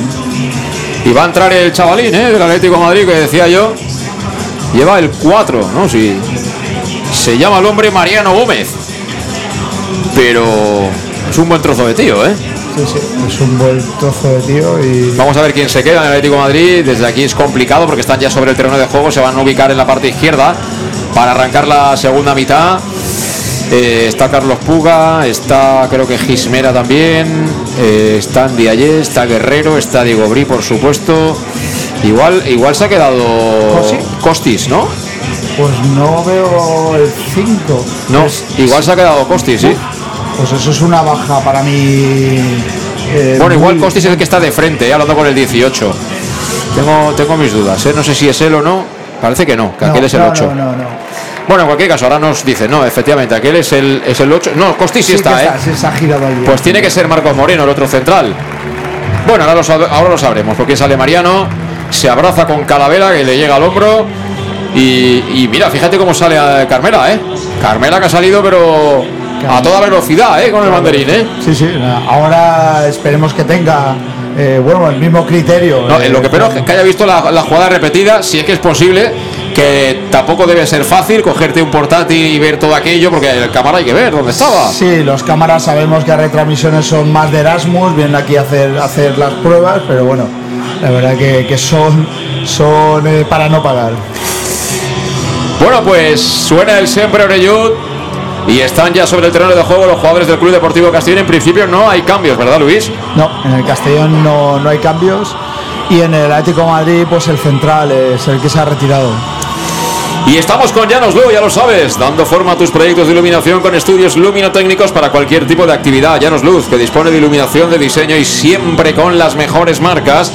Y 1.04 1.12
va 1.12 1.22
a 1.22 1.26
entrar 1.26 1.52
el 1.52 1.72
chavalín 1.72 2.14
¿eh? 2.14 2.32
del 2.32 2.42
Atlético 2.42 2.74
de 2.74 2.80
Madrid 2.80 3.06
que 3.06 3.14
decía 3.14 3.48
yo. 3.48 3.74
Lleva 4.74 4.98
el 4.98 5.10
4, 5.10 5.70
¿no? 5.74 5.88
Sí. 5.88 6.16
Se 7.12 7.36
llama 7.36 7.58
el 7.58 7.66
hombre 7.66 7.90
Mariano 7.90 8.32
Gómez. 8.34 8.89
Pero 10.22 10.90
es 11.30 11.38
un 11.38 11.48
buen 11.48 11.62
trozo 11.62 11.86
de 11.86 11.94
tío, 11.94 12.26
¿eh? 12.26 12.34
Sí, 12.76 12.84
sí, 12.86 12.98
es 13.26 13.40
un 13.40 13.56
buen 13.56 13.78
trozo 13.98 14.28
de 14.28 14.40
tío 14.42 14.78
y 14.78 15.16
Vamos 15.16 15.34
a 15.38 15.40
ver 15.40 15.54
quién 15.54 15.70
se 15.70 15.82
queda 15.82 16.00
en 16.00 16.02
el 16.02 16.08
Atlético 16.08 16.34
de 16.34 16.40
Madrid. 16.42 16.84
Desde 16.84 17.06
aquí 17.06 17.22
es 17.22 17.34
complicado 17.34 17.86
porque 17.86 18.02
están 18.02 18.20
ya 18.20 18.30
sobre 18.30 18.50
el 18.50 18.56
terreno 18.56 18.76
de 18.76 18.84
juego. 18.84 19.10
Se 19.10 19.20
van 19.20 19.34
a 19.34 19.40
ubicar 19.40 19.70
en 19.70 19.78
la 19.78 19.86
parte 19.86 20.08
izquierda 20.08 20.54
para 21.14 21.30
arrancar 21.30 21.66
la 21.66 21.96
segunda 21.96 22.34
mitad. 22.34 22.80
Eh, 23.70 24.04
está 24.08 24.30
Carlos 24.30 24.58
Puga, 24.58 25.26
está 25.26 25.86
creo 25.88 26.06
que 26.06 26.18
Gismera 26.18 26.70
también, 26.70 27.46
eh, 27.78 28.16
está 28.18 28.44
Andy 28.44 28.68
Ayé, 28.68 29.00
está 29.00 29.24
Guerrero, 29.24 29.78
está 29.78 30.04
Diego 30.04 30.28
Bri, 30.28 30.44
por 30.44 30.62
supuesto. 30.62 31.34
Igual, 32.04 32.42
igual 32.46 32.74
se 32.74 32.84
ha 32.84 32.88
quedado 32.90 33.24
Costis, 34.20 34.68
¿no? 34.68 34.86
pues 35.56 35.88
no 35.90 36.24
veo 36.24 36.96
el 36.96 37.10
5. 37.34 37.84
No, 38.08 38.26
igual 38.58 38.82
se 38.82 38.92
ha 38.92 38.96
quedado 38.96 39.28
Costis, 39.28 39.60
sí. 39.60 39.72
Pues 40.40 40.52
eso 40.52 40.70
es 40.70 40.80
una 40.80 41.02
baja 41.02 41.40
para 41.40 41.62
mí. 41.62 42.40
eh, 43.12 43.36
Bueno, 43.38 43.54
igual 43.54 43.74
muy- 43.74 43.84
Costis 43.84 44.04
es 44.04 44.10
el 44.12 44.16
que 44.16 44.24
está 44.24 44.40
de 44.40 44.50
frente, 44.50 44.88
eh, 44.88 44.92
hablando 44.92 45.14
con 45.14 45.26
el 45.26 45.34
18. 45.34 45.92
Tengo, 46.74 47.12
tengo 47.16 47.36
mis 47.36 47.52
dudas, 47.52 47.84
¿eh? 47.86 47.92
no 47.94 48.02
sé 48.02 48.14
si 48.14 48.28
es 48.28 48.40
él 48.40 48.54
o 48.54 48.62
no. 48.62 48.84
Parece 49.20 49.44
que 49.44 49.54
no, 49.56 49.76
que 49.76 49.84
aquel 49.84 50.04
es 50.04 50.14
el 50.14 50.20
no, 50.20 50.28
8. 50.28 50.46
No, 50.46 50.54
no, 50.54 50.72
no. 50.72 50.84
Bueno, 51.46 51.62
en 51.62 51.66
cualquier 51.66 51.88
caso, 51.90 52.06
ahora 52.06 52.18
nos 52.18 52.44
dice, 52.44 52.68
no, 52.68 52.86
efectivamente, 52.86 53.34
aquel 53.34 53.56
es 53.56 53.72
el, 53.72 54.02
es 54.06 54.18
el 54.20 54.32
8. 54.32 54.52
No, 54.56 54.76
Costi 54.78 55.02
sí, 55.02 55.08
Sí 55.12 55.14
está, 55.16 55.42
¿eh? 55.44 55.50
se 55.58 55.90
girado 55.92 56.26
Pues 56.46 56.62
tiene 56.62 56.80
que 56.80 56.88
ser 56.90 57.06
Marcos 57.08 57.34
Moreno, 57.36 57.64
el 57.64 57.68
otro 57.70 57.86
central. 57.88 58.32
Bueno, 59.26 59.44
ahora 59.44 59.56
lo, 59.56 59.62
sab- 59.62 59.88
ahora 59.90 60.08
lo 60.10 60.16
sabremos, 60.18 60.56
porque 60.56 60.76
sale 60.76 60.96
Mariano, 60.96 61.48
se 61.90 62.08
abraza 62.08 62.46
con 62.46 62.64
Calavera, 62.64 63.12
que 63.12 63.24
le 63.24 63.36
llega 63.36 63.56
al 63.56 63.64
hombro. 63.64 64.06
Y, 64.74 65.24
y 65.42 65.48
mira, 65.50 65.68
fíjate 65.68 65.98
cómo 65.98 66.14
sale 66.14 66.38
a 66.38 66.66
Carmela, 66.68 67.12
¿eh? 67.12 67.20
Carmela 67.60 67.98
que 68.00 68.06
ha 68.06 68.10
salido, 68.10 68.40
pero 68.42 69.04
a 69.48 69.62
toda 69.62 69.80
velocidad, 69.80 70.42
¿eh? 70.42 70.50
Con 70.50 70.64
el 70.64 70.70
banderín, 70.70 71.10
¿eh? 71.10 71.26
Sí, 71.44 71.54
sí. 71.54 71.68
Ahora 72.08 72.86
esperemos 72.86 73.32
que 73.32 73.44
tenga 73.44 73.94
eh, 74.36 74.60
bueno, 74.62 74.88
el 74.88 74.96
mismo 74.96 75.26
criterio. 75.26 75.82
No, 75.88 76.00
eh, 76.00 76.08
lo 76.08 76.20
que 76.20 76.26
espero 76.26 76.46
es 76.46 76.62
que 76.62 76.72
haya 76.72 76.82
visto 76.82 77.04
la, 77.04 77.30
la 77.30 77.42
jugada 77.42 77.68
repetida, 77.68 78.22
si 78.22 78.38
es 78.38 78.44
que 78.44 78.52
es 78.52 78.58
posible, 78.58 79.12
que 79.54 80.04
tampoco 80.10 80.46
debe 80.46 80.66
ser 80.66 80.84
fácil 80.84 81.22
cogerte 81.22 81.60
un 81.60 81.70
portátil 81.70 82.26
y 82.26 82.38
ver 82.38 82.58
todo 82.58 82.74
aquello, 82.74 83.10
porque 83.10 83.30
el 83.30 83.50
cámara 83.50 83.78
hay 83.78 83.84
que 83.84 83.92
ver 83.92 84.12
dónde 84.12 84.30
estaba. 84.30 84.68
Sí, 84.70 85.02
los 85.02 85.22
cámaras 85.22 85.64
sabemos 85.64 86.04
que 86.04 86.10
las 86.10 86.20
retransmisiones 86.20 86.86
son 86.86 87.12
más 87.12 87.30
de 87.32 87.40
Erasmus, 87.40 87.94
vienen 87.96 88.14
aquí 88.14 88.36
a 88.36 88.42
hacer, 88.42 88.78
a 88.78 88.84
hacer 88.84 89.18
las 89.18 89.32
pruebas, 89.34 89.82
pero 89.86 90.04
bueno, 90.04 90.26
la 90.80 90.90
verdad 90.90 91.16
que, 91.16 91.46
que 91.46 91.58
son, 91.58 92.06
son 92.44 93.06
eh, 93.06 93.26
para 93.28 93.48
no 93.48 93.62
pagar. 93.62 93.92
Bueno, 95.60 95.82
pues 95.82 96.20
suena 96.20 96.78
el 96.78 96.88
siempre 96.88 97.24
Oreyud 97.24 97.72
y 98.50 98.60
están 98.60 98.92
ya 98.92 99.06
sobre 99.06 99.28
el 99.28 99.32
terreno 99.32 99.54
de 99.54 99.62
juego 99.62 99.86
los 99.86 99.98
jugadores 100.00 100.26
del 100.26 100.38
Club 100.38 100.50
Deportivo 100.50 100.90
Castellón. 100.90 101.20
En 101.20 101.26
principio 101.26 101.68
no 101.68 101.88
hay 101.88 102.02
cambios, 102.02 102.36
¿verdad, 102.36 102.58
Luis? 102.58 102.90
No, 103.14 103.30
en 103.44 103.52
el 103.52 103.64
Castellón 103.64 104.24
no, 104.24 104.58
no 104.58 104.68
hay 104.68 104.78
cambios 104.78 105.36
y 105.88 106.00
en 106.00 106.14
el 106.14 106.32
Atlético 106.32 106.62
de 106.62 106.66
Madrid 106.66 107.06
pues 107.08 107.28
el 107.28 107.38
central 107.38 107.92
es 107.92 108.26
el 108.26 108.40
que 108.40 108.48
se 108.48 108.58
ha 108.58 108.64
retirado. 108.64 109.10
Y 110.26 110.36
estamos 110.36 110.72
con 110.72 110.88
Llanos 110.88 111.14
Luz, 111.14 111.32
ya 111.32 111.40
lo 111.40 111.48
sabes, 111.48 111.98
dando 111.98 112.26
forma 112.26 112.52
a 112.52 112.56
tus 112.56 112.70
proyectos 112.70 113.06
de 113.06 113.12
iluminación 113.12 113.60
con 113.60 113.74
estudios 113.74 114.16
luminotécnicos 114.16 114.90
para 114.92 115.10
cualquier 115.10 115.46
tipo 115.46 115.64
de 115.64 115.72
actividad. 115.72 116.20
Llanos 116.20 116.42
Luz, 116.42 116.66
que 116.66 116.76
dispone 116.76 117.10
de 117.10 117.18
iluminación 117.18 117.70
de 117.70 117.78
diseño 117.78 118.16
y 118.16 118.24
siempre 118.24 118.94
con 118.94 119.16
las 119.16 119.36
mejores 119.36 119.80
marcas. 119.80 120.32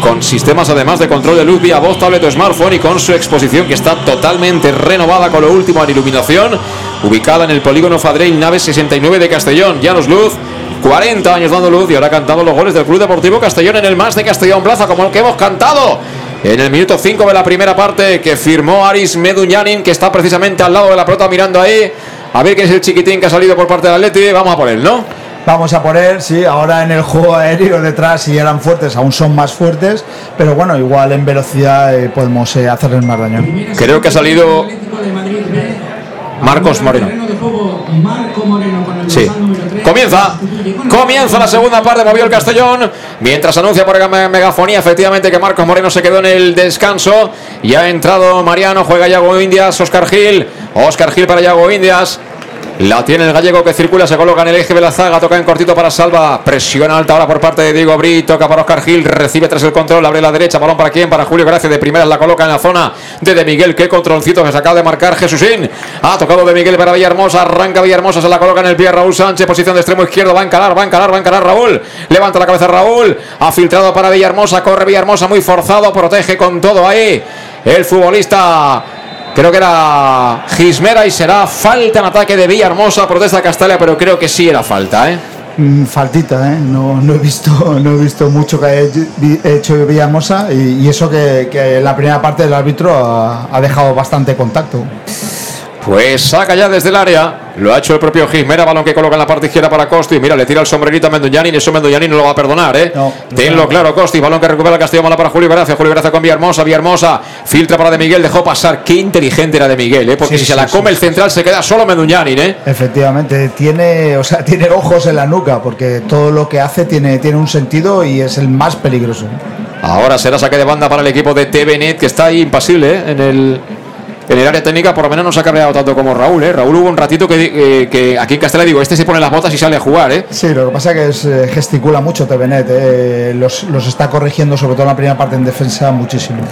Con 0.00 0.22
sistemas 0.22 0.68
además 0.68 0.98
de 0.98 1.08
control 1.08 1.36
de 1.36 1.44
luz 1.44 1.60
vía 1.60 1.78
voz, 1.78 1.98
tablet 1.98 2.24
o 2.24 2.30
smartphone 2.30 2.72
y 2.72 2.78
con 2.80 2.98
su 2.98 3.12
exposición 3.12 3.68
que 3.68 3.74
está 3.74 3.94
totalmente 4.04 4.72
renovada 4.72 5.30
con 5.30 5.42
lo 5.42 5.52
último 5.52 5.82
en 5.84 5.90
iluminación, 5.90 6.58
ubicada 7.02 7.44
en 7.44 7.50
el 7.50 7.60
polígono 7.60 7.98
Fadrell 7.98 8.38
Nave 8.38 8.58
69 8.58 9.18
de 9.18 9.28
Castellón. 9.28 9.80
Llanos 9.80 10.08
Luz, 10.08 10.34
40 10.82 11.34
años 11.34 11.50
dando 11.50 11.70
luz 11.70 11.90
y 11.90 11.94
ahora 11.94 12.10
cantando 12.10 12.44
los 12.44 12.54
goles 12.54 12.74
del 12.74 12.84
Club 12.84 12.98
Deportivo 12.98 13.38
Castellón 13.38 13.76
en 13.76 13.84
el 13.84 13.96
más 13.96 14.14
de 14.14 14.24
Castellón 14.24 14.62
Plaza, 14.62 14.86
como 14.86 15.04
el 15.04 15.10
que 15.10 15.20
hemos 15.20 15.36
cantado 15.36 16.00
en 16.42 16.58
el 16.58 16.70
minuto 16.70 16.98
5 16.98 17.24
de 17.24 17.34
la 17.34 17.44
primera 17.44 17.76
parte 17.76 18.20
que 18.20 18.36
firmó 18.36 18.84
Aris 18.84 19.16
Meduñanin, 19.16 19.82
que 19.82 19.92
está 19.92 20.10
precisamente 20.10 20.62
al 20.62 20.72
lado 20.72 20.90
de 20.90 20.96
la 20.96 21.04
pelota 21.04 21.28
mirando 21.28 21.60
ahí. 21.60 21.92
A 22.34 22.42
ver 22.42 22.54
quién 22.54 22.66
es 22.66 22.74
el 22.74 22.80
chiquitín 22.80 23.20
que 23.20 23.26
ha 23.26 23.30
salido 23.30 23.54
por 23.54 23.66
parte 23.66 23.88
del 23.88 23.96
Atleti. 23.96 24.32
Vamos 24.32 24.54
a 24.54 24.56
por 24.56 24.68
él, 24.68 24.82
¿no? 24.82 25.04
Vamos 25.44 25.72
a 25.72 25.82
poner, 25.82 26.22
sí, 26.22 26.44
ahora 26.44 26.84
en 26.84 26.92
el 26.92 27.02
juego 27.02 27.34
aéreo 27.34 27.82
detrás 27.82 28.22
si 28.22 28.38
eran 28.38 28.60
fuertes, 28.60 28.94
aún 28.94 29.10
son 29.10 29.34
más 29.34 29.52
fuertes, 29.52 30.04
pero 30.38 30.54
bueno, 30.54 30.78
igual 30.78 31.10
en 31.10 31.24
velocidad 31.24 31.98
eh, 31.98 32.08
podemos 32.08 32.54
eh, 32.54 32.68
hacerles 32.68 33.04
más 33.04 33.18
daño. 33.18 33.44
Creo 33.76 34.00
que 34.00 34.06
ha 34.06 34.12
salido 34.12 34.68
Marcos 36.42 36.80
Moreno. 36.82 37.08
Sí. 39.08 39.30
Comienza. 39.84 40.38
Comienza 40.88 41.38
la 41.38 41.46
segunda 41.48 41.82
parte, 41.82 42.04
movió 42.04 42.24
el 42.24 42.30
Castellón. 42.30 42.90
Mientras 43.20 43.56
anuncia 43.58 43.84
por 43.84 44.08
me- 44.08 44.28
megafonía 44.28 44.78
efectivamente 44.78 45.30
que 45.30 45.38
Marcos 45.38 45.66
Moreno 45.66 45.90
se 45.90 46.02
quedó 46.02 46.18
en 46.18 46.26
el 46.26 46.54
descanso. 46.54 47.30
Y 47.62 47.74
ha 47.74 47.88
entrado 47.88 48.42
Mariano, 48.42 48.84
juega 48.84 49.08
Yago 49.08 49.40
Indias, 49.40 49.80
Oscar 49.80 50.06
Gil. 50.06 50.46
Oscar 50.74 51.10
Gil 51.12 51.26
para 51.26 51.40
Yago 51.40 51.70
Indias. 51.70 52.20
La 52.78 53.04
tiene 53.04 53.26
el 53.26 53.32
gallego 53.32 53.62
que 53.62 53.72
circula, 53.72 54.06
se 54.06 54.16
coloca 54.16 54.42
en 54.42 54.48
el 54.48 54.56
eje 54.56 54.74
de 54.74 54.80
la 54.80 54.90
zaga, 54.90 55.20
toca 55.20 55.36
en 55.36 55.44
cortito 55.44 55.74
para 55.74 55.90
Salva, 55.90 56.42
presión 56.42 56.90
alta 56.90 57.12
ahora 57.12 57.26
por 57.26 57.38
parte 57.38 57.62
de 57.62 57.72
Diego 57.72 57.96
Bri, 57.96 58.22
toca 58.24 58.48
para 58.48 58.62
Oscar 58.62 58.82
Gil, 58.82 59.04
recibe 59.04 59.46
tras 59.46 59.62
el 59.62 59.72
control, 59.72 60.04
abre 60.04 60.20
la 60.20 60.32
derecha, 60.32 60.58
balón 60.58 60.76
para 60.76 60.90
quién, 60.90 61.08
para 61.08 61.24
Julio 61.24 61.46
Gracia, 61.46 61.68
de 61.68 61.78
primeras 61.78 62.08
la 62.08 62.18
coloca 62.18 62.44
en 62.44 62.50
la 62.50 62.58
zona 62.58 62.92
de 63.20 63.34
De 63.34 63.44
Miguel, 63.44 63.76
qué 63.76 63.88
controlcito 63.88 64.42
que 64.42 64.50
se 64.50 64.58
acaba 64.58 64.74
de 64.74 64.82
marcar 64.82 65.14
Jesúsín, 65.14 65.70
ha 66.02 66.18
tocado 66.18 66.44
De 66.44 66.54
Miguel 66.54 66.76
para 66.76 66.92
Villahermosa, 66.92 67.42
arranca 67.42 67.82
Villahermosa, 67.82 68.20
se 68.20 68.28
la 68.28 68.38
coloca 68.38 68.60
en 68.60 68.66
el 68.66 68.76
pie 68.76 68.90
Raúl 68.90 69.14
Sánchez, 69.14 69.46
posición 69.46 69.74
de 69.74 69.82
extremo 69.82 70.02
izquierdo, 70.02 70.34
va 70.34 70.40
a 70.40 70.44
encarar, 70.44 70.76
va 70.76 70.82
a 70.82 70.86
encarar, 70.86 71.12
va 71.12 71.16
a 71.16 71.20
encarar 71.20 71.44
Raúl, 71.44 71.80
levanta 72.08 72.38
la 72.38 72.46
cabeza 72.46 72.66
Raúl, 72.66 73.16
ha 73.38 73.52
filtrado 73.52 73.92
para 73.92 74.10
Villahermosa, 74.10 74.62
corre 74.62 74.86
Villahermosa 74.86 75.28
muy 75.28 75.40
forzado, 75.40 75.92
protege 75.92 76.36
con 76.36 76.60
todo 76.60 76.88
ahí, 76.88 77.22
el 77.64 77.84
futbolista 77.84 78.82
Creo 79.34 79.50
que 79.50 79.56
era 79.56 80.44
Gismera 80.56 81.06
y 81.06 81.10
será 81.10 81.46
falta 81.46 82.00
en 82.00 82.04
ataque 82.04 82.36
de 82.36 82.46
Villahermosa, 82.46 83.08
protesta 83.08 83.40
Castalia, 83.40 83.78
pero 83.78 83.96
creo 83.96 84.18
que 84.18 84.28
sí 84.28 84.48
era 84.48 84.62
falta, 84.62 85.10
¿eh? 85.10 85.18
Mm, 85.56 85.84
faltita, 85.84 86.52
¿eh? 86.52 86.58
No, 86.58 87.00
no 87.00 87.14
he 87.14 87.18
visto, 87.18 87.50
no 87.80 87.92
he 87.92 87.96
visto 87.96 88.28
mucho 88.30 88.60
que 88.60 88.90
vi- 89.18 89.40
hecho 89.42 89.86
Villamosa 89.86 90.48
y, 90.52 90.80
y 90.84 90.88
eso 90.88 91.08
que, 91.10 91.48
que 91.50 91.80
la 91.80 91.94
primera 91.96 92.20
parte 92.20 92.42
del 92.44 92.52
árbitro 92.54 92.94
ha, 92.94 93.48
ha 93.50 93.60
dejado 93.60 93.94
bastante 93.94 94.34
contacto. 94.36 94.84
Pues 95.84 96.22
saca 96.22 96.54
ya 96.54 96.68
desde 96.68 96.90
el 96.90 96.96
área, 96.96 97.52
lo 97.56 97.74
ha 97.74 97.78
hecho 97.78 97.94
el 97.94 97.98
propio 97.98 98.28
Gismera, 98.28 98.64
balón 98.64 98.84
que 98.84 98.94
coloca 98.94 99.16
en 99.16 99.18
la 99.18 99.26
parte 99.26 99.46
izquierda 99.46 99.68
para 99.68 99.88
Costi, 99.88 100.20
mira, 100.20 100.36
le 100.36 100.46
tira 100.46 100.60
el 100.60 100.66
sombrerito 100.66 101.08
a 101.08 101.10
Mendoñani 101.10 101.48
y 101.48 101.56
eso 101.56 101.72
Mendoñani 101.72 102.06
no 102.06 102.16
lo 102.18 102.22
va 102.22 102.30
a 102.30 102.34
perdonar, 102.36 102.76
¿eh? 102.76 102.92
Tenlo 103.34 103.66
claro, 103.66 103.92
Costi, 103.92 104.20
balón 104.20 104.40
que 104.40 104.46
recupera 104.46 104.76
el 104.76 104.80
Castillo, 104.80 105.02
mala 105.02 105.16
para 105.16 105.30
Julio 105.30 105.48
Gracia, 105.48 105.74
Julio 105.74 105.90
Gracia 105.90 106.12
con 106.12 106.22
Villahermosa, 106.22 106.62
Villahermosa, 106.62 107.20
filtra 107.44 107.76
para 107.76 107.90
De 107.90 107.98
Miguel, 107.98 108.22
dejó 108.22 108.44
pasar, 108.44 108.84
qué 108.84 108.94
inteligente 108.94 109.56
era 109.56 109.66
De 109.66 109.76
Miguel, 109.76 110.08
¿eh? 110.08 110.16
Porque 110.16 110.38
Sí, 110.38 110.44
si 110.44 110.52
se 110.52 110.56
la 110.56 110.68
sí, 110.68 110.76
come 110.76 110.90
el 110.90 110.96
central 110.96 111.32
se 111.32 111.42
queda 111.42 111.60
solo 111.62 111.84
Mendoñani, 111.84 112.32
¿eh? 112.32 112.56
Efectivamente, 112.64 113.48
tiene, 113.48 114.16
o 114.16 114.22
sea, 114.22 114.44
tiene 114.44 114.70
ojos 114.70 115.06
en 115.06 115.16
la 115.16 115.26
nuca 115.26 115.60
porque 115.60 116.02
todo 116.08 116.30
lo 116.30 116.48
que 116.48 116.60
hace 116.60 116.84
tiene, 116.84 117.18
tiene 117.18 117.36
un 117.36 117.48
sentido 117.48 118.04
y 118.04 118.20
es 118.20 118.38
el 118.38 118.48
más 118.48 118.76
peligroso. 118.76 119.26
Ahora 119.82 120.16
será 120.16 120.38
saque 120.38 120.58
de 120.58 120.64
banda 120.64 120.88
para 120.88 121.02
el 121.02 121.08
equipo 121.08 121.34
de 121.34 121.46
TVNet 121.46 121.98
que 121.98 122.06
está 122.06 122.26
ahí 122.26 122.40
impasible 122.40 122.92
¿eh? 122.92 123.04
en 123.08 123.20
el 123.20 123.60
en 124.28 124.38
el 124.38 124.46
área 124.46 124.62
técnica, 124.62 124.94
por 124.94 125.04
lo 125.04 125.10
menos 125.10 125.24
no 125.24 125.32
se 125.32 125.40
ha 125.40 125.42
cabreado 125.42 125.72
tanto 125.72 125.94
como 125.94 126.14
Raúl. 126.14 126.42
¿eh? 126.44 126.52
Raúl 126.52 126.76
hubo 126.76 126.88
un 126.88 126.96
ratito 126.96 127.26
que, 127.26 127.82
eh, 127.82 127.88
que 127.88 128.18
aquí 128.18 128.34
en 128.34 128.40
Castella 128.40 128.64
digo, 128.64 128.80
este 128.80 128.96
se 128.96 129.04
pone 129.04 129.20
las 129.20 129.30
botas 129.30 129.52
y 129.52 129.58
sale 129.58 129.76
a 129.76 129.80
jugar. 129.80 130.12
¿eh? 130.12 130.26
Sí, 130.30 130.48
lo 130.54 130.66
que 130.66 130.72
pasa 130.72 130.90
es 130.90 130.96
que 130.96 131.08
es, 131.08 131.24
eh, 131.24 131.50
gesticula 131.52 132.00
mucho 132.00 132.26
TVNet, 132.26 132.66
eh, 132.68 133.32
los, 133.36 133.64
los 133.64 133.86
está 133.86 134.08
corrigiendo 134.08 134.56
sobre 134.56 134.74
todo 134.74 134.82
en 134.82 134.88
la 134.88 134.96
primera 134.96 135.16
parte 135.16 135.36
en 135.36 135.44
defensa 135.44 135.90
muchísimo. 135.90 136.42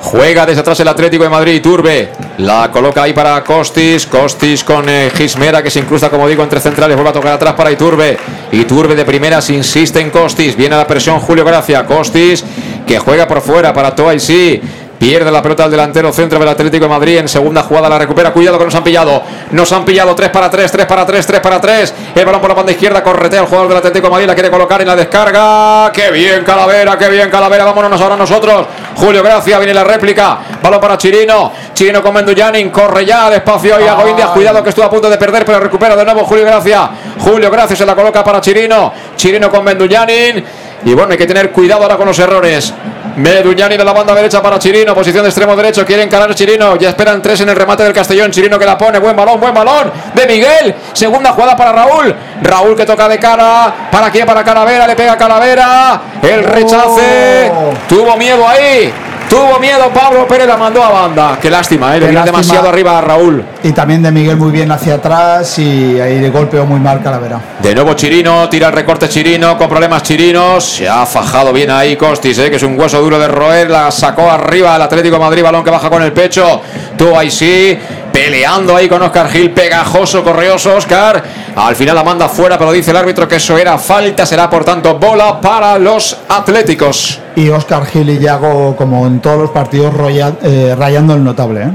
Juega 0.00 0.46
desde 0.46 0.60
atrás 0.60 0.78
el 0.80 0.88
Atlético 0.88 1.24
de 1.24 1.30
Madrid, 1.30 1.60
Turbe. 1.60 2.10
La 2.38 2.70
coloca 2.70 3.02
ahí 3.02 3.12
para 3.12 3.42
Costis. 3.42 4.06
Costis 4.06 4.62
con 4.62 4.88
eh, 4.88 5.10
Gismera 5.14 5.62
que 5.62 5.70
se 5.70 5.80
incrusta, 5.80 6.08
como 6.08 6.28
digo, 6.28 6.42
entre 6.42 6.60
centrales. 6.60 6.96
Vuelve 6.96 7.10
a 7.10 7.12
tocar 7.12 7.32
atrás 7.32 7.54
para 7.54 7.72
Iturbe. 7.72 8.16
Iturbe 8.52 8.94
de 8.94 9.04
primeras 9.04 9.50
insiste 9.50 10.00
en 10.00 10.10
Costis. 10.10 10.56
Viene 10.56 10.76
a 10.76 10.78
la 10.78 10.86
presión 10.86 11.18
Julio 11.18 11.44
Gracia. 11.44 11.84
Costis 11.84 12.44
que 12.86 12.98
juega 12.98 13.26
por 13.26 13.40
fuera 13.40 13.72
para 13.74 13.94
Toa 13.94 14.18
sí. 14.18 14.60
Pierde 14.98 15.30
la 15.30 15.40
pelota 15.40 15.62
al 15.64 15.70
delantero 15.70 16.12
centro 16.12 16.40
del 16.40 16.48
Atlético 16.48 16.86
de 16.86 16.88
Madrid. 16.88 17.18
En 17.18 17.28
segunda 17.28 17.62
jugada 17.62 17.88
la 17.88 17.98
recupera. 17.98 18.32
Cuidado 18.32 18.58
que 18.58 18.64
nos 18.64 18.74
han 18.74 18.82
pillado. 18.82 19.22
Nos 19.52 19.70
han 19.70 19.84
pillado 19.84 20.12
3 20.14 20.30
para 20.30 20.50
3, 20.50 20.72
3 20.72 20.86
para 20.86 21.06
3, 21.06 21.24
3 21.24 21.40
para 21.40 21.60
3. 21.60 21.94
El 22.16 22.24
balón 22.24 22.40
por 22.40 22.50
la 22.50 22.56
banda 22.56 22.72
izquierda. 22.72 23.02
Corretea 23.02 23.42
el 23.42 23.46
jugador 23.46 23.68
del 23.68 23.78
Atlético 23.78 24.08
de 24.08 24.10
Madrid. 24.10 24.26
La 24.26 24.34
quiere 24.34 24.50
colocar 24.50 24.80
en 24.80 24.88
la 24.88 24.96
descarga. 24.96 25.92
¡Qué 25.92 26.10
bien 26.10 26.42
Calavera! 26.44 26.98
¡Qué 26.98 27.08
bien 27.08 27.30
Calavera! 27.30 27.64
Vámonos 27.64 28.00
ahora 28.00 28.16
nosotros. 28.16 28.66
Julio 28.96 29.22
Gracia 29.22 29.58
viene 29.58 29.72
la 29.72 29.84
réplica. 29.84 30.38
Balón 30.60 30.80
para 30.80 30.98
Chirino. 30.98 31.52
Chirino 31.72 32.02
con 32.02 32.12
Menduyanin. 32.14 32.70
Corre 32.70 33.06
ya 33.06 33.30
despacio 33.30 33.76
ahí 33.76 33.84
a 33.84 34.08
Indias. 34.08 34.30
Cuidado 34.30 34.64
que 34.64 34.70
estuvo 34.70 34.84
a 34.84 34.90
punto 34.90 35.08
de 35.08 35.16
perder, 35.16 35.44
pero 35.44 35.60
recupera 35.60 35.94
de 35.94 36.04
nuevo 36.04 36.24
Julio 36.24 36.44
Gracia. 36.44 36.90
Julio 37.20 37.52
Gracia 37.52 37.76
se 37.76 37.86
la 37.86 37.94
coloca 37.94 38.24
para 38.24 38.40
Chirino. 38.40 38.92
Chirino 39.14 39.48
con 39.48 39.62
Menduyanin. 39.62 40.44
Y 40.84 40.94
bueno, 40.94 41.12
hay 41.12 41.18
que 41.18 41.26
tener 41.26 41.50
cuidado 41.52 41.82
ahora 41.82 41.96
con 41.96 42.06
los 42.06 42.18
errores. 42.18 42.74
Meduñanin 43.18 43.80
a 43.80 43.84
la 43.84 43.92
banda 43.92 44.14
derecha 44.14 44.40
para 44.40 44.60
Chirino, 44.60 44.94
posición 44.94 45.24
de 45.24 45.30
extremo 45.30 45.56
derecho, 45.56 45.84
quiere 45.84 46.04
encarar 46.04 46.32
Chirino, 46.36 46.76
ya 46.76 46.90
esperan 46.90 47.20
tres 47.20 47.40
en 47.40 47.48
el 47.48 47.56
remate 47.56 47.82
del 47.82 47.92
Castellón, 47.92 48.30
Chirino 48.30 48.56
que 48.60 48.64
la 48.64 48.78
pone, 48.78 49.00
buen 49.00 49.16
balón, 49.16 49.40
buen 49.40 49.52
balón 49.52 49.90
de 50.14 50.26
Miguel, 50.26 50.72
segunda 50.92 51.32
jugada 51.32 51.56
para 51.56 51.72
Raúl, 51.72 52.14
Raúl 52.42 52.76
que 52.76 52.86
toca 52.86 53.08
de 53.08 53.18
cara, 53.18 53.88
para 53.90 54.08
quién, 54.10 54.24
para 54.24 54.44
Calavera, 54.44 54.86
le 54.86 54.94
pega 54.94 55.16
Calavera, 55.16 56.00
el 56.22 56.44
rechace, 56.44 57.50
tuvo 57.88 58.16
miedo 58.16 58.46
ahí, 58.46 58.92
tuvo 59.28 59.58
miedo 59.58 59.90
Pablo 59.92 60.26
Pérez, 60.26 60.46
la 60.46 60.56
mandó 60.56 60.82
a 60.82 60.90
banda, 60.90 61.38
qué 61.40 61.50
lástima, 61.50 61.96
¿eh? 61.96 62.00
le 62.00 62.08
vino 62.08 62.24
demasiado 62.24 62.68
arriba 62.68 62.98
a 62.98 63.00
Raúl. 63.00 63.44
Y 63.62 63.72
también 63.72 64.02
de 64.02 64.10
Miguel 64.10 64.36
muy 64.36 64.50
bien 64.50 64.70
hacia 64.70 64.94
atrás 64.94 65.58
y 65.58 66.00
ahí 66.00 66.18
le 66.20 66.30
golpeó 66.30 66.64
muy 66.64 66.80
mal 66.80 67.02
Calavera. 67.02 67.40
De 67.60 67.74
nuevo 67.74 67.94
Chirino, 67.94 68.48
tira 68.48 68.68
el 68.68 68.72
recorte 68.72 69.08
Chirino, 69.08 69.56
con 69.58 69.68
problemas 69.68 70.02
Chirinos. 70.02 70.64
Se 70.64 70.88
ha 70.88 71.04
fajado 71.06 71.52
bien 71.52 71.70
ahí 71.70 71.96
Costis, 71.96 72.38
eh, 72.38 72.50
que 72.50 72.56
es 72.56 72.62
un 72.62 72.78
hueso 72.78 73.00
duro 73.00 73.18
de 73.18 73.28
roer. 73.28 73.70
La 73.70 73.90
sacó 73.90 74.30
arriba 74.30 74.76
el 74.76 74.82
Atlético 74.82 75.16
de 75.16 75.20
Madrid, 75.20 75.42
balón 75.42 75.64
que 75.64 75.70
baja 75.70 75.90
con 75.90 76.02
el 76.02 76.12
pecho. 76.12 76.62
Tú 76.96 77.16
ahí 77.16 77.30
sí. 77.30 77.78
Peleando 78.12 78.74
ahí 78.76 78.88
con 78.88 79.00
Oscar 79.02 79.28
Gil, 79.30 79.50
pegajoso, 79.52 80.22
correoso 80.24 80.74
Oscar. 80.76 81.22
Al 81.56 81.74
final 81.76 81.94
la 81.94 82.04
manda 82.04 82.28
fuera, 82.28 82.58
pero 82.58 82.72
dice 82.72 82.90
el 82.90 82.96
árbitro 82.96 83.26
que 83.28 83.36
eso 83.36 83.56
era 83.58 83.78
falta, 83.78 84.24
será 84.26 84.48
por 84.48 84.64
tanto 84.64 84.96
bola 84.98 85.40
para 85.40 85.78
los 85.78 86.16
Atléticos. 86.28 87.20
Y 87.36 87.48
Oscar 87.48 87.86
Gil 87.86 88.10
y 88.10 88.18
Yago, 88.18 88.74
como 88.76 89.06
en 89.06 89.20
todos 89.20 89.38
los 89.38 89.50
partidos, 89.50 89.92
roya- 89.94 90.34
eh, 90.42 90.74
rayando 90.78 91.14
el 91.14 91.22
notable. 91.24 91.62
¿eh? 91.62 91.70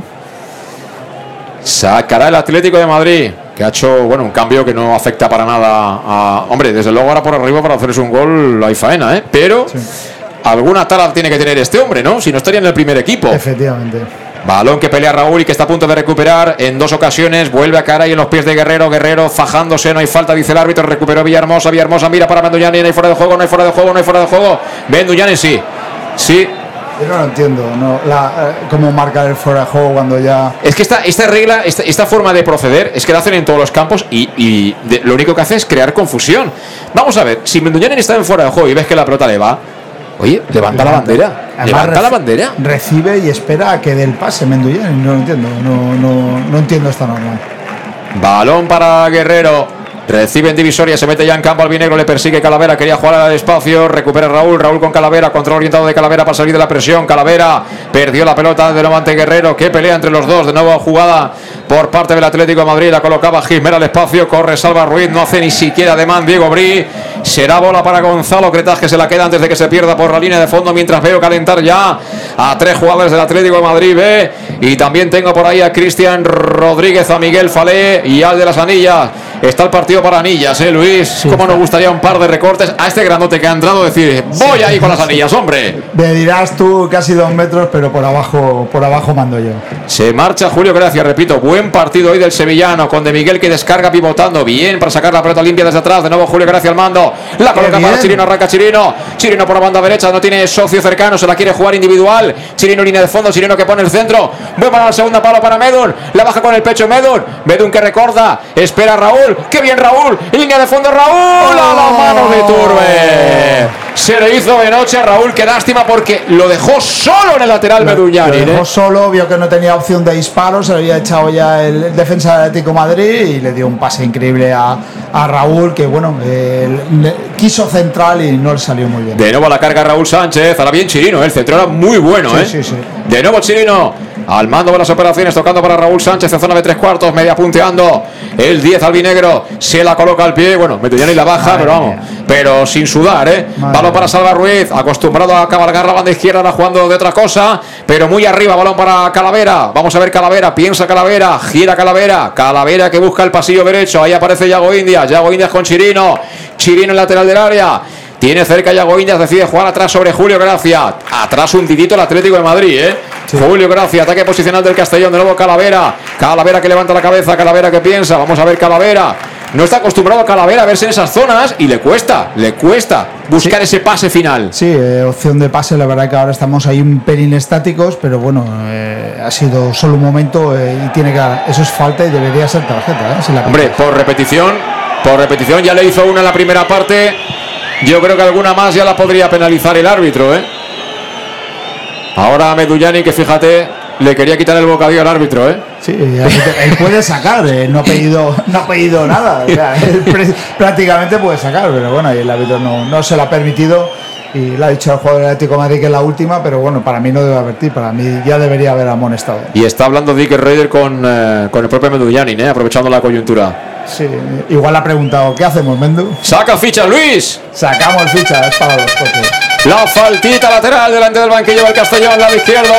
Sacará 1.64 2.28
el 2.28 2.36
Atlético 2.36 2.78
de 2.78 2.86
Madrid, 2.86 3.32
que 3.56 3.64
ha 3.64 3.70
hecho 3.70 4.04
bueno 4.04 4.24
un 4.26 4.32
cambio 4.32 4.66
que 4.66 4.74
no 4.74 4.94
afecta 4.94 5.30
para 5.30 5.46
nada 5.46 6.02
a. 6.06 6.46
Hombre, 6.50 6.74
desde 6.74 6.92
luego 6.92 7.08
ahora 7.08 7.24
por 7.24 7.34
arriba 7.36 7.62
para 7.62 7.76
hacerse 7.76 8.02
un 8.02 8.10
gol 8.12 8.62
hay 8.64 8.76
faena, 8.76 9.16
¿eh? 9.18 9.24
Pero 9.32 9.66
alguna 10.44 10.86
tara 10.88 11.14
tiene 11.14 11.30
que 11.30 11.38
tener 11.38 11.58
este 11.58 11.80
hombre, 11.80 12.04
¿no? 12.04 12.20
Si 12.20 12.32
no 12.34 12.38
estaría 12.40 12.60
en 12.60 12.66
el 12.66 12.74
primer 12.74 12.98
equipo. 12.98 13.30
Efectivamente. 13.30 14.00
Balón 14.46 14.80
que 14.80 14.90
pelea 14.90 15.12
Raúl 15.12 15.42
y 15.42 15.46
que 15.46 15.52
está 15.54 15.64
a 15.64 15.68
punto 15.68 15.88
de 15.88 15.96
recuperar 15.96 16.56
en 16.60 16.78
dos 16.78 16.92
ocasiones. 16.92 17.52
Vuelve 17.52 17.78
a 17.78 17.84
caer 17.84 18.02
ahí 18.02 18.12
en 18.12 18.18
los 18.18 18.28
pies 18.28 18.44
de 18.46 18.54
Guerrero. 18.56 18.90
Guerrero 18.90 19.30
fajándose, 19.30 19.94
no 19.94 20.00
hay 20.00 20.08
falta, 20.08 20.34
dice 20.34 20.52
el 20.52 20.58
árbitro. 20.58 20.84
Recuperó 20.86 21.24
Villahermosa. 21.24 21.70
Villahermosa 21.72 22.10
mira 22.10 22.28
para 22.28 22.42
Menduñani. 22.42 22.82
No 22.82 22.88
hay 22.88 22.94
fuera 22.94 23.10
de 23.10 23.16
juego, 23.16 23.36
no 23.38 23.42
hay 23.44 23.48
fuera 23.48 23.64
de 23.66 23.72
juego, 23.72 23.92
no 23.94 23.98
hay 24.00 24.04
fuera 24.04 24.20
de 24.22 24.26
juego. 24.28 24.60
Menduñani 24.90 25.38
sí. 25.38 25.60
Sí. 26.16 26.48
Yo 27.02 27.08
no 27.08 27.18
lo 27.18 27.24
entiendo, 27.24 27.64
no, 27.76 28.00
la, 28.06 28.32
eh, 28.38 28.66
cómo 28.70 28.92
marcar 28.92 29.26
el 29.26 29.36
fuera 29.36 29.62
de 29.62 29.66
juego 29.66 29.94
cuando 29.94 30.20
ya. 30.20 30.54
Es 30.62 30.76
que 30.76 30.84
esta, 30.84 30.98
esta 31.04 31.26
regla, 31.26 31.64
esta, 31.66 31.82
esta 31.82 32.06
forma 32.06 32.32
de 32.34 32.44
proceder, 32.44 32.92
es 32.94 33.04
que 33.04 33.12
la 33.12 33.18
hacen 33.20 33.34
en 33.34 33.44
todos 33.44 33.58
los 33.58 33.72
campos 33.72 34.06
y, 34.12 34.30
y 34.38 34.76
de- 34.84 35.02
lo 35.04 35.16
único 35.16 35.34
que 35.34 35.42
hace 35.42 35.56
es 35.56 35.66
crear 35.66 35.92
confusión. 35.94 36.52
Vamos 36.94 37.18
a 37.18 37.24
ver, 37.24 37.42
si 37.46 37.62
Menduñani 37.62 37.96
está 37.96 38.16
en 38.16 38.24
fuera 38.24 38.44
de 38.44 38.52
juego 38.52 38.70
y 38.70 38.76
ves 38.76 38.86
que 38.86 38.96
la 38.96 39.04
pelota 39.06 39.26
le 39.26 39.40
va, 39.40 39.58
oye, 40.20 40.42
levanta 40.52 40.86
la 40.86 40.92
bandera. 40.92 41.50
Además, 41.58 41.68
Levanta 41.68 42.02
la 42.02 42.10
bandera. 42.10 42.54
Recibe 42.62 43.18
y 43.20 43.30
espera 43.30 43.72
a 43.72 43.82
que 43.82 43.96
dé 43.96 44.04
el 44.04 44.14
pase 44.14 44.46
Mendullán. 44.46 45.04
No 45.04 45.14
lo 45.14 45.20
entiendo, 45.20 45.48
no, 45.64 45.94
no, 45.94 46.40
no 46.40 46.58
entiendo 46.58 46.90
esta 46.90 47.06
norma. 47.06 47.40
Balón 48.22 48.68
para 48.68 49.10
Guerrero. 49.10 49.84
Recibe 50.06 50.50
en 50.50 50.56
divisoria, 50.56 50.98
se 50.98 51.08
mete 51.08 51.26
ya 51.26 51.34
en 51.34 51.42
campo 51.42 51.64
al 51.64 51.70
vinegro, 51.70 51.96
le 51.96 52.04
persigue 52.04 52.42
Calavera, 52.42 52.76
quería 52.76 52.98
jugar 52.98 53.16
al 53.16 53.32
espacio, 53.32 53.88
recupera 53.88 54.28
Raúl, 54.28 54.60
Raúl 54.60 54.78
con 54.78 54.92
Calavera, 54.92 55.32
control 55.32 55.58
orientado 55.58 55.88
de 55.88 55.94
Calavera 55.94 56.26
para 56.26 56.36
salir 56.36 56.52
de 56.52 56.60
la 56.60 56.68
presión, 56.68 57.08
Calavera 57.08 57.64
perdió 57.90 58.26
la 58.26 58.36
pelota 58.36 58.74
de 58.74 58.82
nuevo 58.82 58.98
ante 58.98 59.16
Guerrero, 59.16 59.56
qué 59.56 59.70
pelea 59.70 59.96
entre 59.96 60.12
los 60.12 60.28
dos, 60.28 60.46
de 60.46 60.52
nuevo 60.52 60.78
jugada 60.80 61.32
por 61.70 61.90
parte 61.90 62.16
del 62.16 62.24
Atlético 62.26 62.60
de 62.60 62.66
Madrid, 62.66 62.92
la 62.92 63.00
colocaba 63.00 63.42
Gismera 63.44 63.78
al 63.78 63.84
espacio, 63.84 64.28
corre 64.28 64.58
Salva 64.58 64.86
Ruiz, 64.86 65.10
no 65.10 65.22
hace 65.22 65.40
ni 65.40 65.50
siquiera 65.50 65.96
demanda 65.96 66.28
Diego 66.28 66.50
Brí, 66.50 66.86
será 67.24 67.60
bola 67.60 67.82
para 67.82 68.02
Gonzalo 68.02 68.52
Cretas 68.52 68.80
que 68.80 68.88
se 68.88 68.98
la 68.98 69.08
queda 69.08 69.26
antes 69.26 69.42
de 69.42 69.50
que 69.50 69.56
se 69.56 69.68
pierda 69.68 69.98
por 69.98 70.12
la 70.12 70.20
línea 70.20 70.40
de 70.40 70.48
fondo, 70.48 70.74
mientras 70.74 71.02
veo 71.02 71.20
calentar 71.20 71.62
ya 71.64 72.00
a 72.38 72.58
tres 72.58 72.78
jugadores 72.78 73.12
del 73.12 73.22
Atlético 73.22 73.56
de 73.56 73.62
Madrid, 73.62 73.98
y 74.62 74.76
también 74.76 75.10
tengo 75.10 75.34
por 75.34 75.46
ahí 75.46 75.62
a 75.62 75.72
Cristian 75.72 76.24
Rodríguez, 76.24 77.10
a 77.10 77.20
Miguel 77.20 77.50
Falé 77.50 78.02
y 78.06 78.24
al 78.24 78.38
de 78.38 78.46
las 78.46 78.58
Anillas. 78.58 79.10
Está 79.42 79.64
el 79.64 79.70
partido 79.70 80.02
para 80.02 80.20
Anillas, 80.20 80.62
¿eh, 80.62 80.72
Luis? 80.72 81.24
¿Cómo 81.30 81.46
nos 81.46 81.58
gustaría 81.58 81.92
un 81.92 82.00
par 82.00 82.18
de 82.18 82.28
recortes 82.28 82.74
a 82.78 82.88
este 82.88 83.04
grandote 83.04 83.42
que 83.42 83.48
ha 83.48 83.52
entrado? 83.52 83.84
Decir, 83.84 84.24
voy 84.40 84.64
ahí 84.64 84.80
con 84.80 84.88
las 84.88 85.02
Anillas, 85.02 85.34
hombre. 85.34 85.82
Me 85.94 86.14
dirás 86.14 86.56
tú 86.56 86.88
casi 86.90 87.14
dos 87.14 87.30
metros, 87.34 87.68
pero 87.70 87.92
por 87.92 88.06
abajo, 88.06 88.70
por 88.72 88.82
abajo 88.86 89.14
mando 89.14 89.38
yo. 89.40 89.52
Se 89.86 90.14
marcha 90.14 90.50
Julio 90.50 90.74
Gracia, 90.74 91.04
repito, 91.04 91.42
buen 91.42 91.74
partido 91.74 92.12
hoy 92.12 92.20
del 92.20 92.32
sevillano, 92.32 92.88
con 92.88 93.04
De 93.04 93.12
Miguel 93.12 93.38
que 93.38 93.50
descarga 93.50 93.92
pivotando, 93.92 94.46
bien 94.46 94.80
para 94.80 94.90
sacar 94.90 95.14
la 95.14 95.22
pelota 95.22 95.42
limpia 95.42 95.66
desde 95.66 95.80
atrás, 95.80 96.04
de 96.04 96.10
nuevo 96.10 96.26
Julio 96.26 96.48
Gracia 96.48 96.70
al 96.70 96.78
mando, 96.78 97.13
la 97.40 97.54
coloca 97.54 97.80
para. 97.80 98.00
Chirino, 98.00 98.24
arranca 98.24 98.48
Chirino, 98.48 98.94
Chirino 99.18 99.46
por 99.46 99.56
la 99.56 99.62
banda 99.62 99.82
derecha, 99.82 100.12
no 100.12 100.20
tiene 100.20 100.48
socio 100.48 100.82
cercano, 100.82 101.18
se 101.18 101.28
la 101.28 101.36
quiere 101.36 101.52
jugar 101.52 101.76
individual, 101.76 102.34
Chirino 102.56 102.84
línea 102.84 103.02
de 103.02 103.08
fondo, 103.08 103.32
Chirino 103.32 103.56
que 103.56 103.66
pone 103.66 103.82
el 103.82 103.90
centro, 103.90 104.32
buen 104.58 104.72
para 104.72 104.86
la 104.86 104.94
segunda 104.94 105.22
palo 105.22 105.42
para 105.42 105.58
Medun, 105.58 105.94
la 106.14 106.24
baja 106.24 106.42
con 106.42 106.54
el 106.54 106.62
pecho 106.62 106.88
Medun, 106.88 107.24
Medun 107.46 107.72
que 107.72 107.82
recorda, 107.82 108.40
espera 108.56 108.96
Raúl, 108.96 109.38
qué 109.50 109.62
bien 109.62 109.78
Raúl, 109.78 110.18
línea 110.32 110.60
de 110.60 110.68
fondo 110.68 110.92
Raúl, 110.92 111.58
a 111.58 111.74
la 111.76 111.98
mano 111.98 112.30
de 112.30 112.38
Turbe. 112.44 113.84
Se 113.96 114.20
le 114.20 114.36
hizo 114.36 114.58
de 114.60 114.70
noche 114.72 114.98
a 114.98 115.04
Raúl, 115.06 115.34
qué 115.34 115.46
lástima 115.46 115.86
porque 115.86 116.24
lo 116.30 116.48
dejó 116.50 116.82
solo 116.82 117.36
en 117.38 117.44
el 117.44 117.48
lateral 117.50 117.86
Meduñani. 117.86 118.40
Lo 118.40 118.46
dejó 118.48 118.64
¿eh? 118.64 118.66
solo, 118.66 119.10
vio 119.12 119.28
que 119.28 119.38
no 119.38 119.48
tenía 119.48 119.76
opción 119.76 120.04
de 120.04 120.14
disparo, 120.14 120.62
se 120.64 120.72
lo 120.74 120.80
había 120.80 120.98
echado 120.98 121.30
ya 121.30 121.64
el 121.64 121.96
defensa 121.96 122.34
del 122.38 122.48
Atlético 122.50 122.72
de 122.72 122.76
Madrid 122.76 123.22
y 123.22 123.40
le 123.40 123.54
dio 123.54 123.68
un 123.68 123.78
pase 123.78 124.04
increíble 124.04 124.52
a, 124.52 124.78
a 125.14 125.28
Raúl, 125.28 125.74
que 125.74 125.86
bueno, 125.86 126.18
eh, 126.24 126.68
le- 127.02 127.16
quiso 127.44 127.68
central 127.68 128.24
y 128.24 128.38
no 128.38 128.54
le 128.54 128.58
salió 128.58 128.88
muy 128.88 129.04
bien. 129.04 129.18
De 129.18 129.30
nuevo 129.30 129.48
a 129.48 129.50
la 129.50 129.60
carga 129.60 129.84
Raúl 129.84 130.08
Sánchez. 130.08 130.58
Ahora 130.58 130.72
bien 130.72 130.88
Chirino, 130.88 131.22
¿eh? 131.22 131.26
el 131.26 131.32
centro 131.32 131.58
era 131.58 131.68
muy 131.68 131.98
bueno. 131.98 132.30
Sí, 132.30 132.38
¿eh? 132.38 132.46
sí, 132.46 132.64
sí. 132.64 132.76
De 133.10 133.22
nuevo 133.22 133.42
Chirino. 133.42 133.94
Al 134.28 134.48
mando 134.48 134.72
de 134.72 134.78
las 134.78 134.90
operaciones, 134.90 135.34
tocando 135.34 135.62
para 135.62 135.76
Raúl 135.76 136.00
Sánchez 136.00 136.32
en 136.32 136.40
zona 136.40 136.56
de 136.56 136.62
tres 136.62 136.78
cuartos, 136.78 137.14
media 137.14 137.36
punteando. 137.36 138.04
El 138.38 138.62
10 138.62 138.82
albinegro 138.84 139.46
se 139.60 139.84
la 139.84 139.96
coloca 139.96 140.24
al 140.24 140.34
pie. 140.34 140.56
Bueno, 140.56 140.80
Metullani 140.82 141.14
la 141.14 141.26
baja, 141.26 141.58
pero 141.58 141.72
vamos, 141.72 141.96
pero 142.26 142.66
sin 142.66 142.88
sudar, 142.88 143.28
¿eh? 143.28 143.48
Madre 143.58 143.78
balón 143.78 143.94
para. 143.94 144.08
Salva 144.08 144.34
Ruiz, 144.34 144.72
acostumbrado 144.72 145.36
a 145.36 145.50
cabalgar 145.50 145.86
la 145.86 145.94
banda 145.94 146.12
izquierda, 146.12 146.40
ahora 146.40 146.52
jugando 146.52 146.88
de 146.88 146.96
otra 146.96 147.12
cosa, 147.12 147.60
pero 147.86 148.08
muy 148.08 148.26
arriba, 148.26 148.56
balón 148.56 148.76
para 148.76 149.12
Calavera. 149.12 149.72
Vamos 149.74 149.94
a 149.96 150.00
ver 150.00 150.12
Calavera, 150.12 150.54
piensa 150.54 150.86
Calavera, 150.86 151.40
gira 151.40 151.76
Calavera, 151.76 152.32
Calavera 152.34 152.92
que 152.92 153.00
busca 153.00 153.24
el 153.24 153.32
pasillo 153.32 153.64
derecho. 153.64 154.04
Ahí 154.04 154.14
aparece 154.14 154.48
Yago 154.48 154.74
Indias, 154.74 155.10
Yago 155.10 155.32
Indias 155.32 155.50
con 155.50 155.64
Chirino, 155.64 156.20
Chirino 156.58 156.92
en 156.92 156.96
lateral 156.96 157.28
del 157.34 157.44
área. 157.44 157.82
Tiene 158.20 158.46
cerca 158.46 158.72
Yago 158.72 158.98
Indias, 158.98 159.20
decide 159.20 159.46
jugar 159.46 159.68
atrás 159.68 159.92
sobre 159.92 160.14
Julio 160.14 160.40
Gracia. 160.40 160.96
Atrás 161.12 161.54
un 161.56 161.68
titito 161.68 161.96
el 161.96 162.02
Atlético 162.02 162.38
de 162.38 162.42
Madrid, 162.42 162.80
¿eh? 162.80 162.96
Julio 163.38 163.68
Gracia, 163.68 164.04
ataque 164.04 164.24
posicional 164.24 164.64
del 164.64 164.76
Castellón, 164.76 165.12
de 165.12 165.18
nuevo 165.18 165.36
Calavera. 165.36 165.96
Calavera 166.18 166.62
que 166.62 166.70
levanta 166.70 166.94
la 166.94 167.02
cabeza, 167.02 167.36
Calavera 167.36 167.70
que 167.70 167.82
piensa. 167.82 168.18
Vamos 168.18 168.40
a 168.40 168.46
ver 168.46 168.58
Calavera. 168.58 169.16
No 169.54 169.64
está 169.64 169.78
acostumbrado 169.78 170.26
Calavera 170.26 170.64
a 170.64 170.66
verse 170.66 170.86
en 170.86 170.92
esas 170.92 171.12
zonas 171.12 171.56
y 171.60 171.68
le 171.68 171.80
cuesta, 171.80 172.32
le 172.36 172.54
cuesta 172.54 173.08
buscar 173.30 173.62
ese 173.62 173.82
pase 173.82 174.10
final. 174.10 174.50
Sí, 174.52 174.66
eh, 174.68 175.04
opción 175.04 175.38
de 175.38 175.50
pase, 175.50 175.78
la 175.78 175.86
verdad 175.86 176.10
que 176.10 176.16
ahora 176.16 176.32
estamos 176.32 176.66
ahí 176.66 176.82
un 176.82 177.02
pelín 177.02 177.34
estáticos, 177.34 177.98
pero 178.02 178.20
bueno, 178.20 178.46
eh, 178.68 179.22
ha 179.24 179.30
sido 179.30 179.74
solo 179.74 179.96
un 179.96 180.02
momento 180.02 180.58
eh, 180.58 180.76
y 180.86 180.90
tiene 180.90 181.14
que 181.14 181.52
eso 181.52 181.62
es 181.62 181.70
falta 181.70 182.06
y 182.06 182.10
debería 182.10 182.48
ser 182.48 182.66
tarjeta. 182.68 183.22
Si 183.22 183.32
la 183.32 183.42
Hombre, 183.42 183.72
por 183.78 183.96
repetición, 183.96 184.54
por 185.04 185.18
repetición 185.20 185.62
ya 185.64 185.74
le 185.74 185.84
hizo 185.86 186.06
una 186.06 186.20
en 186.20 186.26
la 186.26 186.34
primera 186.34 186.68
parte. 186.68 187.14
Yo 187.86 188.00
creo 188.02 188.16
que 188.16 188.24
alguna 188.24 188.54
más 188.54 188.74
ya 188.74 188.86
la 188.86 188.96
podría 188.96 189.30
penalizar 189.30 189.76
el 189.78 189.86
árbitro, 189.88 190.34
¿eh? 190.34 190.44
Ahora 192.16 192.54
Medullani, 192.56 193.02
que 193.04 193.12
fíjate, 193.12 193.68
le 194.00 194.16
quería 194.16 194.38
quitar 194.38 194.56
el 194.58 194.66
bocadillo 194.66 195.02
al 195.02 195.08
árbitro, 195.08 195.50
¿eh? 195.50 195.58
Sí, 195.82 195.92
él 195.92 196.78
puede 196.78 197.02
sacar, 197.02 197.46
eh, 197.48 197.68
no 197.68 197.80
ha 197.80 197.84
pedido, 197.84 198.36
no 198.48 198.60
ha 198.60 198.68
pedido 198.68 199.08
nada, 199.08 199.44
o 199.46 199.50
sea, 199.54 199.76
él 199.84 200.00
pre- 200.02 200.34
prácticamente 200.58 201.18
puede 201.18 201.38
sacar, 201.38 201.70
pero 201.72 201.92
bueno, 201.92 202.14
y 202.14 202.20
el 202.20 202.30
árbitro 202.30 202.60
no, 202.60 202.86
no 202.86 203.02
se 203.04 203.16
lo 203.18 203.24
ha 203.24 203.30
permitido 203.30 203.90
y 204.36 204.52
le 204.58 204.64
ha 204.66 204.70
dicho 204.70 204.92
al 204.92 205.00
jugador 205.00 205.22
del 205.22 205.30
Atlético 205.32 205.54
de 205.54 205.58
Madrid 205.58 205.80
que 205.80 205.86
es 205.88 205.92
la 205.92 206.02
última, 206.02 206.42
pero 206.42 206.60
bueno, 206.60 206.82
para 206.84 207.00
mí 207.00 207.12
no 207.12 207.22
debe 207.22 207.36
advertir, 207.36 207.72
para 207.72 207.92
mí 207.92 208.22
ya 208.26 208.38
debería 208.40 208.72
haber 208.72 208.88
amonestado. 208.88 209.40
Y 209.56 209.66
está 209.66 209.86
hablando 209.86 210.14
Dick 210.16 210.32
Raider 210.32 210.70
con, 210.70 211.02
eh, 211.06 211.48
con 211.52 211.64
el 211.64 211.70
propio 211.70 211.90
Medullani, 211.92 212.34
¿eh? 212.34 212.48
Aprovechando 212.50 212.90
la 212.90 213.02
coyuntura. 213.02 213.73
Sí, 213.86 214.08
igual 214.50 214.76
ha 214.76 214.84
preguntado, 214.84 215.36
¿qué 215.36 215.46
hacemos, 215.46 215.78
Mendu? 215.78 216.16
¡Saca 216.22 216.58
ficha, 216.58 216.86
Luis! 216.86 217.40
Sacamos 217.54 218.10
ficha, 218.12 218.48
es 218.48 218.56
para 218.56 218.78
los 218.78 218.92
coches. 218.96 219.32
La 219.66 219.86
faltita 219.88 220.50
lateral 220.50 220.92
delante 220.92 221.20
del 221.20 221.30
banquillo 221.30 221.64
del 221.64 221.74
Castellón, 221.74 222.20
lado 222.20 222.36
izquierdo. 222.36 222.74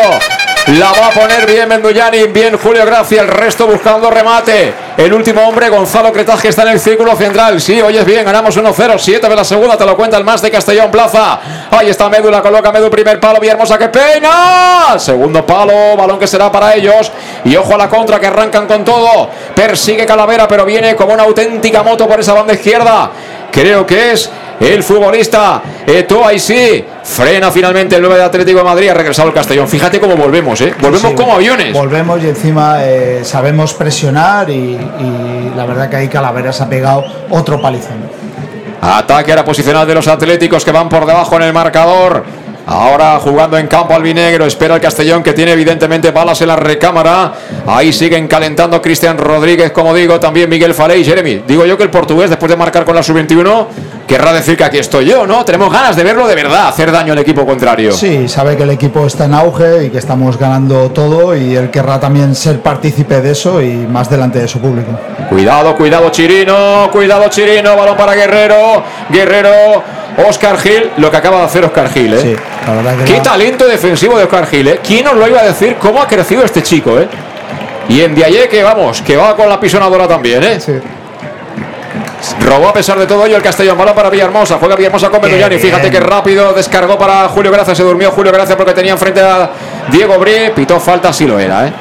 La 0.67 0.93
va 0.93 1.09
a 1.09 1.11
poner 1.11 1.47
bien 1.47 1.69
Mendullani, 1.69 2.25
bien 2.29 2.57
Julio 2.57 2.87
Gracia, 2.87 3.21
el 3.21 3.29
resto 3.29 3.67
buscando 3.67 4.11
remate. 4.11 4.73
El 4.97 5.13
último 5.13 5.43
hombre, 5.47 5.69
Gonzalo 5.69 6.11
Cretaz, 6.11 6.41
que 6.41 6.49
está 6.49 6.63
en 6.63 6.69
el 6.69 6.81
círculo 6.81 7.15
central. 7.17 7.61
Sí, 7.61 7.83
oyes 7.83 8.03
bien, 8.07 8.25
ganamos 8.25 8.57
1-0, 8.57 8.99
7 8.99 9.29
de 9.29 9.37
la 9.37 9.45
segunda, 9.45 9.77
te 9.77 9.85
lo 9.85 9.95
cuenta 9.95 10.17
el 10.17 10.25
más 10.25 10.41
de 10.41 10.51
Castellón 10.51 10.91
Plaza. 10.91 11.39
Ahí 11.71 11.91
está 11.91 12.09
Medu, 12.09 12.31
la 12.31 12.41
coloca 12.41 12.73
Medu, 12.73 12.89
primer 12.89 13.21
palo, 13.21 13.41
Villahermosa, 13.41 13.77
que 13.77 13.89
pena. 13.89 14.99
Segundo 14.99 15.45
palo, 15.45 15.97
balón 15.99 16.19
que 16.19 16.27
será 16.27 16.51
para 16.51 16.75
ellos. 16.75 17.13
Y 17.45 17.55
ojo 17.57 17.75
a 17.75 17.77
la 17.77 17.91
contra, 17.91 18.19
que 18.19 18.29
arrancan 18.29 18.67
con 18.67 18.87
todo. 18.87 19.29
Persigue 19.55 20.07
Calavera, 20.07 20.49
pero 20.49 20.65
viene 20.65 20.97
como 20.97 21.13
una 21.13 21.25
auténtica 21.25 21.83
moto 21.83 22.09
por 22.09 22.21
esa 22.21 22.33
banda 22.33 22.55
izquierda. 22.55 23.11
Creo 23.53 23.87
que 23.87 24.13
es 24.13 24.31
el 24.61 24.83
futbolista 24.83 25.63
Eto'o 25.87 26.39
sí 26.39 26.85
frena 27.03 27.51
finalmente 27.51 27.97
el 27.97 28.03
9 28.03 28.17
de 28.17 28.23
Atlético 28.23 28.59
de 28.59 28.65
Madrid 28.65 28.89
ha 28.89 28.95
regresado 28.95 29.29
el 29.29 29.35
Castellón 29.35 29.69
fíjate 29.69 30.01
cómo 30.01 30.17
volvemos 30.17 30.61
¿eh? 30.61 30.75
volvemos 30.81 31.11
Sí, 31.11 31.17
como 31.17 31.35
aviones 31.35 31.73
Volvemos 31.73 32.23
y 32.23 32.29
encima 32.29 32.85
eh, 32.85 33.21
sabemos 33.25 33.75
presionar 33.75 34.49
y, 34.51 34.53
y 34.55 35.53
la 35.57 35.67
verdad 35.67 35.89
que 35.91 35.97
ahí 35.97 36.09
Calavera 36.09 36.53
se 36.53 36.63
ha 36.63 36.69
pegado 36.69 37.05
otro 37.31 37.61
palizón. 37.61 37.97
ataque 38.81 39.33
a 39.33 39.37
la 39.37 39.45
posicional 39.45 39.87
de 39.87 39.95
los 39.95 40.09
Atléticos 40.09 40.65
que 40.65 40.71
van 40.73 40.89
por 40.89 41.07
debajo 41.07 41.37
en 41.37 41.43
el 41.43 41.53
marcador 41.53 42.25
Ahora 42.67 43.19
jugando 43.19 43.59
en 43.59 43.67
campo 43.67 43.95
albinegro, 43.95 44.47
espera 44.47 44.77
el 44.77 44.81
Castellón 44.81 45.23
que 45.23 45.35
tiene 45.35 45.53
evidentemente 45.53 46.11
balas 46.13 46.41
en 46.41 46.49
la 46.49 46.57
recámara. 46.57 47.33
Ahí 47.67 47.93
siguen 47.93 48.27
calentando 48.27 48.81
Cristian 48.81 49.19
Rodríguez, 49.19 49.71
como 49.71 49.93
digo, 49.93 50.19
también 50.19 50.49
Miguel 50.49 50.73
Faley 50.73 51.03
y 51.03 51.05
Jeremy. 51.05 51.43
Digo 51.47 51.67
yo 51.67 51.77
que 51.77 51.83
el 51.83 51.91
portugués, 51.91 52.31
después 52.31 52.49
de 52.49 52.57
marcar 52.57 52.87
con 52.87 52.95
la 52.95 53.03
sub-21, 53.03 53.67
querrá 54.07 54.33
decir 54.33 54.57
que 54.57 54.65
aquí 54.65 54.79
estoy 54.79 55.07
yo, 55.07 55.27
¿no? 55.27 55.45
Tenemos 55.45 55.73
ganas 55.73 55.97
de 55.97 56.05
verlo 56.05 56.27
de 56.27 56.35
verdad, 56.35 56.69
hacer 56.69 56.91
daño 56.93 57.13
al 57.13 57.19
equipo 57.19 57.45
contrario. 57.47 57.93
Sí, 57.93 58.29
sabe 58.29 58.57
que 58.57 58.63
el 58.65 58.71
equipo 58.71 59.07
está 59.07 59.25
en 59.25 59.35
auge 59.35 59.85
y 59.87 59.91
que 59.91 59.99
estamos 59.99 60.39
ganando 60.39 60.91
todo 60.91 61.35
y 61.37 61.57
él 61.57 61.71
querrá 61.71 61.99
también 61.99 62.35
ser 62.35 62.61
partícipe 62.61 63.21
de 63.21 63.31
eso 63.33 63.63
y 63.63 63.73
más 63.73 64.11
delante 64.11 64.39
de 64.41 64.49
su 64.49 64.61
público. 64.61 64.91
Cuidado, 65.29 65.75
cuidado 65.77 66.11
Chirino, 66.11 66.89
cuidado 66.93 67.29
Chirino, 67.29 67.77
balón 67.77 67.97
para 67.97 68.15
Guerrero, 68.15 68.83
Guerrero, 69.11 69.83
Oscar 70.29 70.59
Gil, 70.59 70.91
lo 70.99 71.11
que 71.11 71.17
acaba 71.17 71.39
de 71.39 71.45
hacer 71.45 71.65
Oscar 71.65 71.89
Gil, 71.91 72.15
¿eh? 72.15 72.19
Sí, 72.21 72.37
la 72.67 72.75
verdad 72.75 72.97
que 72.99 73.05
Qué 73.05 73.17
la- 73.17 73.23
talento 73.23 73.67
defensivo 73.67 74.17
de 74.17 74.25
Oscar 74.25 74.47
Gil, 74.47 74.69
¿eh? 74.69 74.81
¿Quién 74.87 75.05
nos 75.05 75.17
lo 75.17 75.27
iba 75.27 75.41
a 75.41 75.45
decir 75.45 75.77
cómo 75.81 76.01
ha 76.01 76.07
crecido 76.07 76.45
este 76.45 76.63
chico, 76.63 76.99
eh? 77.01 77.09
Y 77.89 78.01
en 78.01 78.15
Diaye 78.15 78.49
que 78.49 78.63
vamos, 78.63 79.03
que 79.03 79.17
va 79.17 79.35
con 79.37 79.49
la 79.49 79.59
pisonadora 79.61 80.07
también, 80.09 80.43
¿eh? 80.45 80.61
Sí. 80.61 80.73
Robó 82.41 82.69
a 82.69 82.73
pesar 82.73 82.99
de 82.99 83.07
todo 83.07 83.27
ello 83.27 83.37
el 83.37 83.43
Castellón. 83.43 83.77
Balón 83.77 83.95
para 83.95 84.11
Villahermosa. 84.11 84.57
Juega 84.59 84.77
Villahermosa 84.77 85.11
con 85.11 85.21
Qué 85.21 85.29
Medullani. 85.29 85.59
Fíjate 85.59 85.91
que 85.91 86.01
rápido 86.01 86.53
descargó 86.53 86.99
para 86.99 87.29
Julio 87.29 87.51
Gracia. 87.51 87.75
Se 87.75 87.83
durmió 87.83 88.11
Julio 88.11 88.33
Gracia 88.33 88.57
porque 88.57 88.73
tenía 88.73 88.93
enfrente 88.93 89.21
a 89.21 89.51
Diego 89.91 90.19
Brie. 90.19 90.51
Pitó 90.51 90.81
falta, 90.81 91.13
sí 91.13 91.27
lo 91.27 91.39
era, 91.39 91.67
¿eh? 91.67 91.73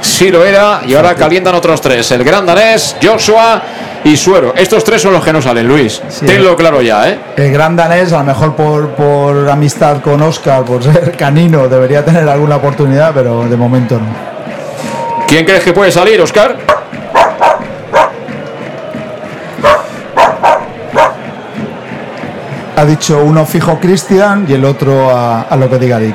Sí 0.00 0.30
lo 0.30 0.44
era. 0.44 0.80
Y 0.86 0.94
ahora 0.94 1.14
calientan 1.14 1.54
otros 1.54 1.80
tres. 1.80 2.10
El 2.12 2.24
gran 2.24 2.46
danés, 2.46 2.96
Joshua 3.02 3.62
y 4.04 4.16
Suero. 4.16 4.54
Estos 4.56 4.84
tres 4.84 5.02
son 5.02 5.12
los 5.12 5.24
que 5.24 5.32
no 5.32 5.42
salen, 5.42 5.66
Luis. 5.66 6.00
Sí. 6.08 6.24
Tenlo 6.26 6.56
claro 6.56 6.80
ya, 6.80 7.08
¿eh? 7.08 7.18
El 7.36 7.52
gran 7.52 7.76
danés, 7.76 8.12
a 8.12 8.18
lo 8.18 8.24
mejor 8.24 8.54
por, 8.54 8.90
por 8.90 9.48
amistad 9.48 10.00
con 10.00 10.22
Oscar, 10.22 10.64
por 10.64 10.82
ser 10.82 11.16
canino, 11.16 11.68
debería 11.68 12.04
tener 12.04 12.28
alguna 12.28 12.56
oportunidad, 12.56 13.12
pero 13.12 13.44
de 13.44 13.56
momento 13.56 13.96
no. 13.98 14.28
¿Quién 15.26 15.44
crees 15.44 15.62
que 15.62 15.72
puede 15.72 15.90
salir, 15.90 16.20
Oscar? 16.20 16.56
Ha 22.78 22.84
dicho 22.84 23.22
uno 23.24 23.44
fijo 23.44 23.78
Cristian 23.80 24.46
y 24.48 24.52
el 24.52 24.64
otro 24.64 25.10
a, 25.10 25.42
a 25.42 25.56
lo 25.56 25.68
que 25.68 25.78
diga 25.78 25.98
Dick. 25.98 26.14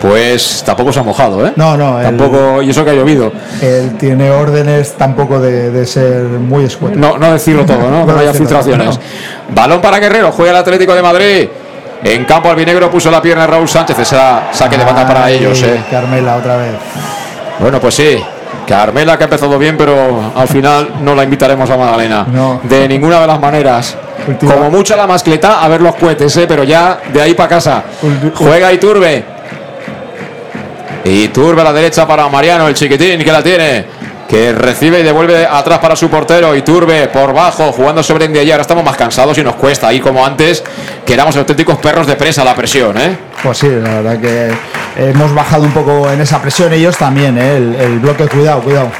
Pues 0.00 0.62
tampoco 0.64 0.92
se 0.92 1.00
ha 1.00 1.02
mojado, 1.02 1.44
¿eh? 1.46 1.52
No, 1.56 1.76
no, 1.76 1.98
él, 1.98 2.06
Tampoco, 2.06 2.62
y 2.62 2.70
eso 2.70 2.84
que 2.84 2.92
ha 2.92 2.94
llovido. 2.94 3.32
él 3.60 3.96
tiene 3.98 4.30
órdenes 4.30 4.92
tampoco 4.94 5.40
de, 5.40 5.70
de 5.72 5.86
ser 5.86 6.22
muy 6.24 6.64
escueto. 6.64 6.96
No, 6.98 7.18
no 7.18 7.32
decirlo 7.32 7.66
todo, 7.66 7.90
¿no? 7.90 8.00
Que 8.06 8.12
no 8.12 8.18
haya 8.20 8.30
todo, 8.30 8.38
filtraciones. 8.38 8.96
no. 8.96 9.54
Balón 9.54 9.80
para 9.80 9.98
Guerrero, 9.98 10.30
juega 10.30 10.52
el 10.52 10.56
Atlético 10.58 10.94
de 10.94 11.02
Madrid. 11.02 11.48
En 12.04 12.24
campo 12.26 12.48
albinegro 12.48 12.88
puso 12.90 13.10
la 13.10 13.20
pierna 13.20 13.44
Raúl 13.46 13.68
Sánchez. 13.68 13.98
Esa 13.98 14.44
saque 14.52 14.78
de 14.78 14.84
banda 14.84 15.04
para 15.06 15.28
ellos, 15.30 15.60
¿eh? 15.64 15.82
Carmela 15.90 16.36
otra 16.36 16.56
vez. 16.56 16.72
Bueno, 17.58 17.80
pues 17.80 17.96
sí. 17.96 18.22
Carmela 18.68 19.18
que 19.18 19.24
ha 19.24 19.26
empezado 19.26 19.58
bien, 19.58 19.76
pero 19.76 20.32
al 20.36 20.46
final 20.46 20.90
no 21.02 21.14
la 21.16 21.24
invitaremos 21.24 21.68
a 21.68 21.76
Magdalena. 21.76 22.24
No. 22.32 22.60
De 22.62 22.86
ninguna 22.86 23.20
de 23.20 23.26
las 23.26 23.40
maneras. 23.40 23.96
Como 24.40 24.70
mucho 24.70 24.96
la 24.96 25.06
mascleta 25.06 25.62
a 25.62 25.68
ver 25.68 25.80
los 25.80 25.94
cohetes, 25.96 26.36
¿eh? 26.36 26.46
pero 26.46 26.64
ya 26.64 27.00
de 27.12 27.20
ahí 27.22 27.34
para 27.34 27.48
casa. 27.48 27.84
Juega 28.34 28.72
Iturbe. 28.72 29.24
Iturbe 31.04 31.60
a 31.60 31.64
la 31.64 31.72
derecha 31.72 32.06
para 32.06 32.28
Mariano, 32.28 32.68
el 32.68 32.74
chiquitín 32.74 33.22
que 33.24 33.32
la 33.32 33.42
tiene. 33.42 33.97
Que 34.28 34.52
recibe 34.52 35.00
y 35.00 35.02
devuelve 35.02 35.46
atrás 35.46 35.78
para 35.78 35.96
su 35.96 36.10
portero. 36.10 36.54
Iturbe 36.54 37.08
por 37.08 37.32
bajo, 37.32 37.72
jugando 37.72 38.02
sobre 38.02 38.28
Ndiaye. 38.28 38.52
Ahora 38.52 38.62
estamos 38.62 38.84
más 38.84 38.96
cansados 38.96 39.38
y 39.38 39.42
nos 39.42 39.54
cuesta. 39.54 39.88
Ahí 39.88 40.00
como 40.00 40.24
antes, 40.24 40.62
que 41.06 41.14
éramos 41.14 41.34
auténticos 41.36 41.78
perros 41.78 42.06
de 42.06 42.14
presa 42.14 42.44
la 42.44 42.54
presión, 42.54 42.98
¿eh? 42.98 43.16
Pues 43.42 43.56
sí, 43.56 43.68
la 43.68 44.00
verdad 44.00 44.20
que 44.20 44.50
hemos 44.98 45.34
bajado 45.34 45.62
un 45.62 45.72
poco 45.72 46.10
en 46.10 46.20
esa 46.20 46.42
presión 46.42 46.72
ellos 46.72 46.96
también, 46.96 47.38
¿eh? 47.38 47.56
el, 47.56 47.74
el 47.74 47.98
bloque, 48.00 48.26
cuidado, 48.26 48.60
cuidado. 48.60 48.90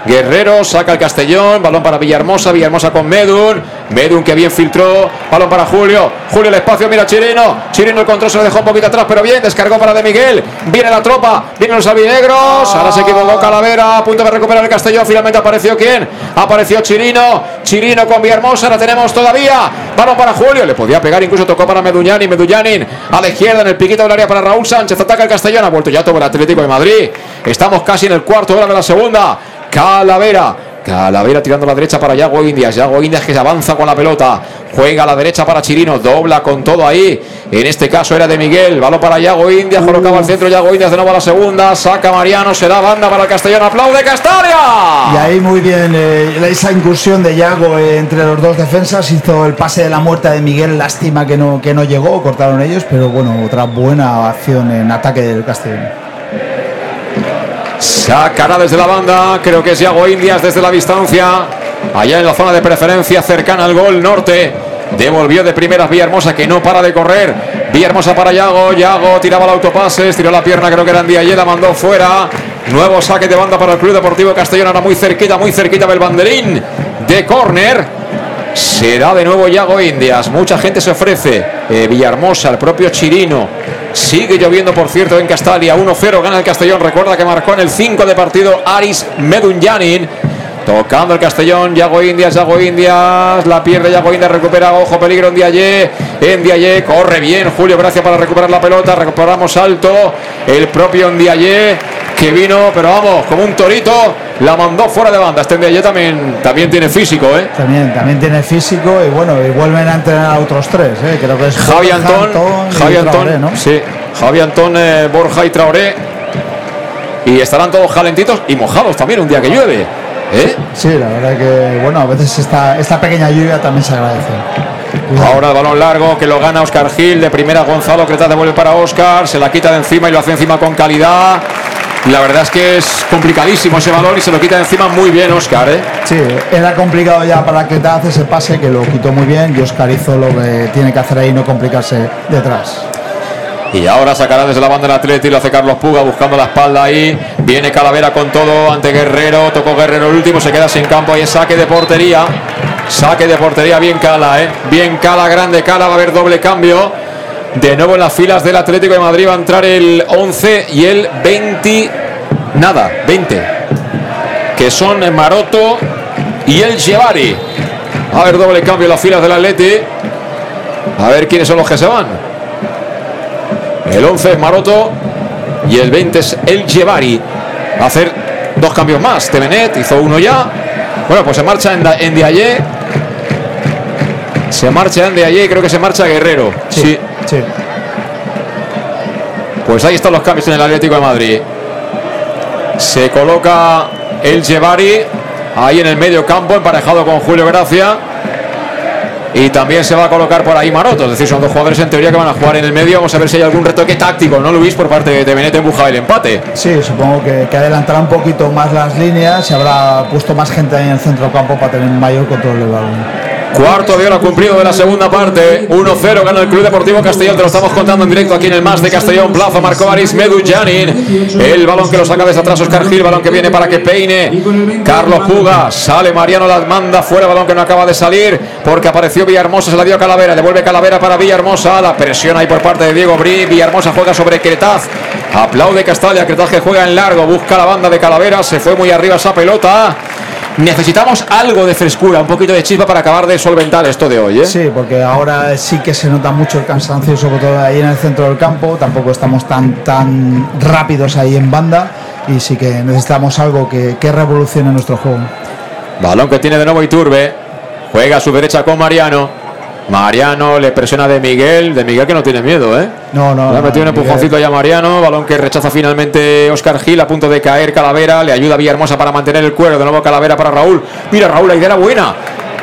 Guerrero, 0.07 0.63
saca 0.65 0.93
el 0.93 0.99
Castellón, 0.99 1.63
balón 1.63 1.83
para 1.83 1.97
Villahermosa, 1.97 2.53
Villahermosa 2.53 2.93
con 2.93 3.07
Medun, 3.07 3.63
Medun 3.91 4.23
que 4.23 4.35
bien 4.35 4.51
filtró, 4.51 5.09
balón 5.31 5.49
para 5.49 5.65
Julio, 5.65 6.11
Julio 6.31 6.49
el 6.49 6.55
espacio, 6.55 6.89
mira 6.91 7.07
Chirino, 7.07 7.63
Chirino 7.73 8.01
el 8.01 8.07
control 8.07 8.31
se 8.31 8.37
lo 8.37 8.45
dejó 8.45 8.59
un 8.59 8.67
poquito 8.67 8.89
atrás, 8.89 9.07
pero 9.09 9.23
bien, 9.23 9.43
descargó 9.43 9.79
para 9.79 9.95
De 9.95 10.03
Miguel, 10.03 10.45
viene 10.67 10.91
la 10.91 11.03
tropa, 11.03 11.45
vienen 11.59 11.77
los 11.77 11.87
albinegros, 11.87 12.75
ahora 12.75 12.93
se 12.93 13.01
equivocó 13.01 13.41
Calavera, 13.41 14.05
punto 14.05 14.25
de 14.25 14.31
recuperar 14.31 14.63
el 14.65 14.69
Castellón, 14.69 15.07
finalmente 15.07 15.39
apareció 15.39 15.75
quién, 15.77 16.07
apareció 16.37 16.81
Chirino, 16.83 17.43
Chirino 17.63 18.07
con 18.07 18.21
Villahermosa, 18.21 18.69
la 18.69 18.77
tenemos 18.77 19.13
todavía, 19.15 19.71
balón 19.97 20.17
para 20.19 20.35
Julio, 20.35 20.67
le 20.67 20.75
podía 20.75 21.01
pegar, 21.01 21.23
incluso 21.23 21.47
tocó 21.47 21.67
para 21.67 21.81
Meduñani, 21.81 22.29
Meduñanin 22.29 22.87
a 23.11 23.21
la 23.23 23.29
izquierda 23.29 23.63
en 23.63 23.69
el 23.69 23.77
piquito 23.77 24.03
del 24.03 24.13
área 24.13 24.29
para 24.29 24.43
Raúl 24.43 24.67
Sánchez, 24.67 25.01
ataca 25.01 25.23
el 25.23 25.29
Castellón, 25.31 25.65
ha 25.65 25.71
vuelto 25.71 25.89
ya 25.89 26.05
todo 26.05 26.19
el 26.19 26.23
Atlético 26.25 26.61
de 26.61 26.69
Madrid, 26.69 27.11
estamos 27.47 27.83
casi 27.83 28.05
en 28.05 28.13
el 28.13 28.23
cuarto 28.23 28.55
hora 28.55 28.67
de 28.67 28.75
la 28.75 28.83
segunda, 28.83 29.39
Calavera 29.75 30.57
Calavera 30.85 31.43
tirando 31.43 31.65
a 31.65 31.69
la 31.69 31.75
derecha 31.75 31.99
para 31.99 32.15
Yago 32.15 32.45
Indias. 32.45 32.75
Yago 32.75 33.03
Indias 33.03 33.25
que 33.25 33.33
se 33.33 33.39
avanza 33.39 33.75
con 33.75 33.87
la 33.87 33.97
pelota. 33.97 34.43
Juega 34.77 35.05
a 35.05 35.07
la 35.07 35.17
derecha 35.17 35.47
para 35.47 35.63
Chirino. 35.63 35.99
Dobla 35.99 36.43
con 36.43 36.63
todo 36.63 36.87
ahí. 36.87 37.21
En 37.51 37.67
este 37.67 37.89
caso 37.89 38.15
era 38.15 38.29
de 38.29 38.37
Miguel. 38.37 38.81
Balón 38.81 39.01
para 39.01 39.19
Yago 39.19 39.51
Indias. 39.51 39.83
Colocaba 39.83 40.19
al 40.19 40.27
centro 40.27 40.47
Yago 40.47 40.73
Indias 40.73 40.91
de 40.91 40.97
nuevo 40.99 41.11
a 41.11 41.15
la 41.15 41.21
segunda. 41.23 41.75
Saca 41.75 42.13
Mariano. 42.13 42.55
Se 42.55 42.69
da 42.69 42.83
banda 42.83 43.09
para 43.09 43.23
el 43.23 43.29
Castellón. 43.29 43.63
Aplaude 43.63 44.05
Castalia. 44.05 45.15
Y 45.15 45.17
ahí 45.17 45.41
muy 45.41 45.61
bien 45.61 45.93
eh, 45.95 46.49
esa 46.51 46.71
incursión 46.71 47.23
de 47.23 47.35
Yago 47.35 47.79
eh, 47.79 47.97
entre 47.97 48.23
los 48.25 48.41
dos 48.43 48.59
defensas. 48.59 49.11
Hizo 49.11 49.47
el 49.47 49.55
pase 49.55 49.85
de 49.85 49.91
la 49.91 50.01
muerte 50.01 50.29
de 50.29 50.43
Miguel. 50.43 50.77
Lástima 50.77 51.27
que 51.27 51.39
no, 51.39 51.63
que 51.63 51.73
no 51.73 51.85
llegó. 51.85 52.23
Cortaron 52.23 52.61
ellos. 52.61 52.85
Pero 52.91 53.09
bueno, 53.09 53.35
otra 53.43 53.65
buena 53.65 54.29
acción 54.29 54.71
en 54.71 54.91
ataque 54.91 55.23
del 55.23 55.45
Castellón. 55.45 56.04
Sacará 57.85 58.59
desde 58.59 58.79
la 58.79 58.87
banda, 58.87 59.39
creo 59.43 59.63
que 59.63 59.73
es 59.73 59.79
Yago 59.79 60.09
Indias 60.09 60.41
desde 60.41 60.63
la 60.63 60.71
distancia. 60.71 61.47
Allá 61.95 62.19
en 62.19 62.25
la 62.25 62.33
zona 62.33 62.51
de 62.51 62.63
preferencia 62.63 63.21
cercana 63.21 63.67
al 63.67 63.75
gol 63.75 64.03
norte. 64.03 64.53
Devolvió 64.97 65.45
de 65.45 65.53
primeras 65.53 65.91
Villahermosa 65.91 66.35
que 66.35 66.47
no 66.47 66.63
para 66.63 66.81
de 66.81 66.95
correr. 66.95 67.35
Villahermosa 67.75 68.15
para 68.15 68.33
Yago. 68.33 68.73
Yago 68.73 69.21
tiraba 69.21 69.45
el 69.45 69.51
autopase, 69.51 70.15
tiró 70.15 70.31
la 70.31 70.43
pierna, 70.43 70.71
creo 70.71 70.83
que 70.83 70.91
era 70.93 71.01
Andiaye, 71.01 71.37
la 71.37 71.45
mandó 71.45 71.75
fuera. 71.75 72.29
Nuevo 72.69 73.03
saque 73.03 73.29
de 73.29 73.37
banda 73.37 73.59
para 73.59 73.75
el 73.75 73.79
Club 73.79 73.93
Deportivo 73.93 74.33
Castellón. 74.33 74.69
Ahora 74.69 74.81
muy 74.81 74.95
cerquita, 74.95 75.37
muy 75.37 75.53
cerquita 75.53 75.87
del 75.87 75.99
banderín 75.99 76.63
de 77.07 77.27
córner. 77.27 78.04
Será 78.55 79.15
de 79.15 79.25
nuevo 79.25 79.49
Yago 79.49 79.81
Indias. 79.81 80.31
Mucha 80.31 80.57
gente 80.59 80.81
se 80.81 80.93
ofrece. 80.93 81.45
Eh, 81.69 81.89
Villahermosa, 81.89 82.51
el 82.51 82.59
propio 82.59 82.89
Chirino. 82.91 83.49
Sigue 83.93 84.39
lloviendo, 84.39 84.73
por 84.73 84.89
cierto, 84.89 85.19
en 85.19 85.27
Castalia. 85.27 85.77
1-0 85.77 86.23
gana 86.23 86.39
el 86.39 86.45
Castellón. 86.45 86.81
Recuerda 86.81 87.17
que 87.17 87.25
marcó 87.25 87.55
en 87.55 87.61
el 87.61 87.71
5 87.71 88.07
de 88.07 88.15
partido 88.15 88.63
Aris 88.65 89.07
Medunyanin. 89.19 90.09
Tocando 90.65 91.13
el 91.13 91.21
Castellón, 91.21 91.75
Yago 91.75 92.03
Indias, 92.03 92.35
Yago 92.35 92.59
Indias, 92.59 93.47
la 93.47 93.63
pierde 93.63 93.91
Yago 93.91 94.15
Indias, 94.15 94.31
recupera, 94.31 94.73
ojo, 94.73 94.99
peligro 94.99 95.29
en 95.29 95.35
Diaye, 95.35 95.91
en 96.23 96.43
Diaye, 96.43 96.83
corre 96.85 97.21
bien 97.21 97.53
Julio 97.55 97.77
Gracia 97.77 98.03
para 98.03 98.17
recuperar 98.17 98.49
la 98.49 98.63
pelota, 98.63 98.95
recuperamos 98.95 99.55
alto, 99.59 100.15
el 100.47 100.69
propio 100.69 101.11
Ndiaye 101.11 101.77
que 102.25 102.33
vino, 102.33 102.71
pero 102.75 102.89
vamos, 102.89 103.27
como 103.27 103.45
un 103.45 103.55
torito, 103.55 103.93
la 104.41 104.57
mandó 104.57 104.89
fuera 104.89 105.11
de 105.11 105.19
banda. 105.19 105.43
Este 105.43 105.59
Ndiaye 105.59 105.83
también, 105.83 106.37
también 106.43 106.71
tiene 106.71 106.89
físico, 106.89 107.27
¿eh? 107.37 107.51
También, 107.55 107.93
también 107.93 108.19
tiene 108.19 108.43
físico 108.43 108.99
y 109.07 109.11
bueno, 109.11 109.35
y 109.45 109.51
vuelven 109.51 109.87
a 109.87 109.97
entrenar 109.97 110.37
a 110.37 110.39
otros 110.39 110.67
tres, 110.69 110.93
¿eh? 111.05 111.19
creo 111.21 111.37
que 111.37 111.49
es 111.49 111.57
Javi 111.59 111.91
Antón, 111.91 112.31
Javi 112.79 112.95
Traoré, 112.95 113.35
Antón, 113.35 113.41
¿no? 113.43 113.57
sí, 113.57 113.79
Javi 114.19 114.41
Antón, 114.41 114.75
eh, 114.77 115.09
Borja 115.13 115.45
y 115.45 115.51
Traoré. 115.51 115.95
Y 117.27 117.41
estarán 117.41 117.71
todos 117.71 117.93
calentitos 117.93 118.41
y 118.49 118.57
mojados 118.57 118.97
también 118.97 119.21
un 119.21 119.29
día 119.29 119.43
que 119.43 119.51
llueve. 119.51 119.83
¿eh? 120.33 120.57
Sí, 120.75 120.89
la 120.99 121.09
verdad 121.09 121.37
que 121.37 121.81
bueno, 121.83 122.01
a 122.01 122.07
veces 122.07 122.39
esta, 122.39 122.79
esta 122.79 122.99
pequeña 123.01 123.31
lluvia 123.31 123.61
también 123.61 123.85
se 123.85 123.95
agradece. 123.95 124.29
Ahora 125.27 125.49
el 125.49 125.55
balón 125.55 125.79
largo 125.79 126.19
que 126.19 126.27
lo 126.27 126.39
gana 126.39 126.63
Oscar 126.63 126.91
Gil. 126.91 127.21
De 127.21 127.31
primera 127.31 127.63
Gonzalo 127.63 128.07
Cretaz 128.07 128.29
devuelve 128.29 128.53
para 128.53 128.73
Oscar. 128.73 129.27
Se 129.27 129.39
la 129.39 129.51
quita 129.51 129.71
de 129.71 129.79
encima 129.79 130.09
y 130.09 130.13
lo 130.13 130.19
hace 130.19 130.33
encima 130.33 130.59
con 130.59 130.75
calidad. 130.75 131.41
La 132.11 132.21
verdad 132.21 132.43
es 132.43 132.51
que 132.51 132.77
es 132.77 133.07
complicadísimo 133.09 133.79
ese 133.79 133.91
balón 133.91 134.19
y 134.19 134.21
se 134.21 134.31
lo 134.31 134.39
quita 134.39 134.59
encima 134.59 134.89
muy 134.89 135.11
bien 135.11 135.33
Oscar. 135.33 135.69
¿eh? 135.71 135.81
Sí, 136.05 136.21
era 136.53 136.75
complicado 136.75 137.25
ya 137.25 137.43
para 137.45 137.67
que 137.67 137.79
te 137.79 137.89
hace 137.89 138.09
ese 138.09 138.25
pase 138.25 138.61
que 138.61 138.69
lo 138.69 138.83
quitó 138.83 139.11
muy 139.11 139.25
bien 139.25 139.55
y 139.57 139.63
Oscar 139.63 139.91
hizo 139.91 140.15
lo 140.17 140.29
que 140.29 140.69
tiene 140.75 140.93
que 140.93 140.99
hacer 140.99 141.19
ahí, 141.19 141.33
no 141.33 141.45
complicarse 141.45 142.09
detrás. 142.29 142.85
Y 143.73 143.87
ahora 143.87 144.15
sacará 144.15 144.47
desde 144.47 144.61
la 144.61 144.69
banda 144.69 144.87
del 144.87 144.97
Atleti, 144.97 145.31
lo 145.31 145.39
hace 145.39 145.51
Carlos 145.51 145.77
Puga 145.79 146.03
buscando 146.03 146.37
la 146.37 146.45
espalda 146.45 146.85
ahí. 146.85 147.19
Viene 147.39 147.73
Calavera 147.73 148.13
con 148.13 148.31
todo 148.31 148.71
ante 148.71 148.93
Guerrero. 148.93 149.51
Tocó 149.51 149.75
Guerrero 149.75 150.11
el 150.11 150.15
último, 150.15 150.41
se 150.41 150.53
queda 150.53 150.69
sin 150.69 150.85
campo. 150.85 151.13
Ahí 151.13 151.27
saque 151.27 151.57
de 151.57 151.67
portería. 151.67 152.25
Saque 152.89 153.27
de 153.27 153.37
portería, 153.37 153.81
bien 153.81 153.99
cala, 153.99 154.43
¿eh? 154.43 154.49
Bien 154.71 154.99
cala, 154.99 155.27
grande 155.27 155.63
cala. 155.65 155.87
Va 155.87 155.95
a 155.95 155.97
haber 155.97 156.13
doble 156.13 156.39
cambio. 156.39 156.93
De 157.61 157.77
nuevo 157.77 157.95
en 157.95 158.01
las 158.01 158.13
filas 158.13 158.43
del 158.43 158.57
Atlético 158.57 158.95
de 158.95 159.01
Madrid 159.01 159.29
va 159.29 159.33
a 159.33 159.37
entrar 159.37 159.65
el 159.65 160.05
11 160.09 160.67
y 160.73 160.85
el 160.85 161.09
20. 161.23 161.91
Nada, 162.55 162.91
20. 163.07 163.43
Que 164.57 164.71
son 164.71 165.15
Maroto 165.15 165.79
y 166.47 166.61
el 166.61 166.77
Chevari. 166.77 167.37
Va 168.13 168.19
a 168.19 168.23
haber 168.23 168.39
doble 168.39 168.61
cambio 168.63 168.87
en 168.87 168.91
las 168.91 169.01
filas 169.01 169.23
del 169.23 169.33
Atleti. 169.33 169.73
A 170.99 171.09
ver 171.09 171.29
quiénes 171.29 171.47
son 171.47 171.57
los 171.57 171.69
que 171.69 171.79
se 171.79 171.87
van. 171.87 172.07
El 173.91 174.05
11 174.05 174.33
es 174.33 174.39
Maroto 174.39 174.91
y 175.71 175.79
el 175.79 175.91
20 175.91 176.19
es 176.19 176.37
el 176.47 176.67
Chevari. 176.67 177.21
Va 177.79 177.85
a 177.85 177.87
hacer 177.87 178.11
dos 178.57 178.75
cambios 178.75 179.01
más. 179.01 179.31
Tevenet 179.31 179.77
hizo 179.77 180.01
uno 180.01 180.19
ya. 180.19 180.47
Bueno, 181.09 181.25
pues 181.25 181.37
se 181.37 181.43
marcha 181.43 181.73
en, 181.73 181.87
en. 181.87 182.15
Se 184.55 184.71
marcha 184.71 185.09
en 185.09 185.17
Diaye 185.17 185.45
y 185.45 185.49
creo 185.49 185.61
que 185.61 185.69
se 185.69 185.81
marcha 185.81 186.07
Guerrero. 186.07 186.53
Sí. 186.69 186.97
Sí. 187.27 187.43
Pues 189.67 189.85
ahí 189.85 189.97
están 189.97 190.13
los 190.13 190.23
cambios 190.23 190.47
en 190.47 190.55
el 190.55 190.61
Atlético 190.61 190.95
de 190.95 191.01
Madrid. 191.01 191.41
Se 192.79 193.11
coloca 193.11 193.87
el 194.23 194.43
Chevari 194.43 195.01
ahí 195.57 195.81
en 195.81 195.89
el 195.89 195.97
medio 195.97 196.25
campo, 196.25 196.55
emparejado 196.55 197.05
con 197.05 197.19
Julio 197.19 197.45
Gracia. 197.47 197.97
Y 199.35 199.51
también 199.51 199.83
se 199.83 199.97
va 199.97 200.05
a 200.05 200.09
colocar 200.09 200.45
por 200.45 200.57
ahí 200.57 200.71
Maroto. 200.71 201.07
Es 201.07 201.11
decir, 201.11 201.27
son 201.27 201.41
dos 201.41 201.51
jugadores 201.51 201.77
en 201.81 201.91
teoría 201.91 202.13
que 202.13 202.17
van 202.17 202.29
a 202.29 202.35
jugar 202.35 202.55
en 202.55 202.65
el 202.65 202.73
medio. 202.73 202.99
Vamos 202.99 203.13
a 203.13 203.19
ver 203.19 203.29
si 203.29 203.39
hay 203.39 203.43
algún 203.43 203.65
retoque 203.65 203.97
táctico, 203.97 204.39
¿no, 204.39 204.53
Luis? 204.53 204.75
Por 204.77 204.89
parte 204.89 205.25
de 205.25 205.35
Benete 205.35 205.59
en 205.59 205.65
busca 205.65 205.87
del 205.87 205.97
empate. 205.97 206.41
Sí, 206.55 206.81
supongo 206.81 207.25
que, 207.25 207.49
que 207.51 207.57
adelantará 207.57 207.99
un 207.99 208.07
poquito 208.07 208.53
más 208.53 208.73
las 208.73 208.97
líneas 208.97 209.51
y 209.51 209.55
habrá 209.55 210.05
puesto 210.09 210.33
más 210.33 210.49
gente 210.53 210.77
ahí 210.77 210.85
en 210.85 210.93
el 210.93 211.01
centro 211.01 211.33
campo 211.33 211.57
para 211.57 211.73
tener 211.73 211.89
mayor 211.89 212.29
control 212.29 212.61
del 212.61 212.69
balón. 212.69 213.34
Cuarto 213.55 213.97
de 213.97 214.07
hora 214.07 214.19
cumplido 214.19 214.59
de 214.59 214.65
la 214.65 214.73
segunda 214.73 215.09
parte. 215.09 215.69
1-0 215.69 216.25
gana 216.25 216.41
el 216.41 216.49
Club 216.49 216.63
Deportivo 216.63 217.01
Castellón. 217.01 217.37
Te 217.37 217.43
lo 217.43 217.47
estamos 217.47 217.73
contando 217.73 218.05
en 218.05 218.11
directo 218.11 218.35
aquí 218.35 218.49
en 218.49 218.55
el 218.55 218.63
Más 218.63 218.83
de 218.83 218.91
Castellón. 218.91 219.33
Plaza 219.33 219.61
marcó 219.61 219.89
Aris 219.89 220.13
Medullanin. 220.15 221.39
El 221.41 221.67
balón 221.67 221.89
que 221.89 221.97
lo 221.97 222.05
saca 222.05 222.25
desde 222.25 222.41
atrás 222.41 222.61
Oscar 222.61 222.89
Gil. 222.89 223.03
Balón 223.03 223.23
que 223.23 223.31
viene 223.31 223.51
para 223.51 223.69
que 223.69 223.79
peine. 223.79 224.43
Carlos 224.85 225.21
Puga. 225.29 225.71
Sale 225.71 226.13
Mariano. 226.13 226.49
La 226.49 226.61
manda 226.61 227.03
fuera. 227.03 227.27
Balón 227.27 227.47
que 227.47 227.55
no 227.55 227.61
acaba 227.61 227.87
de 227.87 227.95
salir 227.95 228.41
porque 228.65 228.89
apareció 228.89 229.25
Villahermosa. 229.25 229.71
Se 229.71 229.77
la 229.77 229.85
dio 229.85 229.99
Calavera. 229.99 230.35
Devuelve 230.35 230.63
Calavera 230.65 230.99
para 230.99 231.17
Villahermosa. 231.17 231.81
La 231.81 231.97
presión 231.97 232.37
ahí 232.37 232.49
por 232.49 232.61
parte 232.61 232.85
de 232.85 232.95
Diego 232.95 233.17
Bri. 233.17 233.47
Villahermosa 233.47 233.93
juega 233.95 234.13
sobre 234.13 234.41
Cretaz. 234.41 234.89
Aplaude 235.33 235.85
Castalia. 235.85 236.27
Cretaz 236.27 236.51
que 236.51 236.61
juega 236.61 236.83
en 236.85 236.97
largo. 236.97 237.25
Busca 237.25 237.57
la 237.57 237.67
banda 237.67 237.89
de 237.89 238.01
Calavera. 238.01 238.43
Se 238.43 238.59
fue 238.59 238.75
muy 238.75 238.91
arriba 238.91 239.15
esa 239.15 239.33
pelota. 239.33 239.97
Necesitamos 240.57 241.25
algo 241.29 241.67
de 241.67 241.75
frescura, 241.75 242.21
un 242.21 242.29
poquito 242.29 242.53
de 242.53 242.63
chispa 242.63 242.87
para 242.87 243.01
acabar 243.01 243.27
de 243.27 243.39
solventar 243.39 243.85
esto 243.87 244.09
de 244.09 244.21
hoy. 244.21 244.41
¿eh? 244.41 244.47
Sí, 244.47 244.71
porque 244.73 245.03
ahora 245.03 245.57
sí 245.57 245.79
que 245.79 245.93
se 245.93 246.09
nota 246.09 246.31
mucho 246.31 246.61
el 246.61 246.65
cansancio, 246.65 247.17
sobre 247.17 247.39
todo 247.39 247.59
ahí 247.61 247.81
en 247.81 247.87
el 247.87 247.97
centro 247.97 248.27
del 248.27 248.39
campo. 248.39 248.77
Tampoco 248.79 249.11
estamos 249.11 249.49
tan, 249.49 249.83
tan 249.83 250.61
rápidos 250.61 251.17
ahí 251.17 251.35
en 251.35 251.51
banda 251.51 251.91
y 252.29 252.39
sí 252.39 252.57
que 252.57 252.71
necesitamos 252.85 253.39
algo 253.41 253.69
que, 253.69 253.97
que 253.99 254.13
revolucione 254.13 254.71
nuestro 254.71 254.97
juego. 254.97 255.19
Balón 256.01 256.29
que 256.29 256.39
tiene 256.39 256.57
de 256.57 256.65
nuevo 256.65 256.83
Iturbe. 256.83 257.35
Juega 257.91 258.19
a 258.19 258.21
su 258.21 258.31
derecha 258.31 258.63
con 258.63 258.79
Mariano. 258.79 259.44
Mariano 259.89 260.59
le 260.59 260.73
presiona 260.73 261.07
de 261.07 261.21
Miguel. 261.21 261.75
De 261.75 261.85
Miguel 261.85 262.07
que 262.07 262.15
no 262.15 262.23
tiene 262.23 262.43
miedo, 262.43 262.81
¿eh? 262.81 262.89
No, 263.13 263.35
no. 263.35 263.53
Le 263.53 263.59
ha 263.59 263.61
no, 263.61 263.67
metido 263.67 263.83
un 263.83 263.89
empujoncito 263.89 264.39
ya 264.39 264.47
a 264.47 264.51
Mariano. 264.51 265.01
Balón 265.01 265.25
que 265.25 265.37
rechaza 265.37 265.71
finalmente 265.71 266.51
Oscar 266.51 266.79
Gil 266.79 267.01
a 267.01 267.07
punto 267.07 267.29
de 267.29 267.41
caer 267.41 267.73
Calavera. 267.73 268.23
Le 268.23 268.33
ayuda 268.33 268.57
Villahermosa 268.57 268.97
para 268.97 269.13
mantener 269.13 269.45
el 269.45 269.53
cuero. 269.53 269.79
De 269.79 269.85
nuevo 269.85 270.03
Calavera 270.03 270.37
para 270.37 270.51
Raúl. 270.51 270.83
Mira, 271.11 271.29
Raúl, 271.29 271.49
la 271.49 271.55
idea 271.55 271.67
era 271.67 271.77
buena. 271.77 272.15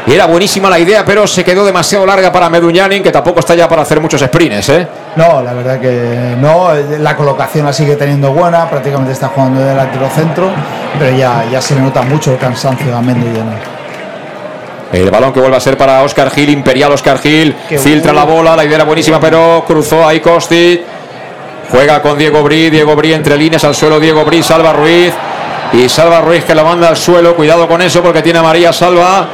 Era 0.08 0.26
buenísima 0.26 0.68
la 0.68 0.80
idea, 0.80 1.06
pero 1.06 1.28
se 1.28 1.44
quedó 1.44 1.64
demasiado 1.64 2.08
larga 2.08 2.32
para 2.32 2.50
Meduñanin, 2.50 3.04
que 3.04 3.12
tampoco 3.12 3.40
está 3.40 3.54
ya 3.54 3.70
para 3.70 3.84
hacer 3.84 4.02
muchos 4.02 4.20
sprints, 4.22 4.70
¿eh? 4.70 4.88
No, 5.16 5.44
la 5.44 5.54
verdad 5.54 5.80
que 5.80 6.36
no. 6.40 6.70
La 7.00 7.16
colocación 7.16 7.68
la 7.68 7.74
sigue 7.74 7.96
teniendo 7.96 8.32
buena, 8.34 8.68
prácticamente 8.68 9.14
está 9.14 9.28
jugando 9.28 9.62
de 9.62 9.68
delantero 9.68 10.10
centro, 10.10 10.50
pero 10.98 11.16
ya, 11.16 11.46
ya 11.52 11.62
se 11.62 11.76
le 11.76 11.82
nota 11.82 12.02
mucho 12.02 12.32
el 12.32 12.40
cansancio 12.40 12.96
a 12.96 13.02
Mendy 13.02 13.30
El 14.92 15.10
balón 15.10 15.32
que 15.32 15.40
vuelve 15.40 15.56
a 15.58 15.60
ser 15.60 15.78
para 15.78 16.02
Oscar 16.04 16.30
Gil, 16.32 16.50
Imperial 16.50 16.92
Oscar 16.92 17.20
Gil. 17.20 17.56
Qué 17.70 17.78
filtra 17.78 18.12
la 18.14 18.26
bola, 18.26 18.56
la 18.56 18.66
idea 18.66 18.76
era 18.76 18.84
buenísima, 18.84 19.20
pero 19.20 19.64
cruzó 19.66 20.06
ahí 20.06 20.20
Costi. 20.20 20.82
Juega 21.70 22.02
con 22.02 22.18
Diego 22.18 22.44
Bri, 22.44 22.70
Diego 22.70 22.96
Bri 22.96 23.14
entre 23.14 23.38
líneas 23.38 23.64
al 23.64 23.74
suelo, 23.74 24.00
Diego 24.00 24.26
Bri, 24.26 24.44
Salva 24.44 24.74
Ruiz. 24.74 25.14
Y 25.74 25.88
Salva 25.88 26.20
Ruiz 26.20 26.44
que 26.44 26.54
la 26.54 26.66
manda 26.66 26.90
al 26.90 26.98
suelo, 26.98 27.36
cuidado 27.36 27.68
con 27.68 27.82
eso 27.82 28.02
porque 28.02 28.22
tiene 28.22 28.40
a 28.40 28.44
María 28.44 28.74
Salva. 28.74 29.30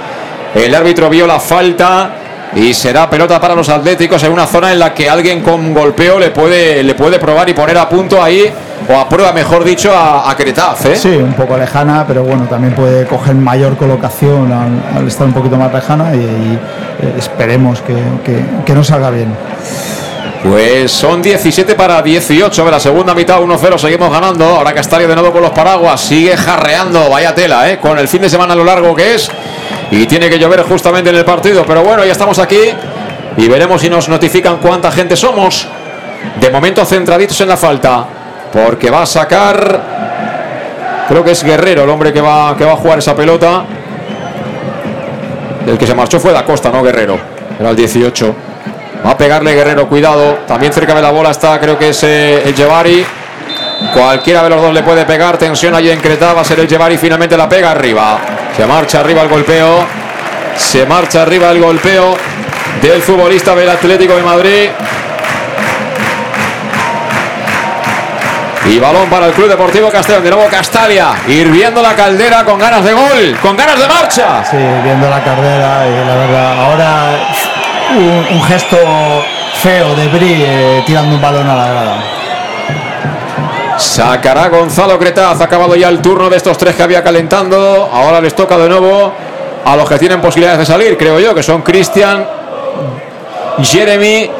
El 0.53 0.73
árbitro 0.75 1.09
vio 1.09 1.25
la 1.25 1.39
falta 1.39 2.16
y 2.55 2.73
será 2.73 3.09
pelota 3.09 3.39
para 3.39 3.53
los 3.55 3.69
Atléticos 3.69 4.23
en 4.23 4.31
una 4.31 4.47
zona 4.47 4.71
en 4.71 4.79
la 4.79 4.93
que 4.93 5.09
alguien 5.09 5.41
con 5.41 5.73
golpeo 5.73 6.19
le 6.19 6.31
puede, 6.31 6.81
le 6.83 6.95
puede 6.95 7.19
probar 7.19 7.47
y 7.49 7.53
poner 7.53 7.77
a 7.77 7.87
punto 7.89 8.21
ahí, 8.23 8.51
o 8.89 8.95
a 8.97 9.09
prueba, 9.09 9.31
mejor 9.33 9.63
dicho, 9.63 9.91
a, 9.95 10.29
a 10.29 10.35
Cretaz. 10.35 10.85
¿eh? 10.85 10.95
Sí, 10.95 11.09
un 11.09 11.33
poco 11.33 11.57
lejana, 11.57 12.05
pero 12.07 12.23
bueno, 12.23 12.45
también 12.45 12.73
puede 12.73 13.05
coger 13.05 13.35
mayor 13.35 13.75
colocación 13.75 14.51
al, 14.95 15.07
estar 15.07 15.27
un 15.27 15.33
poquito 15.33 15.57
más 15.57 15.73
lejana 15.73 16.15
y, 16.15 16.17
y, 16.19 16.59
eh, 17.01 17.13
esperemos 17.17 17.81
que, 17.81 17.93
que- 18.23 18.43
que 18.65 18.73
no 18.73 18.83
salga 18.83 19.09
bien. 19.09 19.27
Pues 20.43 20.91
son 20.91 21.22
17 21.22 21.73
para 21.73 22.01
18 22.01 22.65
de 22.65 22.72
la 22.72 22.80
segunda 22.80 23.15
mitad, 23.15 23.39
1-0, 23.39 23.77
seguimos 23.77 24.11
ganando. 24.11 24.45
Ahora 24.45 24.73
Castalia 24.73 25.07
de 25.07 25.15
nuevo 25.15 25.31
con 25.31 25.41
los 25.41 25.51
paraguas, 25.51 25.99
sigue 25.99 26.38
jarreando, 26.38 27.09
vaya 27.09 27.34
tela, 27.34 27.69
¿eh? 27.69 27.80
con 27.80 27.97
el 27.97 28.07
fin 28.07 28.22
de 28.22 28.30
semana 28.30 28.53
lo 28.53 28.64
largo 28.64 28.95
que 28.95 29.15
es. 29.15 29.30
Y 29.89 30.05
tiene 30.05 30.30
que 30.30 30.38
llover 30.38 30.61
justamente 30.64 31.09
en 31.09 31.15
el 31.15 31.26
partido, 31.26 31.65
pero 31.65 31.84
bueno, 31.84 32.05
ya 32.05 32.11
estamos 32.11 32.38
aquí 32.39 32.59
y 33.38 33.47
veremos 33.47 33.81
si 33.81 33.89
nos 33.89 34.09
notifican 34.09 34.57
cuánta 34.57 34.91
gente 34.91 35.15
somos. 35.15 35.68
De 36.39 36.49
momento 36.51 36.85
centraditos 36.85 37.39
en 37.41 37.47
la 37.47 37.57
falta, 37.57 38.05
porque 38.51 38.91
va 38.91 39.03
a 39.03 39.05
sacar, 39.05 39.81
creo 41.07 41.23
que 41.23 41.31
es 41.31 41.43
Guerrero 41.43 41.84
el 41.84 41.89
hombre 41.89 42.14
que 42.14 42.22
va, 42.22 42.55
que 42.55 42.64
va 42.64 42.73
a 42.73 42.77
jugar 42.77 42.99
esa 42.99 43.15
pelota. 43.15 43.65
El 45.65 45.77
que 45.77 45.88
se 45.88 45.95
marchó 45.95 46.19
fue 46.19 46.31
Da 46.31 46.45
Costa, 46.45 46.69
no 46.69 46.84
Guerrero, 46.84 47.18
era 47.59 47.72
el 47.72 47.76
18. 47.76 48.35
Va 49.05 49.11
a 49.11 49.17
pegarle 49.17 49.53
Guerrero, 49.53 49.87
cuidado. 49.87 50.39
También 50.47 50.73
cerca 50.73 50.93
de 50.93 51.01
la 51.01 51.11
bola 51.11 51.31
está, 51.31 51.59
creo 51.59 51.77
que 51.77 51.89
es 51.89 52.03
eh, 52.03 52.43
el 52.45 52.55
Jevari. 52.55 53.05
Cualquiera 53.93 54.43
de 54.43 54.49
los 54.49 54.61
dos 54.61 54.73
le 54.73 54.83
puede 54.83 55.05
pegar. 55.05 55.37
Tensión 55.37 55.75
allí 55.75 55.89
en 55.89 55.99
Creta. 55.99 56.33
Va 56.33 56.41
a 56.41 56.45
ser 56.45 56.59
el 56.59 56.67
Jevari. 56.67 56.97
Finalmente 56.97 57.37
la 57.37 57.47
pega 57.47 57.71
arriba. 57.71 58.19
Se 58.55 58.65
marcha 58.65 58.99
arriba 58.99 59.21
el 59.21 59.29
golpeo. 59.29 59.85
Se 60.55 60.85
marcha 60.85 61.21
arriba 61.21 61.51
el 61.51 61.61
golpeo 61.61 62.17
del 62.81 63.01
futbolista 63.01 63.55
del 63.55 63.69
Atlético 63.69 64.15
de 64.15 64.23
Madrid. 64.23 64.69
Y 68.65 68.79
balón 68.79 69.09
para 69.09 69.27
el 69.27 69.33
Club 69.33 69.47
Deportivo 69.47 69.89
Castellón. 69.89 70.23
De 70.23 70.31
nuevo 70.31 70.49
Castalia. 70.49 71.13
Hirviendo 71.27 71.81
la 71.81 71.95
caldera 71.95 72.43
con 72.43 72.59
ganas 72.59 72.83
de 72.83 72.93
gol. 72.93 73.37
Con 73.41 73.55
ganas 73.55 73.79
de 73.79 73.87
marcha. 73.87 74.43
Sí, 74.43 74.57
viendo 74.83 75.09
la 75.09 75.23
caldera 75.23 75.85
y 75.87 76.05
la 76.05 76.15
verdad. 76.15 76.65
Ahora 76.65 77.27
un, 77.95 78.43
gesto 78.43 78.77
feo 79.61 79.95
de 79.95 80.07
Bri 80.07 80.34
eh, 80.39 80.84
tirando 80.85 81.15
un 81.15 81.22
balón 81.22 81.49
a 81.49 81.55
la 81.55 81.68
grada. 81.68 82.03
Sacará 83.77 84.49
Gonzalo 84.49 84.97
Cretaz. 84.97 85.39
Ha 85.41 85.45
acabado 85.45 85.76
ya 85.76 85.89
el 85.89 86.01
turno 86.01 86.30
de 86.30 86.38
estos 86.38 86.57
tres 86.57 86.76
que 86.76 86.84
había 86.84 87.03
calentando. 87.03 87.89
Ahora 87.91 88.19
les 88.22 88.35
toca 88.35 88.57
de 88.57 88.69
nuevo 88.69 89.14
a 89.64 89.76
los 89.76 89.88
que 89.88 89.97
tienen 89.97 90.22
posibilidades 90.22 90.59
de 90.59 90.65
salir, 90.65 90.97
creo 90.97 91.19
yo, 91.19 91.35
que 91.35 91.43
son 91.43 91.61
Cristian, 91.61 92.26
Jeremy 93.61 94.31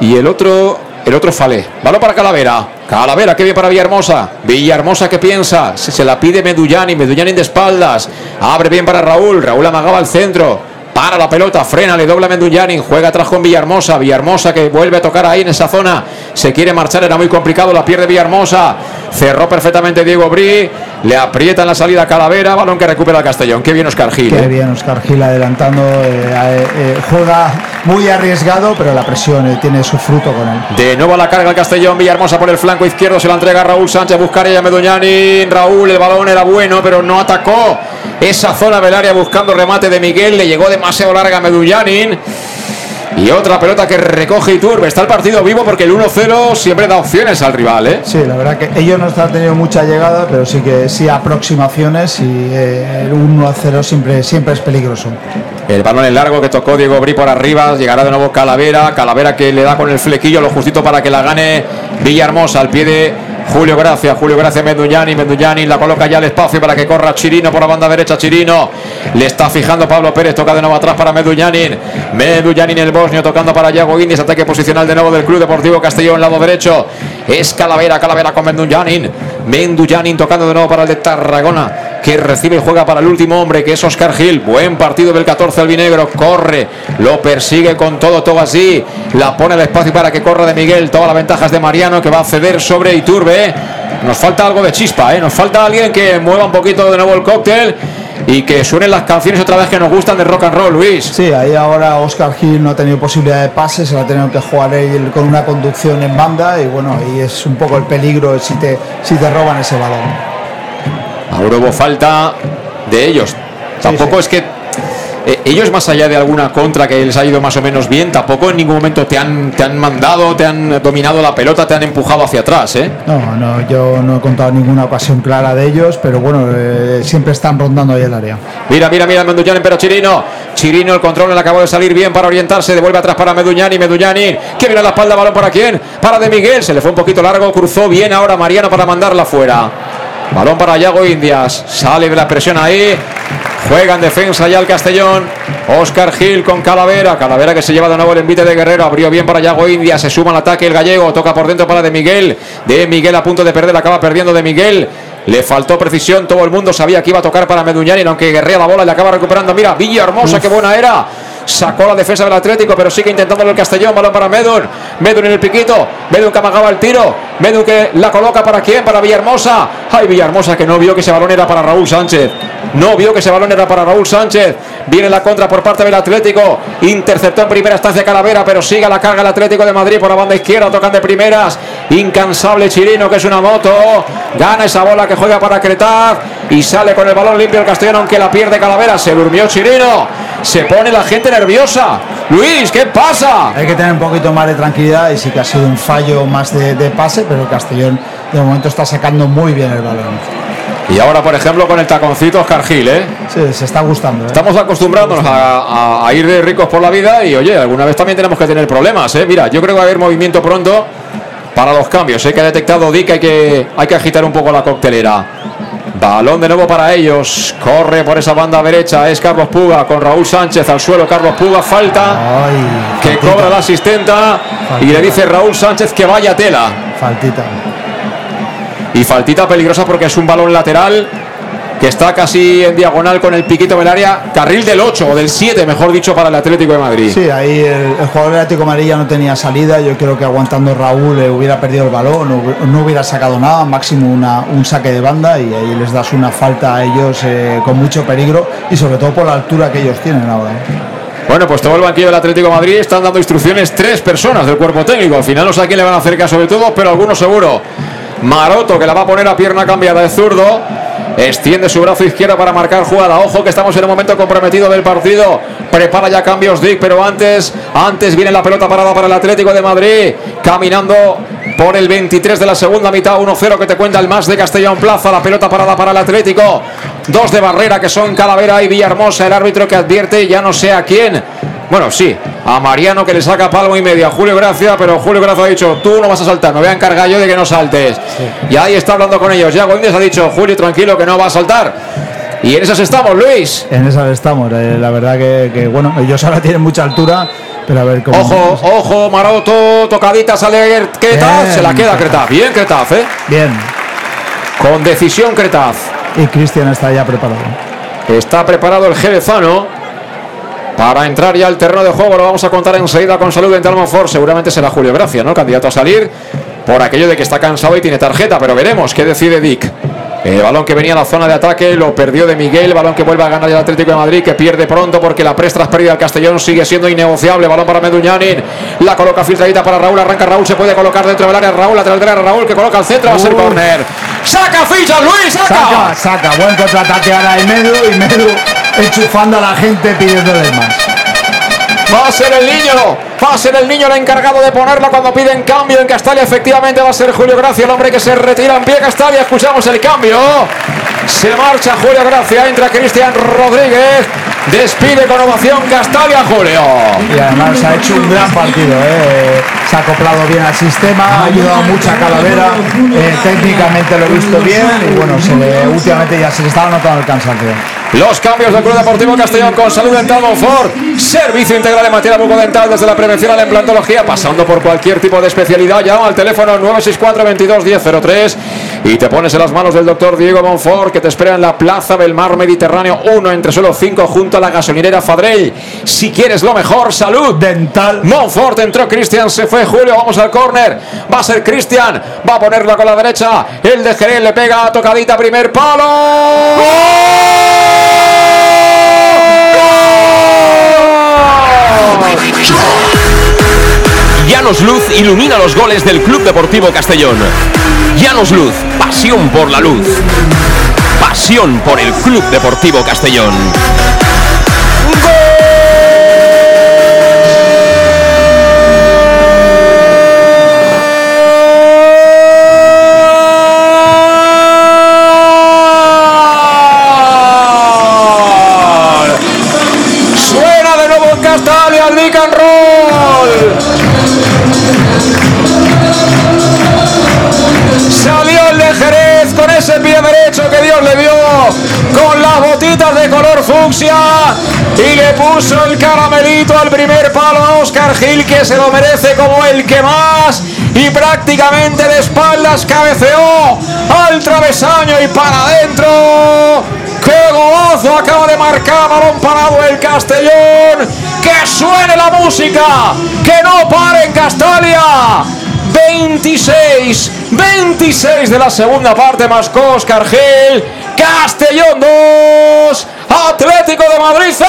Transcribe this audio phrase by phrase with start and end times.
[0.00, 1.64] y el otro, el otro Falé.
[1.82, 2.66] Balón para Calavera.
[2.88, 4.28] Calavera, que bien para Villahermosa.
[4.44, 5.76] Villahermosa que piensa.
[5.76, 6.94] Se, se la pide Medullani.
[6.94, 8.08] Medullani de espaldas.
[8.40, 9.42] Abre bien para Raúl.
[9.42, 10.71] Raúl amagaba al centro.
[10.92, 15.02] Para la pelota, frena, le dobla Mendullani, juega atrás con Villahermosa, Villahermosa que vuelve a
[15.02, 16.04] tocar ahí en esa zona,
[16.34, 18.76] se quiere marchar, era muy complicado, la pierde Villahermosa,
[19.10, 20.70] cerró perfectamente Diego Bri,
[21.04, 24.30] le aprieta en la salida Calavera, balón que recupera Castellón, qué bien Oscar Gil.
[24.30, 24.48] Qué ¿eh?
[24.48, 27.52] bien Oscar Gil adelantando, eh, eh, juega
[27.84, 30.60] muy arriesgado, pero la presión tiene su fruto con él.
[30.76, 33.64] De nuevo a la carga el Castellón, Villahermosa por el flanco izquierdo, se la entrega
[33.64, 37.78] Raúl Sánchez, buscaría a Meduñani, Raúl, el balón era bueno, pero no atacó
[38.20, 42.18] esa zona del área buscando remate de Miguel, le llegó demasiado larga a Medullanin.
[43.16, 44.88] Y otra pelota que recoge Iturbe.
[44.88, 48.00] Está el partido vivo porque el 1-0 siempre da opciones al rival, ¿eh?
[48.04, 52.20] Sí, la verdad que ellos no han tenido mucha llegada, pero sí que sí aproximaciones
[52.20, 55.10] y eh, el 1 a 0 siempre, siempre es peligroso.
[55.68, 59.36] El balón en largo que tocó Diego Bri por arriba, llegará de nuevo Calavera, Calavera
[59.36, 61.64] que le da con el flequillo lo justito para que la gane
[62.02, 63.14] Villahermosa al pie de
[63.48, 67.50] Julio Gracia, Julio Gracia Menduñani, Menduñani la coloca ya al espacio para que corra Chirino
[67.50, 68.70] por la banda derecha, Chirino.
[69.14, 71.78] Le está fijando Pablo Pérez, toca de nuevo atrás para Menduñanin,
[72.14, 76.20] Menduñanin el bosnio tocando para Yago Guinness, ataque posicional de nuevo del Club Deportivo Castellón,
[76.20, 76.86] lado derecho,
[77.28, 79.10] es Calavera, Calavera con Menduñanin,
[79.46, 83.40] Menduñanin tocando de nuevo para el de Tarragona, que recibe y juega para el último
[83.40, 84.40] hombre, que es Oscar Gil.
[84.40, 86.08] Buen partido del 14 albinegro.
[86.10, 86.66] Corre,
[86.98, 88.84] lo persigue con todo, todo así.
[89.14, 90.90] La pone al espacio para que corra de Miguel.
[90.90, 93.54] Todas las ventajas de Mariano, que va a ceder sobre Iturbe.
[94.04, 95.20] Nos falta algo de chispa, ¿eh?
[95.20, 97.76] Nos falta alguien que mueva un poquito de nuevo el cóctel
[98.26, 101.04] y que suenen las canciones otra vez que nos gustan de rock and roll, Luis.
[101.04, 104.30] Sí, ahí ahora Oscar Gil no ha tenido posibilidad de pase, se la ha tenido
[104.30, 107.84] que jugar él con una conducción en banda y bueno, ahí es un poco el
[107.84, 110.00] peligro si te, si te roban ese balón.
[111.30, 112.34] Ahora hubo falta
[112.90, 113.34] de ellos.
[113.80, 114.44] Tampoco es que
[115.26, 118.10] eh, ellos, más allá de alguna contra que les ha ido más o menos bien,
[118.10, 121.74] tampoco en ningún momento te han, te han mandado, te han dominado la pelota, te
[121.74, 122.76] han empujado hacia atrás.
[122.76, 122.90] ¿eh?
[123.06, 127.32] No, no, yo no he contado ninguna ocasión clara de ellos, pero bueno, eh, siempre
[127.32, 128.36] están rondando ahí el área.
[128.68, 130.24] Mira, mira, mira, Meduñani, pero Chirino.
[130.54, 132.74] Chirino, el control le acabó de salir bien para orientarse.
[132.74, 133.78] Devuelve atrás para Meduñani.
[133.78, 135.80] Meduñani, que viene a la espalda, balón para quién?
[136.00, 136.62] Para de Miguel.
[136.62, 139.70] Se le fue un poquito largo, cruzó bien ahora Mariano para mandarla fuera.
[140.34, 141.64] Balón para Yago Indias.
[141.66, 142.96] Sale de la presión ahí.
[143.68, 145.24] Juega en defensa ya el Castellón.
[145.80, 147.18] Oscar Gil con Calavera.
[147.18, 148.84] Calavera que se lleva de nuevo el envite de Guerrero.
[148.84, 150.00] Abrió bien para Yago Indias.
[150.00, 151.12] Se suma al ataque el gallego.
[151.12, 152.36] Toca por dentro para de Miguel.
[152.64, 153.76] De Miguel a punto de perder.
[153.76, 154.88] Acaba perdiendo de Miguel.
[155.26, 156.26] Le faltó precisión.
[156.26, 158.02] Todo el mundo sabía que iba a tocar para Meduñani.
[158.02, 159.54] Aunque guerrea la bola, le acaba recuperando.
[159.54, 161.06] Mira, Villa Hermosa, qué buena era.
[161.44, 163.94] Sacó la defensa del Atlético, pero sigue intentándolo el Castellón.
[163.94, 164.62] Balón para Medun.
[165.00, 165.86] Medun en el piquito.
[166.10, 167.14] Medun que amagaba el tiro.
[167.40, 168.84] Medun que la coloca para quién?
[168.84, 169.68] Para Villahermosa.
[169.90, 172.30] Ay, Villahermosa que no vio que ese balón era para Raúl Sánchez.
[172.74, 174.56] No vio que ese balón era para Raúl Sánchez.
[174.86, 176.60] Viene la contra por parte del Atlético.
[176.82, 180.16] Interceptó en primera estancia Calavera, pero sigue la carga el Atlético de Madrid por la
[180.16, 180.70] banda izquierda.
[180.70, 181.58] Tocan de primeras.
[181.92, 183.70] Incansable Chirino, que es una moto.
[184.38, 186.18] Gana esa bola que juega para Cretaz.
[186.50, 188.98] Y sale con el balón limpio el Castellón, aunque la pierde Calavera.
[188.98, 190.06] Se durmió Chirino.
[190.42, 191.98] Se pone la gente nerviosa.
[192.30, 193.50] Luis, ¿qué pasa?
[193.54, 196.26] Hay que tener un poquito más de tranquilidad y sí que ha sido un fallo
[196.26, 197.98] más de, de pase, pero el Castellón
[198.32, 200.42] de momento está sacando muy bien el balón.
[200.88, 203.04] Y ahora, por ejemplo, con el taconcito Oscar Gil, ¿eh?
[203.32, 204.24] Sí, se está gustando.
[204.24, 204.28] ¿eh?
[204.28, 207.94] Estamos acostumbrándonos a, a- a ir de ricos por la vida y, oye, alguna vez
[207.94, 209.24] también tenemos que tener problemas, ¿eh?
[209.26, 210.86] Mira, yo creo que va a haber movimiento pronto
[211.54, 212.22] para los cambios.
[212.22, 215.24] Sé que ha detectado Dick, hay que, hay que agitar un poco la coctelera.
[216.00, 217.54] Balón de nuevo para ellos.
[217.62, 219.08] Corre por esa banda derecha.
[219.08, 221.06] Es Carlos Puga con Raúl Sánchez al suelo.
[221.06, 222.48] Carlos Puga falta.
[223.02, 224.40] que cobra la asistenta.
[224.80, 226.70] Y le dice Raúl Sánchez que vaya tela.
[226.98, 227.42] Faltita.
[228.94, 231.08] Y faltita peligrosa porque es un balón lateral
[231.82, 234.30] que está casi en diagonal con el piquito del área.
[234.32, 237.10] Carril del 8 o del 7, mejor dicho, para el Atlético de Madrid.
[237.12, 239.80] Sí, ahí el, el jugador del Atlético de Madrid ya no tenía salida.
[239.80, 243.64] Yo creo que aguantando Raúl eh, hubiera perdido el balón, no, no hubiera sacado nada,
[243.64, 247.60] máximo una- un saque de banda y ahí les das una falta a ellos eh,
[247.64, 250.52] con mucho peligro y sobre todo por la altura que ellos tienen ahora.
[250.52, 251.26] ¿eh?
[251.28, 254.56] Bueno, pues todo el banquillo del Atlético de Madrid están dando instrucciones tres personas del
[254.56, 255.16] cuerpo técnico.
[255.16, 257.18] Al final no sé a quién le van a hacer caso de todo, pero algunos
[257.18, 257.60] seguro.
[258.22, 260.60] Maroto que la va a poner a pierna cambiada de zurdo.
[261.16, 263.18] Extiende su brazo izquierdo para marcar jugada.
[263.20, 265.40] Ojo que estamos en un momento comprometido del partido.
[265.70, 269.62] Prepara ya cambios Dick, pero antes, antes viene la pelota parada para el Atlético de
[269.62, 270.14] Madrid.
[270.42, 271.18] Caminando
[271.56, 273.18] por el 23 de la segunda mitad.
[273.18, 275.12] 1-0 que te cuenta el más de Castellón Plaza.
[275.12, 276.62] La pelota parada para el Atlético.
[277.08, 279.26] Dos de barrera que son Calavera y Villahermosa.
[279.26, 281.22] El árbitro que advierte ya no sé a quién.
[281.72, 284.10] Bueno, sí, a Mariano que le saca palmo y media.
[284.10, 286.72] Julio Gracia, pero Julio Gracia ha dicho, tú no vas a saltar, me voy a
[286.72, 287.98] encargar yo de que no saltes.
[288.50, 289.54] Y ahí está hablando con ellos.
[289.54, 291.72] Yago Indias ha dicho, Julio, tranquilo que no va a saltar.
[292.42, 293.66] Y en esas estamos, Luis.
[293.70, 294.52] En esas estamos.
[294.52, 297.26] eh, la verdad que, que, bueno, ellos ahora tienen mucha altura,
[297.66, 298.20] pero a ver cómo.
[298.20, 301.96] Ojo, ojo, Maroto, tocadita, sale Cretaz, Bien, se la queda.
[301.96, 302.28] Cretaz.
[302.28, 303.04] Bien, Cretaz, ¿eh?
[303.28, 303.50] Bien.
[304.58, 305.76] Con decisión, Cretaz.
[306.16, 307.40] Y Cristian está ya preparado.
[308.08, 309.80] Está preparado el jerezano
[310.76, 312.16] para entrar ya al terreno de juego.
[312.16, 314.08] Lo vamos a contar enseguida con salud en Talmonfort.
[314.08, 315.34] Seguramente será Julio Gracia, ¿no?
[315.34, 316.10] Candidato a salir
[316.66, 318.38] por aquello de que está cansado y tiene tarjeta.
[318.38, 319.70] Pero veremos qué decide Dick.
[320.24, 322.72] El balón que venía a la zona de ataque lo perdió de Miguel.
[322.72, 325.68] Balón que vuelve a ganar el Atlético de Madrid, que pierde pronto porque la presta
[325.68, 327.48] pérdida al Castellón sigue siendo innegociable.
[327.48, 328.42] Balón para Meduñanin.
[328.80, 329.98] La coloca filtradita para Raúl.
[329.98, 330.46] Arranca Raúl.
[330.46, 331.50] Se puede colocar dentro del área.
[331.50, 332.22] Raúl, lateral del área.
[332.22, 333.10] Raúl que coloca al centro.
[333.10, 333.84] Va a ser corner.
[334.24, 335.32] ¡Saca fichas, Luis!
[335.32, 335.94] ¡Saca!
[335.94, 336.30] Saca, saca.
[336.36, 340.74] Buen contraataque ahora de Medu y Medu enchufando a la gente pidiéndoles más.
[341.92, 345.12] Va a ser el niño, va a ser el niño el encargado de ponerla cuando
[345.12, 346.22] piden cambio en Castalia.
[346.22, 349.20] Efectivamente va a ser Julio Gracia, el hombre que se retira en pie Castalia.
[349.20, 350.18] Escuchamos el cambio.
[351.06, 354.06] Se marcha Julio Gracia, entra Cristian Rodríguez.
[354.50, 356.62] Despide con ovación Castalia, Julio.
[357.14, 359.61] Y además ha hecho un gran partido, ¿eh?
[359.72, 362.48] Se ha acoplado bien al sistema, ha ayudado mucho a Calavera,
[362.94, 366.68] eh, técnicamente lo he visto bien y bueno, se le- últimamente ya se le estaba
[366.72, 367.48] notando el cansancio.
[367.94, 370.74] Los cambios del Club Deportivo Castellón con Salud Dental Monfort.
[370.98, 375.20] Servicio integral en materia bucodental desde la prevención a la implantología, pasando por cualquier tipo
[375.20, 375.84] de especialidad.
[375.84, 378.38] Llama al teléfono 964 22 1003
[378.84, 381.56] y te pones en las manos del doctor Diego Monfort que te espera en la
[381.58, 385.52] Plaza del Mar Mediterráneo 1 entre solo 5 junto a la gasolinera Fadrell.
[385.84, 388.00] Si quieres lo mejor, salud dental.
[388.04, 390.78] Monfort entró Cristian, se fue Julio, vamos al córner.
[391.12, 393.46] Va a ser Cristian, va a ponerla con la derecha.
[393.62, 395.82] El de Jerez le pega tocadita primer palo.
[404.28, 407.16] Llanos Luz ilumina los goles del Club Deportivo Castellón.
[407.96, 409.86] Llanos Luz, pasión por la luz.
[411.00, 413.32] Pasión por el Club Deportivo Castellón.
[443.80, 449.14] Y le puso el caramelito al primer palo a Oscar Gil que se lo merece
[449.14, 450.42] como el que más
[450.74, 453.58] y prácticamente de espaldas cabeceó
[454.06, 456.64] al travesaño y para adentro.
[457.02, 460.86] ¡Qué golazo acaba de marcar balón parado el Castellón!
[461.22, 462.92] ¡Que suene la música!
[463.24, 465.24] ¡Que no pare en Castalia!
[465.72, 470.62] 26, 26 de la segunda parte, mascó Oscar Gil.
[470.96, 472.86] Castellón 2,
[473.28, 474.48] Atlético de Madrid 0.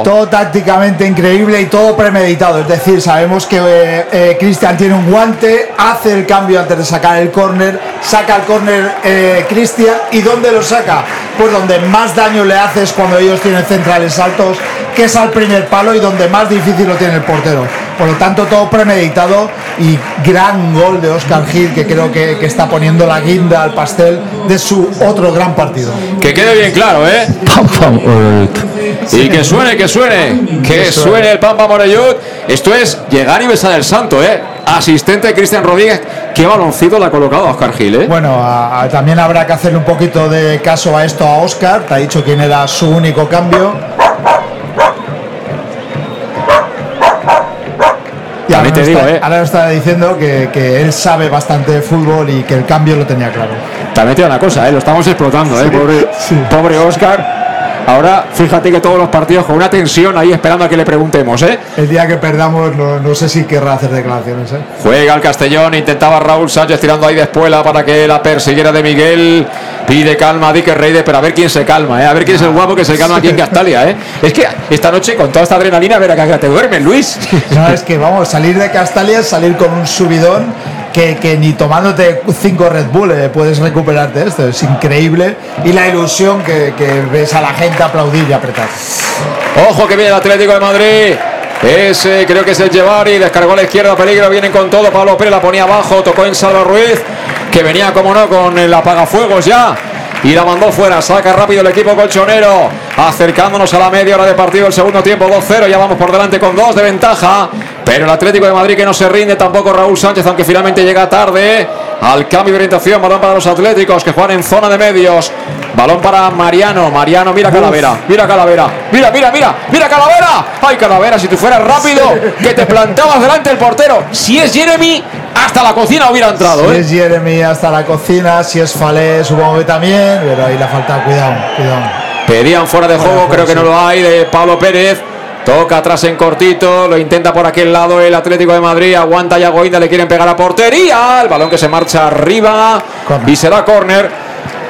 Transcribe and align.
Y 0.00 0.02
todo 0.02 0.28
tácticamente 0.28 1.06
increíble 1.06 1.60
y 1.60 1.66
todo 1.66 1.96
premeditado. 1.96 2.60
Es 2.60 2.68
decir, 2.68 3.00
sabemos 3.00 3.46
que 3.46 3.58
eh, 3.58 4.06
eh, 4.12 4.36
Cristian 4.38 4.76
tiene 4.76 4.94
un 4.94 5.10
guante, 5.10 5.72
hace 5.76 6.12
el 6.12 6.26
cambio 6.26 6.60
antes 6.60 6.78
de 6.78 6.84
sacar 6.84 7.18
el 7.18 7.30
córner, 7.30 7.78
saca 8.02 8.36
el 8.36 8.42
córner 8.42 8.94
eh, 9.04 9.46
Cristian 9.48 9.96
y 10.12 10.20
¿dónde 10.22 10.52
lo 10.52 10.62
saca? 10.62 11.04
Pues 11.38 11.52
donde 11.52 11.78
más 11.80 12.14
daño 12.14 12.44
le 12.44 12.58
hace 12.58 12.82
es 12.82 12.92
cuando 12.92 13.18
ellos 13.18 13.40
tienen 13.40 13.64
centrales 13.64 14.18
altos, 14.18 14.58
que 14.94 15.04
es 15.04 15.16
al 15.16 15.30
primer 15.30 15.66
palo 15.68 15.94
y 15.94 16.00
donde 16.00 16.28
más 16.28 16.48
difícil 16.48 16.86
lo 16.88 16.94
tiene 16.94 17.14
el 17.14 17.22
portero. 17.22 17.66
Por 17.98 18.08
lo 18.08 18.14
tanto, 18.14 18.44
todo 18.44 18.68
premeditado 18.68 19.48
y 19.78 19.98
gran 20.28 20.74
gol 20.74 21.00
de 21.00 21.10
Oscar 21.10 21.46
Gil 21.46 21.72
que 21.74 21.86
creo 21.86 22.10
que, 22.10 22.38
que 22.38 22.46
está 22.46 22.66
poniendo 22.68 23.06
la 23.06 23.20
guinda 23.20 23.62
al 23.62 23.72
pastel 23.74 24.18
de 24.48 24.58
su 24.58 24.90
otro 25.06 25.32
gran 25.32 25.54
partido. 25.54 25.92
Que 26.20 26.34
quede 26.34 26.54
bien 26.58 26.72
claro, 26.72 27.06
¿eh? 27.08 27.26
Y 29.12 29.28
que 29.28 29.44
suene, 29.44 29.76
que 29.76 29.88
suene, 29.88 30.60
que 30.62 30.90
suene 30.92 31.30
el 31.32 31.38
Pampa 31.38 31.66
Morellut. 31.68 32.16
Esto 32.48 32.74
es 32.74 32.98
llegar 33.10 33.42
y 33.42 33.46
besar 33.46 33.72
el 33.72 33.84
santo, 33.84 34.22
¿eh? 34.22 34.42
Asistente 34.66 35.32
Cristian 35.34 35.62
Rodríguez. 35.62 36.00
qué 36.34 36.46
baloncito 36.46 36.98
le 36.98 37.04
ha 37.04 37.10
colocado 37.10 37.46
a 37.46 37.50
Oscar 37.52 37.72
Gil, 37.74 37.94
¿eh? 37.94 38.06
Bueno, 38.08 38.34
a- 38.42 38.82
a- 38.82 38.88
también 38.88 39.18
habrá 39.20 39.46
que 39.46 39.52
hacerle 39.52 39.78
un 39.78 39.84
poquito 39.84 40.28
de 40.28 40.60
caso 40.62 40.96
a 40.96 41.04
esto 41.04 41.24
a 41.24 41.36
Oscar. 41.36 41.82
Te 41.82 41.94
ha 41.94 41.96
dicho 41.98 42.24
quién 42.24 42.40
era 42.40 42.66
su 42.66 42.88
único 42.90 43.28
cambio. 43.28 43.72
Te 48.74 48.82
digo, 48.82 49.00
¿eh? 49.00 49.20
ahora 49.22 49.38
nos 49.38 49.46
está 49.46 49.68
diciendo 49.68 50.18
que, 50.18 50.50
que 50.52 50.82
él 50.82 50.92
sabe 50.92 51.28
bastante 51.28 51.72
de 51.72 51.82
fútbol 51.82 52.28
y 52.28 52.42
que 52.42 52.54
el 52.54 52.66
cambio 52.66 52.96
lo 52.96 53.06
tenía 53.06 53.30
claro. 53.32 53.52
También 53.94 54.14
te 54.16 54.22
digo 54.22 54.28
una 54.28 54.38
cosa, 54.38 54.68
¿eh? 54.68 54.72
lo 54.72 54.78
estamos 54.78 55.06
explotando, 55.06 55.60
¿eh? 55.60 55.70
pobre, 55.70 56.06
pobre 56.50 56.78
Oscar. 56.78 57.44
Ahora, 57.86 58.24
fíjate 58.32 58.70
que 58.70 58.80
todos 58.80 58.98
los 58.98 59.08
partidos 59.08 59.44
con 59.44 59.56
una 59.56 59.68
tensión 59.68 60.16
ahí 60.16 60.32
esperando 60.32 60.64
a 60.64 60.68
que 60.68 60.76
le 60.76 60.84
preguntemos, 60.84 61.42
¿eh? 61.42 61.58
El 61.76 61.88
día 61.88 62.06
que 62.06 62.16
perdamos, 62.16 62.74
no, 62.74 62.98
no 62.98 63.14
sé 63.14 63.28
si 63.28 63.44
querrá 63.44 63.74
hacer 63.74 63.90
declaraciones. 63.90 64.52
¿eh? 64.52 64.58
Juega 64.82 65.14
el 65.14 65.20
Castellón, 65.20 65.74
intentaba 65.74 66.18
Raúl 66.18 66.48
Sánchez 66.48 66.80
tirando 66.80 67.06
ahí 67.06 67.14
de 67.14 67.22
espuela 67.22 67.62
para 67.62 67.84
que 67.84 68.08
la 68.08 68.22
persiguiera 68.22 68.72
de 68.72 68.82
Miguel. 68.82 69.46
Pide 69.86 70.16
calma 70.16 70.48
a 70.48 70.52
Dique 70.52 70.74
Reyes, 70.74 71.02
pero 71.04 71.18
a 71.18 71.20
ver 71.20 71.34
quién 71.34 71.50
se 71.50 71.64
calma, 71.64 72.02
¿eh? 72.02 72.06
a 72.06 72.12
ver 72.14 72.24
quién 72.24 72.36
es 72.36 72.42
el 72.42 72.50
guapo 72.50 72.74
que 72.74 72.84
se 72.84 72.96
calma 72.96 73.16
aquí 73.16 73.28
en 73.28 73.36
Castalia. 73.36 73.90
¿eh? 73.90 73.96
Es 74.22 74.32
que 74.32 74.46
esta 74.70 74.90
noche, 74.90 75.14
con 75.14 75.30
toda 75.30 75.42
esta 75.42 75.56
adrenalina, 75.56 75.96
a 75.96 75.98
ver 75.98 76.10
a 76.10 76.16
qué 76.16 76.22
hora 76.22 76.40
te 76.40 76.48
duermes, 76.48 76.82
Luis. 76.82 77.18
No, 77.50 77.68
es 77.68 77.82
que 77.82 77.98
vamos, 77.98 78.28
salir 78.28 78.58
de 78.58 78.70
Castalia 78.70 79.22
salir 79.22 79.56
con 79.56 79.72
un 79.72 79.86
subidón 79.86 80.46
que, 80.92 81.16
que 81.16 81.36
ni 81.36 81.52
tomándote 81.52 82.22
cinco 82.40 82.68
Red 82.68 82.86
Bull 82.86 83.10
eh, 83.12 83.28
puedes 83.28 83.58
recuperarte 83.58 84.20
de 84.20 84.28
esto. 84.28 84.48
Es 84.48 84.62
increíble. 84.62 85.36
Y 85.64 85.72
la 85.72 85.88
ilusión 85.88 86.42
que, 86.42 86.72
que 86.76 87.02
ves 87.12 87.34
a 87.34 87.40
la 87.40 87.52
gente 87.52 87.82
aplaudir 87.82 88.26
y 88.28 88.32
apretar. 88.32 88.68
Ojo 89.68 89.86
que 89.86 89.96
viene 89.96 90.10
el 90.10 90.16
Atlético 90.16 90.54
de 90.54 90.60
Madrid. 90.60 91.14
Ese 91.62 92.26
creo 92.26 92.44
que 92.44 92.50
es 92.50 92.60
el 92.60 92.68
Llevari, 92.68 93.18
descargó 93.18 93.52
a 93.52 93.56
la 93.56 93.62
izquierda, 93.62 93.96
peligro, 93.96 94.28
vienen 94.28 94.52
con 94.52 94.68
todo. 94.68 94.90
Pablo 94.90 95.16
Pérez 95.16 95.32
la 95.32 95.40
ponía 95.40 95.62
abajo, 95.62 96.02
tocó 96.02 96.26
en 96.26 96.34
Salva 96.34 96.62
Ruiz, 96.62 97.00
que 97.54 97.62
venía 97.62 97.92
como 97.92 98.12
no 98.12 98.28
con 98.28 98.58
el 98.58 98.74
apagafuegos 98.74 99.44
ya. 99.44 99.76
Y 100.24 100.32
la 100.32 100.44
mandó 100.44 100.72
fuera, 100.72 101.00
saca 101.00 101.34
rápido 101.34 101.60
el 101.60 101.68
equipo 101.68 101.94
colchonero, 101.94 102.68
acercándonos 102.96 103.72
a 103.74 103.78
la 103.78 103.90
media 103.90 104.16
hora 104.16 104.24
de 104.24 104.34
partido, 104.34 104.66
el 104.66 104.72
segundo 104.72 105.00
tiempo 105.04 105.26
2-0, 105.26 105.68
ya 105.68 105.78
vamos 105.78 105.96
por 105.96 106.10
delante 106.10 106.40
con 106.40 106.56
dos 106.56 106.74
de 106.74 106.82
ventaja. 106.82 107.48
Pero 107.84 108.06
el 108.06 108.10
Atlético 108.10 108.46
de 108.46 108.52
Madrid 108.52 108.74
que 108.74 108.84
no 108.84 108.92
se 108.92 109.08
rinde, 109.08 109.36
tampoco 109.36 109.72
Raúl 109.72 109.96
Sánchez, 109.96 110.26
aunque 110.26 110.42
finalmente 110.42 110.82
llega 110.82 111.08
tarde 111.08 111.68
al 112.00 112.26
cambio 112.26 112.54
de 112.54 112.56
orientación. 112.56 113.00
Balón 113.00 113.20
para 113.20 113.34
los 113.34 113.46
Atléticos 113.46 114.02
que 114.02 114.10
juegan 114.10 114.32
en 114.32 114.42
zona 114.42 114.68
de 114.68 114.78
medios. 114.78 115.30
Balón 115.76 116.00
para 116.00 116.30
Mariano. 116.30 116.90
Mariano, 116.90 117.32
mira 117.32 117.52
Calavera. 117.52 118.00
Mira 118.08 118.26
Calavera. 118.26 118.68
Mira, 118.90 119.10
mira, 119.12 119.30
mira. 119.30 119.54
Mira 119.70 119.88
Calavera. 119.88 120.46
Ay, 120.60 120.76
Calavera, 120.76 121.18
si 121.18 121.28
tú 121.28 121.36
fueras 121.36 121.62
rápido, 121.62 122.02
que 122.42 122.54
te 122.54 122.66
plantabas 122.66 123.20
delante 123.20 123.50
del 123.50 123.58
portero. 123.58 124.04
Si 124.10 124.38
es 124.38 124.52
Jeremy, 124.52 125.04
hasta 125.34 125.62
la 125.62 125.74
cocina 125.74 126.10
hubiera 126.10 126.30
entrado. 126.30 126.70
Si 126.70 126.76
¿eh? 126.76 126.80
es 126.80 126.90
Jeremy 126.90 127.42
hasta 127.42 127.70
la 127.70 127.84
cocina, 127.84 128.42
si 128.44 128.60
es 128.60 128.72
Falé, 128.72 129.24
supongo 129.24 129.58
que 129.58 129.64
también, 129.64 130.20
pero 130.24 130.46
ahí 130.46 130.56
le 130.58 130.66
falta 130.66 131.04
cuidado, 131.04 131.34
cuidado. 131.56 131.82
Pedían 132.26 132.66
fuera 132.66 132.88
de 132.88 132.96
juego, 132.96 133.28
creo 133.28 133.46
que 133.46 133.54
no 133.54 133.62
lo 133.62 133.78
hay, 133.78 134.02
de 134.02 134.24
Pablo 134.26 134.58
Pérez. 134.58 135.00
Toca 135.44 135.76
atrás 135.76 136.02
en 136.04 136.16
cortito, 136.16 136.88
lo 136.88 136.96
intenta 136.96 137.30
por 137.30 137.44
aquel 137.44 137.70
lado 137.70 138.00
el 138.00 138.14
Atlético 138.14 138.54
de 138.54 138.60
Madrid, 138.60 138.94
aguanta 138.94 139.38
Yago 139.38 139.62
Inda, 139.62 139.78
le 139.78 139.90
quieren 139.90 140.08
pegar 140.08 140.26
a 140.26 140.34
portería, 140.34 141.20
el 141.20 141.28
balón 141.28 141.50
que 141.50 141.58
se 141.58 141.68
marcha 141.68 142.06
arriba 142.06 142.82
y 143.26 143.36
será 143.36 143.62
córner 143.62 144.10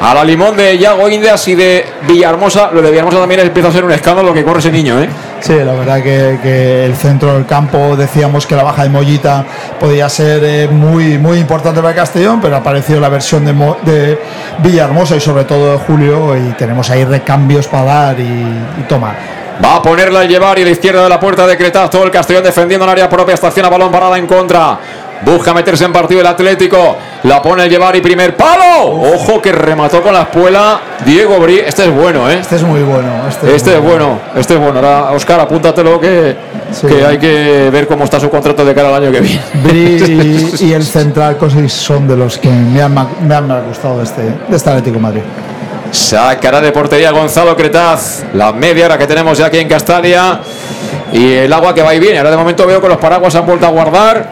a 0.01 0.15
la 0.15 0.25
limón 0.25 0.57
de 0.57 0.77
Yago 0.77 1.09
Indias 1.09 1.47
y 1.47 1.55
de 1.55 1.87
Villahermosa. 2.09 2.71
Lo 2.73 2.83
de 2.83 2.91
Villahermosa 2.91 3.21
también 3.21 3.41
empieza 3.41 3.69
a 3.69 3.73
ser 3.73 3.85
un 3.85 3.93
escándalo 3.93 4.35
que 4.35 4.43
corre 4.43 4.59
ese 4.59 4.73
niño, 4.73 5.01
¿eh? 5.01 5.09
Sí, 5.45 5.53
la 5.63 5.75
verdad 5.75 6.03
que, 6.03 6.87
el 6.87 6.97
centro 6.97 7.35
del 7.35 7.45
campo 7.45 7.97
decíamos 7.97 8.47
que 8.47 8.57
la 8.57 8.63
baja 8.63 8.85
de 8.85 8.89
Mollita 8.89 9.45
podía 9.79 10.09
ser 10.09 10.43
eh, 10.43 10.69
muy, 10.69 11.19
muy 11.19 11.37
importante 11.37 11.83
para 11.83 11.95
Castellón, 11.95 12.41
pero 12.41 12.57
apareció 12.57 12.99
la 12.99 13.11
versión 13.11 13.45
de, 13.45 13.53
Mo- 13.53 13.77
de 13.83 14.19
Villahermosa 14.63 15.17
y 15.17 15.21
sobre 15.21 15.45
todo 15.45 15.73
de 15.73 15.79
Julio 15.81 16.35
y 16.35 16.53
tenemos 16.55 16.89
ahí 16.89 17.05
recambios 17.05 17.69
para 17.69 17.85
dar 17.85 18.21
y, 18.21 18.23
y 18.25 18.83
tomar. 18.89 19.17
Va 19.63 19.77
a 19.77 19.83
ponerla 19.83 20.23
el 20.23 20.31
llevar 20.31 20.59
y 20.59 20.63
a 20.63 20.65
la 20.65 20.71
izquierda 20.71 21.03
de 21.03 21.11
la 21.11 21.21
puerta 21.21 21.47
de 21.47 21.59
Cretaz. 21.59 21.91
Todo 21.91 22.05
el 22.05 22.11
Castellón 22.11 22.43
defendiendo 22.43 22.87
en 22.87 22.91
área 22.93 23.11
propia. 23.11 23.35
Estaciona 23.35 23.69
balón 23.69 23.93
parada 23.93 24.17
en 24.17 24.27
contra. 24.27 24.79
Busca 25.23 25.55
meterse 25.55 25.85
en 25.85 25.93
partido 25.93 26.21
el 26.21 26.27
Atlético. 26.27 26.97
La 27.25 27.41
pone 27.41 27.65
el 27.65 27.71
llevar 27.71 27.97
y 27.97 28.01
primer 28.01 28.37
palo. 28.37 28.87
Ojo 29.15 29.41
que 29.41 29.53
remató 29.53 30.03
con 30.03 30.13
la 30.13 30.23
espuela 30.23 30.81
Diego 31.05 31.39
Bri. 31.39 31.61
Este 31.61 31.85
es 31.85 31.91
bueno, 31.95 32.31
¿eh? 32.31 32.39
Este 32.41 32.57
es 32.57 32.63
muy 32.63 32.83
bueno. 32.83 33.09
Este, 33.29 33.55
Este 33.55 33.75
es 33.75 33.83
bueno, 33.83 34.19
este 34.37 34.55
es 34.55 34.61
bueno. 34.61 34.77
Ahora, 34.79 35.13
Oscar, 35.13 35.41
apúntatelo 35.41 35.99
que, 36.01 36.37
que 36.87 37.05
hay 37.05 37.19
que 37.19 37.71
ver 37.73 37.87
cómo 37.87 38.05
está 38.05 38.21
su 38.21 38.29
contrato 38.29 38.65
de 38.65 38.75
cara 38.75 38.89
al 38.89 39.03
año 39.03 39.13
que 39.13 39.21
viene. 39.21 39.41
Bri 39.63 40.53
y, 40.61 40.67
y 40.67 40.73
el 40.73 40.85
central 40.85 41.37
Cosis 41.39 41.73
son 41.73 42.07
de 42.07 42.17
los 42.17 42.37
que 42.39 42.49
me 42.51 42.83
han, 42.83 42.95
me 43.27 43.35
han 43.35 43.67
gustado 43.67 43.99
de 43.99 44.05
este, 44.05 44.23
de 44.23 44.57
este 44.57 44.71
Atlético 44.71 44.97
de 44.97 45.03
Madrid. 45.03 45.23
Sacará 45.91 46.61
de 46.61 46.73
portería 46.73 47.13
Gonzalo 47.13 47.57
Cretaz. 47.57 48.25
La 48.35 48.53
media 48.53 48.87
hora 48.87 48.99
que 48.99 49.07
tenemos 49.07 49.39
ya 49.39 49.47
aquí 49.47 49.59
en 49.59 49.69
Castalia. 49.69 50.41
Y 51.13 51.33
el 51.35 51.53
agua 51.53 51.73
que 51.73 51.83
va 51.83 51.95
y 51.95 52.01
viene. 52.01 52.19
Ahora 52.19 52.33
de 52.33 52.37
momento 52.37 52.67
veo 52.67 52.83
que 52.83 52.89
los 52.89 52.99
paraguas 52.99 53.35
han 53.37 53.47
vuelto 53.47 53.65
a 53.67 53.71
guardar. 53.71 54.27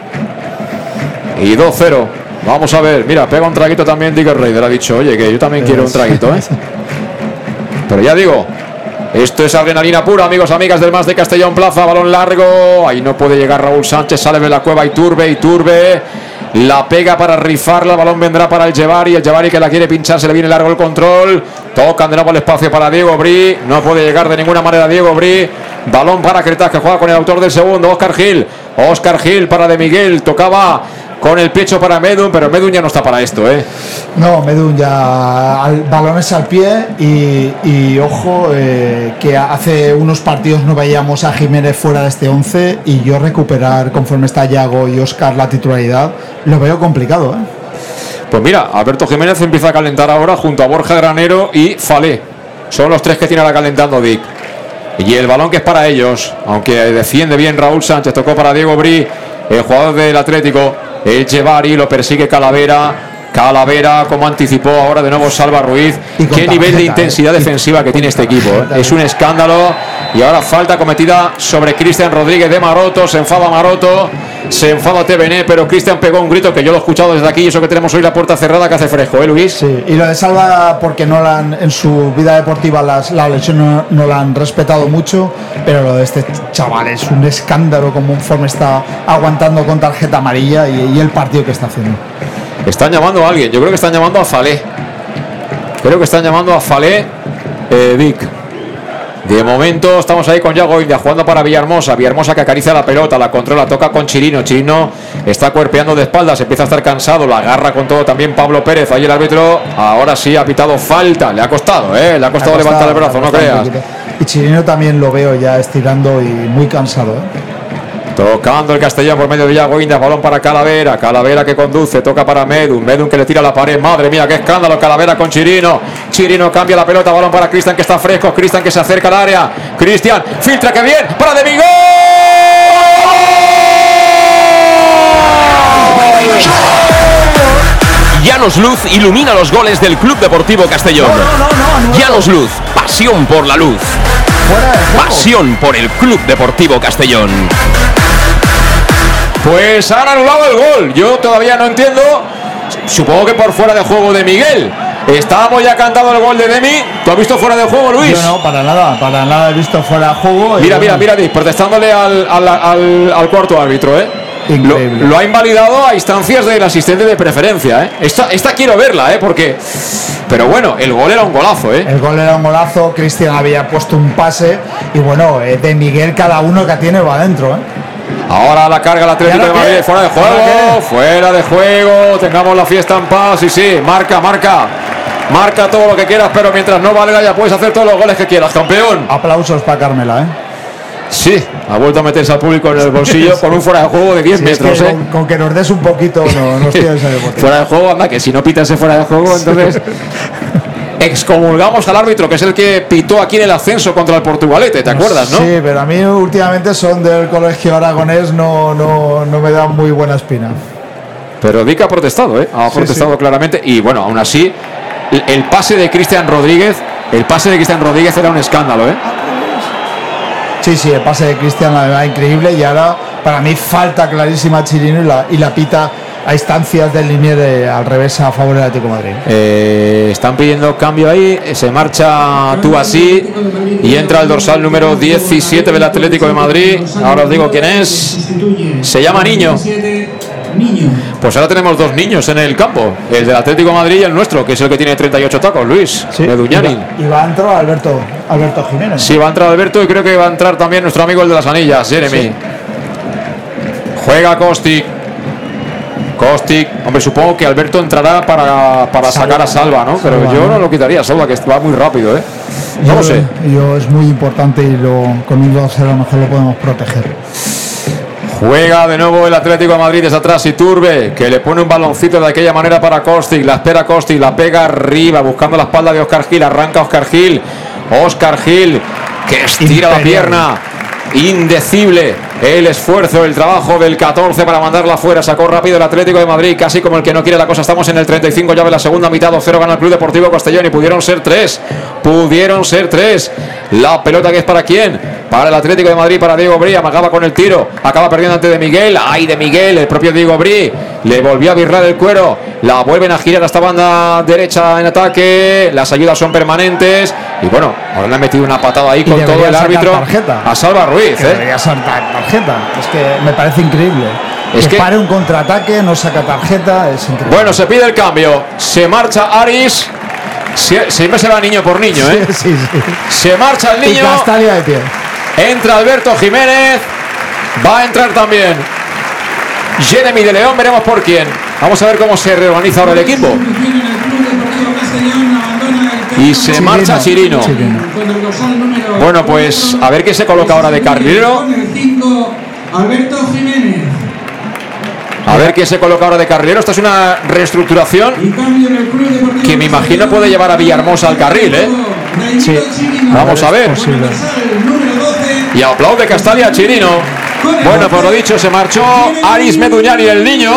Y 1.41 1.55
2-0. 1.55 2.07
Vamos 2.45 2.73
a 2.73 2.81
ver. 2.81 3.05
Mira, 3.05 3.27
pega 3.27 3.47
un 3.47 3.53
traguito 3.53 3.85
también 3.85 4.13
Digger 4.13 4.39
Raider. 4.39 4.63
Ha 4.63 4.69
dicho, 4.69 4.97
oye, 4.97 5.17
que 5.17 5.31
yo 5.31 5.39
también 5.39 5.65
quiero 5.65 5.83
un 5.83 5.91
traguito, 5.91 6.33
¿eh? 6.33 6.39
Pero 7.89 8.01
ya 8.01 8.15
digo, 8.15 8.45
esto 9.13 9.45
es 9.45 9.53
adrenalina 9.53 10.03
pura, 10.03 10.25
amigos, 10.25 10.49
amigas 10.51 10.79
del 10.79 10.91
Más 10.91 11.05
de 11.05 11.15
Castellón 11.15 11.53
Plaza. 11.53 11.85
Balón 11.85 12.11
largo. 12.11 12.87
Ahí 12.87 13.01
no 13.01 13.15
puede 13.15 13.37
llegar 13.37 13.61
Raúl 13.61 13.85
Sánchez. 13.85 14.19
Sale 14.19 14.39
de 14.39 14.49
la 14.49 14.61
cueva 14.61 14.85
y 14.85 14.89
turbe 14.89 15.27
y 15.27 15.35
turbe. 15.35 16.01
La 16.55 16.87
pega 16.87 17.17
para 17.17 17.35
rifarla. 17.35 17.95
Balón 17.95 18.19
vendrá 18.19 18.49
para 18.49 18.65
el 18.67 18.73
Llevari. 18.73 19.15
El 19.15 19.23
Llevari 19.23 19.49
que 19.49 19.59
la 19.59 19.69
quiere 19.69 19.87
pinchar. 19.87 20.19
Se 20.19 20.27
le 20.27 20.33
viene 20.33 20.49
largo 20.49 20.69
el 20.69 20.75
control. 20.75 21.43
Tocan 21.75 22.09
de 22.09 22.15
nuevo 22.17 22.31
el 22.31 22.37
espacio 22.37 22.69
para 22.71 22.89
Diego 22.89 23.15
Bri. 23.17 23.59
No 23.67 23.81
puede 23.81 24.03
llegar 24.03 24.27
de 24.27 24.37
ninguna 24.37 24.61
manera 24.61 24.87
Diego 24.87 25.13
Bri. 25.13 25.49
Balón 25.91 26.21
para 26.21 26.41
Cretas 26.41 26.71
que 26.71 26.79
juega 26.79 26.97
con 26.97 27.09
el 27.09 27.15
autor 27.15 27.39
del 27.39 27.51
segundo, 27.51 27.91
Oscar 27.91 28.13
Gil. 28.13 28.47
Oscar 28.77 29.19
Gil 29.19 29.47
para 29.47 29.67
De 29.67 29.77
Miguel. 29.77 30.23
Tocaba 30.23 30.83
con 31.23 31.39
el 31.39 31.51
pecho 31.51 31.79
para 31.79 32.01
Medun, 32.01 32.29
pero 32.33 32.49
Medun 32.49 32.69
ya 32.69 32.81
no 32.81 32.87
está 32.87 33.01
para 33.01 33.21
esto, 33.21 33.49
¿eh? 33.49 33.63
No, 34.17 34.41
Medun 34.41 34.75
ya 34.75 35.63
al, 35.63 35.83
balones 35.83 36.29
al 36.33 36.47
pie 36.47 36.87
y, 36.99 37.49
y 37.63 37.97
ojo 37.97 38.49
eh, 38.53 39.13
que 39.21 39.37
hace 39.37 39.93
unos 39.93 40.19
partidos 40.19 40.63
no 40.63 40.75
veíamos 40.75 41.23
a 41.23 41.31
Jiménez 41.31 41.77
fuera 41.77 42.01
de 42.01 42.09
este 42.09 42.27
11 42.27 42.79
y 42.83 43.03
yo 43.03 43.19
recuperar 43.19 43.93
conforme 43.93 44.25
está 44.25 44.43
Yago 44.43 44.89
y 44.89 44.99
Oscar 44.99 45.37
la 45.37 45.47
titularidad 45.47 46.11
lo 46.43 46.59
veo 46.59 46.77
complicado. 46.77 47.35
¿eh? 47.35 47.45
Pues 48.29 48.43
mira, 48.43 48.71
Alberto 48.73 49.07
Jiménez 49.07 49.39
empieza 49.39 49.69
a 49.69 49.73
calentar 49.73 50.11
ahora 50.11 50.35
junto 50.35 50.61
a 50.61 50.67
Borja 50.67 50.93
Granero 50.95 51.51
y 51.53 51.75
Falé. 51.75 52.21
Son 52.67 52.89
los 52.89 53.01
tres 53.01 53.17
que 53.17 53.27
tiene 53.27 53.39
ahora 53.39 53.53
calentando 53.53 54.01
Dick. 54.01 54.19
Y 54.97 55.13
el 55.13 55.27
balón 55.27 55.49
que 55.49 55.57
es 55.57 55.63
para 55.63 55.87
ellos, 55.87 56.33
aunque 56.45 56.75
defiende 56.91 57.37
bien 57.37 57.55
Raúl 57.57 57.81
Sánchez, 57.81 58.13
tocó 58.13 58.35
para 58.35 58.53
Diego 58.53 58.75
Bri, 58.75 59.07
el 59.49 59.61
jugador 59.61 59.95
del 59.95 60.17
Atlético. 60.17 60.75
El 61.05 61.25
Chevari 61.25 61.75
lo 61.75 61.87
persigue 61.87 62.27
Calavera. 62.27 63.12
Calavera, 63.33 64.05
como 64.07 64.25
anticipó 64.27 64.69
ahora 64.69 65.01
de 65.01 65.09
nuevo 65.09 65.29
Salva 65.29 65.61
Ruiz. 65.61 65.97
Y 66.17 66.27
Qué 66.27 66.47
nivel 66.47 66.75
de 66.77 66.83
intensidad 66.83 67.33
¿eh? 67.35 67.39
defensiva 67.39 67.83
que 67.83 67.91
tiene 67.91 68.07
este 68.07 68.23
equipo. 68.23 68.49
¿eh? 68.49 68.79
Es 68.79 68.91
un 68.91 69.01
escándalo. 69.01 69.73
Y 70.13 70.21
ahora 70.21 70.41
falta 70.41 70.77
cometida 70.77 71.33
sobre 71.37 71.73
Cristian 71.75 72.11
Rodríguez 72.11 72.49
de 72.49 72.59
Maroto. 72.59 73.07
Se 73.07 73.17
enfada 73.17 73.49
Maroto. 73.49 74.09
Se 74.49 74.69
enfada 74.71 75.03
TVN, 75.05 75.45
pero 75.47 75.67
Cristian 75.67 75.99
pegó 75.99 76.19
un 76.19 76.29
grito 76.29 76.53
que 76.53 76.63
yo 76.63 76.71
lo 76.71 76.77
he 76.77 76.79
escuchado 76.79 77.13
desde 77.15 77.27
aquí. 77.27 77.41
Y 77.41 77.47
eso 77.47 77.59
que 77.59 77.67
tenemos 77.67 77.93
hoy 77.93 78.01
la 78.01 78.13
puerta 78.13 78.37
cerrada 78.37 78.69
que 78.69 78.75
hace 78.75 78.87
fresco, 78.87 79.17
¿eh, 79.23 79.27
Luis? 79.27 79.53
Sí, 79.53 79.83
y 79.87 79.93
lo 79.95 80.05
de 80.05 80.13
Salva 80.13 80.77
porque 80.79 81.05
no 81.05 81.21
la 81.21 81.39
han- 81.39 81.57
en 81.59 81.71
su 81.71 82.13
vida 82.15 82.35
deportiva 82.35 82.81
las, 82.83 83.09
la 83.11 83.27
lesión 83.29 83.57
no, 83.57 83.85
no 83.89 84.05
la 84.05 84.19
han 84.19 84.35
respetado 84.35 84.87
mucho, 84.87 85.33
pero 85.65 85.81
lo 85.81 85.95
de 85.95 86.03
este 86.03 86.23
chaval 86.51 86.87
es 86.89 87.03
un 87.09 87.23
escándalo 87.23 87.91
conforme 87.93 88.47
está 88.47 88.83
aguantando 89.07 89.65
con 89.65 89.79
tarjeta 89.79 90.17
amarilla 90.17 90.67
y, 90.69 90.91
y 90.95 90.99
el 90.99 91.09
partido 91.09 91.43
que 91.45 91.51
está 91.51 91.65
haciendo. 91.67 91.95
Están 92.65 92.91
llamando 92.91 93.25
a 93.25 93.29
alguien. 93.29 93.51
Yo 93.51 93.59
creo 93.59 93.69
que 93.69 93.75
están 93.75 93.93
llamando 93.93 94.19
a 94.19 94.25
Falé. 94.25 94.61
Creo 95.81 95.97
que 95.97 96.05
están 96.05 96.23
llamando 96.23 96.53
a 96.53 96.61
Falé. 96.61 97.05
eh, 97.69 97.95
Vic. 97.97 98.17
De 99.25 99.41
momento 99.41 99.99
estamos 99.99 100.27
ahí 100.27 100.41
con 100.41 100.53
Yago 100.53 100.81
India 100.81 100.97
jugando 100.97 101.25
para 101.25 101.41
Villahermosa. 101.43 101.95
Villahermosa 101.95 102.35
que 102.35 102.41
acaricia 102.41 102.73
la 102.73 102.85
pelota, 102.85 103.17
la 103.17 103.31
controla, 103.31 103.65
toca 103.65 103.89
con 103.89 104.05
Chirino. 104.05 104.41
Chirino 104.43 104.91
está 105.25 105.51
cuerpeando 105.51 105.95
de 105.95 106.03
espaldas, 106.03 106.41
empieza 106.41 106.63
a 106.63 106.65
estar 106.65 106.83
cansado, 106.83 107.25
la 107.25 107.37
agarra 107.37 107.73
con 107.73 107.87
todo 107.87 108.03
también 108.03 108.35
Pablo 108.35 108.63
Pérez. 108.63 108.91
Ahí 108.91 109.05
el 109.05 109.11
árbitro 109.11 109.61
ahora 109.77 110.15
sí 110.15 110.35
ha 110.35 110.43
pitado 110.45 110.77
falta. 110.77 111.31
Le 111.31 111.41
ha 111.41 111.49
costado, 111.49 111.95
¿eh? 111.95 112.19
Le 112.19 112.25
ha 112.25 112.31
costado 112.31 112.57
levantar 112.57 112.87
el 112.89 112.93
brazo, 112.93 113.21
no 113.21 113.31
creas. 113.31 113.67
Y 114.19 114.25
Chirino 114.25 114.63
también 114.63 114.99
lo 114.99 115.11
veo 115.11 115.35
ya 115.35 115.57
estirando 115.57 116.21
y 116.21 116.25
muy 116.25 116.67
cansado. 116.67 117.13
¿eh? 117.13 117.52
Tocando 118.15 118.73
el 118.73 118.79
Castellón 118.79 119.17
por 119.17 119.27
medio 119.27 119.47
de 119.47 119.81
India, 119.81 119.97
balón 119.97 120.21
para 120.21 120.39
Calavera, 120.39 120.97
Calavera 120.97 121.43
que 121.43 121.55
conduce, 121.55 122.01
toca 122.01 122.23
para 122.25 122.45
Medun, 122.45 122.85
Medun 122.85 123.09
que 123.09 123.17
le 123.17 123.25
tira 123.25 123.39
a 123.39 123.43
la 123.43 123.53
pared, 123.53 123.79
madre 123.79 124.09
mía, 124.09 124.27
qué 124.27 124.35
escándalo, 124.35 124.79
Calavera 124.79 125.17
con 125.17 125.29
Chirino, 125.29 125.81
Chirino 126.11 126.51
cambia 126.51 126.75
la 126.75 126.85
pelota, 126.85 127.11
balón 127.11 127.31
para 127.31 127.49
Cristian 127.49 127.75
que 127.75 127.81
está 127.81 127.97
fresco, 127.97 128.33
Cristian 128.33 128.61
que 128.61 128.69
se 128.69 128.79
acerca 128.79 129.07
al 129.07 129.15
área, 129.15 129.51
Cristian, 129.77 130.23
filtra 130.41 130.71
que 130.71 130.81
bien, 130.83 131.07
para 131.17 131.33
De 131.33 131.43
Miguel. 131.43 131.63
Llanos 138.23 138.57
Luz 138.57 138.79
ilumina 138.91 139.33
los 139.33 139.51
goles 139.51 139.81
del 139.81 139.97
Club 139.97 140.17
Deportivo 140.19 140.65
Castellón. 140.65 141.11
Llanos 141.97 142.27
Luz, 142.27 142.49
pasión 142.75 143.25
por 143.25 143.47
la 143.47 143.57
luz. 143.57 143.81
Pasión 144.97 145.55
por 145.57 145.75
el 145.75 145.89
Club 145.89 146.19
Deportivo 146.25 146.79
Castellón. 146.79 147.29
Pues 149.43 149.91
han 149.91 150.07
anulado 150.07 150.45
el 150.45 150.55
gol. 150.57 150.93
Yo 150.93 151.17
todavía 151.19 151.57
no 151.57 151.65
entiendo. 151.65 152.01
Supongo 152.87 153.25
que 153.25 153.33
por 153.33 153.51
fuera 153.53 153.73
de 153.73 153.81
juego 153.81 154.13
de 154.13 154.23
Miguel. 154.23 154.71
Estábamos 155.07 155.61
ya 155.61 155.75
cantando 155.75 156.13
el 156.13 156.19
gol 156.21 156.37
de 156.37 156.47
Demi. 156.47 156.81
¿Tú 157.03 157.11
has 157.11 157.17
visto 157.17 157.37
fuera 157.37 157.55
de 157.57 157.65
juego, 157.65 157.91
Luis? 157.91 158.11
Yo 158.21 158.21
no, 158.25 158.41
para 158.41 158.63
nada, 158.63 158.97
para 158.99 159.25
nada 159.25 159.49
he 159.49 159.53
visto 159.53 159.83
fuera 159.83 160.09
de 160.09 160.15
juego. 160.15 160.57
Mira, 160.59 160.79
mira, 160.79 160.95
mira, 160.97 161.15
protestándole 161.31 161.91
al, 161.91 162.25
al- 162.29 162.47
al- 162.47 163.13
al 163.13 163.29
cuarto 163.29 163.59
árbitro, 163.61 163.99
¿eh? 163.99 164.07
Lo, 164.49 164.77
lo 165.07 165.17
ha 165.17 165.23
invalidado 165.23 165.85
a 165.87 165.93
instancias 165.93 166.45
del 166.45 166.61
asistente 166.63 167.05
de 167.05 167.15
preferencia, 167.15 167.83
¿eh? 167.85 167.91
Esta, 168.01 168.27
esta 168.31 168.53
quiero 168.53 168.75
verla, 168.77 169.13
¿eh? 169.13 169.17
Porque. 169.19 169.57
Pero 170.29 170.47
bueno, 170.47 170.75
el 170.79 170.91
gol 170.93 171.11
era 171.11 171.21
un 171.23 171.31
golazo, 171.33 171.71
¿eh? 171.73 171.85
El 171.87 171.99
gol 171.99 172.17
era 172.17 172.35
un 172.35 172.43
golazo, 172.43 172.93
Cristian 172.95 173.35
había 173.35 173.67
puesto 173.67 173.95
un 173.97 174.11
pase 174.13 174.57
y 174.93 174.99
bueno, 174.99 175.41
eh, 175.41 175.57
de 175.57 175.75
Miguel 175.75 176.15
cada 176.15 176.39
uno 176.39 176.65
que 176.65 176.73
tiene 176.77 177.01
va 177.01 177.15
adentro. 177.15 177.53
¿eh? 177.55 177.59
Ahora 178.29 178.67
la 178.69 178.81
carga 178.81 179.03
el 179.03 179.09
Atlético 179.11 179.43
¿Y 179.43 179.47
de 179.47 179.53
Madrid, 179.53 179.83
fuera 179.83 180.01
de 180.01 180.07
¿Ahora 180.07 180.21
juego, 180.21 180.81
fuera 180.81 181.31
de 181.31 181.43
juego, 181.43 182.17
tengamos 182.19 182.55
la 182.55 182.65
fiesta 182.65 182.97
en 182.97 183.05
paz, 183.05 183.39
sí, 183.39 183.49
sí, 183.49 183.79
marca, 183.85 184.19
marca, 184.19 184.67
marca 185.31 185.67
todo 185.67 185.87
lo 185.87 185.95
que 185.95 186.05
quieras, 186.05 186.29
pero 186.33 186.51
mientras 186.51 186.81
no 186.81 186.93
valga 186.93 187.21
ya 187.21 187.35
puedes 187.35 187.53
hacer 187.53 187.71
todos 187.71 187.87
los 187.87 187.97
goles 187.97 188.17
que 188.17 188.25
quieras, 188.25 188.51
campeón. 188.53 189.05
Aplausos 189.09 189.61
para 189.61 189.79
Carmela, 189.79 190.21
¿eh? 190.21 190.25
Sí, 191.09 191.43
ha 191.69 191.77
vuelto 191.77 191.99
a 191.99 192.03
meterse 192.03 192.33
al 192.33 192.39
público 192.39 192.71
en 192.71 192.79
el 192.79 192.89
bolsillo 192.89 193.37
con 193.41 193.53
un 193.53 193.61
fuera 193.61 193.83
de 193.83 193.87
juego 193.89 194.15
de 194.15 194.23
10 194.23 194.39
Sí, 194.39 194.45
es 194.45 194.57
que 194.57 194.63
metros, 194.63 194.81
¿eh? 194.81 194.91
con, 194.93 195.05
con 195.05 195.27
que 195.27 195.37
nos 195.37 195.53
des 195.53 195.69
un 195.69 195.79
poquito 195.79 196.25
no, 196.25 196.59
nos 196.59 196.73
tienes. 196.73 197.01
Fuera 197.37 197.59
de 197.59 197.65
juego, 197.65 197.91
anda, 197.91 198.07
que 198.09 198.19
si 198.19 198.31
no 198.31 198.43
pitase 198.43 198.75
fuera 198.77 198.97
de 198.97 199.03
juego, 199.05 199.35
entonces 199.37 199.79
excomulgamos 201.05 201.87
al 201.87 201.95
árbitro, 201.95 202.29
que 202.29 202.35
es 202.35 202.41
el 202.41 202.53
que 202.53 202.85
pitó 202.87 203.21
aquí 203.21 203.37
en 203.37 203.43
el 203.43 203.51
ascenso 203.51 203.93
contra 203.93 204.17
el 204.17 204.21
Portugalete, 204.21 204.83
¿te 204.83 204.89
acuerdas, 204.89 205.29
no? 205.31 205.37
Sí, 205.37 205.59
pero 205.63 205.79
a 205.79 205.85
mí 205.85 206.03
últimamente 206.03 206.73
son 206.73 207.03
del 207.03 207.29
colegio 207.29 207.75
aragonés, 207.75 208.33
no, 208.33 208.73
no, 208.73 209.25
no 209.25 209.39
me 209.39 209.51
dan 209.51 209.75
muy 209.75 209.91
buena 209.91 210.15
espina. 210.15 210.49
Pero 211.41 211.65
Dick 211.65 211.81
ha 211.81 211.87
protestado, 211.87 212.41
¿eh? 212.41 212.47
Ha 212.53 212.69
protestado 212.69 213.11
sí. 213.11 213.17
claramente. 213.17 213.61
Y 213.63 213.81
bueno, 213.81 214.03
aún 214.03 214.17
así, 214.17 214.53
el, 215.27 215.43
pase 215.49 215.75
de 215.75 215.89
Cristian 215.89 216.27
Rodríguez, 216.27 216.77
el 217.11 217.25
pase 217.25 217.49
de 217.49 217.57
Cristian 217.57 217.81
Rodríguez 217.81 218.15
era 218.15 218.29
un 218.29 218.37
escándalo, 218.37 218.87
¿eh? 218.87 218.95
Sí, 220.61 220.77
sí, 220.77 220.91
el 220.91 221.01
pase 221.01 221.25
de 221.25 221.35
Cristian 221.35 221.73
la 221.73 221.83
verdad 221.83 222.03
increíble 222.05 222.53
y 222.53 222.63
ahora 222.63 222.95
para 223.21 223.41
mí 223.41 223.53
falta 223.55 224.09
clarísima 224.09 224.63
Chirino 224.63 225.01
y 225.01 225.05
la, 225.05 225.25
y 225.29 225.37
la 225.37 225.53
pita 225.53 225.91
a 226.25 226.33
instancias 226.33 226.93
del 226.93 227.07
linier 227.07 227.67
al 227.67 227.85
revés 227.85 228.19
a 228.19 228.31
favor 228.31 228.55
del 228.55 228.63
Atlético 228.63 228.87
de 228.87 229.01
Madrid. 229.01 229.15
Eh, 229.27 230.09
están 230.11 230.37
pidiendo 230.37 230.77
cambio 230.77 231.09
ahí, 231.09 231.39
se 231.53 231.71
marcha 231.71 232.57
tú 232.61 232.77
así 232.77 233.23
y 233.81 233.95
entra 233.95 234.21
el 234.21 234.27
dorsal 234.27 234.61
número 234.61 234.95
17 234.95 235.71
del 235.71 235.83
Atlético 235.83 236.27
de 236.27 236.33
Madrid. 236.33 236.79
Ahora 237.03 237.23
os 237.23 237.29
digo 237.29 237.49
quién 237.49 237.65
es. 237.65 238.29
Se 238.81 239.01
llama 239.01 239.23
Niño. 239.23 239.55
Pues 241.19 241.35
ahora 241.35 241.47
tenemos 241.47 241.77
dos 241.77 241.93
niños 241.93 242.27
en 242.29 242.37
el 242.37 242.55
campo, 242.55 242.93
el 243.11 243.25
del 243.25 243.35
Atlético 243.35 243.69
de 243.69 243.75
Madrid 243.75 243.99
y 244.01 244.03
el 244.03 244.13
nuestro, 244.13 244.45
que 244.45 244.53
es 244.53 244.61
el 244.61 244.69
que 244.69 244.77
tiene 244.77 244.95
38 244.95 245.39
tacos, 245.39 245.65
Luis, 245.65 246.05
de 246.17 246.35
Duñanin. 246.35 246.77
Y 246.99 247.05
va 247.05 247.23
a 247.23 247.25
entrar 247.27 247.55
Alberto, 247.55 247.99
Alberto 248.29 248.63
Jiménez. 248.69 249.01
Sí, 249.01 249.17
va 249.17 249.25
a 249.25 249.29
entrar 249.29 249.49
Alberto 249.49 249.81
y 249.81 249.87
creo 249.87 250.03
que 250.03 250.15
va 250.15 250.25
a 250.25 250.29
entrar 250.29 250.57
también 250.57 250.83
nuestro 250.83 251.03
amigo 251.03 251.23
el 251.23 251.29
de 251.29 251.35
las 251.35 251.47
anillas, 251.47 251.89
Jeremy. 251.89 252.31
Juega 254.05 254.37
Kostic. 254.37 254.85
Kostic. 256.31 256.67
Hombre, 256.85 257.01
supongo 257.01 257.35
que 257.37 257.45
Alberto 257.45 257.79
entrará 257.79 258.25
para, 258.25 258.89
para 258.91 259.11
sacar 259.11 259.41
a 259.41 259.47
Salva, 259.47 259.83
¿no? 259.85 259.97
Pero 260.01 260.19
Salva, 260.19 260.33
yo 260.33 260.47
¿no? 260.47 260.59
lo 260.59 260.69
quitaría 260.69 261.03
Salva, 261.03 261.27
que 261.27 261.35
va 261.49 261.59
muy 261.59 261.73
rápido, 261.73 262.17
¿eh? 262.17 262.21
No 262.81 262.87
Yo- 262.87 262.95
lo 262.95 263.03
sé. 263.03 263.23
Yo 263.53 263.77
es 263.77 263.89
muy 263.89 264.05
importante 264.05 264.61
y 264.63 264.77
lo, 264.77 265.03
con 265.27 265.41
un 265.41 265.53
2 265.53 265.79
a 265.79 265.83
lo 265.83 265.95
mejor 265.97 266.19
lo 266.19 266.27
podemos 266.27 266.55
proteger. 266.57 267.03
Juega 268.39 268.87
de 268.87 268.97
nuevo 268.97 269.25
el 269.27 269.33
Atlético 269.33 269.73
de 269.73 269.79
Madrid 269.79 270.01
desde 270.03 270.17
atrás 270.17 270.45
y 270.47 270.53
Turbe, 270.53 271.13
que 271.15 271.29
le 271.29 271.39
pone 271.39 271.61
un 271.61 271.67
baloncito 271.69 272.19
de 272.19 272.27
aquella 272.27 272.51
manera 272.51 272.81
para 272.81 273.01
Kostic, 273.01 273.45
la 273.45 273.53
espera 273.55 273.85
Kostic, 273.85 274.19
la 274.19 274.35
pega 274.35 274.65
arriba, 274.65 275.21
buscando 275.21 275.55
la 275.55 275.63
espalda 275.63 275.93
de 275.93 276.01
Oscar 276.01 276.25
Gil, 276.29 276.43
arranca 276.43 276.81
Oscar 276.81 277.05
Gil, 277.05 277.41
Oscar 278.05 278.37
Gil, 278.39 278.81
que 279.29 279.43
estira 279.45 279.91
la 279.91 279.97
pierna, 279.99 280.55
indecible 281.13 282.15
el 282.43 282.67
esfuerzo, 282.67 283.23
el 283.23 283.33
trabajo 283.33 283.79
del 283.79 283.95
14 283.95 284.45
para 284.45 284.59
mandarla 284.59 284.97
fuera, 284.97 285.23
sacó 285.23 285.47
rápido 285.47 285.77
el 285.77 285.81
Atlético 285.83 286.19
de 286.19 286.25
Madrid, 286.25 286.57
casi 286.59 286.81
como 286.81 286.97
el 286.97 287.03
que 287.03 287.13
no 287.13 287.23
quiere 287.23 287.37
la 287.37 287.47
cosa, 287.47 287.61
estamos 287.61 287.87
en 287.87 287.97
el 287.97 288.05
35 288.05 288.53
ya 288.53 288.65
de 288.65 288.71
la 288.71 288.79
segunda 288.79 289.09
mitad, 289.09 289.31
2-0 289.31 289.59
gana 289.59 289.73
el 289.73 289.79
Club 289.79 289.91
Deportivo 289.91 290.29
Castellón 290.29 290.65
y 290.65 290.69
pudieron 290.69 291.01
ser 291.01 291.21
tres, 291.21 291.61
pudieron 292.03 292.65
ser 292.65 292.89
tres, 292.89 293.31
la 293.71 294.03
pelota 294.03 294.29
que 294.29 294.39
es 294.39 294.43
para 294.43 294.63
quién, 294.63 294.99
para 295.29 295.47
el 295.47 295.55
Atlético 295.55 295.87
de 295.87 295.95
Madrid, 295.95 296.19
para 296.19 296.35
Diego 296.35 296.59
Brí, 296.59 296.75
amagaba 296.75 297.09
con 297.09 297.23
el 297.23 297.31
tiro, 297.31 297.69
acaba 297.81 298.09
perdiendo 298.09 298.35
ante 298.35 298.49
de 298.49 298.59
Miguel, 298.59 298.99
ay 299.01 299.25
de 299.25 299.37
Miguel, 299.37 299.77
el 299.77 299.87
propio 299.87 300.11
Diego 300.11 300.37
Brí, 300.37 300.69
le 301.05 301.21
volvió 301.21 301.51
a 301.51 301.53
birrar 301.53 301.85
el 301.85 301.95
cuero, 301.95 302.37
la 302.61 302.83
vuelven 302.83 303.11
a 303.11 303.17
girar 303.17 303.43
hasta 303.43 303.59
banda 303.61 304.21
derecha 304.23 304.79
en 304.81 304.87
ataque, 304.87 305.71
las 305.73 305.91
ayudas 305.93 306.17
son 306.17 306.31
permanentes. 306.31 307.13
Y 307.41 307.47
bueno, 307.47 307.73
ahora 307.93 308.07
le 308.07 308.15
han 308.15 308.21
metido 308.21 308.45
una 308.45 308.61
patada 308.61 308.91
ahí 308.91 309.01
Y 309.01 309.03
con 309.03 309.19
todo 309.25 309.45
el 309.45 309.53
árbitro 309.53 309.91
tarjeta. 309.91 310.43
a 310.45 310.55
Salva 310.55 310.85
Ruiz, 310.85 311.19
¿eh? 311.19 311.35
Tarjeta. 312.39 312.57
Es 312.79 312.87
que 312.87 313.21
me 313.25 313.33
parece 313.33 313.61
increíble. 313.61 314.05
Es 314.55 314.65
que, 314.65 314.71
que- 314.71 314.77
pare 314.77 314.97
un 314.97 315.07
contraataque, 315.07 315.81
no 315.81 315.95
saca 315.95 316.21
tarjeta, 316.21 316.89
es 316.91 317.03
increíble. 317.09 317.35
Bueno, 317.35 317.53
se 317.53 317.65
pide 317.65 317.85
el 317.85 317.93
cambio, 317.93 318.43
se 318.57 318.87
marcha 318.87 319.25
Aris, 319.41 319.87
Sie- 320.55 320.89
siempre 320.91 321.17
se 321.17 321.27
va 321.27 321.39
niño 321.41 321.63
por 321.63 321.79
niño, 321.79 322.07
¿eh? 322.11 322.27
Sí, 322.31 322.55
sí. 322.55 322.79
Se 323.09 323.35
marcha 323.37 323.73
el 323.73 323.81
niño. 323.81 324.03
Castalia 324.03 324.53
de 324.55 324.61
pie. 324.61 324.77
Entra 325.37 325.77
Alberto 325.77 326.15
Jiménez. 326.15 326.79
Va 327.65 327.79
a 327.79 327.85
entrar 327.85 328.09
también 328.11 328.53
Jeremy 329.79 330.23
de 330.23 330.33
León. 330.33 330.55
Veremos 330.57 330.81
por 330.81 331.01
quién. 331.01 331.27
Vamos 331.59 331.81
a 331.81 331.85
ver 331.87 331.97
cómo 331.97 332.15
se 332.17 332.35
reorganiza 332.35 332.81
ahora 332.81 332.91
el 332.93 332.99
equipo. 332.99 333.27
Y 336.19 336.35
se 336.35 336.61
marcha 336.61 336.99
Chirino. 336.99 337.39
Bueno, 338.99 339.25
pues 339.25 339.75
a 339.81 339.89
ver 339.89 340.03
qué 340.03 340.13
se 340.13 340.25
coloca 340.25 340.53
ahora 340.53 340.69
de 340.69 340.81
carrilero. 340.81 341.47
Alberto 342.73 343.17
Jiménez. 343.33 343.83
A 345.25 345.37
ver 345.37 345.53
qué 345.53 345.65
se 345.65 345.79
coloca 345.79 346.05
ahora 346.05 346.17
de 346.17 346.27
carrilero. 346.27 346.59
Esta 346.59 346.73
es 346.73 346.77
una 346.79 347.15
reestructuración 347.27 348.13
que 349.45 349.55
me 349.55 349.65
imagino 349.65 350.09
puede 350.09 350.29
llevar 350.29 350.51
a 350.51 350.57
Villahermosa 350.57 351.07
al 351.07 351.17
carril, 351.17 351.55
¿eh? 351.55 351.69
Sí. 352.39 352.57
Vamos 353.13 353.41
a 353.41 353.51
ver. 353.51 353.71
Y 355.55 355.61
aplaude 355.61 356.05
Castalia 356.05 356.51
Chirino. 356.51 356.89
Bueno, 357.63 357.89
por 357.89 358.03
lo 358.03 358.11
dicho, 358.11 358.37
se 358.37 358.49
marchó 358.49 358.83
Aris 359.23 359.57
Meduñani, 359.57 360.03
el 360.05 360.23
niño. 360.23 360.51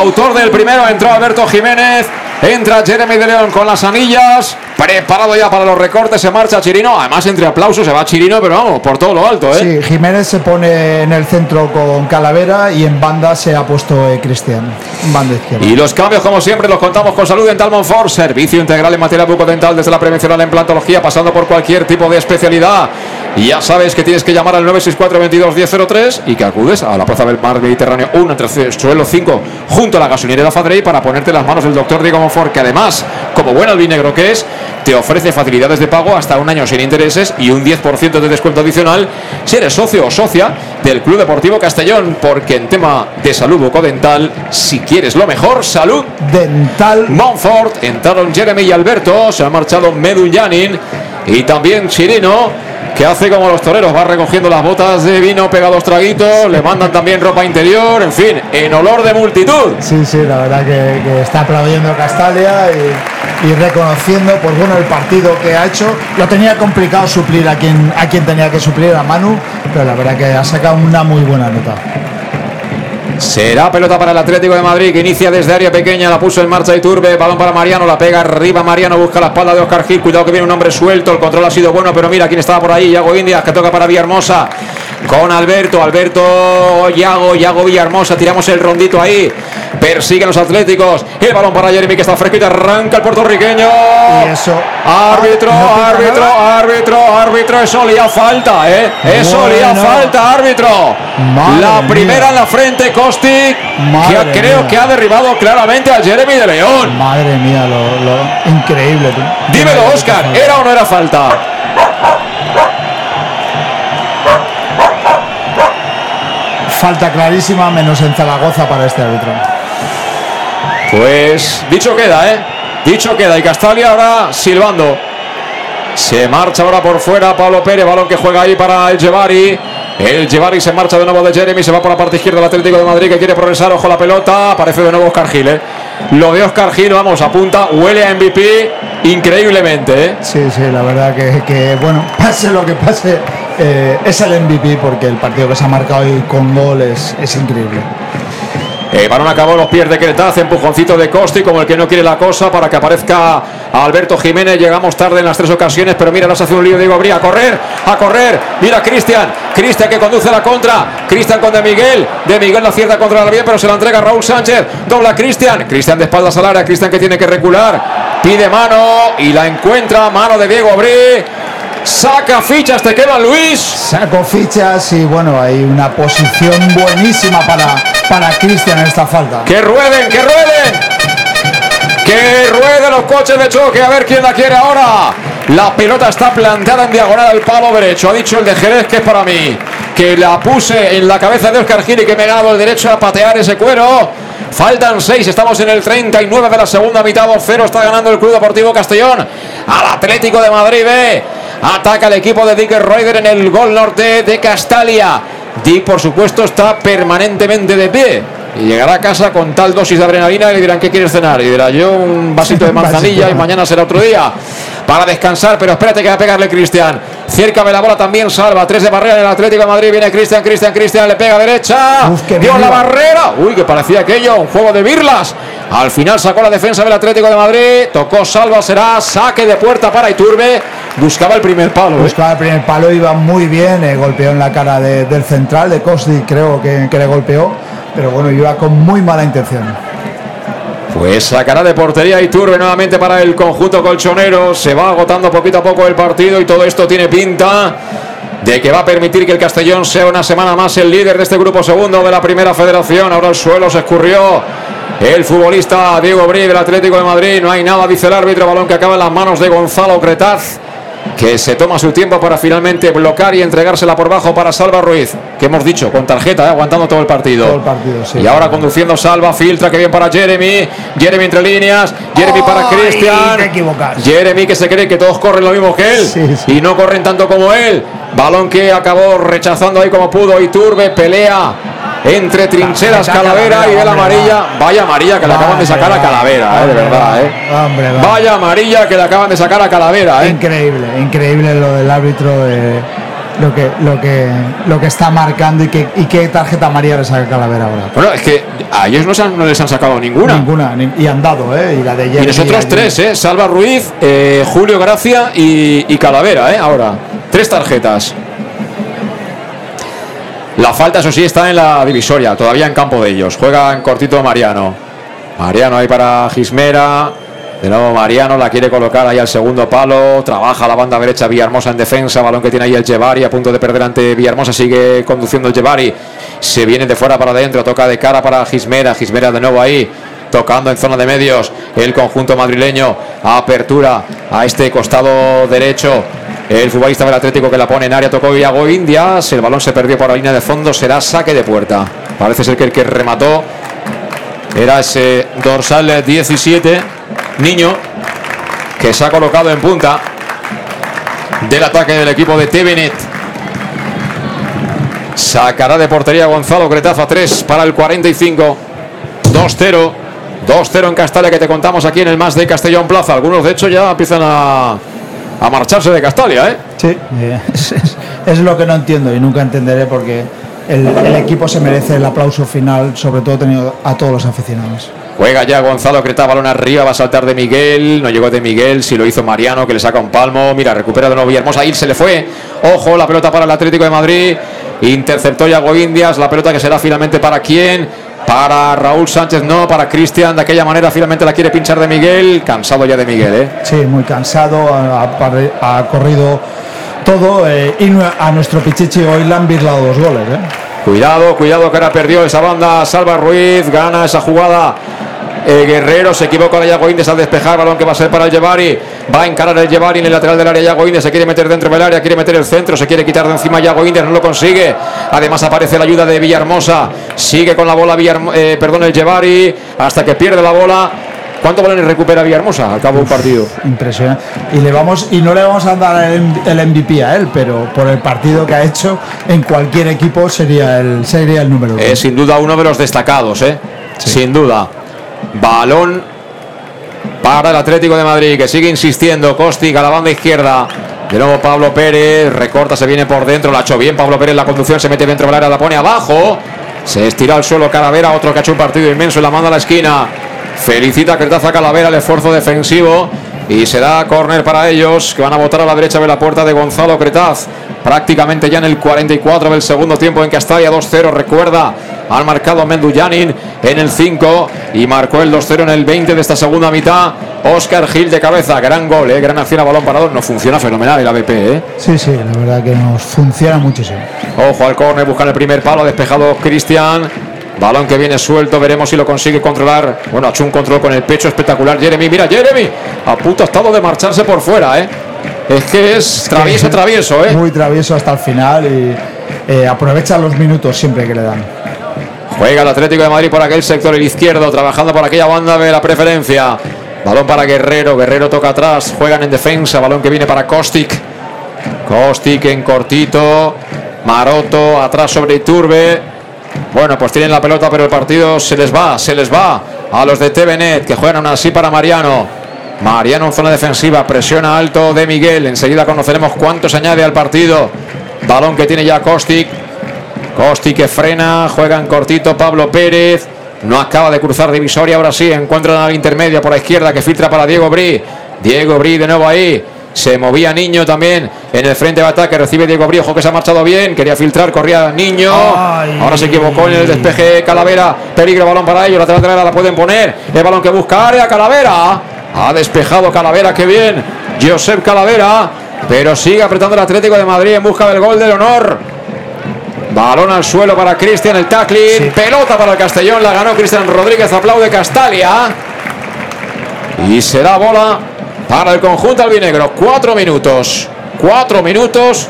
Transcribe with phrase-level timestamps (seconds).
[0.00, 2.06] Autor del primero entró Alberto Jiménez.
[2.42, 4.56] Entra Jeremy de León con las anillas.
[4.76, 6.20] Preparado ya para los recortes.
[6.20, 6.98] Se marcha Chirino.
[6.98, 9.80] Además, entre aplausos se va Chirino, pero vamos, por todo lo alto, ¿eh?
[9.80, 14.08] Sí, Jiménez se pone en el centro con Calavera y en banda se ha puesto
[14.10, 14.70] eh, Cristian.
[15.12, 15.66] Banda izquierda.
[15.66, 19.24] Y los cambios, como siempre, los contamos con Salud Dental Monfort, servicio integral en materia
[19.24, 22.90] bucodental desde la prevención a la implantología, pasando por cualquier tipo de especialidad.
[23.36, 26.96] Y ya sabes que tienes que llamar al 964 22 1003 y que acudes a
[26.96, 31.02] la Plaza del Mar Mediterráneo 1 entre suelo 5 junto a la gasolinera Fadrey para
[31.02, 33.04] ponerte las manos del doctor Diego Monfort, que además,
[33.34, 34.46] como buen albinegro que es,
[34.84, 38.62] te ofrece facilidades de pago hasta un año sin intereses y un 10% de descuento
[38.62, 39.06] adicional
[39.44, 44.30] si eres socio o socia del Club Deportivo Castellón, porque en tema de salud bucodental,
[44.48, 47.06] si quieres lo mejor, salud Dental.
[47.10, 50.78] Montfort, entraron Jeremy y Alberto, se ha marchado Medullanin
[51.26, 52.50] y también Chirino,
[52.94, 56.62] que hace como los toreros, va recogiendo las botas de vino, pega dos traguitos, le
[56.62, 59.74] mandan también ropa interior, en fin, en olor de multitud.
[59.80, 65.36] Sí, sí, la verdad que, está aplaudiendo Castalia y, y reconociendo pues bueno el partido
[65.42, 65.86] que ha hecho.
[66.16, 69.36] Lo tenía complicado suplir a quien a quien tenía que suplir a Manu,
[69.72, 71.74] pero la verdad que ha sacado una muy buena nota.
[73.18, 76.48] Será pelota para el Atlético de Madrid que inicia desde área pequeña, la puso en
[76.48, 80.00] marcha Iturbe, balón para Mariano, la pega arriba Mariano, busca la espalda de Oscar Gil,
[80.00, 82.60] cuidado que viene un hombre suelto, el control ha sido bueno, pero mira quién estaba
[82.60, 84.48] por ahí, Yago Indias que toca para Villahermosa
[85.06, 89.30] con Alberto, Alberto Yago, Yago Villahermosa, tiramos el rondito ahí,
[89.80, 93.66] persiguen los Atléticos, el balón para Jeremy que está fresquito, arranca el puertorriqueño.
[94.26, 94.52] Y eso.
[94.84, 98.90] Árbitro, Ah, no árbitro, árbitro, árbitro, eso olía falta, ¿eh?
[99.04, 99.82] Eso Bueno.
[99.82, 100.68] falta, árbitro.
[101.34, 101.88] Madre la mía.
[101.88, 103.56] primera en la frente, Kostic,
[103.92, 104.68] Madre que creo mía.
[104.68, 106.98] que ha derribado claramente a Jeremy de León.
[106.98, 109.08] Madre mía, lo, lo- increíble.
[109.52, 111.28] Dímelo, Oscar, ¿era o no era falta?
[116.80, 119.32] Falta clarísima, menos en Zaragoza para este árbitro.
[120.90, 122.38] Pues dicho queda, ¿eh?
[122.84, 123.38] Dicho queda.
[123.38, 124.96] Y Castalia ahora silbando.
[125.94, 129.58] Se marcha ahora por fuera Pablo Pérez, balón que juega ahí para el Jevari.
[129.98, 132.48] El Jevari se marcha de nuevo de Jeremy, se va por la parte izquierda del
[132.48, 135.60] Atlético de Madrid que quiere progresar, ojo la pelota, aparece de nuevo Oscar Gil, ¿eh?
[136.10, 138.72] Lo de Oscar Gil, vamos, apunta, huele a MVP
[139.04, 140.16] increíblemente, ¿eh?
[140.20, 143.18] Sí, sí, la verdad que, que, bueno, pase lo que pase,
[143.58, 147.14] eh, es el MVP porque el partido que se ha marcado hoy con gol es,
[147.36, 147.80] increíble.
[148.92, 152.02] El balón acabó los pies de Cretaz, empujoncito de Costi como el que no quiere
[152.02, 153.42] la cosa para que aparezca
[153.72, 154.58] Alberto Jiménez.
[154.58, 157.16] Llegamos tarde en las tres ocasiones, pero mira, nos hace un lío Diego Abría.
[157.16, 158.38] A correr, a correr.
[158.60, 161.06] Mira Cristian, Cristian que conduce la contra.
[161.08, 162.06] Cristian con De Miguel.
[162.24, 164.64] De Miguel la cierta contra la bien, pero se la entrega Raúl Sánchez.
[164.88, 165.66] Dobla Cristian.
[165.66, 166.64] Cristian de espaldas al área.
[166.64, 168.20] Cristian que tiene que recular.
[168.22, 170.08] Pide mano y la encuentra.
[170.10, 171.35] Mano de Diego Abrí.
[171.86, 173.60] Saca fichas, te queda Luis.
[173.60, 177.76] Saco fichas y bueno, hay una posición buenísima para,
[178.08, 179.44] para Cristian en esta falta.
[179.44, 180.80] Que rueden, que rueden.
[182.04, 183.80] Que rueden los coches de choque.
[183.80, 185.14] A ver quién la quiere ahora.
[185.48, 188.10] La pelota está plantada en diagonal al palo derecho.
[188.10, 189.56] Ha dicho el de Jerez que es para mí.
[189.94, 192.58] Que la puse en la cabeza de Oscar Gil y que me he ganado el
[192.58, 194.10] derecho a patear ese cuero.
[194.50, 197.28] Faltan seis, estamos en el 39 de la segunda mitad.
[197.28, 199.20] 2-0 está ganando el Club Deportivo Castellón
[199.66, 201.35] al Atlético de Madrid B.
[201.62, 205.20] Ataca el equipo de Dick Ryder en el gol norte de Castalia.
[205.64, 208.22] Dick, por supuesto, está permanentemente de pie.
[208.58, 211.40] Y llegará a casa con tal dosis de adrenalina y le dirán, ¿qué quieres cenar?
[211.42, 214.32] Y dirá, yo un vasito de manzanilla y mañana será otro día
[214.86, 215.58] para descansar.
[215.58, 216.98] Pero espérate que va a pegarle Cristian.
[217.26, 218.66] Cerca de la bola también salva.
[218.66, 219.90] Tres de barrera en el Atlético de Madrid.
[219.90, 221.06] Viene Cristian, Cristian, Cristian.
[221.08, 222.08] Le pega derecha.
[222.10, 223.34] Uf, Dio la barrera.
[223.36, 224.36] Uy, que parecía aquello.
[224.36, 225.34] Un juego de birlas.
[225.70, 227.88] Al final sacó la defensa del Atlético de Madrid.
[227.92, 228.62] Tocó salva.
[228.62, 230.62] Será saque de puerta para Iturbe.
[230.98, 231.96] Buscaba el primer palo.
[231.96, 232.02] ¿eh?
[232.02, 235.68] Buscaba el primer palo, iba muy bien, eh, golpeó en la cara de- del central,
[235.70, 237.52] de Costi, creo que, que le golpeó,
[237.94, 239.62] pero bueno, iba con muy mala intención.
[240.94, 244.54] Pues sacará de portería Iturbe nuevamente para el conjunto colchonero.
[244.54, 247.74] Se va agotando poquito a poco el partido y todo esto tiene pinta
[248.42, 251.24] de que va a permitir que el Castellón sea una semana más el líder de
[251.24, 253.12] este grupo segundo de la primera federación.
[253.12, 254.40] Ahora el suelo se escurrió.
[254.98, 257.42] El futbolista Diego Brí del Atlético de Madrid.
[257.42, 258.46] No hay nada, dice el árbitro.
[258.46, 260.58] Balón que acaba en las manos de Gonzalo Cretaz.
[261.16, 265.14] Que se toma su tiempo para finalmente bloquear y entregársela por bajo para Salva Ruiz.
[265.38, 267.46] Que hemos dicho, con tarjeta, eh, aguantando todo el partido.
[267.46, 268.18] Todo el partido, sí.
[268.20, 270.68] Y ahora conduciendo Salva, filtra que bien para Jeremy.
[270.98, 271.94] Jeremy entre líneas.
[272.14, 273.38] Jeremy para ¡Ay, Cristian.
[274.04, 276.06] Jeremy que se cree que todos corren lo mismo que él.
[276.06, 276.58] Sí, sí.
[276.58, 277.82] Y no corren tanto como él.
[278.14, 280.38] Balón que acabó rechazando ahí como pudo.
[280.40, 281.54] Y Turbe pelea
[282.08, 284.44] entre trincheras Calavera y de hombre, amarilla.
[284.58, 287.20] Vaya amarilla que le acaban de sacar a Calavera, eh, de verdad.
[287.22, 287.30] eh.
[288.02, 290.24] Vaya amarilla que le acaban de sacar a Calavera.
[290.24, 290.28] eh.
[290.30, 292.80] Increíble, increíble lo del árbitro, eh,
[293.40, 294.28] lo, que, lo, que,
[294.66, 297.82] lo que está marcando y, que, y qué tarjeta amarilla le saca Calavera ahora.
[297.94, 300.34] Bueno, es que a ellos no, se han- no les han sacado ninguna.
[300.34, 301.76] Ninguna, ni- y han dado, ¿eh?
[301.80, 303.14] Y la de Y nosotros tres, ¿eh?
[303.16, 306.58] Salva Ruiz, eh, Julio Gracia y, y Calavera, ¿eh?
[306.58, 306.92] Ahora,
[307.30, 308.14] tres tarjetas.
[310.58, 313.36] La falta, eso sí, está en la divisoria, todavía en campo de ellos.
[313.36, 314.74] Juega en cortito Mariano.
[315.38, 317.12] Mariano ahí para Gismera.
[317.60, 320.22] De nuevo Mariano la quiere colocar ahí al segundo palo.
[320.24, 322.22] Trabaja la banda derecha Villahermosa en defensa.
[322.22, 324.52] Balón que tiene ahí el Jevari a punto de perder ante Villahermosa.
[324.52, 325.92] Sigue conduciendo el Jevari.
[326.40, 327.62] Se viene de fuera para adentro.
[327.62, 328.94] Toca de cara para Gismera.
[328.94, 329.90] Gismera de nuevo ahí.
[330.30, 331.52] Tocando en zona de medios.
[331.76, 332.96] El conjunto madrileño.
[333.22, 336.02] Apertura a este costado derecho.
[336.48, 339.32] El futbolista del Atlético que la pone en área tocó Iago Indias.
[339.32, 340.72] El balón se perdió por la línea de fondo.
[340.72, 341.84] Será saque de puerta.
[342.18, 343.42] Parece ser que el que remató
[344.56, 346.80] era ese dorsal 17,
[347.38, 347.74] niño,
[348.80, 350.00] que se ha colocado en punta
[351.50, 352.92] del ataque del equipo de Tevenet.
[355.16, 358.56] Sacará de portería Gonzalo Cretaza 3 para el 45.
[359.32, 359.92] 2-0.
[360.46, 363.14] 2-0 en Castalia que te contamos aquí en el más de Castellón Plaza.
[363.14, 364.78] Algunos de hecho ya empiezan a,
[365.40, 366.56] a marcharse de Castalia, ¿eh?
[366.76, 366.96] Sí,
[367.52, 367.96] es, es-
[368.26, 370.22] es lo que no entiendo y nunca entenderé porque
[370.68, 374.90] el, el equipo se merece el aplauso final, sobre todo teniendo a todos los aficionados.
[375.16, 378.02] Juega ya Gonzalo Creta, balón arriba, va a saltar de Miguel.
[378.02, 380.54] No llegó de Miguel, si lo hizo Mariano, que le saca un palmo.
[380.54, 381.60] Mira, recupera de nuevo Villahermosa.
[381.60, 382.26] Ahí se le fue.
[382.74, 384.36] Ojo, la pelota para el Atlético de Madrid.
[384.82, 386.18] Interceptó Yago Indias.
[386.18, 387.88] La pelota que será finalmente para quién.
[388.26, 390.34] Para Raúl Sánchez, no, para Cristian.
[390.34, 392.42] De aquella manera finalmente la quiere pinchar de Miguel.
[392.44, 393.50] Cansado ya de Miguel, ¿eh?
[393.62, 396.40] Sí, muy cansado, ha, corrido
[397.04, 400.28] todo eh, y a nuestro Pichichi hoy le han virlado dos goles.
[400.28, 400.38] ¿eh?
[400.84, 402.84] Cuidado, cuidado que ahora perdió esa banda.
[402.84, 404.74] Salva Ruiz, gana esa jugada.
[405.46, 408.26] Eh, Guerrero se equivoca ahora Yago Indias al despejar, balón que va a ser para
[408.26, 408.76] Llevari.
[409.14, 410.62] Va a encarar el Llevari en el lateral del área.
[410.62, 413.26] Yago Indias se quiere meter dentro del área, quiere meter el centro, se quiere quitar
[413.26, 414.74] de encima Yago Indias, no lo consigue.
[415.10, 416.90] Además aparece la ayuda de Villahermosa.
[417.14, 420.90] Sigue con la bola Villarmo- eh, perdón, el Llevari hasta que pierde la bola.
[421.40, 423.46] ¿Cuántos balones recupera Villahermosa al cabo de un partido?
[423.64, 424.24] Impresionante.
[424.54, 426.22] Y le vamos y no le vamos a dar el,
[426.66, 431.06] MVP a él, pero por el partido que ha hecho en cualquier equipo sería el
[431.06, 431.82] sería el número uno.
[431.82, 433.58] Es sin duda uno de los destacados, ¿eh?
[433.98, 434.66] Sin duda.
[435.40, 436.15] Balón
[437.22, 439.36] para el Atlético de Madrid, que sigue insistiendo.
[439.36, 440.68] Costic a la banda izquierda.
[441.10, 443.96] De nuevo Pablo Pérez, recorta, se viene por dentro, la ha hecho bien.
[443.96, 446.38] Pablo Pérez, la conducción se mete dentro del área, la pone abajo.
[446.84, 449.48] Se estira al suelo Calavera, otro que ha hecho un partido inmenso y la manda
[449.48, 450.06] a la esquina.
[450.56, 453.10] Felicita a Cretaza Calavera el esfuerzo defensivo.
[453.48, 456.44] Y será córner para ellos, que van a votar a la derecha de la puerta
[456.44, 457.46] de Gonzalo Cretaz.
[457.84, 461.12] Prácticamente ya en el 44 del segundo tiempo en Castalla 2-0.
[461.12, 461.72] Recuerda,
[462.08, 466.36] han marcado Menduyanin en el 5 y marcó el 2-0 en el 20 de esta
[466.36, 467.14] segunda mitad.
[467.44, 470.10] Oscar Gil de cabeza, gran gol, eh, gran acción a balón parado.
[470.10, 471.30] No funciona fenomenal el ABP.
[471.30, 471.62] Eh.
[471.76, 473.98] Sí, sí, la verdad que nos funciona muchísimo.
[474.50, 477.08] Ojo al córner, buscan el primer palo, despejado Cristian.
[477.58, 480.00] Balón que viene suelto, veremos si lo consigue controlar.
[480.12, 481.80] Bueno, ha hecho un control con el pecho espectacular.
[481.80, 482.68] Jeremy, mira, Jeremy,
[483.06, 484.88] a punto ha estado de marcharse por fuera, ¿eh?
[485.48, 487.32] Es que es travieso, travieso, ¿eh?
[487.32, 488.94] Muy travieso hasta el final y
[489.48, 491.55] eh, aprovecha los minutos siempre que le dan.
[492.38, 495.72] Juega el Atlético de Madrid por aquel sector, el izquierdo, trabajando por aquella banda de
[495.72, 496.58] la preferencia.
[497.02, 500.92] Balón para Guerrero, Guerrero toca atrás, juegan en defensa, balón que viene para Kostic.
[501.88, 503.54] Kostic en cortito,
[504.04, 506.00] Maroto atrás sobre Iturbe.
[506.74, 510.04] Bueno, pues tienen la pelota, pero el partido se les va, se les va a
[510.04, 512.26] los de TVNet, que juegan así para Mariano.
[512.82, 515.46] Mariano en zona defensiva, presiona alto de Miguel.
[515.46, 517.70] Enseguida conoceremos cuánto se añade al partido.
[518.26, 519.65] Balón que tiene ya Kostic.
[520.36, 523.26] Kostic que frena, juega en cortito Pablo Pérez.
[523.62, 527.30] No acaba de cruzar divisoria, ahora sí, encuentran al intermedio por la izquierda que filtra
[527.30, 528.02] para Diego Bri.
[528.42, 529.64] Diego Bri de nuevo ahí.
[529.94, 532.36] Se movía Niño también en el frente de ataque.
[532.36, 533.94] Recibe Diego Bri, ojo que se ha marchado bien.
[533.94, 535.32] Quería filtrar, corría Niño.
[535.32, 537.96] Ahora se equivocó en el despeje Calavera.
[538.14, 538.98] Peligro, balón para ellos.
[538.98, 540.14] Lateral derecha la pueden poner.
[540.34, 542.02] El balón que busca área, Calavera.
[542.34, 544.04] Ha despejado Calavera, qué bien.
[544.38, 545.50] Josep Calavera.
[545.88, 548.95] Pero sigue apretando el Atlético de Madrid en busca del gol del honor.
[549.96, 552.12] Balón al suelo para Cristian, el tackling.
[552.14, 554.30] Pelota para el Castellón, la ganó Cristian Rodríguez.
[554.30, 555.48] Aplaude Castalia.
[557.08, 557.98] Y será bola
[558.46, 559.72] para el conjunto albinegro.
[559.72, 560.86] Cuatro minutos.
[561.18, 562.28] Cuatro minutos.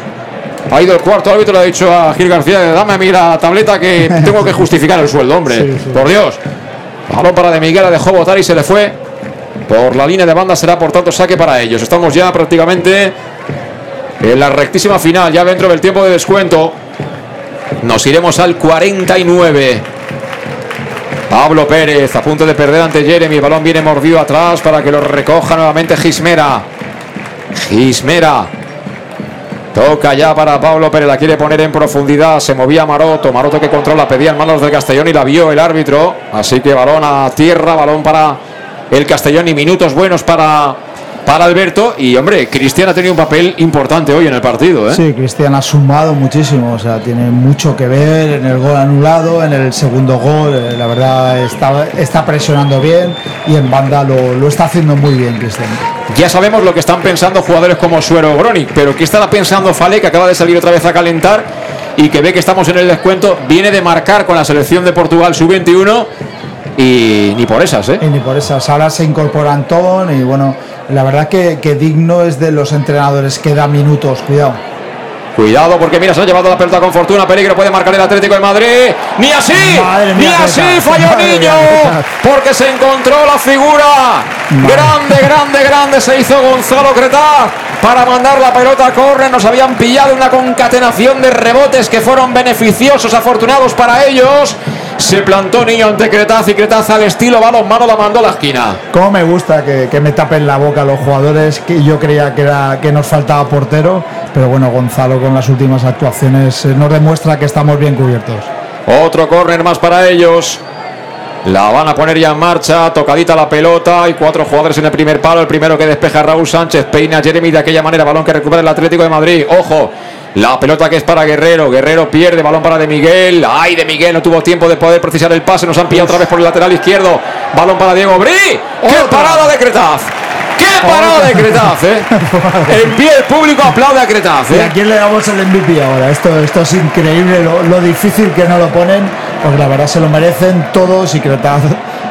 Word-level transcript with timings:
Ha 0.70 0.80
ido 0.80 0.94
el 0.94 1.00
cuarto 1.00 1.32
árbitro, 1.32 1.54
le 1.54 1.58
ha 1.58 1.62
dicho 1.62 1.92
a 1.92 2.14
Gil 2.14 2.28
García, 2.28 2.60
dame 2.72 2.92
a 2.92 2.98
mí 2.98 3.10
la 3.10 3.36
tableta 3.36 3.80
que 3.80 4.08
tengo 4.24 4.44
que 4.44 4.52
justificar 4.52 5.00
el 5.00 5.08
sueldo, 5.08 5.36
hombre. 5.36 5.64
Por 5.92 6.08
Dios. 6.08 6.38
Balón 7.12 7.34
para 7.34 7.50
de 7.50 7.58
Miguel, 7.58 7.82
la 7.82 7.90
dejó 7.90 8.12
votar 8.12 8.38
y 8.38 8.44
se 8.44 8.54
le 8.54 8.62
fue. 8.62 8.92
Por 9.68 9.96
la 9.96 10.06
línea 10.06 10.24
de 10.24 10.34
banda 10.34 10.54
será 10.54 10.78
por 10.78 10.92
tanto 10.92 11.10
saque 11.10 11.36
para 11.36 11.60
ellos. 11.60 11.82
Estamos 11.82 12.14
ya 12.14 12.32
prácticamente 12.32 13.12
en 14.20 14.38
la 14.38 14.50
rectísima 14.50 15.00
final, 15.00 15.32
ya 15.32 15.44
dentro 15.44 15.68
del 15.68 15.80
tiempo 15.80 16.04
de 16.04 16.10
descuento. 16.10 16.85
Nos 17.82 18.06
iremos 18.06 18.38
al 18.38 18.56
49. 18.56 19.82
Pablo 21.30 21.66
Pérez 21.66 22.14
a 22.16 22.22
punto 22.22 22.46
de 22.46 22.54
perder 22.54 22.82
ante 22.82 23.04
Jeremy. 23.04 23.36
El 23.36 23.40
balón 23.40 23.62
viene 23.62 23.82
mordido 23.82 24.20
atrás 24.20 24.60
para 24.60 24.82
que 24.82 24.90
lo 24.90 25.00
recoja 25.00 25.56
nuevamente 25.56 25.96
Gismera. 25.96 26.62
Gismera. 27.68 28.46
Toca 29.74 30.14
ya 30.14 30.34
para 30.34 30.60
Pablo 30.60 30.90
Pérez. 30.90 31.08
La 31.08 31.16
quiere 31.16 31.36
poner 31.36 31.60
en 31.60 31.72
profundidad. 31.72 32.40
Se 32.40 32.54
movía 32.54 32.86
Maroto. 32.86 33.32
Maroto 33.32 33.60
que 33.60 33.68
controla. 33.68 34.08
Pedía 34.08 34.30
en 34.30 34.38
manos 34.38 34.60
del 34.60 34.70
Castellón 34.70 35.08
y 35.08 35.12
la 35.12 35.24
vio 35.24 35.52
el 35.52 35.58
árbitro. 35.58 36.14
Así 36.32 36.60
que 36.60 36.72
balón 36.72 37.02
a 37.04 37.30
tierra. 37.34 37.74
Balón 37.74 38.02
para 38.02 38.36
el 38.90 39.04
Castellón 39.04 39.48
y 39.48 39.54
minutos 39.54 39.94
buenos 39.94 40.22
para, 40.22 40.76
para 41.26 41.44
Alberto. 41.44 41.94
Y 41.98 42.16
hombre, 42.16 42.48
Cristian 42.48 42.88
ha 42.88 42.94
tenido 42.94 43.12
un 43.12 43.18
papel 43.18 43.54
importante 43.58 44.14
hoy 44.14 44.28
en 44.28 44.34
el 44.34 44.40
partido. 44.40 44.88
¿eh? 44.88 44.94
Sí, 44.94 45.12
Cristian 45.12 45.54
ha 45.54 45.60
sumado 45.60 46.14
muchísimo, 46.14 46.72
o 46.72 46.78
sea, 46.78 47.00
tiene 47.00 47.30
mucho 47.30 47.76
que 47.76 47.86
ver 47.88 48.34
en 48.34 48.46
el 48.46 48.58
gol 48.58 48.76
anulado, 48.76 49.44
en 49.44 49.52
el 49.52 49.72
segundo 49.72 50.18
gol, 50.18 50.54
eh, 50.54 50.76
la 50.78 50.86
verdad 50.86 51.38
está, 51.42 51.88
está 51.98 52.24
presionando 52.24 52.80
bien 52.80 53.14
y 53.46 53.56
en 53.56 53.70
banda 53.70 54.04
lo, 54.04 54.34
lo 54.34 54.48
está 54.48 54.66
haciendo 54.66 54.96
muy 54.96 55.14
bien 55.14 55.36
Cristian. 55.38 55.68
Ya 56.16 56.28
sabemos 56.28 56.62
lo 56.62 56.72
que 56.72 56.80
están 56.80 57.02
pensando 57.02 57.42
jugadores 57.42 57.76
como 57.76 58.00
Suero 58.00 58.36
Gronic, 58.36 58.70
pero 58.72 58.94
¿qué 58.94 59.04
estará 59.04 59.28
pensando 59.28 59.74
Fale, 59.74 60.00
que 60.00 60.06
acaba 60.06 60.28
de 60.28 60.34
salir 60.34 60.56
otra 60.56 60.70
vez 60.70 60.84
a 60.84 60.92
calentar 60.92 61.44
y 61.96 62.08
que 62.08 62.20
ve 62.22 62.32
que 62.32 62.38
estamos 62.38 62.68
en 62.68 62.78
el 62.78 62.86
descuento? 62.86 63.36
Viene 63.48 63.72
de 63.72 63.82
marcar 63.82 64.24
con 64.24 64.36
la 64.36 64.44
selección 64.44 64.84
de 64.84 64.92
Portugal 64.92 65.34
sub-21 65.34 66.06
y 66.76 67.34
ni 67.36 67.46
por 67.46 67.62
esas, 67.62 67.88
¿eh? 67.88 67.98
Y 68.02 68.06
ni 68.06 68.20
por 68.20 68.36
esas, 68.36 68.68
ahora 68.68 68.90
se 68.90 69.04
incorpora 69.04 69.52
Antón 69.52 70.14
y 70.14 70.22
bueno, 70.22 70.54
la 70.90 71.02
verdad 71.02 71.28
que, 71.28 71.58
que 71.60 71.74
digno 71.74 72.22
es 72.22 72.38
de 72.38 72.50
los 72.50 72.72
entrenadores 72.72 73.38
que 73.38 73.54
da 73.54 73.66
minutos, 73.66 74.20
cuidado. 74.26 74.54
Cuidado 75.36 75.78
porque 75.78 76.00
mira, 76.00 76.14
se 76.14 76.22
ha 76.22 76.24
llevado 76.24 76.48
la 76.48 76.56
pelota 76.56 76.80
con 76.80 76.90
fortuna, 76.90 77.28
peligro 77.28 77.54
puede 77.54 77.70
marcar 77.70 77.94
el 77.94 78.00
Atlético 78.00 78.32
de 78.32 78.40
Madrid. 78.40 78.94
Ni 79.18 79.30
así, 79.30 79.52
Madre 79.78 80.14
ni 80.14 80.24
así 80.24 80.62
falló 80.80 81.14
Niño, 81.14 81.38
mía, 81.38 82.02
porque 82.22 82.54
se 82.54 82.70
encontró 82.70 83.26
la 83.26 83.38
figura. 83.38 84.24
Grande, 84.48 85.16
grande, 85.22 85.62
grande 85.62 86.00
se 86.00 86.18
hizo 86.18 86.40
Gonzalo 86.40 86.94
Cretaz 86.94 87.50
para 87.82 88.06
mandar 88.06 88.40
la 88.40 88.50
pelota 88.50 88.86
a 88.86 88.94
córner. 88.94 89.30
Nos 89.30 89.44
habían 89.44 89.74
pillado 89.74 90.14
una 90.14 90.30
concatenación 90.30 91.20
de 91.20 91.30
rebotes 91.30 91.90
que 91.90 92.00
fueron 92.00 92.32
beneficiosos, 92.32 93.12
afortunados 93.12 93.74
para 93.74 94.06
ellos. 94.06 94.56
Se 94.98 95.22
plantó 95.22 95.64
Niño 95.64 95.88
ante 95.88 96.08
Cretaz 96.08 96.48
y 96.48 96.54
Cretaz 96.54 96.90
al 96.90 97.02
estilo 97.02 97.40
balón 97.40 97.68
mano 97.68 97.86
la 97.86 97.96
mandó 97.96 98.18
a 98.18 98.22
la 98.22 98.30
esquina. 98.30 98.76
Cómo 98.92 99.10
me 99.10 99.22
gusta 99.22 99.64
que, 99.64 99.88
que 99.90 100.00
me 100.00 100.12
tapen 100.12 100.46
la 100.46 100.56
boca 100.56 100.84
los 100.84 100.98
jugadores, 101.00 101.60
que 101.60 101.82
yo 101.82 101.98
creía 101.98 102.34
que, 102.34 102.42
era, 102.42 102.78
que 102.80 102.90
nos 102.90 103.06
faltaba 103.06 103.48
portero, 103.48 104.02
pero 104.34 104.48
bueno, 104.48 104.70
Gonzalo 104.70 105.20
con 105.20 105.34
las 105.34 105.48
últimas 105.48 105.84
actuaciones 105.84 106.64
eh, 106.64 106.74
nos 106.76 106.90
demuestra 106.90 107.38
que 107.38 107.44
estamos 107.44 107.78
bien 107.78 107.94
cubiertos. 107.94 108.42
Otro 109.04 109.28
córner 109.28 109.62
más 109.62 109.78
para 109.78 110.08
ellos. 110.08 110.60
La 111.46 111.70
van 111.70 111.86
a 111.86 111.94
poner 111.94 112.18
ya 112.18 112.32
en 112.32 112.38
marcha, 112.38 112.92
tocadita 112.92 113.36
la 113.36 113.48
pelota. 113.48 114.02
Hay 114.02 114.14
cuatro 114.14 114.44
jugadores 114.44 114.78
en 114.78 114.86
el 114.86 114.90
primer 114.90 115.20
palo. 115.20 115.40
El 115.40 115.46
primero 115.46 115.78
que 115.78 115.86
despeja 115.86 116.22
Raúl 116.22 116.46
Sánchez, 116.46 116.86
peina 116.86 117.18
a 117.18 117.22
Jeremy 117.22 117.52
de 117.52 117.58
aquella 117.58 117.84
manera. 117.84 118.02
Balón 118.02 118.24
que 118.24 118.32
recupera 118.32 118.62
el 118.62 118.68
Atlético 118.68 119.04
de 119.04 119.08
Madrid. 119.08 119.46
Ojo, 119.48 119.92
la 120.36 120.60
pelota 120.60 120.90
que 120.90 120.96
es 120.96 121.02
para 121.02 121.24
Guerrero. 121.24 121.70
Guerrero 121.70 122.10
pierde, 122.10 122.42
balón 122.42 122.62
para 122.62 122.76
De 122.76 122.86
Miguel. 122.86 123.46
Ay, 123.48 123.74
De 123.74 123.84
Miguel 123.84 124.12
no 124.12 124.22
tuvo 124.22 124.42
tiempo 124.42 124.68
de 124.68 124.76
poder 124.76 125.00
precisar 125.00 125.32
el 125.32 125.42
pase. 125.42 125.66
Nos 125.66 125.78
han 125.78 125.88
pillado 125.88 126.04
otra 126.04 126.18
vez 126.18 126.28
por 126.28 126.38
el 126.38 126.44
lateral 126.44 126.72
izquierdo. 126.72 127.18
Balón 127.56 127.78
para 127.78 127.94
Diego 127.94 128.18
Brí. 128.18 128.30
¡Qué 128.30 128.96
parada 129.10 129.48
de 129.48 129.56
Cretaz! 129.56 130.02
¡Qué 130.58 130.86
parada 130.86 131.26
de 131.26 131.32
Cretaz, 131.32 131.84
eh! 131.84 132.02
En 132.82 132.92
pie 132.92 133.10
el 133.18 133.24
público 133.24 133.62
aplaude 133.62 134.00
a 134.00 134.06
Cretaz, 134.06 134.50
¿Y 134.50 134.54
eh. 134.54 134.62
a 134.62 134.68
quién 134.70 134.88
le 134.88 134.96
damos 134.96 135.26
el 135.28 135.46
MVP 135.46 135.82
ahora? 135.82 136.10
Esto, 136.10 136.38
esto 136.40 136.62
es 136.62 136.72
increíble, 136.72 137.42
lo, 137.42 137.62
lo 137.62 137.80
difícil 137.80 138.30
que 138.32 138.44
no 138.44 138.56
lo 138.58 138.68
ponen, 138.68 139.02
porque 139.42 139.58
la 139.58 139.68
verdad 139.68 139.86
se 139.86 140.00
lo 140.00 140.08
merecen 140.08 140.68
todos 140.72 141.14
y 141.14 141.20
Cretaz 141.20 141.60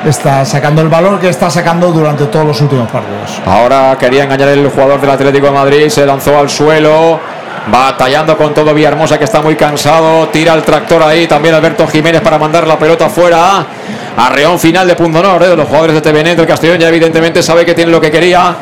está 0.05 0.45
sacando 0.45 0.81
el 0.81 0.89
valor 0.89 1.19
que 1.19 1.29
está 1.29 1.49
sacando 1.49 1.91
durante 1.91 2.25
todos 2.25 2.45
los 2.45 2.61
últimos 2.61 2.89
partidos. 2.91 3.41
Ahora 3.45 3.97
quería 3.99 4.23
engañar 4.23 4.49
el 4.49 4.69
jugador 4.69 5.01
del 5.01 5.09
Atlético 5.09 5.47
de 5.47 5.51
Madrid, 5.51 5.89
se 5.89 6.05
lanzó 6.05 6.37
al 6.37 6.49
suelo, 6.49 7.19
batallando 7.67 8.37
con 8.37 8.53
todo 8.53 8.73
Villahermosa 8.73 9.17
que 9.17 9.23
está 9.23 9.41
muy 9.41 9.55
cansado, 9.55 10.27
tira 10.29 10.53
el 10.53 10.63
tractor 10.63 11.03
ahí, 11.03 11.27
también 11.27 11.55
Alberto 11.55 11.87
Jiménez 11.87 12.21
para 12.21 12.37
mandar 12.37 12.67
la 12.67 12.77
pelota 12.77 13.09
fuera. 13.09 13.65
Arreón 14.17 14.59
final 14.59 14.87
de 14.87 14.95
punto 14.95 15.19
honor 15.19 15.43
eh, 15.43 15.47
de 15.47 15.55
los 15.55 15.67
jugadores 15.67 15.95
de 15.95 16.01
TVN 16.01 16.35
del 16.35 16.47
Castellón, 16.47 16.79
ya 16.79 16.87
evidentemente 16.87 17.43
sabe 17.43 17.65
que 17.65 17.73
tiene 17.73 17.91
lo 17.91 17.99
que 17.99 18.11
quería. 18.11 18.55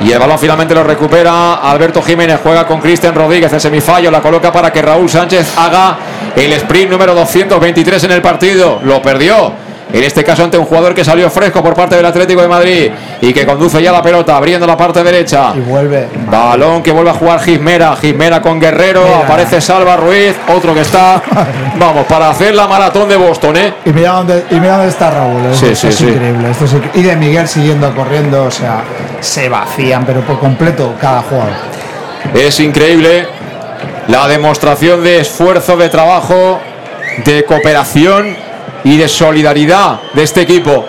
Y 0.00 0.10
el 0.10 0.18
balón 0.18 0.38
finalmente 0.38 0.74
lo 0.74 0.82
recupera 0.82 1.54
Alberto 1.54 2.02
Jiménez, 2.02 2.40
juega 2.42 2.66
con 2.66 2.80
Cristian 2.80 3.14
Rodríguez 3.14 3.52
en 3.52 3.60
semifallo, 3.60 4.10
la 4.10 4.20
coloca 4.20 4.50
para 4.50 4.72
que 4.72 4.82
Raúl 4.82 5.08
Sánchez 5.08 5.56
haga 5.56 5.96
el 6.34 6.52
sprint 6.54 6.90
número 6.90 7.14
223 7.14 8.04
en 8.04 8.12
el 8.12 8.22
partido. 8.22 8.80
Lo 8.82 9.00
perdió. 9.00 9.61
En 9.92 10.02
este 10.02 10.24
caso 10.24 10.42
ante 10.44 10.56
un 10.56 10.64
jugador 10.64 10.94
que 10.94 11.04
salió 11.04 11.28
fresco 11.30 11.62
por 11.62 11.74
parte 11.74 11.96
del 11.96 12.06
Atlético 12.06 12.40
de 12.40 12.48
Madrid 12.48 12.90
y 13.20 13.32
que 13.32 13.44
conduce 13.44 13.82
ya 13.82 13.92
la 13.92 14.00
pelota 14.02 14.36
abriendo 14.36 14.66
la 14.66 14.76
parte 14.76 15.04
derecha. 15.04 15.52
Y 15.54 15.60
vuelve. 15.60 16.08
Balón 16.30 16.82
que 16.82 16.92
vuelve 16.92 17.10
a 17.10 17.14
jugar 17.14 17.40
Gismera, 17.40 17.94
Gismera 17.96 18.40
con 18.40 18.58
Guerrero, 18.58 19.02
Mira. 19.04 19.18
aparece 19.18 19.60
Salva 19.60 19.96
Ruiz, 19.96 20.34
otro 20.48 20.72
que 20.74 20.80
está, 20.80 21.22
vamos, 21.78 22.06
para 22.06 22.30
hacer 22.30 22.54
la 22.54 22.66
maratón 22.66 23.08
de 23.08 23.16
Boston, 23.16 23.56
¿eh? 23.58 23.74
Y 23.84 23.90
mira 23.90 24.12
dónde, 24.12 24.44
y 24.50 24.54
mira 24.54 24.76
dónde 24.76 24.88
está 24.88 25.10
Raúl. 25.10 25.42
¿eh? 25.44 25.54
Sí, 25.54 25.66
esto 25.66 25.76
sí, 25.76 25.86
es 25.88 25.94
sí. 25.96 26.04
increíble. 26.06 26.50
Esto 26.50 26.64
es 26.64 26.74
inc- 26.74 26.90
y 26.94 27.02
de 27.02 27.16
Miguel 27.16 27.46
siguiendo 27.46 27.94
corriendo, 27.94 28.44
o 28.44 28.50
sea, 28.50 28.82
se 29.20 29.48
vacían, 29.50 30.04
pero 30.06 30.22
por 30.22 30.38
completo 30.38 30.94
cada 31.00 31.20
jugador. 31.22 31.52
Es 32.34 32.58
increíble 32.60 33.26
la 34.08 34.26
demostración 34.26 35.02
de 35.04 35.20
esfuerzo, 35.20 35.76
de 35.76 35.88
trabajo, 35.90 36.60
de 37.26 37.44
cooperación 37.44 38.36
y 38.84 38.96
de 38.96 39.08
solidaridad 39.08 40.00
de 40.12 40.22
este 40.22 40.42
equipo 40.42 40.86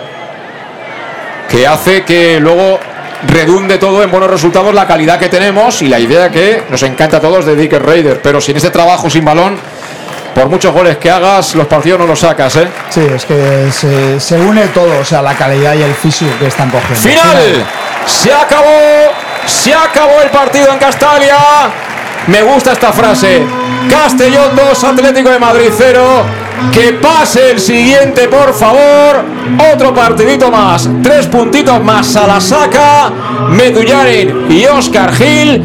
que 1.48 1.66
hace 1.66 2.02
que 2.04 2.40
luego 2.40 2.80
redunde 3.26 3.78
todo 3.78 4.02
en 4.02 4.10
buenos 4.10 4.30
resultados 4.30 4.74
la 4.74 4.86
calidad 4.86 5.18
que 5.18 5.28
tenemos 5.28 5.80
y 5.82 5.88
la 5.88 5.98
idea 5.98 6.30
que 6.30 6.64
nos 6.68 6.82
encanta 6.82 7.18
a 7.18 7.20
todos 7.20 7.46
de 7.46 7.56
Dicker 7.56 7.84
Raider. 7.84 8.20
Pero 8.22 8.40
sin 8.40 8.56
ese 8.56 8.70
trabajo 8.70 9.08
sin 9.08 9.24
balón, 9.24 9.56
por 10.34 10.48
muchos 10.48 10.72
goles 10.72 10.96
que 10.98 11.10
hagas, 11.10 11.54
los 11.54 11.66
partidos 11.66 12.00
no 12.00 12.06
los 12.06 12.18
sacas, 12.18 12.56
¿eh? 12.56 12.68
Sí, 12.90 13.00
es 13.14 13.24
que 13.24 13.68
se, 13.70 14.18
se 14.18 14.38
une 14.38 14.66
todo, 14.68 15.00
o 15.00 15.04
sea, 15.04 15.22
la 15.22 15.34
calidad 15.34 15.74
y 15.74 15.82
el 15.82 15.94
físico 15.94 16.32
que 16.38 16.48
están 16.48 16.70
cogiendo. 16.70 16.96
Final. 16.96 17.64
Se 18.06 18.32
acabó. 18.32 18.66
Se 19.46 19.74
acabó 19.74 20.22
el 20.22 20.30
partido 20.30 20.72
en 20.72 20.78
Castalia. 20.78 21.36
Me 22.26 22.42
gusta 22.42 22.72
esta 22.72 22.92
frase. 22.92 23.42
Castellón 23.90 24.56
2, 24.56 24.84
Atlético 24.84 25.30
de 25.30 25.38
Madrid 25.38 25.70
0. 25.76 26.43
Que 26.72 26.92
pase 26.94 27.52
el 27.52 27.60
siguiente, 27.60 28.28
por 28.28 28.52
favor. 28.54 29.24
Otro 29.72 29.94
partidito 29.94 30.50
más. 30.50 30.88
Tres 31.02 31.26
puntitos 31.26 31.82
más 31.82 32.16
a 32.16 32.26
la 32.26 32.40
saca. 32.40 33.10
Medullarin 33.50 34.46
y 34.50 34.64
Oscar 34.66 35.12
Gil. 35.14 35.62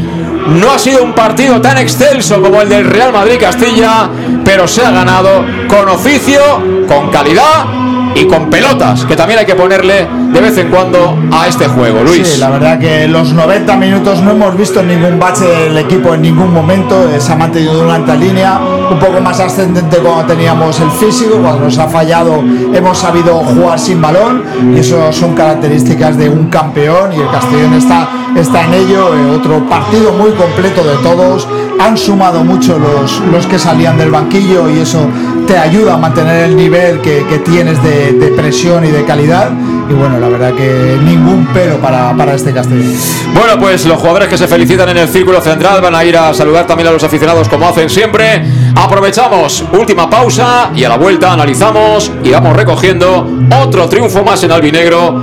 No 0.59 0.71
ha 0.71 0.79
sido 0.79 1.03
un 1.03 1.13
partido 1.13 1.61
tan 1.61 1.77
excelso 1.77 2.41
como 2.41 2.61
el 2.61 2.69
del 2.69 2.85
Real 2.85 3.11
Madrid 3.11 3.37
Castilla, 3.39 4.09
pero 4.43 4.67
se 4.67 4.83
ha 4.83 4.91
ganado 4.91 5.45
con 5.67 5.87
oficio, 5.89 6.41
con 6.87 7.09
calidad 7.11 7.88
y 8.19 8.25
con 8.27 8.49
pelotas, 8.49 9.05
que 9.05 9.15
también 9.15 9.39
hay 9.39 9.45
que 9.45 9.55
ponerle 9.55 10.07
de 10.33 10.41
vez 10.41 10.57
en 10.57 10.69
cuando 10.69 11.17
a 11.31 11.47
este 11.47 11.67
juego, 11.67 12.03
Luis. 12.03 12.27
Sí, 12.27 12.39
la 12.39 12.49
verdad 12.49 12.77
que 12.79 13.07
los 13.07 13.33
90 13.33 13.75
minutos 13.77 14.21
no 14.21 14.31
hemos 14.31 14.57
visto 14.57 14.83
ningún 14.83 15.17
bache 15.19 15.45
del 15.45 15.77
equipo 15.77 16.13
en 16.13 16.21
ningún 16.23 16.53
momento. 16.53 17.09
eh, 17.13 17.19
Se 17.19 17.31
ha 17.31 17.35
mantenido 17.35 17.73
durante 17.83 18.11
la 18.11 18.17
línea, 18.17 18.59
un 18.91 18.99
poco 18.99 19.21
más 19.21 19.39
ascendente 19.39 19.97
cuando 19.97 20.25
teníamos 20.25 20.79
el 20.79 20.91
físico, 20.91 21.37
cuando 21.41 21.65
nos 21.65 21.77
ha 21.77 21.87
fallado 21.87 22.43
hemos 22.73 22.97
sabido 22.97 23.35
jugar 23.35 23.79
sin 23.79 24.01
balón 24.01 24.43
y 24.75 24.79
eso 24.79 25.11
son 25.13 25.33
características 25.33 26.17
de 26.17 26.29
un 26.29 26.47
campeón 26.47 27.13
y 27.13 27.21
el 27.21 27.29
Castellón 27.31 27.73
está, 27.73 28.07
está 28.35 28.65
en 28.65 28.73
ello. 28.73 29.15
eh, 29.15 29.35
otro 29.35 29.59
partido 29.69 30.11
muy 30.13 30.31
completo 30.31 30.83
de 30.83 30.95
todos. 30.97 31.47
Han 31.79 31.97
sumado 31.97 32.43
mucho 32.43 32.77
los, 32.77 33.21
los 33.31 33.45
que 33.47 33.57
salían 33.57 33.97
del 33.97 34.11
banquillo 34.11 34.69
y 34.69 34.79
eso 34.79 34.99
te 35.47 35.57
ayuda 35.57 35.93
a 35.93 35.97
mantener 35.97 36.49
el 36.49 36.55
nivel 36.57 36.99
que, 36.99 37.25
que 37.29 37.37
tienes 37.39 37.81
de, 37.81 38.08
de 38.13 38.27
presión 38.29 38.85
y 38.85 38.89
de 38.89 39.03
calidad. 39.05 39.51
Y 39.89 39.93
bueno, 39.93 40.19
la 40.19 40.29
verdad 40.29 40.53
que 40.53 40.97
ningún 41.03 41.47
pero 41.53 41.77
para, 41.77 42.15
para 42.15 42.35
este 42.35 42.53
Castellón. 42.53 42.93
Bueno, 43.33 43.59
pues 43.59 43.85
los 43.85 43.97
jugadores 43.97 44.27
que 44.27 44.37
se 44.37 44.47
felicitan 44.47 44.89
en 44.89 44.97
el 44.97 45.07
círculo 45.07 45.41
central 45.41 45.81
van 45.81 45.95
a 45.95 46.03
ir 46.03 46.15
a 46.17 46.33
saludar 46.33 46.67
también 46.67 46.87
a 46.87 46.91
los 46.91 47.03
aficionados 47.03 47.49
como 47.49 47.67
hacen 47.67 47.89
siempre. 47.89 48.43
Aprovechamos, 48.75 49.63
última 49.73 50.09
pausa 50.09 50.71
y 50.75 50.83
a 50.83 50.89
la 50.89 50.97
vuelta 50.97 51.33
analizamos 51.33 52.11
y 52.23 52.29
vamos 52.31 52.55
recogiendo 52.55 53.27
otro 53.61 53.89
triunfo 53.89 54.23
más 54.23 54.43
en 54.43 54.51
albinegro, 54.51 55.21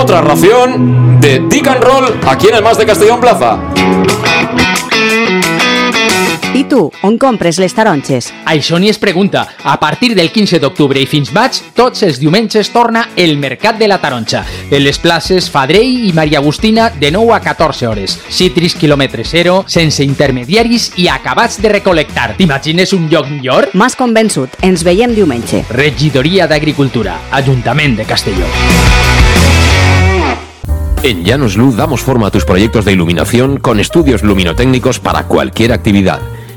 otra 0.00 0.20
ración 0.20 1.20
de 1.20 1.44
Dick 1.48 1.66
and 1.66 1.82
Roll 1.82 2.20
aquí 2.26 2.48
en 2.48 2.56
el 2.56 2.62
Más 2.62 2.78
de 2.78 2.86
Castellón 2.86 3.20
Plaza. 3.20 3.58
I 6.66 6.68
tu, 6.68 6.88
on 7.06 7.14
compres 7.14 7.60
les 7.62 7.70
taronges? 7.70 8.32
Això 8.50 8.80
ni 8.82 8.88
es 8.90 8.98
pregunta. 8.98 9.44
A 9.62 9.76
partir 9.78 10.16
del 10.18 10.32
15 10.34 10.58
d'octubre 10.58 10.98
i 10.98 11.06
fins 11.06 11.30
maig, 11.30 11.60
tots 11.78 12.02
els 12.02 12.18
diumenges 12.18 12.72
torna 12.74 13.04
el 13.14 13.36
Mercat 13.38 13.78
de 13.78 13.86
la 13.86 14.00
Taronja. 14.02 14.40
En 14.66 14.82
les 14.82 14.98
places 14.98 15.46
Fadrell 15.46 16.08
i 16.08 16.10
Maria 16.16 16.40
Agustina 16.40 16.88
de 16.90 17.12
9 17.14 17.36
a 17.36 17.40
14 17.44 17.86
hores. 17.86 18.16
Citris 18.34 18.74
quilòmetre 18.74 19.22
zero, 19.22 19.60
sense 19.70 20.02
intermediaris 20.02 20.88
i 20.98 21.06
acabats 21.06 21.60
de 21.62 21.70
recol·lectar. 21.76 22.32
T'imagines 22.40 22.96
un 22.98 23.06
lloc 23.12 23.30
millor? 23.30 23.70
M'has 23.78 23.94
convençut. 23.94 24.58
Ens 24.66 24.82
veiem 24.82 25.14
diumenge. 25.14 25.62
Regidoria 25.70 26.50
d'Agricultura, 26.50 27.20
Ajuntament 27.30 27.94
de 28.00 28.10
Castelló. 28.10 28.50
En 31.04 31.22
Llanos 31.22 31.56
Luz 31.56 31.76
damos 31.76 32.00
forma 32.00 32.26
a 32.26 32.30
tus 32.32 32.44
proyectos 32.44 32.84
de 32.84 32.90
iluminación 32.90 33.58
con 33.58 33.78
estudios 33.78 34.24
luminotécnicos 34.24 34.98
para 34.98 35.28
cualquier 35.28 35.72
actividad. 35.72 36.20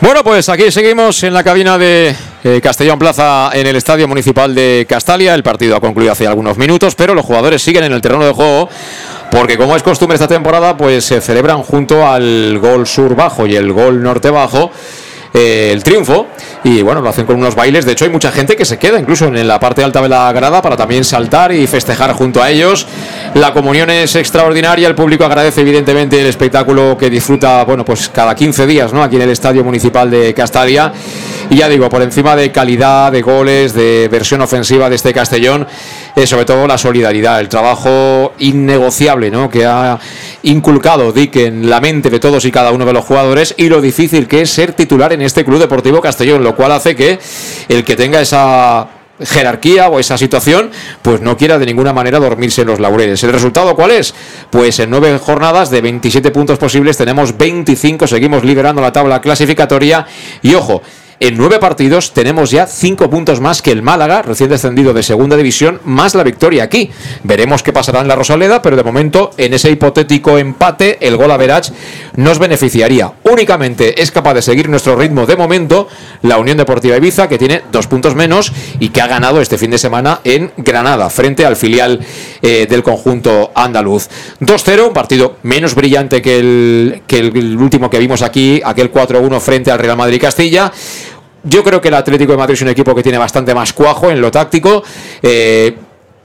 Bueno, 0.00 0.22
pues 0.22 0.48
aquí 0.50 0.70
seguimos 0.70 1.22
en 1.22 1.32
la 1.32 1.42
cabina 1.42 1.78
de 1.78 2.14
eh, 2.44 2.60
Castellón 2.62 2.98
Plaza 2.98 3.50
en 3.54 3.66
el 3.66 3.76
Estadio 3.76 4.06
Municipal 4.06 4.54
de 4.54 4.86
Castalia. 4.86 5.34
El 5.34 5.42
partido 5.42 5.74
ha 5.74 5.80
concluido 5.80 6.12
hace 6.12 6.26
algunos 6.26 6.58
minutos, 6.58 6.94
pero 6.94 7.14
los 7.14 7.24
jugadores 7.24 7.62
siguen 7.62 7.84
en 7.84 7.92
el 7.92 8.02
terreno 8.02 8.24
de 8.26 8.32
juego 8.32 8.68
porque 9.30 9.56
como 9.56 9.74
es 9.74 9.82
costumbre 9.82 10.14
esta 10.14 10.28
temporada, 10.28 10.76
pues 10.76 11.04
se 11.04 11.20
celebran 11.20 11.62
junto 11.62 12.06
al 12.06 12.58
gol 12.58 12.86
sur 12.86 13.16
bajo 13.16 13.46
y 13.46 13.56
el 13.56 13.72
gol 13.72 14.02
norte 14.02 14.30
bajo 14.30 14.70
eh, 15.38 15.70
el 15.70 15.82
triunfo 15.82 16.28
y 16.64 16.80
bueno, 16.80 17.02
lo 17.02 17.10
hacen 17.10 17.26
con 17.26 17.36
unos 17.36 17.54
bailes. 17.54 17.84
De 17.84 17.92
hecho, 17.92 18.06
hay 18.06 18.10
mucha 18.10 18.32
gente 18.32 18.56
que 18.56 18.64
se 18.64 18.78
queda 18.78 18.98
incluso 18.98 19.26
en 19.26 19.46
la 19.46 19.60
parte 19.60 19.84
alta 19.84 20.00
de 20.00 20.08
la 20.08 20.32
grada 20.32 20.62
para 20.62 20.78
también 20.78 21.04
saltar 21.04 21.52
y 21.52 21.66
festejar 21.66 22.12
junto 22.14 22.42
a 22.42 22.50
ellos. 22.50 22.86
La 23.34 23.52
comunión 23.52 23.90
es 23.90 24.16
extraordinaria. 24.16 24.88
El 24.88 24.94
público 24.94 25.26
agradece 25.26 25.60
evidentemente 25.60 26.18
el 26.18 26.26
espectáculo 26.26 26.96
que 26.98 27.10
disfruta, 27.10 27.64
bueno, 27.64 27.84
pues 27.84 28.08
cada 28.08 28.34
15 28.34 28.66
días, 28.66 28.94
¿no? 28.94 29.02
Aquí 29.02 29.16
en 29.16 29.22
el 29.22 29.30
Estadio 29.30 29.62
Municipal 29.62 30.10
de 30.10 30.32
Castalia. 30.32 30.92
Y 31.50 31.56
ya 31.56 31.68
digo, 31.68 31.88
por 31.88 32.02
encima 32.02 32.34
de 32.34 32.50
calidad, 32.50 33.12
de 33.12 33.22
goles, 33.22 33.72
de 33.74 34.08
versión 34.10 34.40
ofensiva 34.40 34.88
de 34.88 34.96
este 34.96 35.12
Castellón, 35.12 35.66
eh, 36.16 36.26
sobre 36.26 36.44
todo 36.44 36.66
la 36.66 36.78
solidaridad, 36.78 37.38
el 37.40 37.48
trabajo 37.48 38.32
innegociable 38.38 39.30
¿no? 39.30 39.48
que 39.48 39.64
ha 39.64 39.98
inculcado 40.42 41.12
Dick 41.12 41.36
en 41.36 41.68
la 41.68 41.80
mente 41.80 42.10
de 42.10 42.18
todos 42.18 42.44
y 42.44 42.50
cada 42.50 42.72
uno 42.72 42.84
de 42.84 42.92
los 42.92 43.04
jugadores 43.04 43.54
y 43.56 43.68
lo 43.68 43.80
difícil 43.80 44.26
que 44.26 44.42
es 44.42 44.50
ser 44.50 44.72
titular 44.72 45.12
en 45.12 45.22
este 45.26 45.44
Club 45.44 45.58
Deportivo 45.58 46.00
Castellón, 46.00 46.42
lo 46.42 46.56
cual 46.56 46.72
hace 46.72 46.96
que 46.96 47.18
el 47.68 47.84
que 47.84 47.96
tenga 47.96 48.20
esa 48.20 48.88
jerarquía 49.20 49.88
o 49.88 49.98
esa 49.98 50.18
situación, 50.18 50.70
pues 51.02 51.20
no 51.20 51.36
quiera 51.36 51.58
de 51.58 51.66
ninguna 51.66 51.92
manera 51.92 52.18
dormirse 52.18 52.62
en 52.62 52.68
los 52.68 52.80
laureles. 52.80 53.22
¿El 53.24 53.32
resultado 53.32 53.74
cuál 53.74 53.92
es? 53.92 54.14
Pues 54.50 54.78
en 54.78 54.90
nueve 54.90 55.18
jornadas 55.18 55.70
de 55.70 55.80
27 55.80 56.30
puntos 56.30 56.58
posibles 56.58 56.96
tenemos 56.96 57.36
25, 57.36 58.06
seguimos 58.06 58.44
liberando 58.44 58.82
la 58.82 58.92
tabla 58.92 59.20
clasificatoria 59.20 60.06
y 60.42 60.54
ojo, 60.54 60.82
En 61.18 61.38
nueve 61.38 61.58
partidos 61.58 62.12
tenemos 62.12 62.50
ya 62.50 62.66
cinco 62.66 63.08
puntos 63.08 63.40
más 63.40 63.62
que 63.62 63.70
el 63.70 63.80
Málaga, 63.80 64.20
recién 64.20 64.50
descendido 64.50 64.92
de 64.92 65.02
segunda 65.02 65.38
división, 65.38 65.80
más 65.86 66.14
la 66.14 66.22
victoria 66.22 66.64
aquí. 66.64 66.90
Veremos 67.24 67.62
qué 67.62 67.72
pasará 67.72 68.02
en 68.02 68.08
la 68.08 68.16
Rosaleda, 68.16 68.60
pero 68.60 68.76
de 68.76 68.82
momento, 68.82 69.30
en 69.38 69.54
ese 69.54 69.70
hipotético 69.70 70.36
empate, 70.36 70.98
el 71.00 71.16
gol 71.16 71.30
a 71.30 71.38
Verach 71.38 71.70
nos 72.16 72.38
beneficiaría. 72.38 73.14
Únicamente 73.22 74.02
es 74.02 74.10
capaz 74.10 74.34
de 74.34 74.42
seguir 74.42 74.68
nuestro 74.68 74.94
ritmo 74.94 75.24
de 75.24 75.36
momento 75.36 75.88
la 76.20 76.36
Unión 76.36 76.58
Deportiva 76.58 76.98
Ibiza, 76.98 77.30
que 77.30 77.38
tiene 77.38 77.62
dos 77.72 77.86
puntos 77.86 78.14
menos 78.14 78.52
y 78.78 78.90
que 78.90 79.00
ha 79.00 79.06
ganado 79.06 79.40
este 79.40 79.56
fin 79.56 79.70
de 79.70 79.78
semana 79.78 80.20
en 80.22 80.52
Granada, 80.58 81.08
frente 81.08 81.46
al 81.46 81.56
filial 81.56 81.98
eh, 82.42 82.66
del 82.68 82.82
conjunto 82.82 83.52
andaluz. 83.54 84.10
2-0, 84.42 84.88
un 84.88 84.92
partido 84.92 85.36
menos 85.44 85.74
brillante 85.74 86.20
que 86.20 86.38
el, 86.38 87.02
que 87.06 87.20
el 87.20 87.56
último 87.56 87.88
que 87.88 87.98
vimos 87.98 88.20
aquí, 88.20 88.60
aquel 88.62 88.92
4-1 88.92 89.40
frente 89.40 89.70
al 89.70 89.78
Real 89.78 89.96
Madrid 89.96 90.20
Castilla. 90.20 90.70
Yo 91.48 91.62
creo 91.62 91.80
que 91.80 91.88
el 91.88 91.94
Atlético 91.94 92.32
de 92.32 92.38
Madrid 92.38 92.54
es 92.54 92.62
un 92.62 92.68
equipo 92.68 92.94
que 92.94 93.02
tiene 93.02 93.18
bastante 93.18 93.54
más 93.54 93.72
cuajo 93.72 94.10
en 94.10 94.20
lo 94.20 94.30
táctico. 94.30 94.82
Eh, 95.22 95.76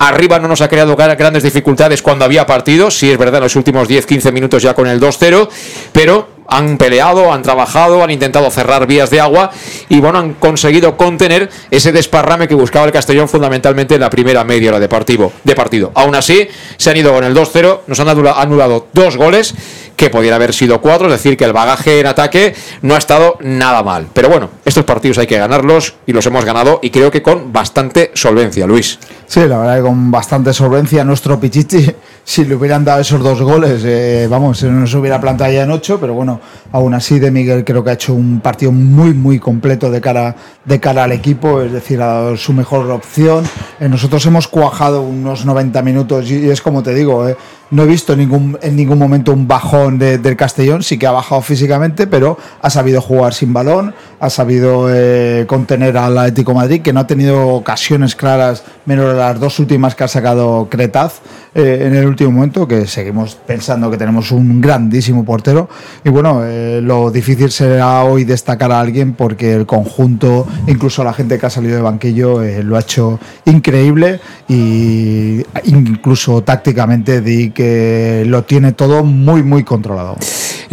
Arriba 0.01 0.39
no 0.39 0.47
nos 0.47 0.61
ha 0.61 0.67
creado 0.67 0.95
grandes 0.95 1.43
dificultades 1.43 2.01
cuando 2.01 2.25
había 2.25 2.47
partido, 2.47 2.89
sí 2.89 3.11
es 3.11 3.19
verdad, 3.19 3.35
en 3.35 3.43
los 3.43 3.55
últimos 3.55 3.87
10-15 3.87 4.31
minutos 4.31 4.63
ya 4.63 4.73
con 4.73 4.87
el 4.87 4.99
2-0, 4.99 5.47
pero 5.91 6.27
han 6.47 6.79
peleado, 6.79 7.31
han 7.31 7.43
trabajado, 7.43 8.03
han 8.03 8.09
intentado 8.09 8.49
cerrar 8.49 8.87
vías 8.87 9.11
de 9.11 9.21
agua 9.21 9.51
y 9.89 9.99
bueno, 9.99 10.17
han 10.17 10.33
conseguido 10.33 10.97
contener 10.97 11.51
ese 11.69 11.91
desparrame 11.91 12.47
que 12.47 12.55
buscaba 12.55 12.87
el 12.87 12.91
Castellón 12.91 13.29
fundamentalmente 13.29 13.93
en 13.93 14.01
la 14.01 14.09
primera 14.09 14.43
media 14.43 14.71
hora 14.71 14.79
de 14.79 14.89
partido. 14.89 15.31
De 15.43 15.53
partido. 15.53 15.91
Aún 15.93 16.15
así, 16.15 16.47
se 16.77 16.89
han 16.89 16.97
ido 16.97 17.13
con 17.13 17.23
el 17.23 17.35
2-0, 17.35 17.81
nos 17.85 17.99
han 17.99 18.09
anulado 18.09 18.87
dos 18.93 19.17
goles 19.17 19.53
que 20.01 20.09
podían 20.09 20.33
haber 20.33 20.51
sido 20.51 20.81
cuatro, 20.81 21.05
es 21.05 21.13
decir, 21.13 21.37
que 21.37 21.45
el 21.45 21.53
bagaje 21.53 21.99
en 21.99 22.07
ataque 22.07 22.55
no 22.81 22.95
ha 22.95 22.97
estado 22.97 23.37
nada 23.41 23.83
mal. 23.83 24.07
Pero 24.11 24.29
bueno, 24.29 24.49
estos 24.65 24.83
partidos 24.83 25.19
hay 25.19 25.27
que 25.27 25.37
ganarlos 25.37 25.93
y 26.07 26.11
los 26.11 26.25
hemos 26.25 26.43
ganado 26.43 26.79
y 26.81 26.89
creo 26.89 27.11
que 27.11 27.21
con 27.21 27.53
bastante 27.53 28.09
solvencia, 28.15 28.65
Luis. 28.65 28.97
Sí, 29.27 29.41
la 29.41 29.59
verdad 29.59 29.75
que 29.75 29.81
con 29.83 30.09
bastante 30.09 30.53
solvencia 30.53 31.03
nuestro 31.03 31.39
Pichichi, 31.39 31.85
si 32.23 32.45
le 32.45 32.55
hubieran 32.55 32.83
dado 32.83 33.01
esos 33.01 33.21
dos 33.21 33.43
goles, 33.43 33.83
eh, 33.85 34.25
vamos, 34.27 34.57
se 34.57 34.71
nos 34.71 34.91
hubiera 34.95 35.21
plantado 35.21 35.51
ya 35.51 35.65
en 35.65 35.71
ocho, 35.71 35.99
pero 35.99 36.15
bueno, 36.15 36.41
aún 36.71 36.95
así 36.95 37.19
de 37.19 37.29
Miguel 37.29 37.63
creo 37.63 37.83
que 37.83 37.91
ha 37.91 37.93
hecho 37.93 38.15
un 38.15 38.39
partido 38.39 38.71
muy, 38.71 39.13
muy 39.13 39.37
completo 39.37 39.91
de 39.91 40.01
cara, 40.01 40.35
de 40.65 40.79
cara 40.79 41.03
al 41.03 41.11
equipo, 41.11 41.61
es 41.61 41.71
decir, 41.71 42.01
ha 42.01 42.35
su 42.37 42.53
mejor 42.53 42.89
opción. 42.89 43.43
Eh, 43.79 43.87
nosotros 43.87 44.25
hemos 44.25 44.47
cuajado 44.47 45.03
unos 45.03 45.45
90 45.45 45.79
minutos 45.83 46.31
y, 46.31 46.49
es 46.49 46.59
como 46.59 46.81
te 46.81 46.95
digo, 46.95 47.29
eh, 47.29 47.37
no 47.71 47.83
he 47.83 47.85
visto 47.85 48.15
ningún, 48.15 48.57
en 48.61 48.75
ningún 48.75 48.99
momento 48.99 49.31
un 49.31 49.47
bajón 49.47 49.97
del 49.97 50.35
Castellón, 50.35 50.83
sí 50.83 50.97
que 50.97 51.07
ha 51.07 51.11
bajado 51.11 51.41
físicamente, 51.41 52.05
pero 52.05 52.37
ha 52.61 52.69
sabido 52.69 53.01
jugar 53.01 53.33
sin 53.33 53.53
balón, 53.53 53.95
ha 54.19 54.29
sabido 54.29 54.87
eh, 54.89 55.45
contener 55.47 55.97
al 55.97 56.17
Atlético 56.17 56.53
Madrid, 56.53 56.81
que 56.81 56.91
no 56.91 56.99
ha 56.99 57.07
tenido 57.07 57.47
ocasiones 57.47 58.15
claras, 58.15 58.63
menos 58.85 59.15
las 59.15 59.39
dos 59.39 59.57
últimas 59.59 59.95
que 59.95 60.03
ha 60.03 60.07
sacado 60.09 60.67
Cretaz 60.69 61.21
eh, 61.55 61.83
en 61.87 61.95
el 61.95 62.05
último 62.05 62.31
momento, 62.31 62.67
que 62.67 62.85
seguimos 62.87 63.35
pensando 63.35 63.89
que 63.89 63.97
tenemos 63.97 64.31
un 64.31 64.59
grandísimo 64.59 65.23
portero. 65.23 65.69
Y 66.03 66.09
bueno, 66.09 66.41
eh, 66.43 66.81
lo 66.83 67.09
difícil 67.09 67.51
será 67.51 68.03
hoy 68.03 68.25
destacar 68.25 68.71
a 68.73 68.81
alguien 68.81 69.13
porque 69.13 69.53
el 69.53 69.65
conjunto, 69.65 70.45
incluso 70.67 71.05
la 71.05 71.13
gente 71.13 71.39
que 71.39 71.45
ha 71.45 71.49
salido 71.49 71.77
de 71.77 71.81
banquillo, 71.81 72.41
lo 72.63 72.75
ha 72.75 72.81
hecho 72.81 73.19
increíble 73.45 74.19
y 74.49 75.41
incluso 75.65 76.43
tácticamente 76.43 77.21
di 77.21 77.51
lo 78.25 78.43
tiene 78.43 78.73
todo 78.73 79.03
muy, 79.03 79.43
muy 79.43 79.63
controlado. 79.63 80.17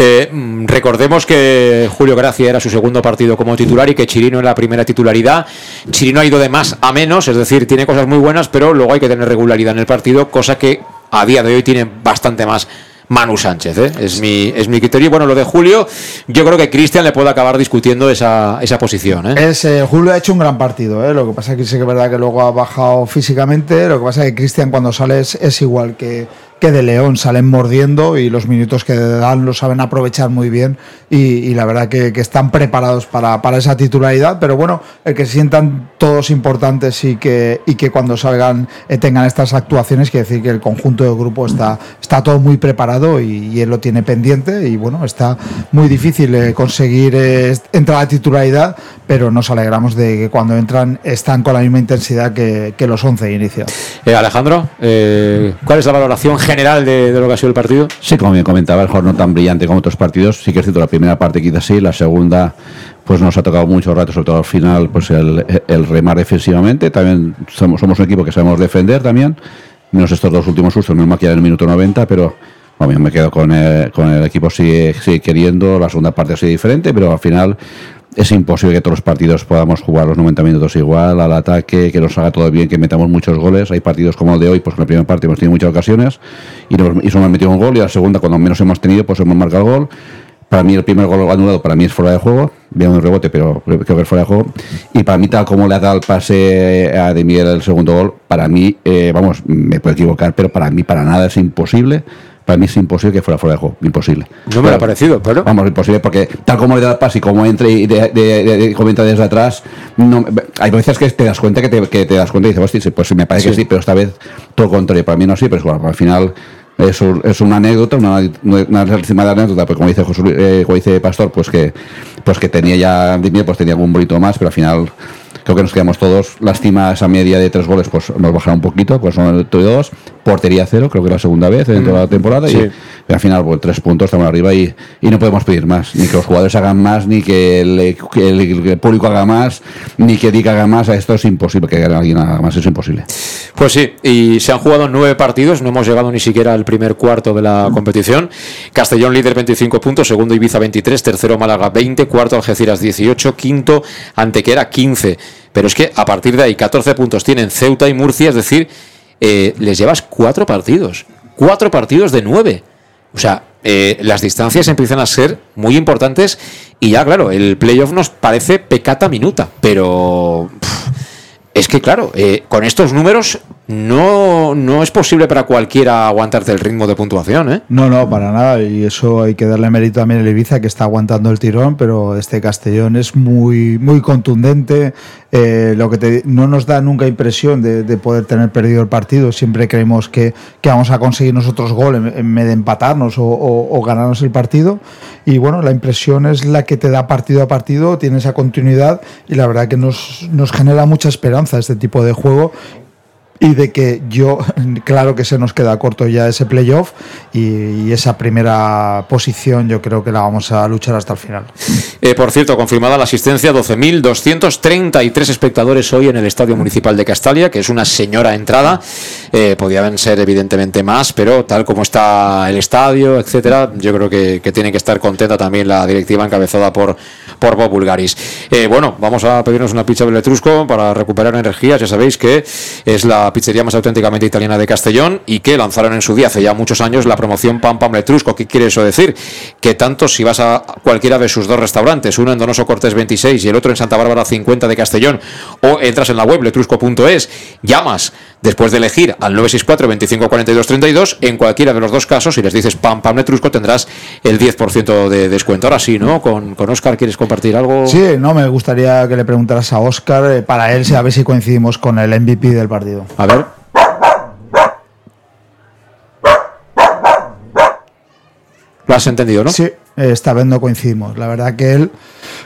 Eh, 0.01 0.29
mm, 0.31 0.67
recordemos 0.67 1.27
que 1.27 1.91
Julio 1.91 2.15
Gracia 2.15 2.49
era 2.49 2.61
su 2.61 2.71
segundo 2.71 3.03
partido 3.03 3.37
como 3.37 3.57
titular 3.57 3.91
y 3.91 3.97
que 3.97 4.07
Chirino 4.07 4.39
en 4.39 4.45
la 4.45 4.55
primera 4.55 4.85
titularidad. 4.85 5.45
Chirino 5.91 6.21
ha 6.21 6.25
ido 6.25 6.39
de 6.39 6.49
más 6.49 6.77
a 6.81 6.93
menos, 6.93 7.27
es 7.27 7.37
decir, 7.37 7.67
tiene 7.67 7.85
cosas 7.85 8.07
muy 8.07 8.19
buenas, 8.19 8.49
pero 8.49 8.73
luego 8.73 8.93
hay 8.93 9.01
que 9.01 9.09
tener 9.09 9.27
regularidad 9.27 9.73
en 9.73 9.81
el 9.81 9.87
partido, 9.87 10.31
cosa 10.31 10.57
que 10.57 10.81
a 11.11 11.27
día 11.27 11.43
de 11.43 11.57
hoy 11.57 11.63
tiene 11.65 11.85
bastante 11.85 12.47
más 12.47 12.69
Manu 13.09 13.37
Sánchez, 13.37 13.79
¿eh? 13.79 13.93
es, 14.01 14.21
mi, 14.21 14.53
es 14.55 14.69
mi 14.69 14.79
criterio. 14.79 15.11
Bueno, 15.11 15.27
lo 15.27 15.35
de 15.35 15.43
Julio, 15.43 15.89
yo 16.27 16.45
creo 16.45 16.59
que 16.59 16.71
Cristian 16.71 17.05
le 17.05 17.13
puede 17.13 17.31
acabar 17.31 17.59
discutiendo 17.59 18.09
esa, 18.11 18.59
esa 18.61 18.79
posición. 18.79 19.27
¿eh? 19.31 19.49
Es, 19.49 19.65
eh, 19.65 19.85
Julio 19.89 20.13
ha 20.13 20.19
hecho 20.19 20.33
un 20.33 20.39
gran 20.39 20.59
partido, 20.59 21.13
lo 21.13 21.27
que 21.27 21.33
pasa 21.33 21.53
es 21.53 21.59
que 21.59 21.65
sí 21.65 21.77
que 21.77 21.81
es 21.81 21.87
verdad 21.87 22.11
que 22.11 22.19
luego 22.19 22.43
ha 22.43 22.51
bajado 22.51 23.07
físicamente, 23.07 23.89
lo 23.89 23.99
que 23.99 24.05
pasa 24.05 24.25
es 24.25 24.31
que 24.31 24.35
Cristian 24.37 24.71
cuando 24.71 24.93
sale 24.93 25.21
es 25.21 25.63
igual 25.63 25.97
que 25.97 26.29
que 26.59 26.73
de 26.73 26.83
León 26.83 27.17
salen 27.17 27.49
mordiendo 27.49 28.19
y 28.19 28.31
los 28.31 28.49
minutos 28.49 28.85
que 28.85 28.95
dan 28.97 29.45
lo 29.45 29.55
saben 29.55 29.81
aprovechar 29.81 30.31
muy 30.31 30.51
bien 30.51 30.77
y, 31.11 31.55
la 31.55 31.65
verdad 31.65 31.89
que, 31.89 32.13
están 32.19 32.51
preparados 32.51 33.07
para, 33.07 33.41
esa 33.57 33.77
titularidad, 33.77 34.39
pero 34.39 34.57
bueno, 34.57 34.83
el 35.05 35.15
que 35.15 35.25
se 35.25 35.33
sientan 35.33 35.91
todos 35.99 36.31
importantes 36.31 37.03
y 37.05 37.17
que, 37.17 37.63
y 37.67 37.77
que 37.77 37.91
cuando 37.91 38.17
salgan 38.17 38.69
eh, 38.89 38.99
tengan 38.99 39.25
estas 39.25 39.55
actuaciones, 39.55 40.11
quiere 40.11 40.27
decir 40.27 40.43
que 40.43 40.51
el 40.51 40.61
conjunto 40.61 41.05
del 41.05 41.15
grupo 41.15 41.47
está, 41.47 41.79
está 42.01 42.23
todo 42.23 42.39
muy 42.41 42.57
preparado 42.57 43.21
y, 43.21 43.59
él 43.59 43.71
lo 43.71 43.81
tiene 43.81 44.03
pendiente 44.03 44.69
y 44.69 44.77
bueno, 44.77 45.05
está 45.05 45.37
muy 45.73 45.89
difícil 45.89 46.33
eh, 46.35 46.55
conseguir 46.55 47.15
eh, 47.17 47.57
entrar 47.73 47.99
a 47.99 48.01
la 48.03 48.09
titularidad, 48.09 48.77
pero 49.07 49.31
nos 49.31 49.51
alegramos 49.51 49.97
de 49.97 50.17
que 50.17 50.31
cuando 50.31 50.57
entran 50.57 51.01
están 51.03 51.43
con 51.43 51.55
la 51.55 51.61
misma 51.61 51.79
intensidad 51.79 52.33
que, 52.33 52.75
los 52.89 53.05
11 53.05 53.33
iniciados. 53.33 53.73
Alejandro, 54.07 54.69
¿cuál 54.79 55.79
es 55.79 55.87
la 55.87 55.93
valoración 55.93 56.39
general 56.49 56.83
de, 56.87 57.13
lo 57.13 57.29
que 57.29 57.35
ha 57.35 57.37
sido 57.37 57.49
el 57.49 57.55
partido? 57.55 57.89
Sí, 58.01 58.17
como 58.17 58.33
bien 58.33 58.43
comentaba, 58.43 58.81
el 58.81 58.89
juego 58.89 59.07
no 59.07 59.15
tan 59.15 59.35
brillante 59.35 59.67
como 59.67 59.81
otros 59.81 59.97
partidos. 59.97 60.43
Sí 60.43 60.51
que 60.51 60.61
es 60.61 60.65
cierto, 60.65 60.81
la 60.81 60.87
primera 60.87 61.19
parte 61.19 61.43
quizás 61.43 61.67
sí, 61.67 61.79
la 61.79 61.93
segunda 61.93 62.55
pues 63.05 63.21
nos 63.21 63.37
ha 63.37 63.43
tocado 63.43 63.67
mucho 63.67 63.95
rato, 63.95 64.13
sobre 64.13 64.25
todo 64.25 64.39
al 64.39 64.45
final, 64.45 64.89
pues 64.89 65.11
el, 65.11 65.45
remar 65.87 66.17
defensivamente. 66.17 66.91
También 66.91 67.35
somos, 67.49 67.81
somos 67.81 67.99
un 67.99 68.05
equipo 68.07 68.25
que 68.25 68.33
sabemos 68.33 68.59
defender 68.59 69.03
también. 69.03 69.37
Menos 69.93 70.11
estos 70.11 70.33
dos 70.33 70.47
últimos 70.47 70.73
sustos, 70.73 70.97
no 70.97 71.07
maquilla 71.07 71.33
en 71.33 71.39
el 71.39 71.43
minuto 71.43 71.67
90, 71.67 72.07
pero 72.07 72.35
bueno, 72.79 72.99
me 73.01 73.11
quedo 73.11 73.31
con 73.31 73.53
el, 73.53 73.91
con 73.93 74.09
el 74.09 74.25
equipo 74.25 74.49
sigue, 74.49 74.95
sigue 74.95 75.21
queriendo, 75.21 75.79
la 75.79 75.89
segunda 75.91 76.13
parte 76.13 76.37
sido 76.37 76.49
diferente, 76.49 76.95
pero 76.95 77.13
al 77.13 77.19
final 77.19 77.57
es 78.17 78.33
imposible 78.33 78.75
que 78.75 78.81
todos 78.81 78.99
los 78.99 79.03
partidos 79.03 79.45
podamos 79.45 79.81
jugar 79.81 80.07
los 80.07 80.17
90 80.17 80.43
minutos 80.43 80.77
igual, 80.77 81.21
al 81.21 81.33
ataque, 81.33 81.93
que 81.93 82.01
nos 82.01 82.17
haga 82.19 82.31
todo 82.31 82.51
bien, 82.51 82.69
que 82.69 82.79
metamos 82.79 83.09
muchos 83.09 83.39
goles. 83.39 83.71
Hay 83.71 83.81
partidos 83.81 84.17
como 84.17 84.35
el 84.35 84.41
de 84.41 84.49
hoy, 84.49 84.61
pues 84.61 84.75
en 84.77 84.81
la 84.81 84.87
primera 84.87 85.07
parte 85.07 85.27
hemos 85.27 85.39
tenido 85.39 85.53
muchas 85.53 85.71
ocasiones 85.71 86.21
y, 86.69 86.77
nos, 86.77 86.89
hemos 87.05 87.31
metido 87.31 87.51
un 87.51 87.59
gol 87.59 87.77
y 87.77 87.81
la 87.81 87.89
segunda, 87.89 88.19
cuando 88.19 88.39
menos 88.39 88.61
hemos 88.61 88.81
tenido, 88.81 89.05
pues 89.05 89.21
hemos 89.21 89.37
marcado 89.37 89.67
el 89.67 89.71
gol. 89.71 89.89
Para 90.49 90.63
mí 90.63 90.75
el 90.75 90.83
primer 90.83 91.07
gol 91.07 91.31
anulado 91.31 91.61
para 91.61 91.77
mí 91.77 91.85
es 91.85 91.93
fuera 91.93 92.11
de 92.11 92.17
juego, 92.17 92.51
bien 92.71 92.91
un 92.91 93.03
rebote, 93.03 93.29
pero 93.29 93.63
creo 93.67 93.97
que 93.97 94.03
es 94.03 94.09
fuera 94.09 94.23
de 94.23 94.27
juego. 94.27 94.47
Y 94.95 95.03
para 95.03 95.19
mí 95.19 95.29
tal 95.29 95.45
como 95.45 95.69
le 95.69 95.75
ha 95.75 95.79
dado 95.79 95.97
el 95.97 96.01
pase 96.01 96.91
a 96.97 97.13
De 97.13 97.23
Miguel 97.23 97.49
el 97.49 97.63
segundo 97.63 97.93
gol, 97.93 98.15
para 98.27 98.49
mí, 98.49 98.75
eh, 98.83 99.13
vamos, 99.15 99.43
me 99.45 99.79
puedo 99.79 99.93
equivocar, 99.93 100.35
pero 100.35 100.49
para 100.49 100.71
mí 100.71 100.85
para 100.85 101.05
nada 101.05 101.27
es 101.27 101.37
imposible 101.37 102.03
para 102.49 102.57
mí 102.57 102.65
es 102.65 102.75
imposible 102.79 103.13
que 103.13 103.21
fuera 103.21 103.37
fuera 103.37 103.53
de 103.53 103.59
juego, 103.59 103.77
imposible. 103.83 104.27
No 104.55 104.63
me 104.63 104.71
lo 104.71 104.77
ha 104.77 104.79
parecido, 104.79 105.23
pero... 105.23 105.45
Vamos, 105.45 105.67
imposible, 105.67 106.01
porque 106.01 106.27
tal 106.47 106.57
como 106.57 106.77
le 106.77 106.81
da 106.81 106.93
el 106.93 106.97
pase 106.97 107.19
y 107.19 107.21
como 107.21 107.45
entre 107.45 107.69
y 107.69 107.87
de, 107.87 108.09
de, 108.09 108.73
comenta 108.73 109.05
desde 109.05 109.23
atrás, 109.23 109.63
no, 109.99 110.25
hay 110.59 110.71
veces 110.71 110.97
que 110.97 111.11
te 111.11 111.25
das 111.25 111.39
cuenta 111.39 111.61
que 111.61 111.69
te, 111.69 111.87
que 111.89 112.07
te 112.07 112.15
das 112.15 112.31
cuenta 112.31 112.49
y 112.49 112.53
dices, 112.53 112.65
hostia, 112.65 112.91
pues 112.91 113.15
me 113.15 113.27
parece 113.27 113.51
que 113.51 113.55
sí, 113.55 113.67
pero 113.67 113.81
esta 113.81 113.93
vez 113.93 114.15
todo 114.55 114.69
lo 114.69 114.73
contrario. 114.73 115.05
Para 115.05 115.19
mí 115.19 115.27
no 115.27 115.37
sí, 115.37 115.47
pero 115.51 115.63
bueno, 115.63 115.87
al 115.87 115.95
final 115.95 116.33
es, 116.79 117.03
es 117.03 117.41
una 117.43 117.57
anécdota, 117.57 117.97
una, 117.97 118.19
una, 118.43 118.63
una 118.67 119.31
anécdota, 119.31 119.67
pues 119.67 119.77
como 119.77 119.89
dice, 119.91 120.03
José, 120.03 120.23
eh, 120.27 120.63
como 120.65 120.77
dice 120.77 120.99
Pastor, 121.01 121.31
pues 121.31 121.51
que, 121.51 121.75
pues 122.25 122.39
que 122.39 122.49
tenía 122.49 122.77
ya, 122.77 123.21
pues 123.45 123.59
tenía 123.59 123.75
algún 123.75 123.93
bonito 123.93 124.19
más, 124.19 124.39
pero 124.39 124.49
al 124.49 124.55
final 124.55 124.91
creo 125.45 125.55
que 125.55 125.63
nos 125.63 125.73
quedamos 125.75 125.99
todos. 125.99 126.37
Lástima 126.41 126.93
esa 126.93 127.09
media 127.09 127.39
de 127.39 127.51
tres 127.51 127.67
goles, 127.67 127.91
pues 127.91 128.11
nos 128.17 128.33
bajaron 128.33 128.55
un 128.55 128.63
poquito, 128.63 128.99
pues 128.99 129.17
son 129.17 129.47
dos. 129.51 129.91
Portería 130.29 130.67
cero, 130.67 130.91
creo 130.91 131.03
que 131.03 131.09
la 131.09 131.19
segunda 131.19 131.49
vez 131.49 131.69
dentro 131.69 131.95
de 131.95 132.01
la 132.01 132.07
mm. 132.07 132.11
temporada. 132.11 132.51
Y, 132.51 132.71
al 133.09 133.21
final, 133.21 133.43
pues 133.45 133.63
tres 133.63 133.81
puntos, 133.81 134.05
estamos 134.05 134.27
arriba 134.27 134.53
y, 134.53 134.75
y, 135.01 135.09
no 135.09 135.19
podemos 135.19 135.43
pedir 135.43 135.65
más. 135.65 135.95
Ni 135.95 136.07
que 136.07 136.17
los 136.19 136.27
jugadores 136.27 136.55
hagan 136.55 136.83
más, 136.83 137.07
ni 137.07 137.23
que 137.23 137.63
el, 137.63 138.79
público 138.79 139.07
haga 139.07 139.25
más, 139.25 139.63
ni 139.97 140.19
que 140.19 140.31
Dick 140.31 140.47
haga 140.49 140.67
más. 140.67 140.91
Esto 140.91 141.15
es 141.15 141.25
imposible, 141.25 141.67
que 141.67 141.83
alguien 141.83 142.19
haga 142.19 142.43
más, 142.43 142.55
es 142.57 142.67
imposible. 142.67 143.07
Pues 143.55 143.73
sí, 143.73 143.95
y 144.03 144.39
se 144.41 144.53
han 144.53 144.59
jugado 144.59 144.87
nueve 144.87 145.15
partidos, 145.15 145.63
no 145.63 145.71
hemos 145.71 145.89
llegado 145.89 146.13
ni 146.13 146.21
siquiera 146.21 146.53
al 146.53 146.67
primer 146.67 146.97
cuarto 146.97 147.33
de 147.33 147.41
la 147.41 147.71
competición. 147.73 148.29
Castellón 148.75 149.15
líder 149.15 149.35
25 149.35 149.81
puntos, 149.81 150.09
segundo 150.09 150.35
Ibiza 150.35 150.59
23, 150.59 151.03
tercero 151.03 151.39
Málaga 151.39 151.71
20, 151.71 152.07
cuarto 152.07 152.37
Algeciras 152.37 152.81
18, 152.81 153.35
quinto 153.35 153.83
Antequera 154.17 154.69
15. 154.69 155.17
Pero 155.55 155.67
es 155.67 155.75
que 155.75 155.91
a 155.97 156.05
partir 156.05 156.37
de 156.37 156.43
ahí 156.43 156.55
14 156.55 156.95
puntos 156.95 157.25
tienen 157.25 157.51
Ceuta 157.51 157.89
y 157.89 157.95
Murcia, 157.95 158.29
es 158.29 158.35
decir, 158.35 158.69
eh, 159.21 159.55
les 159.59 159.79
llevas 159.79 160.03
cuatro 160.03 160.47
partidos. 160.47 161.07
Cuatro 161.37 161.71
partidos 161.71 162.13
de 162.13 162.23
nueve. 162.23 162.63
O 163.15 163.19
sea, 163.19 163.45
eh, 163.65 163.99
las 164.01 164.21
distancias 164.21 164.69
empiezan 164.69 165.01
a 165.01 165.07
ser 165.07 165.39
muy 165.57 165.77
importantes 165.77 166.39
y 166.81 166.91
ya, 166.91 167.05
claro, 167.05 167.31
el 167.31 167.57
playoff 167.57 167.93
nos 167.93 168.11
parece 168.11 168.59
pecata 168.59 169.09
minuta, 169.09 169.49
pero 169.61 170.51
es 171.55 171.67
que, 171.67 171.81
claro, 171.81 172.13
eh, 172.15 172.45
con 172.49 172.65
estos 172.65 172.93
números 172.93 173.41
no, 173.69 174.55
no 174.55 174.83
es 174.83 174.91
posible 174.91 175.29
para 175.29 175.43
cualquiera 175.45 176.09
aguantarte 176.09 176.53
el 176.53 176.59
ritmo 176.59 176.87
de 176.87 176.97
puntuación, 176.97 177.53
¿eh? 177.53 177.63
No, 177.69 177.91
no, 177.91 178.09
para 178.09 178.33
nada. 178.33 178.63
Y 178.63 178.83
eso 178.85 179.23
hay 179.23 179.35
que 179.35 179.45
darle 179.45 179.69
mérito 179.69 180.01
también 180.01 180.21
al 180.21 180.29
Ibiza, 180.29 180.61
que 180.61 180.67
está 180.67 180.85
aguantando 180.85 181.31
el 181.31 181.39
tirón, 181.39 181.77
pero 181.77 182.17
este 182.17 182.41
Castellón 182.41 182.97
es 182.97 183.15
muy, 183.15 183.79
muy 183.79 184.01
contundente. 184.01 184.95
Eh, 185.33 185.75
lo 185.77 185.91
que 185.91 186.23
no 186.25 186.47
nos 186.47 186.65
da 186.65 186.81
nunca 186.81 187.07
impresión 187.07 187.61
de, 187.61 187.83
de 187.83 187.97
poder 187.99 188.25
tener 188.25 188.51
perdido 188.51 188.81
el 188.81 188.89
partido. 188.89 189.33
Siempre 189.33 189.69
creemos 189.69 190.09
que, 190.09 190.33
que 190.63 190.71
vamos 190.71 190.91
a 190.91 190.99
conseguir 190.99 191.35
nosotros 191.35 191.73
gol 191.75 191.95
en, 191.97 192.07
en 192.17 192.35
vez 192.35 192.47
de 192.47 192.53
empatarnos 192.53 193.19
o, 193.19 193.25
o- 193.25 193.79
o 193.79 193.83
ganarnos 193.83 194.23
el 194.23 194.31
partido. 194.31 194.81
Y 195.27 195.37
bueno, 195.37 195.61
la 195.61 195.73
impresión 195.73 196.25
es 196.25 196.47
la 196.47 196.63
que 196.65 196.79
te 196.79 196.89
da 196.89 197.07
partido 197.07 197.43
a 197.43 197.49
partido, 197.49 197.99
tiene 197.99 198.17
esa 198.17 198.33
continuidad 198.33 199.03
y 199.29 199.35
la 199.35 199.47
verdad 199.47 199.69
que 199.69 199.77
nos, 199.77 200.27
nos 200.33 200.53
genera 200.53 200.87
mucha 200.87 201.11
esperanza 201.11 201.59
este 201.59 201.77
tipo 201.77 202.03
de 202.03 202.13
juego 202.15 202.53
y 203.41 203.55
de 203.55 203.73
que 203.73 204.03
yo, 204.09 204.39
claro 204.85 205.15
que 205.15 205.25
se 205.25 205.39
nos 205.39 205.53
queda 205.53 205.79
corto 205.79 206.07
ya 206.07 206.29
ese 206.29 206.47
playoff 206.47 206.93
y, 207.33 207.89
y 207.89 207.93
esa 207.93 208.19
primera 208.19 209.07
posición 209.09 209.69
yo 209.69 209.81
creo 209.81 210.03
que 210.03 210.13
la 210.13 210.21
vamos 210.21 210.53
a 210.53 210.67
luchar 210.69 210.95
hasta 210.95 211.13
el 211.13 211.19
final. 211.19 211.45
Eh, 212.01 212.15
por 212.15 212.31
cierto, 212.31 212.57
confirmada 212.57 212.97
la 212.97 213.05
asistencia, 213.05 213.53
12.233 213.53 215.29
espectadores 215.29 215.93
hoy 215.93 216.09
en 216.09 216.17
el 216.17 216.27
Estadio 216.27 216.57
Municipal 216.57 216.97
de 216.97 217.05
Castalia, 217.05 217.51
que 217.51 217.59
es 217.59 217.69
una 217.69 217.85
señora 217.85 218.35
entrada. 218.35 218.81
Eh, 219.33 219.57
podían 219.59 219.99
ser 219.99 220.19
evidentemente 220.21 220.83
más, 220.83 221.13
pero 221.13 221.45
tal 221.45 221.65
como 221.65 221.83
está 221.83 222.49
el 222.49 222.57
estadio, 222.57 223.19
etcétera, 223.19 223.73
yo 223.77 223.93
creo 223.95 224.09
que, 224.09 224.41
tiene 224.53 224.71
que 224.71 224.79
estar 224.79 224.99
contenta 224.99 225.37
también 225.37 225.69
la 225.69 225.87
directiva 225.87 226.25
encabezada 226.25 226.73
por, 226.73 226.97
por 227.39 227.57
Bob 227.57 227.71
Bulgaris. 227.71 228.17
Eh, 228.51 228.67
bueno, 228.67 228.97
vamos 228.99 229.25
a 229.25 229.45
pedirnos 229.45 229.73
una 229.73 229.85
pizza 229.85 230.05
Beletrusco 230.05 230.67
para 230.67 230.95
recuperar 230.95 231.35
energías. 231.35 231.81
Ya 231.81 231.87
sabéis 231.87 232.17
que 232.17 232.45
es 232.85 233.05
la 233.05 233.28
pizzería 233.33 233.65
más 233.65 233.75
auténticamente 233.75 234.27
italiana 234.27 234.59
de 234.59 234.67
Castellón 234.67 235.21
y 235.27 235.41
que 235.41 235.57
lanzaron 235.57 235.93
en 235.93 236.03
su 236.03 236.15
día, 236.15 236.29
hace 236.29 236.43
ya 236.43 236.55
muchos 236.55 236.81
años, 236.81 237.07
la 237.07 237.17
promoción 237.17 237.61
Pam 237.61 237.79
Pam 237.79 237.93
Letrusco. 237.93 238.35
¿Qué 238.35 238.47
quiere 238.47 238.67
eso 238.67 238.83
decir? 238.85 239.15
Que 239.61 239.75
tanto 239.75 240.09
si 240.09 240.25
vas 240.25 240.41
a 240.41 240.63
cualquiera 240.83 241.19
de 241.19 241.29
sus 241.29 241.47
dos 241.47 241.59
restaurantes, 241.59 242.19
uno 242.19 242.33
en 242.33 242.39
Donoso 242.39 242.67
Cortés 242.67 242.95
26 242.95 243.45
y 243.45 243.49
el 243.49 243.57
otro 243.57 243.71
en 243.71 243.77
Santa 243.77 243.97
Bárbara 243.97 244.25
50 244.25 244.69
de 244.69 244.77
Castellón, 244.77 245.21
o 245.63 245.79
entras 245.81 246.11
en 246.11 246.17
la 246.17 246.25
web 246.25 246.43
letrusco.es, 246.43 247.29
llamas 247.63 248.13
después 248.43 248.71
de 248.71 248.79
elegir 248.79 249.17
al 249.21 249.35
964 249.35 249.89
25 249.89 250.29
42 250.29 250.67
32, 250.67 251.19
en 251.21 251.37
cualquiera 251.37 251.73
de 251.73 251.81
los 251.81 251.91
dos 251.91 252.07
casos, 252.07 252.39
y 252.39 252.43
les 252.43 252.53
dices 252.53 252.77
Pam 252.77 253.03
Pam 253.03 253.17
Letrusco, 253.17 253.51
tendrás 253.51 253.89
el 254.23 254.39
10% 254.39 255.09
de 255.09 255.29
descuento. 255.29 255.67
Ahora 255.67 255.79
sí, 255.79 255.99
¿no? 255.99 256.21
Con, 256.21 256.55
con 256.55 256.71
Oscar, 256.71 256.97
¿quieres 256.97 257.17
compartir 257.17 257.57
algo? 257.57 257.87
Sí, 257.87 258.03
no, 258.19 258.35
me 258.35 258.47
gustaría 258.49 259.07
que 259.09 259.17
le 259.17 259.25
preguntaras 259.25 259.73
a 259.73 259.81
Oscar 259.81 260.31
eh, 260.31 260.43
para 260.43 260.73
él, 260.73 260.85
a 260.95 261.03
ver 261.03 261.13
si 261.13 261.25
coincidimos 261.25 261.79
con 261.79 261.99
el 261.99 262.19
MVP 262.21 262.49
del 262.51 262.69
partido. 262.69 263.05
A 263.19 263.27
ver. 263.27 263.45
Lo 268.87 268.95
has 268.95 269.07
entendido, 269.07 269.45
¿no? 269.45 269.51
Sí, 269.51 269.69
esta 269.97 270.33
vez 270.33 270.47
no 270.47 270.61
coincidimos. 270.61 271.19
La 271.19 271.27
verdad 271.27 271.57
que 271.57 271.73
él, 271.75 271.91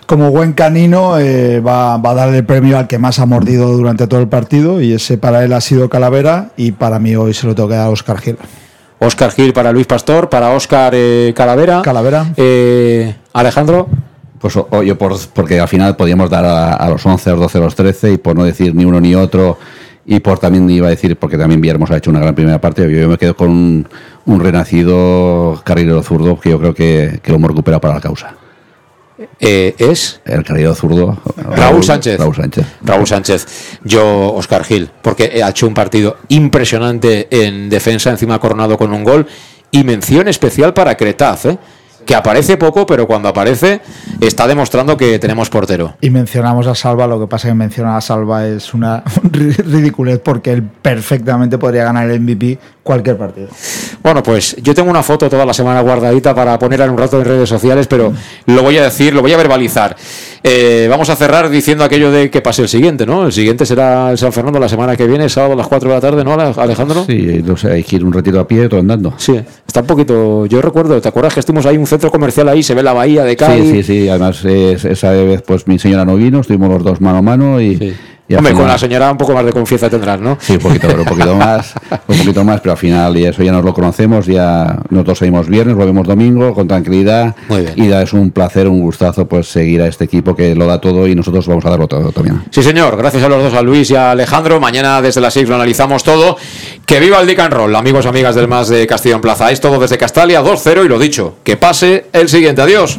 como 0.07 0.31
buen 0.33 0.55
canino, 0.55 1.19
eh, 1.19 1.61
va, 1.61 1.97
va 1.99 2.11
a 2.11 2.15
darle 2.15 2.39
el 2.39 2.45
premio 2.47 2.79
al 2.79 2.89
que 2.89 2.99
más 2.99 3.21
ha 3.21 3.27
mordido 3.27 3.69
durante 3.69 4.07
todo 4.09 4.21
el 4.21 4.29
partido 4.29 4.81
y 4.81 4.93
ese 4.93 5.19
para 5.19 5.45
él 5.45 5.53
ha 5.53 5.61
sido 5.61 5.89
Calavera 5.89 6.51
y 6.57 6.73
para 6.73 6.99
mí 6.99 7.15
hoy 7.15 7.33
se 7.33 7.47
lo 7.47 7.55
tengo 7.55 7.69
que 7.69 7.77
dar 7.77 7.87
a 7.87 7.91
Oscar 7.91 8.19
Gil. 8.19 8.39
Oscar 8.99 9.31
Gil 9.31 9.53
para 9.53 9.71
Luis 9.73 9.87
Pastor, 9.87 10.29
para 10.29 10.51
Oscar 10.51 10.93
eh, 10.97 11.33
Calavera. 11.37 11.83
Calavera. 11.83 12.27
Eh, 12.37 13.15
Alejandro. 13.33 13.89
Pues 14.41 14.57
o- 14.57 14.67
o 14.73 14.83
yo 14.83 14.99
por, 14.99 15.17
porque 15.33 15.61
al 15.61 15.69
final 15.69 15.95
podíamos 15.95 16.29
dar 16.29 16.45
a, 16.45 16.73
a 16.75 16.89
los 16.91 17.07
11, 17.07 17.31
a 17.31 17.33
los 17.35 17.43
12, 17.43 17.59
a 17.59 17.61
los 17.61 17.75
13 17.77 18.13
y 18.15 18.17
por 18.19 18.35
no 18.35 18.43
decir 18.43 18.75
ni 18.75 18.85
uno 18.85 19.01
ni 19.01 19.15
otro 19.15 19.59
y 20.05 20.21
por 20.21 20.39
también 20.39 20.69
iba 20.71 20.89
a 20.89 20.91
decir, 20.91 21.17
porque 21.17 21.39
también 21.39 21.61
Villarmos 21.61 21.91
ha 21.91 21.97
hecho 21.97 22.11
una 22.11 22.21
gran 22.21 22.35
primera 22.35 22.61
parte, 22.61 22.91
yo 22.91 23.09
me 23.09 23.19
quedo 23.19 23.37
con 23.37 23.51
un, 23.51 23.89
un 24.27 24.41
renacido 24.41 25.61
carrilero 25.65 26.03
zurdo 26.03 26.39
que 26.39 26.51
yo 26.51 26.59
creo 26.59 26.75
que, 26.75 27.21
que 27.23 27.31
lo 27.31 27.37
hemos 27.37 27.51
recuperado 27.51 27.81
para 27.81 27.95
la 27.95 28.01
causa. 28.01 28.35
Eh, 29.39 29.75
es 29.79 30.21
El 30.25 30.43
carrilero 30.45 30.75
zurdo. 30.75 31.19
Raúl 31.37 31.85
Sánchez. 31.85 32.19
Raúl 32.19 32.35
Sánchez. 32.35 32.67
Raúl 32.83 33.07
Sánchez. 33.07 33.79
Yo, 33.85 34.35
Oscar 34.35 34.65
Gil, 34.65 34.91
porque 35.01 35.43
ha 35.43 35.51
hecho 35.51 35.67
un 35.67 35.75
partido 35.75 36.17
impresionante 36.29 37.29
en 37.31 37.69
defensa, 37.69 38.11
encima 38.11 38.39
coronado 38.39 38.77
con 38.77 38.93
un 38.93 39.05
gol. 39.05 39.27
Y 39.71 39.85
mención 39.85 40.29
especial 40.29 40.75
para 40.75 40.97
Cretaz, 40.97 41.47
¿eh? 41.47 41.59
Que 42.05 42.15
aparece 42.15 42.57
poco, 42.57 42.87
pero 42.87 43.07
cuando 43.07 43.29
aparece 43.29 43.81
está 44.21 44.47
demostrando 44.47 44.97
que 44.97 45.19
tenemos 45.19 45.51
portero. 45.51 45.95
Y 46.01 46.11
mencionamos 46.11 46.67
a 46.67 46.75
Salva, 46.75 47.07
lo 47.07 47.21
que 47.21 47.27
pasa 47.27 47.49
que 47.49 47.55
mencionar 47.55 47.97
a 47.97 48.01
Salva 48.01 48.47
es 48.47 48.75
una 48.75 49.05
ri- 49.23 49.57
ridiculez 49.57 50.21
porque 50.23 50.53
él 50.53 50.63
perfectamente 50.63 51.59
podría 51.59 51.85
ganar 51.85 52.09
el 52.11 52.21
MVP 52.21 52.59
cualquier 52.83 53.17
partido. 53.17 53.49
Bueno, 54.03 54.23
pues 54.23 54.57
yo 54.63 54.75
tengo 54.75 54.91
una 54.91 55.03
foto 55.05 55.29
toda 55.31 55.47
la 55.47 55.55
semana 55.55 55.81
guardadita 55.81 56.35
para 56.35 56.59
ponerla 56.59 56.87
en 56.87 56.91
un 56.93 56.99
rato 56.99 57.19
en 57.19 57.25
redes 57.25 57.49
sociales, 57.49 57.87
pero 57.87 58.13
lo 58.47 58.63
voy 58.63 58.77
a 58.79 58.83
decir, 58.83 59.15
lo 59.15 59.23
voy 59.23 59.33
a 59.33 59.37
verbalizar. 59.37 59.95
Eh, 60.43 60.89
vamos 60.91 61.09
a 61.09 61.15
cerrar 61.15 61.49
diciendo 61.49 61.85
aquello 61.85 62.11
de 62.11 62.29
que 62.29 62.41
pase 62.43 62.63
el 62.63 62.69
siguiente, 62.69 63.07
¿no? 63.07 63.27
El 63.27 63.33
siguiente 63.33 63.65
será 63.65 64.11
el 64.11 64.19
San 64.19 64.33
Fernando 64.33 64.59
la 64.59 64.69
semana 64.69 64.97
que 64.97 65.07
viene, 65.07 65.29
sábado 65.29 65.53
a 65.53 65.57
las 65.57 65.69
4 65.69 65.89
de 65.89 65.95
la 65.95 66.01
tarde, 66.01 66.25
¿no, 66.25 66.33
Alejandro? 66.33 67.05
Sí, 67.05 67.41
no 67.45 67.57
sé, 67.57 67.71
hay 67.71 67.85
que 67.85 67.97
ir 67.97 68.05
un 68.05 68.13
retiro 68.13 68.41
a 68.41 68.49
pie, 68.49 68.67
otro 68.67 68.81
andando. 68.81 69.15
Sí, 69.19 69.41
está 69.65 69.81
un 69.83 69.87
poquito. 69.87 70.47
Yo 70.47 70.61
recuerdo, 70.61 71.01
¿te 71.01 71.09
acuerdas 71.09 71.35
que 71.35 71.41
estuvimos 71.41 71.65
ahí 71.67 71.77
un 71.77 71.87
centro 71.93 72.11
comercial 72.11 72.49
ahí? 72.49 72.63
Se 72.63 72.75
ve 72.75 72.83
la 72.83 72.93
bahía 72.95 73.23
de 73.25 73.37
Cádiz. 73.37 73.65
Sí, 73.71 73.83
sí, 73.83 74.03
sí. 74.03 74.09
Además, 74.09 74.45
es- 74.45 74.85
esa 74.85 75.11
vez, 75.13 75.43
pues 75.43 75.67
mi 75.69 75.79
señora 75.79 76.05
no 76.05 76.17
vino, 76.17 76.41
estuvimos 76.41 76.69
los 76.71 76.83
dos 76.83 77.01
mano 77.01 77.19
a 77.19 77.23
mano 77.23 77.61
y. 77.61 77.95
y 78.29 78.35
Hombre, 78.35 78.53
con 78.53 78.67
la 78.67 78.79
señora 78.79 79.11
un 79.11 79.19
poco 79.19 79.35
más 79.35 79.45
de 79.45 79.53
confianza 79.53 79.91
tendrás, 79.91 80.21
¿no? 80.21 80.39
Sí, 80.41 80.55
un 80.55 80.61
poquito, 80.61 80.87
pero 80.87 81.03
un 81.03 81.09
poquito 81.09 81.35
más, 81.35 81.75
un 82.07 82.17
poquito 82.19 82.45
más, 82.45 82.61
pero 82.61 82.73
al 82.73 82.79
final 82.79 83.17
y 83.17 83.25
eso 83.25 83.43
ya 83.43 83.53
nos 83.53 83.65
lo 83.65 83.75
conocemos, 83.75 84.27
ya 84.27 84.79
nosotros 84.91 85.19
salimos 85.19 85.49
viernes, 85.49 85.75
volvemos 85.75 86.07
domingo 86.07 86.55
con 86.55 86.69
tranquilidad 86.69 87.35
y 87.77 87.89
ya 87.89 88.03
es 88.03 88.13
un 88.13 88.31
placer, 88.31 88.69
un 88.69 88.81
gustazo 88.81 89.27
pues 89.27 89.49
seguir 89.49 89.83
a 89.83 89.87
este 89.87 90.05
equipo 90.05 90.35
que 90.35 90.55
lo 90.55 90.67
da 90.67 90.81
todo 90.81 91.07
y 91.07 91.15
nosotros 91.15 91.47
vamos 91.47 91.65
a 91.67 91.71
darlo 91.71 91.89
todo 91.89 92.13
también. 92.13 92.43
Sí, 92.51 92.63
señor. 92.63 92.97
Gracias 92.97 93.23
a 93.23 93.29
los 93.29 93.43
dos, 93.43 93.55
a 93.55 93.63
Luis 93.63 93.91
y 93.91 93.97
a 93.97 94.13
Alejandro. 94.13 94.61
Mañana 94.61 95.03
desde 95.03 95.21
las 95.21 95.35
6 95.35 95.49
lo 95.49 95.57
analizamos 95.57 96.05
todo. 96.05 96.37
Que 96.87 97.01
viva 97.01 97.21
el 97.21 97.27
Dick 97.27 97.39
and 97.41 97.53
Roll, 97.53 97.75
amigos, 97.75 98.07
amigas 98.07 98.35
del 98.35 98.49
Más 98.49 98.69
de 98.69 98.87
Castillo 98.87 99.17
en 99.17 99.21
Plaza. 99.21 99.51
Es 99.51 99.61
todo 99.61 99.79
desde 99.79 99.99
Castalia, 99.99 100.43
2-0 100.43 100.85
y 100.85 100.89
lo 100.89 100.99
dicho. 100.99 101.37
Que 101.43 101.57
pase 101.57 102.07
el 102.13 102.29
siguiente. 102.29 102.63
Adiós. 102.63 102.99